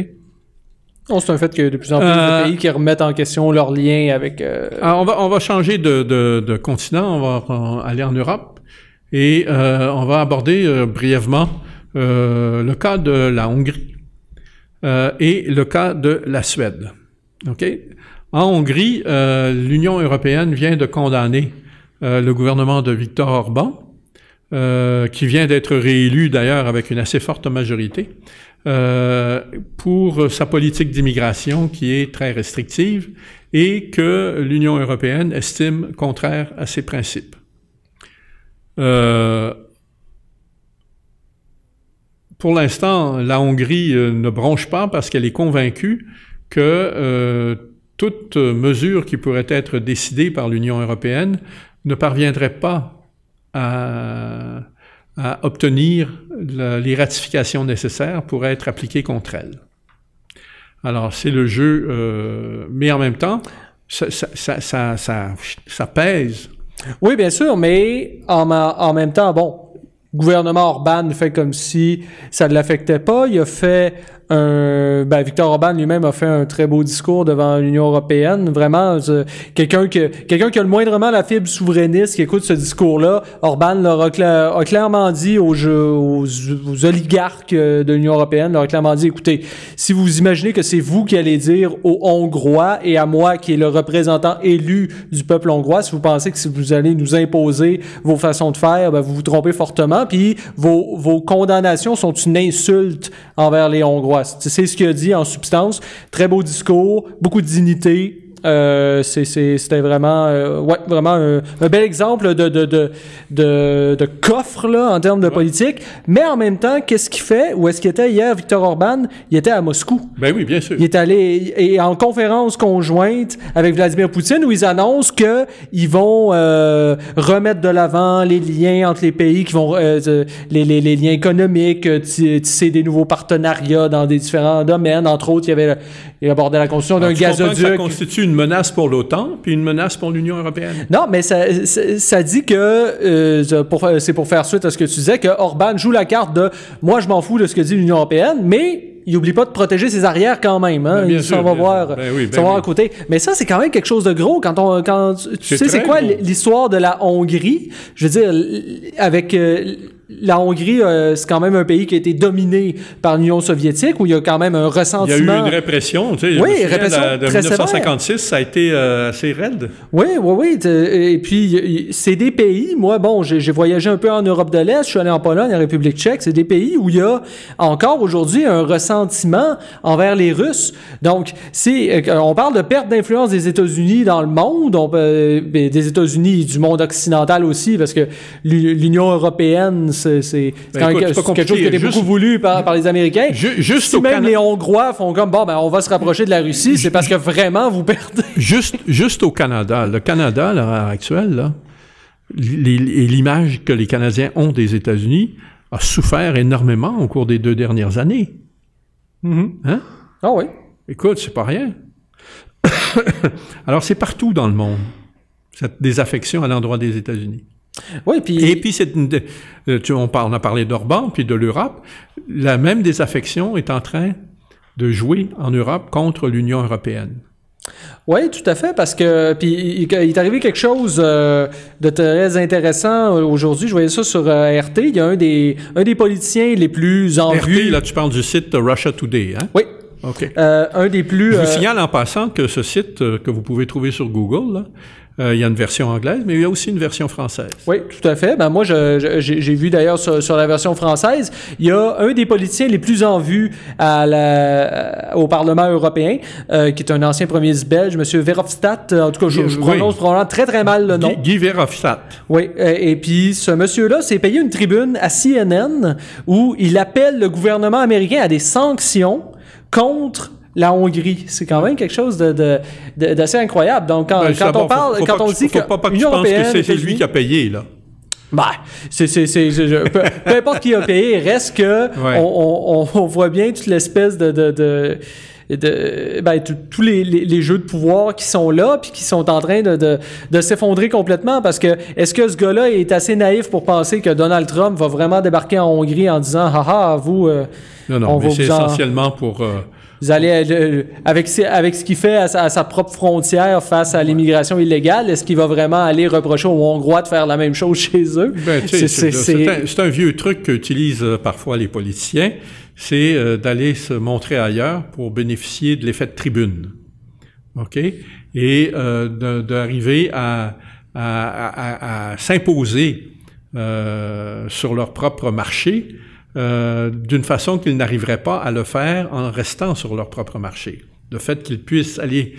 Oh, 1.08 1.18
c'est 1.20 1.32
un 1.32 1.38
fait 1.38 1.52
que 1.52 1.68
de 1.68 1.76
plus 1.76 1.92
en 1.92 1.98
plus 1.98 2.06
euh, 2.06 2.38
de 2.38 2.44
pays 2.44 2.56
qui 2.56 2.68
remettent 2.70 3.00
en 3.02 3.12
question 3.12 3.50
leurs 3.50 3.72
liens 3.72 4.14
avec. 4.14 4.40
Euh... 4.40 4.68
Alors 4.80 5.00
on, 5.00 5.04
va, 5.04 5.20
on 5.20 5.28
va 5.28 5.40
changer 5.40 5.78
de, 5.78 6.04
de, 6.04 6.44
de 6.46 6.56
continent, 6.56 7.16
on 7.16 7.40
va, 7.40 7.82
aller 7.84 8.04
en 8.04 8.12
Europe 8.12 8.60
et 9.10 9.46
euh, 9.48 9.92
on 9.92 10.04
va 10.04 10.20
aborder 10.20 10.86
brièvement 10.86 11.48
le 11.94 12.72
cas 12.74 12.98
de 12.98 13.10
la 13.10 13.48
Hongrie 13.48 13.91
euh, 14.84 15.12
et 15.20 15.42
le 15.42 15.64
cas 15.64 15.94
de 15.94 16.22
la 16.26 16.42
Suède. 16.42 16.90
En 18.32 18.44
Hongrie, 18.44 19.02
euh, 19.06 19.52
l'Union 19.52 20.00
européenne 20.00 20.54
vient 20.54 20.76
de 20.76 20.86
condamner 20.86 21.52
euh, 22.02 22.20
le 22.20 22.34
gouvernement 22.34 22.82
de 22.82 22.90
Viktor 22.92 23.28
Orban, 23.28 23.78
qui 25.12 25.26
vient 25.26 25.46
d'être 25.46 25.74
réélu 25.74 26.28
d'ailleurs 26.28 26.66
avec 26.66 26.90
une 26.90 26.98
assez 26.98 27.20
forte 27.20 27.46
majorité, 27.46 28.10
pour 29.78 30.30
sa 30.30 30.44
politique 30.44 30.90
d'immigration 30.90 31.68
qui 31.68 31.94
est 31.94 32.12
très 32.12 32.32
restrictive 32.32 33.08
et 33.54 33.88
que 33.88 34.44
l'Union 34.46 34.76
européenne 34.76 35.32
estime 35.32 35.92
contraire 35.96 36.52
à 36.58 36.66
ses 36.66 36.82
principes. 36.82 37.34
Pour 42.42 42.56
l'instant, 42.56 43.18
la 43.18 43.40
Hongrie 43.40 43.94
euh, 43.94 44.10
ne 44.10 44.28
bronche 44.28 44.66
pas 44.66 44.88
parce 44.88 45.10
qu'elle 45.10 45.24
est 45.24 45.30
convaincue 45.30 46.08
que 46.50 46.60
euh, 46.60 47.54
toute 47.96 48.36
mesure 48.36 49.06
qui 49.06 49.16
pourrait 49.16 49.46
être 49.48 49.78
décidée 49.78 50.32
par 50.32 50.48
l'Union 50.48 50.80
européenne 50.80 51.38
ne 51.84 51.94
parviendrait 51.94 52.58
pas 52.58 53.06
à, 53.54 54.62
obtenir 55.42 56.08
les 56.36 56.96
ratifications 56.96 57.64
nécessaires 57.64 58.24
pour 58.24 58.44
être 58.44 58.66
appliquée 58.66 59.04
contre 59.04 59.36
elle. 59.36 59.60
Alors, 60.82 61.14
c'est 61.14 61.30
le 61.30 61.46
jeu, 61.46 61.86
euh, 61.88 62.66
mais 62.72 62.90
en 62.90 62.98
même 62.98 63.18
temps, 63.18 63.40
ça, 63.86 65.86
pèse. 65.94 66.50
Oui, 67.02 67.14
bien 67.14 67.30
sûr, 67.30 67.56
mais 67.56 68.18
en 68.26 68.92
même 68.94 69.12
temps, 69.12 69.32
bon, 69.32 69.71
gouvernement 70.14 70.70
Orban 70.70 71.10
fait 71.10 71.30
comme 71.30 71.52
si 71.52 72.04
ça 72.30 72.48
ne 72.48 72.54
l'affectait 72.54 72.98
pas. 72.98 73.26
Il 73.26 73.38
a 73.38 73.46
fait 73.46 73.94
un, 74.32 75.04
ben, 75.04 75.22
Victor 75.22 75.50
Orban 75.50 75.72
lui-même 75.72 76.04
a 76.04 76.12
fait 76.12 76.26
un 76.26 76.46
très 76.46 76.66
beau 76.66 76.82
discours 76.82 77.24
devant 77.24 77.58
l'Union 77.58 77.86
européenne. 77.86 78.48
Vraiment, 78.50 78.96
quelqu'un 79.54 79.88
qui, 79.88 79.98
a 79.98 80.62
le 80.62 80.64
moindrement 80.64 81.10
la 81.10 81.22
fibre 81.22 81.46
souverainiste 81.46 82.16
qui 82.16 82.22
écoute 82.22 82.44
ce 82.44 82.54
discours-là, 82.54 83.22
Orban 83.42 83.74
leur 83.74 84.00
a, 84.00 84.10
cla 84.10 84.56
a, 84.56 84.64
clairement 84.64 85.12
dit 85.12 85.38
aux, 85.38 85.54
oligarques 86.84 87.54
de 87.54 87.92
l'Union 87.92 88.14
européenne, 88.14 88.52
leur 88.52 88.62
a 88.62 88.66
clairement 88.66 88.94
dit, 88.94 89.08
écoutez, 89.08 89.44
si 89.76 89.92
vous 89.92 90.18
imaginez 90.18 90.52
que 90.52 90.62
c'est 90.62 90.80
vous 90.80 91.04
qui 91.04 91.16
allez 91.16 91.36
dire 91.36 91.74
aux 91.84 91.98
Hongrois 92.02 92.78
et 92.82 92.96
à 92.96 93.04
moi 93.04 93.36
qui 93.36 93.52
est 93.52 93.58
le 93.58 93.68
représentant 93.68 94.36
élu 94.42 94.88
du 95.10 95.24
peuple 95.24 95.50
hongrois, 95.50 95.82
si 95.82 95.92
vous 95.92 96.00
pensez 96.00 96.30
que 96.30 96.38
si 96.38 96.48
vous 96.48 96.72
allez 96.72 96.94
nous 96.94 97.14
imposer 97.14 97.80
vos 98.02 98.16
façons 98.16 98.50
de 98.50 98.56
faire, 98.56 98.92
ben, 98.92 99.00
vous 99.00 99.14
vous 99.14 99.22
trompez 99.22 99.52
fortement, 99.52 100.06
puis 100.06 100.36
vos 100.56 101.20
condamnations 101.20 101.96
sont 101.96 102.12
une 102.12 102.38
insulte 102.38 103.10
envers 103.36 103.68
les 103.68 103.82
Hongrois. 103.82 104.21
C'est 104.24 104.66
ce 104.66 104.76
qu'il 104.76 104.86
a 104.86 104.92
dit 104.92 105.14
en 105.14 105.24
substance. 105.24 105.80
Très 106.10 106.28
beau 106.28 106.42
discours, 106.42 107.08
beaucoup 107.20 107.40
de 107.40 107.46
dignité. 107.46 108.21
Euh, 108.44 109.02
C'était 109.02 109.80
vraiment, 109.80 110.26
euh, 110.26 110.58
ouais, 110.60 110.78
vraiment 110.86 111.12
un, 111.14 111.38
un 111.60 111.68
bel 111.68 111.82
exemple 111.82 112.34
de, 112.34 112.48
de, 112.48 112.64
de, 112.64 112.90
de, 113.30 113.96
de 113.98 114.06
coffre 114.20 114.68
là, 114.68 114.90
en 114.92 115.00
termes 115.00 115.20
de 115.20 115.28
politique. 115.28 115.82
Mais 116.06 116.24
en 116.24 116.36
même 116.36 116.58
temps, 116.58 116.80
qu'est-ce 116.86 117.08
qu'il 117.08 117.22
fait? 117.22 117.54
Où 117.54 117.68
est-ce 117.68 117.80
qu'il 117.80 117.90
était 117.90 118.10
hier, 118.10 118.34
Victor 118.34 118.62
Orban? 118.62 119.04
Il 119.30 119.38
était 119.38 119.50
à 119.50 119.60
Moscou. 119.60 120.00
Ben 120.18 120.32
oui, 120.36 120.44
bien 120.44 120.60
sûr. 120.60 120.76
Il 120.78 120.84
est 120.84 120.94
allé 120.94 121.54
et 121.56 121.80
en 121.80 121.94
conférence 121.94 122.56
conjointe 122.56 123.38
avec 123.54 123.74
Vladimir 123.74 124.10
Poutine 124.10 124.44
où 124.44 124.52
ils 124.52 124.64
annoncent 124.64 125.12
que 125.16 125.46
ils 125.72 125.88
vont 125.88 126.30
euh, 126.32 126.96
remettre 127.16 127.60
de 127.60 127.68
l'avant 127.68 128.22
les 128.24 128.40
liens 128.40 128.90
entre 128.90 129.02
les 129.02 129.12
pays, 129.12 129.44
qui 129.44 129.52
vont 129.52 129.74
les, 129.76 130.64
les, 130.64 130.80
les 130.80 130.96
liens 130.96 131.12
économiques, 131.12 131.88
ti- 132.02 132.40
tisser 132.40 132.70
des 132.70 132.82
nouveaux 132.82 133.04
partenariats 133.04 133.88
dans 133.88 134.06
des 134.06 134.18
différents 134.18 134.64
domaines. 134.64 135.06
Entre 135.06 135.28
autres, 135.28 135.46
il 135.48 135.50
y 135.50 135.52
avait 135.52 135.76
il 136.20 136.30
abordait 136.30 136.58
la 136.58 136.68
construction 136.68 137.00
d'un 137.00 137.12
que 137.12 137.18
Ça 137.18 137.26
gazoduc. 137.30 137.76
constitue 137.76 138.22
une 138.22 138.31
menace 138.34 138.70
pour 138.70 138.88
l'OTAN, 138.88 139.38
puis 139.42 139.52
une 139.52 139.62
menace 139.62 139.96
pour 139.96 140.10
l'Union 140.10 140.36
européenne. 140.36 140.86
Non, 140.90 141.06
mais 141.10 141.22
ça, 141.22 141.66
ça, 141.66 141.80
ça 141.98 142.22
dit 142.22 142.44
que 142.44 142.54
euh, 142.54 143.44
ça- 143.44 143.64
pour- 143.64 143.88
c'est 143.98 144.12
pour 144.12 144.26
faire 144.28 144.44
suite 144.44 144.64
à 144.64 144.70
ce 144.70 144.78
que 144.78 144.84
tu 144.84 144.94
disais 144.94 145.18
que 145.18 145.28
Orban 145.38 145.76
joue 145.76 145.90
la 145.90 146.04
carte 146.04 146.34
de 146.34 146.50
moi 146.82 147.00
je 147.00 147.08
m'en 147.08 147.22
fous 147.22 147.38
de 147.38 147.46
ce 147.46 147.54
que 147.54 147.60
dit 147.60 147.74
l'Union 147.74 147.96
européenne, 147.96 148.38
mais 148.44 148.88
il 149.04 149.16
oublie 149.16 149.32
pas 149.32 149.44
de 149.44 149.50
protéger 149.50 149.90
ses 149.90 150.04
arrières 150.04 150.40
quand 150.40 150.60
même. 150.60 150.86
Hein? 150.86 151.00
Ben, 151.02 151.08
bien 151.08 151.22
sûr, 151.22 151.36
s'en 151.38 151.42
va 151.42 151.54
bien 151.54 151.60
voir, 151.62 151.86
sûr. 151.88 151.96
Ben 151.96 152.12
oui, 152.14 152.26
ben 152.26 152.36
va 152.36 152.42
voir 152.42 152.54
oui. 152.54 152.58
à 152.60 152.62
côté. 152.62 152.92
Mais 153.08 153.18
ça 153.18 153.32
c'est 153.34 153.46
quand 153.46 153.58
même 153.58 153.70
quelque 153.70 153.86
chose 153.88 154.04
de 154.04 154.12
gros 154.12 154.40
quand 154.40 154.58
on 154.60 154.82
quand 154.82 155.14
tu 155.40 155.56
sais 155.56 155.68
c'est 155.68 155.82
quoi 155.82 156.00
l'histoire 156.00 156.68
de 156.68 156.76
la 156.76 156.98
Hongrie? 157.02 157.70
Je 157.96 158.06
veux 158.06 158.10
dire 158.20 158.32
avec 158.98 159.34
euh, 159.34 159.74
la 160.20 160.38
Hongrie, 160.38 160.82
euh, 160.82 161.16
c'est 161.16 161.28
quand 161.28 161.40
même 161.40 161.56
un 161.56 161.64
pays 161.64 161.86
qui 161.86 161.94
a 161.94 161.98
été 161.98 162.12
dominé 162.14 162.74
par 163.00 163.16
l'Union 163.16 163.40
soviétique 163.40 163.98
où 164.00 164.06
il 164.06 164.12
y 164.12 164.14
a 164.14 164.20
quand 164.20 164.38
même 164.38 164.54
un 164.54 164.68
Il 164.68 164.74
y 164.74 164.78
ressentiment. 164.78 165.32
a 165.32 165.36
eu 165.36 165.40
une 165.40 165.48
répression, 165.48 166.16
tu 166.16 166.34
sais. 166.36 166.40
Oui, 166.40 166.64
répression 166.64 167.00
de 167.20 167.26
très 167.26 167.42
sévère. 167.42 167.58
1956, 167.58 168.18
ça 168.18 168.36
a 168.36 168.40
été 168.40 168.70
euh, 168.72 169.10
assez 169.10 169.32
raide. 169.32 169.70
Oui, 169.92 170.06
oui, 170.20 170.34
oui. 170.64 170.68
Et 170.68 171.18
puis, 171.18 171.88
c'est 171.90 172.16
des 172.16 172.30
pays, 172.30 172.74
moi, 172.76 172.98
bon, 172.98 173.22
j'ai 173.22 173.52
voyagé 173.52 173.90
un 173.90 173.96
peu 173.96 174.10
en 174.10 174.22
Europe 174.22 174.50
de 174.50 174.58
l'Est, 174.58 174.84
je 174.84 174.88
suis 174.90 174.98
allé 174.98 175.10
en 175.10 175.20
Pologne, 175.20 175.54
en 175.54 175.58
République 175.58 175.96
tchèque, 175.96 176.22
c'est 176.22 176.32
des 176.32 176.44
pays 176.44 176.76
où 176.78 176.88
il 176.88 176.96
y 176.96 177.00
a 177.00 177.22
encore 177.58 178.00
aujourd'hui 178.02 178.44
un 178.44 178.62
ressentiment 178.62 179.56
envers 179.82 180.14
les 180.16 180.32
Russes. 180.32 180.72
Donc, 181.02 181.32
c'est, 181.52 182.08
euh, 182.08 182.20
on 182.20 182.34
parle 182.34 182.54
de 182.54 182.62
perte 182.62 182.88
d'influence 182.88 183.30
des 183.30 183.48
États-Unis 183.48 184.04
dans 184.04 184.20
le 184.20 184.26
monde, 184.28 184.74
on 184.76 184.88
ben, 184.88 185.42
des 185.70 185.88
États-Unis 185.88 186.44
du 186.44 186.58
monde 186.58 186.80
occidental 186.80 187.44
aussi, 187.44 187.78
parce 187.78 187.92
que 187.92 188.06
l'U- 188.44 188.74
l'Union 188.74 189.10
européenne, 189.10 189.90
c'est 190.02 190.22
c'est- 190.22 190.54
c'est 190.72 190.78
Ben, 190.80 190.88
c'est 190.88 190.94
quelque 190.94 191.14
chose 191.14 191.16
qui 191.16 191.22
compliqué, 191.44 191.78
beaucoup 191.78 192.02
voulu 192.02 192.38
par, 192.40 192.64
par 192.64 192.74
les 192.74 192.86
Américains. 192.86 193.28
Ju- 193.32 193.62
juste 193.62 193.90
si 193.90 193.96
au 193.96 194.00
même 194.00 194.24
les 194.24 194.36
Hongrois 194.36 194.92
font 194.92 195.12
comme, 195.12 195.30
bon, 195.30 195.44
ben, 195.44 195.56
on 195.58 195.68
va 195.68 195.80
se 195.80 195.88
rapprocher 195.90 196.24
de 196.24 196.30
la 196.30 196.40
Russie, 196.42 196.76
c'est 196.78 196.90
parce 196.90 197.08
que 197.08 197.14
vraiment, 197.14 197.70
vous 197.70 197.84
perdez. 197.84 198.22
Juste, 198.36 198.76
juste 198.86 199.22
au 199.22 199.30
Canada. 199.30 199.86
Le 199.86 200.00
Canada, 200.00 200.50
à 200.50 200.54
l'heure 200.54 200.68
actuelle, 200.86 201.34
là, 201.34 201.54
et 202.36 203.06
l'image 203.06 203.62
que 203.64 203.72
les 203.72 203.86
Canadiens 203.86 204.30
ont 204.36 204.52
des 204.52 204.74
États-Unis 204.74 205.34
a 205.70 205.78
souffert 205.80 206.36
énormément 206.36 206.98
au 206.98 207.08
cours 207.08 207.26
des 207.26 207.38
deux 207.38 207.54
dernières 207.54 207.98
années. 207.98 208.30
Hein? 209.24 209.80
Ah 210.22 210.30
oui. 210.32 210.44
Écoute, 210.88 211.18
c'est 211.18 211.32
pas 211.34 211.44
rien. 211.44 211.74
Alors, 213.66 213.82
c'est 213.82 213.94
partout 213.94 214.32
dans 214.32 214.46
le 214.46 214.54
monde, 214.54 214.78
cette 215.52 215.80
désaffection 215.80 216.42
à 216.42 216.48
l'endroit 216.48 216.78
des 216.78 216.96
États-Unis. 216.96 217.44
Oui, 218.06 218.20
puis. 218.20 218.44
Et 218.44 218.56
puis, 218.56 218.72
c'est 218.72 218.92
euh, 218.96 219.78
tu, 219.78 219.92
on, 219.92 220.08
parle, 220.08 220.30
on 220.30 220.34
a 220.34 220.40
parlé 220.40 220.64
d'Orban, 220.64 221.10
puis 221.10 221.24
de 221.24 221.34
l'Europe. 221.34 221.82
La 222.28 222.58
même 222.58 222.82
désaffection 222.82 223.56
est 223.56 223.70
en 223.70 223.80
train 223.80 224.12
de 224.76 224.90
jouer 224.90 225.28
en 225.38 225.50
Europe 225.50 225.90
contre 225.90 226.28
l'Union 226.28 226.62
européenne. 226.62 227.20
Oui, 228.08 228.28
tout 228.30 228.42
à 228.46 228.56
fait, 228.56 228.74
parce 228.74 228.94
que 228.94 229.34
puis 229.34 229.86
il, 229.88 229.94
est 229.94 230.18
arrivé 230.18 230.40
quelque 230.40 230.58
chose 230.58 231.00
euh, 231.02 231.46
de 231.80 231.90
très 231.90 232.36
intéressant 232.36 233.16
euh, 233.16 233.22
aujourd'hui. 233.22 233.68
Je 233.68 233.72
voyais 233.72 233.88
ça 233.88 234.02
sur 234.02 234.26
euh, 234.26 234.60
RT. 234.60 234.78
Il 234.78 234.96
y 234.96 235.00
a 235.00 235.06
un 235.06 235.14
des 235.14 235.56
un 235.76 235.84
des 235.84 235.94
politiciens 235.94 236.54
les 236.56 236.68
plus 236.68 237.20
en 237.20 237.30
RT, 237.30 237.46
vue. 237.46 237.70
là, 237.70 237.80
tu 237.80 237.94
parles 237.94 238.10
du 238.10 238.22
site 238.24 238.48
Russia 238.54 238.90
Today, 238.90 239.34
hein? 239.38 239.48
Oui, 239.54 239.62
OK. 240.02 240.28
euh, 240.36 240.66
un 240.74 240.88
des 240.88 241.04
plus. 241.04 241.34
Je 241.34 241.38
vous 241.38 241.46
signale 241.46 241.78
en 241.78 241.86
passant 241.86 242.28
que 242.28 242.48
ce 242.48 242.64
site 242.64 242.98
que 242.98 243.30
vous 243.30 243.42
pouvez 243.42 243.66
trouver 243.66 243.92
sur 243.92 244.08
Google, 244.08 244.54
là, 244.54 244.64
il 245.18 245.36
y 245.36 245.44
a 245.44 245.46
une 245.46 245.54
version 245.54 245.88
anglaise, 245.88 246.22
mais 246.26 246.34
il 246.34 246.40
y 246.40 246.44
a 246.44 246.48
aussi 246.48 246.70
une 246.70 246.78
version 246.78 247.06
française. 247.08 247.50
Oui, 247.66 247.78
tout 248.00 248.08
à 248.08 248.16
fait. 248.16 248.36
Ben 248.36 248.48
moi, 248.48 248.64
j'ai 248.64 249.54
vu 249.54 249.70
d'ailleurs 249.70 249.98
sur, 249.98 250.22
sur 250.22 250.36
la 250.36 250.46
version 250.46 250.74
française, 250.74 251.30
il 251.58 251.66
y 251.66 251.70
a 251.70 251.96
un 251.98 252.12
des 252.12 252.24
politiciens 252.26 252.66
les 252.68 252.78
plus 252.78 253.02
en 253.04 253.18
vue 253.18 253.52
à 253.78 254.06
la, 254.06 255.12
au 255.16 255.28
Parlement 255.28 255.68
européen, 255.70 256.18
euh, 256.50 256.70
qui 256.70 256.82
est 256.82 256.90
un 256.92 257.02
ancien 257.02 257.26
premier 257.26 257.48
ministre 257.48 257.68
belge, 257.68 257.94
M. 257.94 258.20
Verhofstadt. 258.20 258.92
En 258.94 259.10
tout 259.10 259.20
cas, 259.20 259.28
je, 259.28 259.48
je 259.48 259.58
Oui. 259.58 259.66
prononce 259.66 259.96
probablement 259.96 260.26
très 260.26 260.46
très 260.46 260.64
mal 260.64 260.86
le 260.86 260.96
nom. 260.96 261.08
Guy, 261.08 261.32
Guy 261.32 261.38
Verhofstadt. 261.38 262.00
Oui, 262.28 262.50
euh, 262.58 262.74
et 262.78 262.96
puis 262.96 263.34
ce 263.34 263.50
monsieur-là 263.50 264.00
s'est 264.02 264.18
payé 264.18 264.40
une 264.40 264.50
tribune 264.50 264.98
à 265.00 265.08
CNN 265.08 265.96
où 266.26 266.54
il 266.58 266.78
appelle 266.78 267.18
le 267.18 267.28
gouvernement 267.28 267.80
américain 267.80 268.20
à 268.22 268.28
des 268.28 268.38
sanctions 268.38 269.22
contre 269.70 270.32
la 270.54 270.72
Hongrie. 270.72 271.24
C'est 271.28 271.46
quand 271.46 271.62
même 271.62 271.76
quelque 271.76 271.94
chose 271.94 272.16
de, 272.16 272.32
de- 272.32 272.58
de- 272.96 273.14
d'assez 273.14 273.38
incroyable. 273.38 273.86
Donc, 273.86 274.08
quand, 274.10 274.20
Ben, 274.22 274.34
quand 274.38 274.56
on 274.56 274.66
parle, 274.66 274.94
faut- 274.96 275.06
faut 275.06 275.16
quand 275.16 275.24
on 275.24 275.32
dit 275.32 275.48
que, 275.48 275.58
pas, 275.60 275.78
pas 275.78 275.88
que 275.88 275.94
tu 275.94 275.98
l'Union 276.00 276.10
penses 276.10 276.22
que 276.24 276.28
européenne, 276.28 276.50
c'est 276.52 276.62
c'est 276.62 276.74
lui 276.74 276.94
qui 276.96 277.02
a 277.02 277.08
payé, 277.08 277.48
là. 277.48 277.64
ben, 278.32 278.44
c'est, 278.90 279.06
c'est, 279.06 279.26
c'est, 279.26 279.50
je- 279.50 279.66
je- 279.66 279.88
peu, 279.88 280.00
peu 280.24 280.36
importe 280.36 280.60
qui 280.60 280.74
a 280.74 280.80
payé, 280.82 281.18
reste 281.18 281.56
que 281.56 281.88
Ouais. 281.88 282.18
on, 282.18 282.80
on, 282.82 282.88
on 283.00 283.06
voit 283.06 283.28
bien 283.28 283.52
toute 283.52 283.66
l'espèce 283.66 284.16
de, 284.18 284.30
de, 284.30 284.50
de, 284.50 284.98
de- 285.50 286.20
ben, 286.22 286.40
tous 286.70 286.80
les, 286.82 287.04
les, 287.04 287.24
les 287.26 287.42
jeux 287.42 287.58
de 287.58 287.64
pouvoir 287.64 288.14
qui 288.14 288.24
sont 288.24 288.50
là 288.50 288.78
puis 288.80 288.90
qui 288.90 289.04
sont 289.04 289.28
en 289.28 289.40
train 289.40 289.60
de, 289.62 289.76
de, 289.76 289.98
de 290.30 290.40
s'effondrer 290.40 290.88
complètement 290.88 291.42
parce 291.42 291.58
que 291.58 291.76
est-ce 291.96 292.14
que 292.14 292.26
ce 292.28 292.36
gars-là 292.36 292.70
est 292.70 292.90
assez 292.92 293.16
naïf 293.16 293.50
pour 293.50 293.64
penser 293.64 294.00
que 294.00 294.10
Donald 294.10 294.46
Trump 294.46 294.78
va 294.78 294.86
vraiment 294.88 295.20
débarquer 295.20 295.58
en 295.58 295.68
Hongrie 295.68 296.08
en 296.08 296.20
disant 296.20 296.46
haha 296.46 296.96
vous 296.96 297.28
euh, 297.28 297.44
Non, 297.90 297.96
On 297.96 298.00
non, 298.00 298.18
mais 298.20 298.30
c'est 298.30 298.50
en- 298.50 298.64
essentiellement 298.66 299.10
pour... 299.10 299.42
euh, 299.42 299.60
vous 300.02 300.10
allez 300.10 300.44
euh, 300.50 300.82
avec 301.04 301.28
avec 301.48 301.74
ce 301.76 301.84
qu'il 301.84 301.94
fait 301.96 302.16
à 302.16 302.26
sa, 302.26 302.42
à 302.42 302.48
sa 302.50 302.64
propre 302.64 302.92
frontière 302.92 303.62
face 303.62 303.94
à 303.94 304.02
l'immigration 304.02 304.58
illégale 304.58 305.08
est-ce 305.08 305.22
qu'il 305.24 305.36
va 305.36 305.46
vraiment 305.46 305.84
aller 305.84 306.08
reprocher 306.08 306.48
aux 306.48 306.60
Hongrois 306.60 307.02
de 307.02 307.08
faire 307.08 307.24
la 307.26 307.36
même 307.36 307.54
chose 307.54 307.78
chez 307.90 308.02
eux? 308.18 308.34
Ben, 308.44 308.60
C'est- 308.66 309.78
un, 309.80 309.88
vieux 309.88 310.16
truc 310.16 310.42
qu'utilisent 310.42 311.04
euh, 311.04 311.18
parfois 311.18 311.56
les 311.56 311.68
politiciens, 311.68 312.32
c'est 312.74 313.14
euh, 313.14 313.36
d'aller 313.36 313.74
se 313.74 313.94
montrer 313.94 314.36
ailleurs 314.38 314.84
pour 314.90 315.12
bénéficier 315.12 315.76
de 315.76 315.86
l'effet 315.86 316.06
de 316.06 316.12
tribune. 316.16 316.72
OK? 317.54 317.76
Et 317.76 318.70
euh, 318.74 319.08
de- 319.08 319.40
d'arriver 319.42 320.10
à, 320.12 320.56
à, 320.94 321.48
à- 321.48 322.12
à 322.12 322.18
s'imposer 322.18 323.08
sur 324.48 324.74
leur 324.74 324.92
propre 324.94 325.30
marché 325.30 325.88
euh, 326.34 326.88
d'une 326.88 327.24
façon 327.24 327.58
qu'ils 327.58 327.76
n'arriveraient 327.76 328.22
pas 328.22 328.38
à 328.38 328.50
le 328.50 328.64
faire 328.64 329.12
en 329.12 329.30
restant 329.30 329.74
sur 329.74 329.94
leur 329.94 330.08
propre 330.08 330.38
marché. 330.38 330.80
Le 331.10 331.18
fait 331.18 331.42
qu'ils 331.42 331.62
puissent 331.62 331.98
aller 331.98 332.36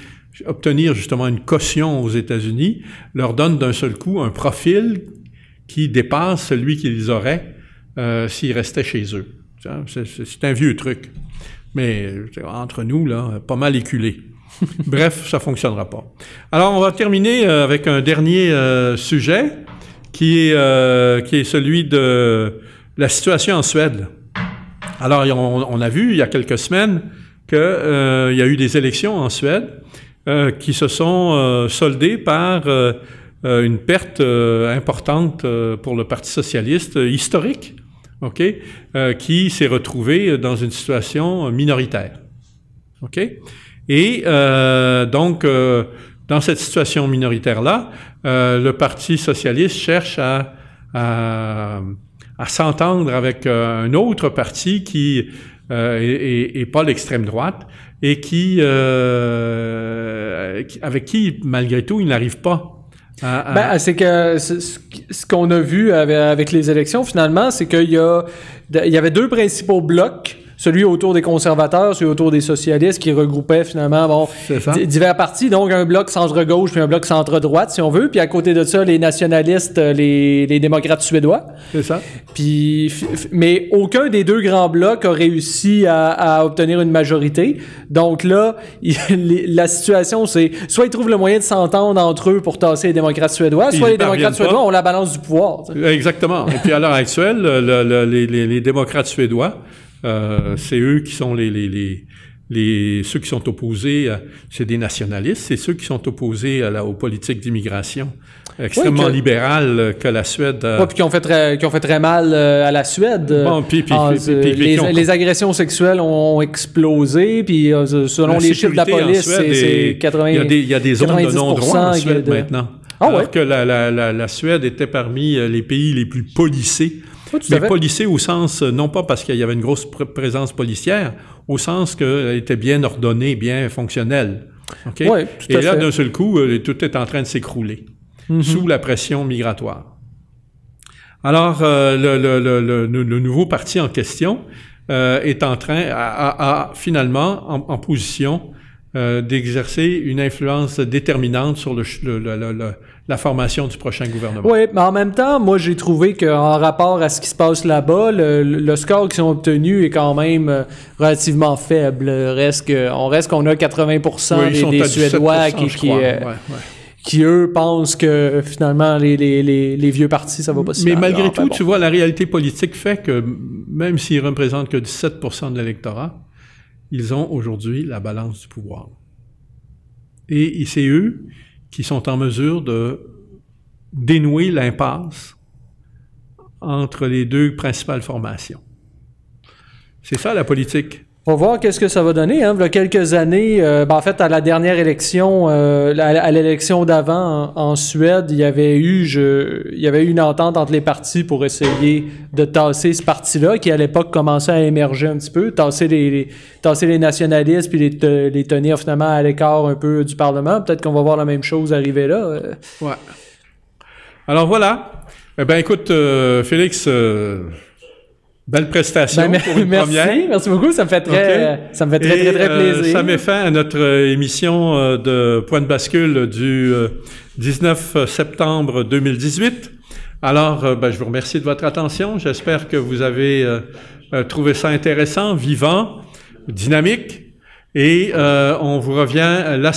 obtenir 0.48 0.96
justement 0.96 1.28
une 1.28 1.42
caution 1.42 2.02
aux 2.02 2.10
États-Unis 2.10 2.82
leur 3.14 3.36
donne 3.36 3.60
d'un 3.60 3.72
seul 3.72 3.96
coup 3.96 4.20
un 4.20 4.32
profil 4.32 5.04
qui 5.68 5.90
dépasse 5.90 6.48
celui 6.48 6.78
qu'ils 6.78 7.12
auraient 7.12 7.54
euh, 8.00 8.28
s'ils 8.28 8.54
restaient 8.54 8.84
chez 8.84 9.16
eux. 9.16 9.28
Vois, 9.64 9.86
C'est 9.86 10.44
un 10.44 10.54
vieux 10.54 10.76
truc. 10.76 11.12
Mais 11.76 12.12
entre 12.46 12.84
nous, 12.84 13.06
là, 13.06 13.40
pas 13.46 13.56
mal 13.56 13.76
éculé. 13.76 14.22
Bref, 14.88 15.28
ça 15.30 15.40
fonctionnera 15.40 15.88
pas. 15.88 16.04
Alors, 16.52 16.74
on 16.74 16.80
va 16.80 16.92
terminer 16.94 17.46
euh, 17.46 17.64
avec 17.64 17.86
un 17.86 18.02
dernier 18.02 18.52
sujet 18.98 19.52
qui 20.12 20.40
est, 20.40 21.28
qui 21.28 21.36
est 21.36 21.44
celui 21.44 21.84
de 21.84 22.60
la 22.98 23.10
situation 23.10 23.56
en 23.56 23.64
Suède. 23.64 24.08
Alors, 25.00 25.26
on, 25.38 25.82
a 25.82 25.90
vu 25.90 26.12
il 26.12 26.18
y 26.18 26.22
a 26.22 26.28
quelques 26.28 26.58
semaines 26.58 27.02
qu'il 27.48 27.58
y 27.58 28.42
a 28.42 28.46
eu 28.46 28.56
des 28.56 28.78
élections 28.78 29.16
en 29.16 29.30
Suède 29.30 29.82
euh, 30.28 30.52
qui 30.52 30.74
se 30.74 30.88
sont 30.88 31.34
euh, 31.34 31.68
soldées 31.68 32.18
par 32.18 32.68
euh, 32.68 32.94
euh, 33.46 33.64
une 33.64 33.78
perte 33.78 34.22
euh, 34.22 34.74
importante 34.74 35.44
euh, 35.44 35.76
pour 35.76 35.98
le 35.98 36.06
Parti 36.06 36.32
socialiste 36.32 36.96
euh, 36.96 37.10
historique, 37.10 37.76
ok, 38.22 38.42
euh, 38.96 39.14
qui 39.14 39.50
s'est 39.50 39.68
retrouvé 39.68 40.38
dans 40.38 40.56
une 40.56 40.72
situation 40.72 41.52
minoritaire, 41.52 42.22
ok? 43.02 43.20
Et 43.90 44.24
euh, 44.26 45.06
donc, 45.06 45.44
euh, 45.44 45.84
dans 46.30 46.40
cette 46.40 46.60
situation 46.60 47.06
minoritaire-là, 47.08 47.92
euh, 48.26 48.64
le 48.64 48.74
Parti 48.74 49.18
socialiste 49.18 49.76
cherche 49.76 50.20
à, 50.20 50.54
à 52.44 52.48
s'entendre 52.48 53.14
avec 53.14 53.46
euh, 53.48 53.86
un 53.86 53.94
autre 53.94 54.28
parti 54.30 54.84
qui 54.84 55.30
euh, 55.72 55.98
est, 56.02 56.66
pas 56.66 56.84
l'extrême 56.84 57.24
droite 57.26 57.62
et 58.02 58.20
qui, 58.20 58.58
euh, 59.54 60.64
qui- 60.64 60.80
avec 60.82 61.06
qui, 61.06 61.40
malgré 61.44 61.84
tout, 61.86 62.00
il 62.02 62.08
n'arrive 62.08 62.38
pas 62.38 62.72
à... 63.22 63.52
à- 63.52 63.54
Ben, 63.54 63.80
c'est 63.80 63.96
que 63.96 64.38
ce 64.38 65.26
qu'on 65.26 65.50
a 65.52 65.60
vu 65.60 65.92
avec 65.94 66.52
les 66.52 66.70
élections, 66.70 67.04
finalement, 67.04 67.50
c'est 67.52 67.68
qu'il 67.68 67.90
y, 67.90 67.98
a, 67.98 68.24
il 68.74 68.92
y 68.92 68.98
avait 68.98 69.12
deux 69.12 69.30
principaux 69.30 69.82
blocs 69.82 70.38
celui 70.64 70.86
autour 70.86 71.14
des 71.14 71.22
conservateurs, 71.22 71.94
celui 71.94 72.10
autour 72.10 72.32
des 72.32 72.40
socialistes, 72.40 73.02
qui 73.02 73.12
regroupait 73.12 73.66
finalement 73.66 74.08
bon, 74.08 74.30
divers 74.86 75.18
partis, 75.18 75.50
donc 75.50 75.74
un 75.74 75.84
bloc 75.84 76.10
centre-gauche 76.10 76.72
puis 76.72 76.80
un 76.80 76.88
bloc 76.88 77.06
centre-droite, 77.06 77.72
si 77.72 77.82
on 77.82 77.90
veut. 77.90 78.08
Puis 78.10 78.22
à 78.22 78.28
côté 78.28 78.54
de 78.54 78.64
ça, 78.64 78.86
les 78.86 78.98
nationalistes, 78.98 79.78
euh, 79.78 79.92
les, 79.92 80.48
les 80.48 80.62
démocrates 80.62 81.02
suédois. 81.02 81.48
C'est 81.74 81.84
ça. 81.84 82.00
Puis, 82.34 82.94
mais 83.34 83.68
aucun 83.74 84.08
des 84.08 84.24
deux 84.24 84.40
grands 84.40 84.70
blocs 84.70 85.04
a 85.04 85.12
réussi 85.12 85.86
à, 85.86 86.12
à 86.12 86.46
obtenir 86.46 86.80
une 86.80 86.92
majorité. 86.92 87.58
Donc 87.90 88.24
là, 88.24 88.56
la 89.10 89.68
situation, 89.68 90.26
c'est 90.26 90.52
soit 90.70 90.86
ils 90.86 90.92
trouvent 90.92 91.10
le 91.10 91.18
moyen 91.18 91.40
de 91.40 91.44
s'entendre 91.44 92.00
entre 92.00 92.30
eux 92.30 92.40
pour 92.40 92.58
tasser 92.58 92.88
les 92.88 92.94
démocrates 92.94 93.32
suédois, 93.32 93.74
soit 93.74 93.90
les 93.90 93.98
démocrates 93.98 94.36
suédois 94.36 94.66
ont 94.66 94.70
la 94.70 94.82
balance 94.82 95.12
du 95.12 95.20
pouvoir. 95.20 95.64
Exactement. 95.76 96.48
Et 96.48 96.60
puis 96.64 96.72
à 96.72 96.80
l'heure 96.80 96.94
actuelle, 96.94 97.42
les, 98.08 98.28
les, 98.28 98.62
démocrates 98.62 99.08
suédois, 99.08 99.58
euh, 100.06 100.56
c'est 100.58 100.80
eux 100.80 101.00
qui 101.00 101.14
sont 101.14 101.34
les, 101.34 101.50
les, 101.50 102.06
les, 102.50 103.04
ceux 103.04 103.20
qui 103.20 103.28
sont 103.28 103.48
opposés, 103.48 104.10
c'est 104.50 104.66
des 104.66 104.78
nationalistes, 104.78 105.44
c'est 105.48 105.58
ceux 105.58 105.74
qui 105.74 105.86
sont 105.86 106.08
opposés 106.08 106.64
à 106.64 106.70
la, 106.70 106.86
aux 106.86 106.94
politiques 106.94 107.40
d'immigration 107.40 108.12
extrêmement 108.60 109.08
libérales 109.08 109.96
que 110.00 110.08
la 110.08 110.24
Suède. 110.24 110.64
Euh, 110.64 110.86
puis 110.86 110.96
qui 110.96 111.04
ont 111.04 111.10
fait 111.10 111.22
très, 111.22 111.58
qui 111.58 111.66
ont 111.66 111.72
fait 111.72 111.80
très 111.80 112.00
mal 112.00 112.32
euh, 112.34 112.68
à 112.68 112.72
la 112.72 112.84
Suède. 112.84 113.44
Bon, 113.46 113.64
puis, 113.64 113.84
puis, 113.84 113.96
ah, 113.98 114.12
les, 114.28 114.78
les, 114.94 115.10
agressions 115.10 115.54
sexuelles 115.54 116.00
ont 116.00 116.42
explosé, 116.42 117.44
puis 117.44 117.72
selon 118.08 118.38
les 118.38 118.54
chiffres 118.54 118.72
de 118.72 118.78
la 118.78 118.86
police, 118.86 119.22
c'est 119.22 119.98
80. 120.00 120.30
Il 120.30 120.36
y 120.36 120.40
a 120.40 120.46
des, 120.46 120.60
il 120.60 120.68
y 120.68 120.76
a 120.76 120.80
des 120.80 120.96
zones 120.96 121.16
de 121.16 121.32
non-droit 121.32 121.80
en 121.80 121.94
Suède 121.94 122.28
maintenant. 122.28 122.70
Ah, 123.00 123.08
alors 123.08 123.32
que 123.32 123.40
la, 123.40 123.66
la, 123.92 124.28
Suède 124.28 124.64
était 124.64 124.88
parmi 124.88 125.36
les 125.36 125.62
pays 125.62 125.94
les 125.94 126.06
plus 126.06 126.24
policés 126.24 127.02
mais 127.50 127.68
policée 127.68 128.06
au 128.06 128.18
sens, 128.18 128.62
euh, 128.62 128.72
non 128.72 128.90
pas 128.90 129.04
parce 129.04 129.24
qu'il 129.24 129.36
y 129.36 129.44
avait 129.44 129.54
une 129.54 129.62
grosse 129.62 129.86
présence 129.90 130.54
policière, 130.54 131.14
au 131.48 131.58
sens 131.58 131.96
qu'elle 131.96 132.36
était 132.36 132.56
bien 132.56 132.84
ordonnée, 132.84 133.36
bien 133.36 133.70
fonctionnelle. 133.70 134.48
Okay? 134.88 135.10
Et 135.50 135.62
là, 135.62 135.76
d'un 135.76 135.92
seul 135.92 136.12
coup, 136.12 136.40
euh, 136.40 136.60
tout 136.60 136.84
est 136.84 136.96
en 136.96 137.06
train 137.06 137.22
de 137.22 137.28
s'écrouler 137.28 137.86
mm-hmm. 138.30 138.44
sous 138.44 138.68
la 138.68 138.80
pression 138.80 139.26
migratoire. 139.26 139.98
Alors, 141.24 141.62
euh, 141.62 141.96
le, 141.98 142.22
le, 142.22 142.60
le, 142.88 143.04
le, 143.04 143.20
nouveau 143.20 143.46
parti 143.46 143.80
en 143.80 143.88
question 143.88 144.42
euh, 144.92 145.22
est 145.22 145.42
en 145.42 145.56
train, 145.56 145.84
à, 145.90 146.72
finalement, 146.76 147.50
en, 147.50 147.66
en 147.70 147.78
position 147.78 148.52
euh, 148.96 149.22
d'exercer 149.22 149.86
une 149.86 150.20
influence 150.20 150.80
déterminante 150.80 151.58
sur 151.58 151.74
le, 151.74 151.84
la 153.08 153.18
formation 153.18 153.68
du 153.68 153.78
prochain 153.78 154.08
gouvernement. 154.08 154.50
Oui, 154.50 154.68
mais 154.74 154.82
en 154.82 154.92
même 154.94 155.12
temps, 155.12 155.40
moi 155.40 155.58
j'ai 155.58 155.76
trouvé 155.76 156.14
qu'en 156.14 156.58
rapport 156.58 157.02
à 157.02 157.10
ce 157.10 157.20
qui 157.20 157.28
se 157.28 157.36
passe 157.36 157.66
là-bas, 157.66 158.12
le, 158.14 158.76
score 158.76 159.10
qu'ils 159.10 159.24
ont 159.24 159.32
obtenu 159.32 159.84
est 159.84 159.90
quand 159.90 160.14
même 160.14 160.48
euh, 160.48 160.64
relativement 160.98 161.58
faible. 161.58 162.10
Reste 162.10 162.68
que, 162.68 162.90
on 162.92 163.08
reste 163.08 163.30
qu'on 163.30 163.46
a 163.46 163.56
80% 163.56 164.70
des, 164.70 164.86
Suédois 164.86 165.52
qui, 165.52 165.68
qui, 165.68 165.92
euh, 165.92 166.20
qui, 167.04 167.24
eux 167.24 167.52
pensent 167.54 167.98
que 167.98 168.42
finalement 168.44 168.98
les, 168.98 169.18
les, 169.18 169.44
les, 169.76 169.92
vieux 169.92 170.08
partis, 170.08 170.42
ça 170.42 170.54
va 170.54 170.64
pas 170.64 170.74
si 170.74 170.86
Mais 170.86 170.96
malgré 170.96 171.30
tout, 171.30 171.50
tu 171.50 171.64
vois, 171.64 171.80
la 171.80 171.90
réalité 171.90 172.26
politique 172.26 172.74
fait 172.74 173.04
que 173.04 173.22
même 173.68 173.98
s'ils 173.98 174.22
représentent 174.22 174.70
que 174.70 174.78
17% 174.78 175.52
de 175.52 175.60
l'électorat, 175.60 176.26
ils 176.90 177.14
ont 177.14 177.30
aujourd'hui 177.30 177.84
la 177.84 178.00
balance 178.00 178.40
du 178.40 178.48
pouvoir. 178.48 178.88
Et 180.30 180.64
c'est 180.66 180.88
eux 180.88 181.26
qui 181.74 181.84
sont 181.84 182.08
en 182.08 182.18
mesure 182.18 182.62
de 182.62 183.02
dénouer 183.94 184.52
l'impasse 184.52 185.36
entre 186.62 187.08
les 187.08 187.26
deux 187.26 187.56
principales 187.56 188.04
formations. 188.04 188.62
C'est 190.04 190.20
ça 190.20 190.36
la 190.36 190.44
politique. 190.44 191.04
On 191.26 191.36
va 191.36 191.38
voir 191.38 191.60
qu'est-ce 191.62 191.80
que 191.80 191.88
ça 191.88 192.04
va 192.04 192.12
donner. 192.12 192.44
Hein. 192.44 192.54
Il 192.54 192.62
y 192.62 192.64
a 192.66 192.68
quelques 192.70 193.14
années, 193.14 193.64
euh, 193.64 193.86
ben, 193.86 193.96
en 193.96 194.02
fait, 194.02 194.20
à 194.20 194.28
la 194.28 194.42
dernière 194.42 194.78
élection, 194.78 195.48
euh, 195.48 195.96
à 195.98 196.32
l'élection 196.32 196.84
d'avant 196.84 197.54
en, 197.56 197.78
Suède, 197.78 198.26
il 198.30 198.36
y 198.36 198.44
avait 198.44 198.78
eu, 198.78 199.06
je, 199.06 199.72
il 199.72 199.80
y 199.80 199.88
avait 199.88 200.04
eu 200.04 200.10
une 200.10 200.20
entente 200.20 200.58
entre 200.58 200.74
les 200.74 200.82
partis 200.82 201.24
pour 201.24 201.46
essayer 201.46 202.08
de 202.34 202.44
tasser 202.44 202.92
ce 202.92 203.02
parti-là, 203.02 203.58
qui 203.58 203.72
à 203.72 203.78
l'époque 203.78 204.12
commençait 204.12 204.52
à 204.52 204.60
émerger 204.60 205.08
un 205.08 205.16
petit 205.16 205.32
peu, 205.32 205.52
tasser 205.52 205.88
les, 205.88 206.28
tasser 206.62 206.88
les 206.88 207.00
nationalistes 207.00 207.70
puis 207.70 207.80
les, 207.80 208.30
les, 208.30 208.44
tenir 208.44 208.78
finalement 208.78 209.08
à 209.08 209.24
l'écart 209.24 209.66
un 209.66 209.76
peu 209.76 210.04
du 210.04 210.18
Parlement. 210.18 210.60
Peut-être 210.60 210.82
qu'on 210.82 210.92
va 210.92 211.04
voir 211.04 211.16
la 211.16 211.26
même 211.26 211.44
chose 211.44 211.72
arriver 211.72 212.06
là. 212.06 212.18
Euh. 212.18 212.54
Ouais. 212.82 212.96
Alors 214.28 214.48
voilà. 214.48 214.92
Eh 215.38 215.46
ben 215.46 215.56
écoute, 215.56 215.90
Félix. 216.44 216.86
Belle 218.46 218.70
prestation 218.70 219.30
ben, 219.30 219.40
pour 219.40 219.58
une 219.58 219.70
merci, 219.70 219.86
première. 219.86 220.28
Merci 220.28 220.50
beaucoup, 220.50 220.74
ça 220.74 220.84
me 220.84 220.90
fait 220.90 221.00
très, 221.00 221.70
ça 221.72 221.86
me 221.86 221.92
fait 221.92 222.00
très, 222.00 222.18
très, 222.18 222.34
très, 222.34 222.50
euh, 222.50 222.74
plaisir. 222.74 222.92
ça 222.98 223.02
met 223.02 223.18
fin 223.18 223.40
à 223.40 223.52
notre 223.52 223.80
euh, 223.80 224.12
émission 224.12 224.78
euh, 224.78 224.98
de 224.98 225.40
Point 225.48 225.62
de 225.62 225.66
bascule 225.66 226.28
du 226.28 226.74
19 227.38 228.06
septembre 228.06 228.84
2018. 228.84 229.72
Alors, 230.22 230.76
ben, 230.76 230.92
je 230.92 230.98
vous 230.98 231.06
remercie 231.06 231.40
de 231.40 231.46
votre 231.46 231.64
attention. 231.64 232.20
J'espère 232.20 232.68
que 232.68 232.78
vous 232.78 233.02
avez 233.02 233.46
trouvé 234.30 234.54
ça 234.54 234.70
intéressant, 234.70 235.36
vivant, 235.36 236.02
dynamique. 236.48 237.24
Et 237.76 238.14
on 238.16 238.80
vous 238.80 238.94
revient 238.94 239.58
la 239.58 239.74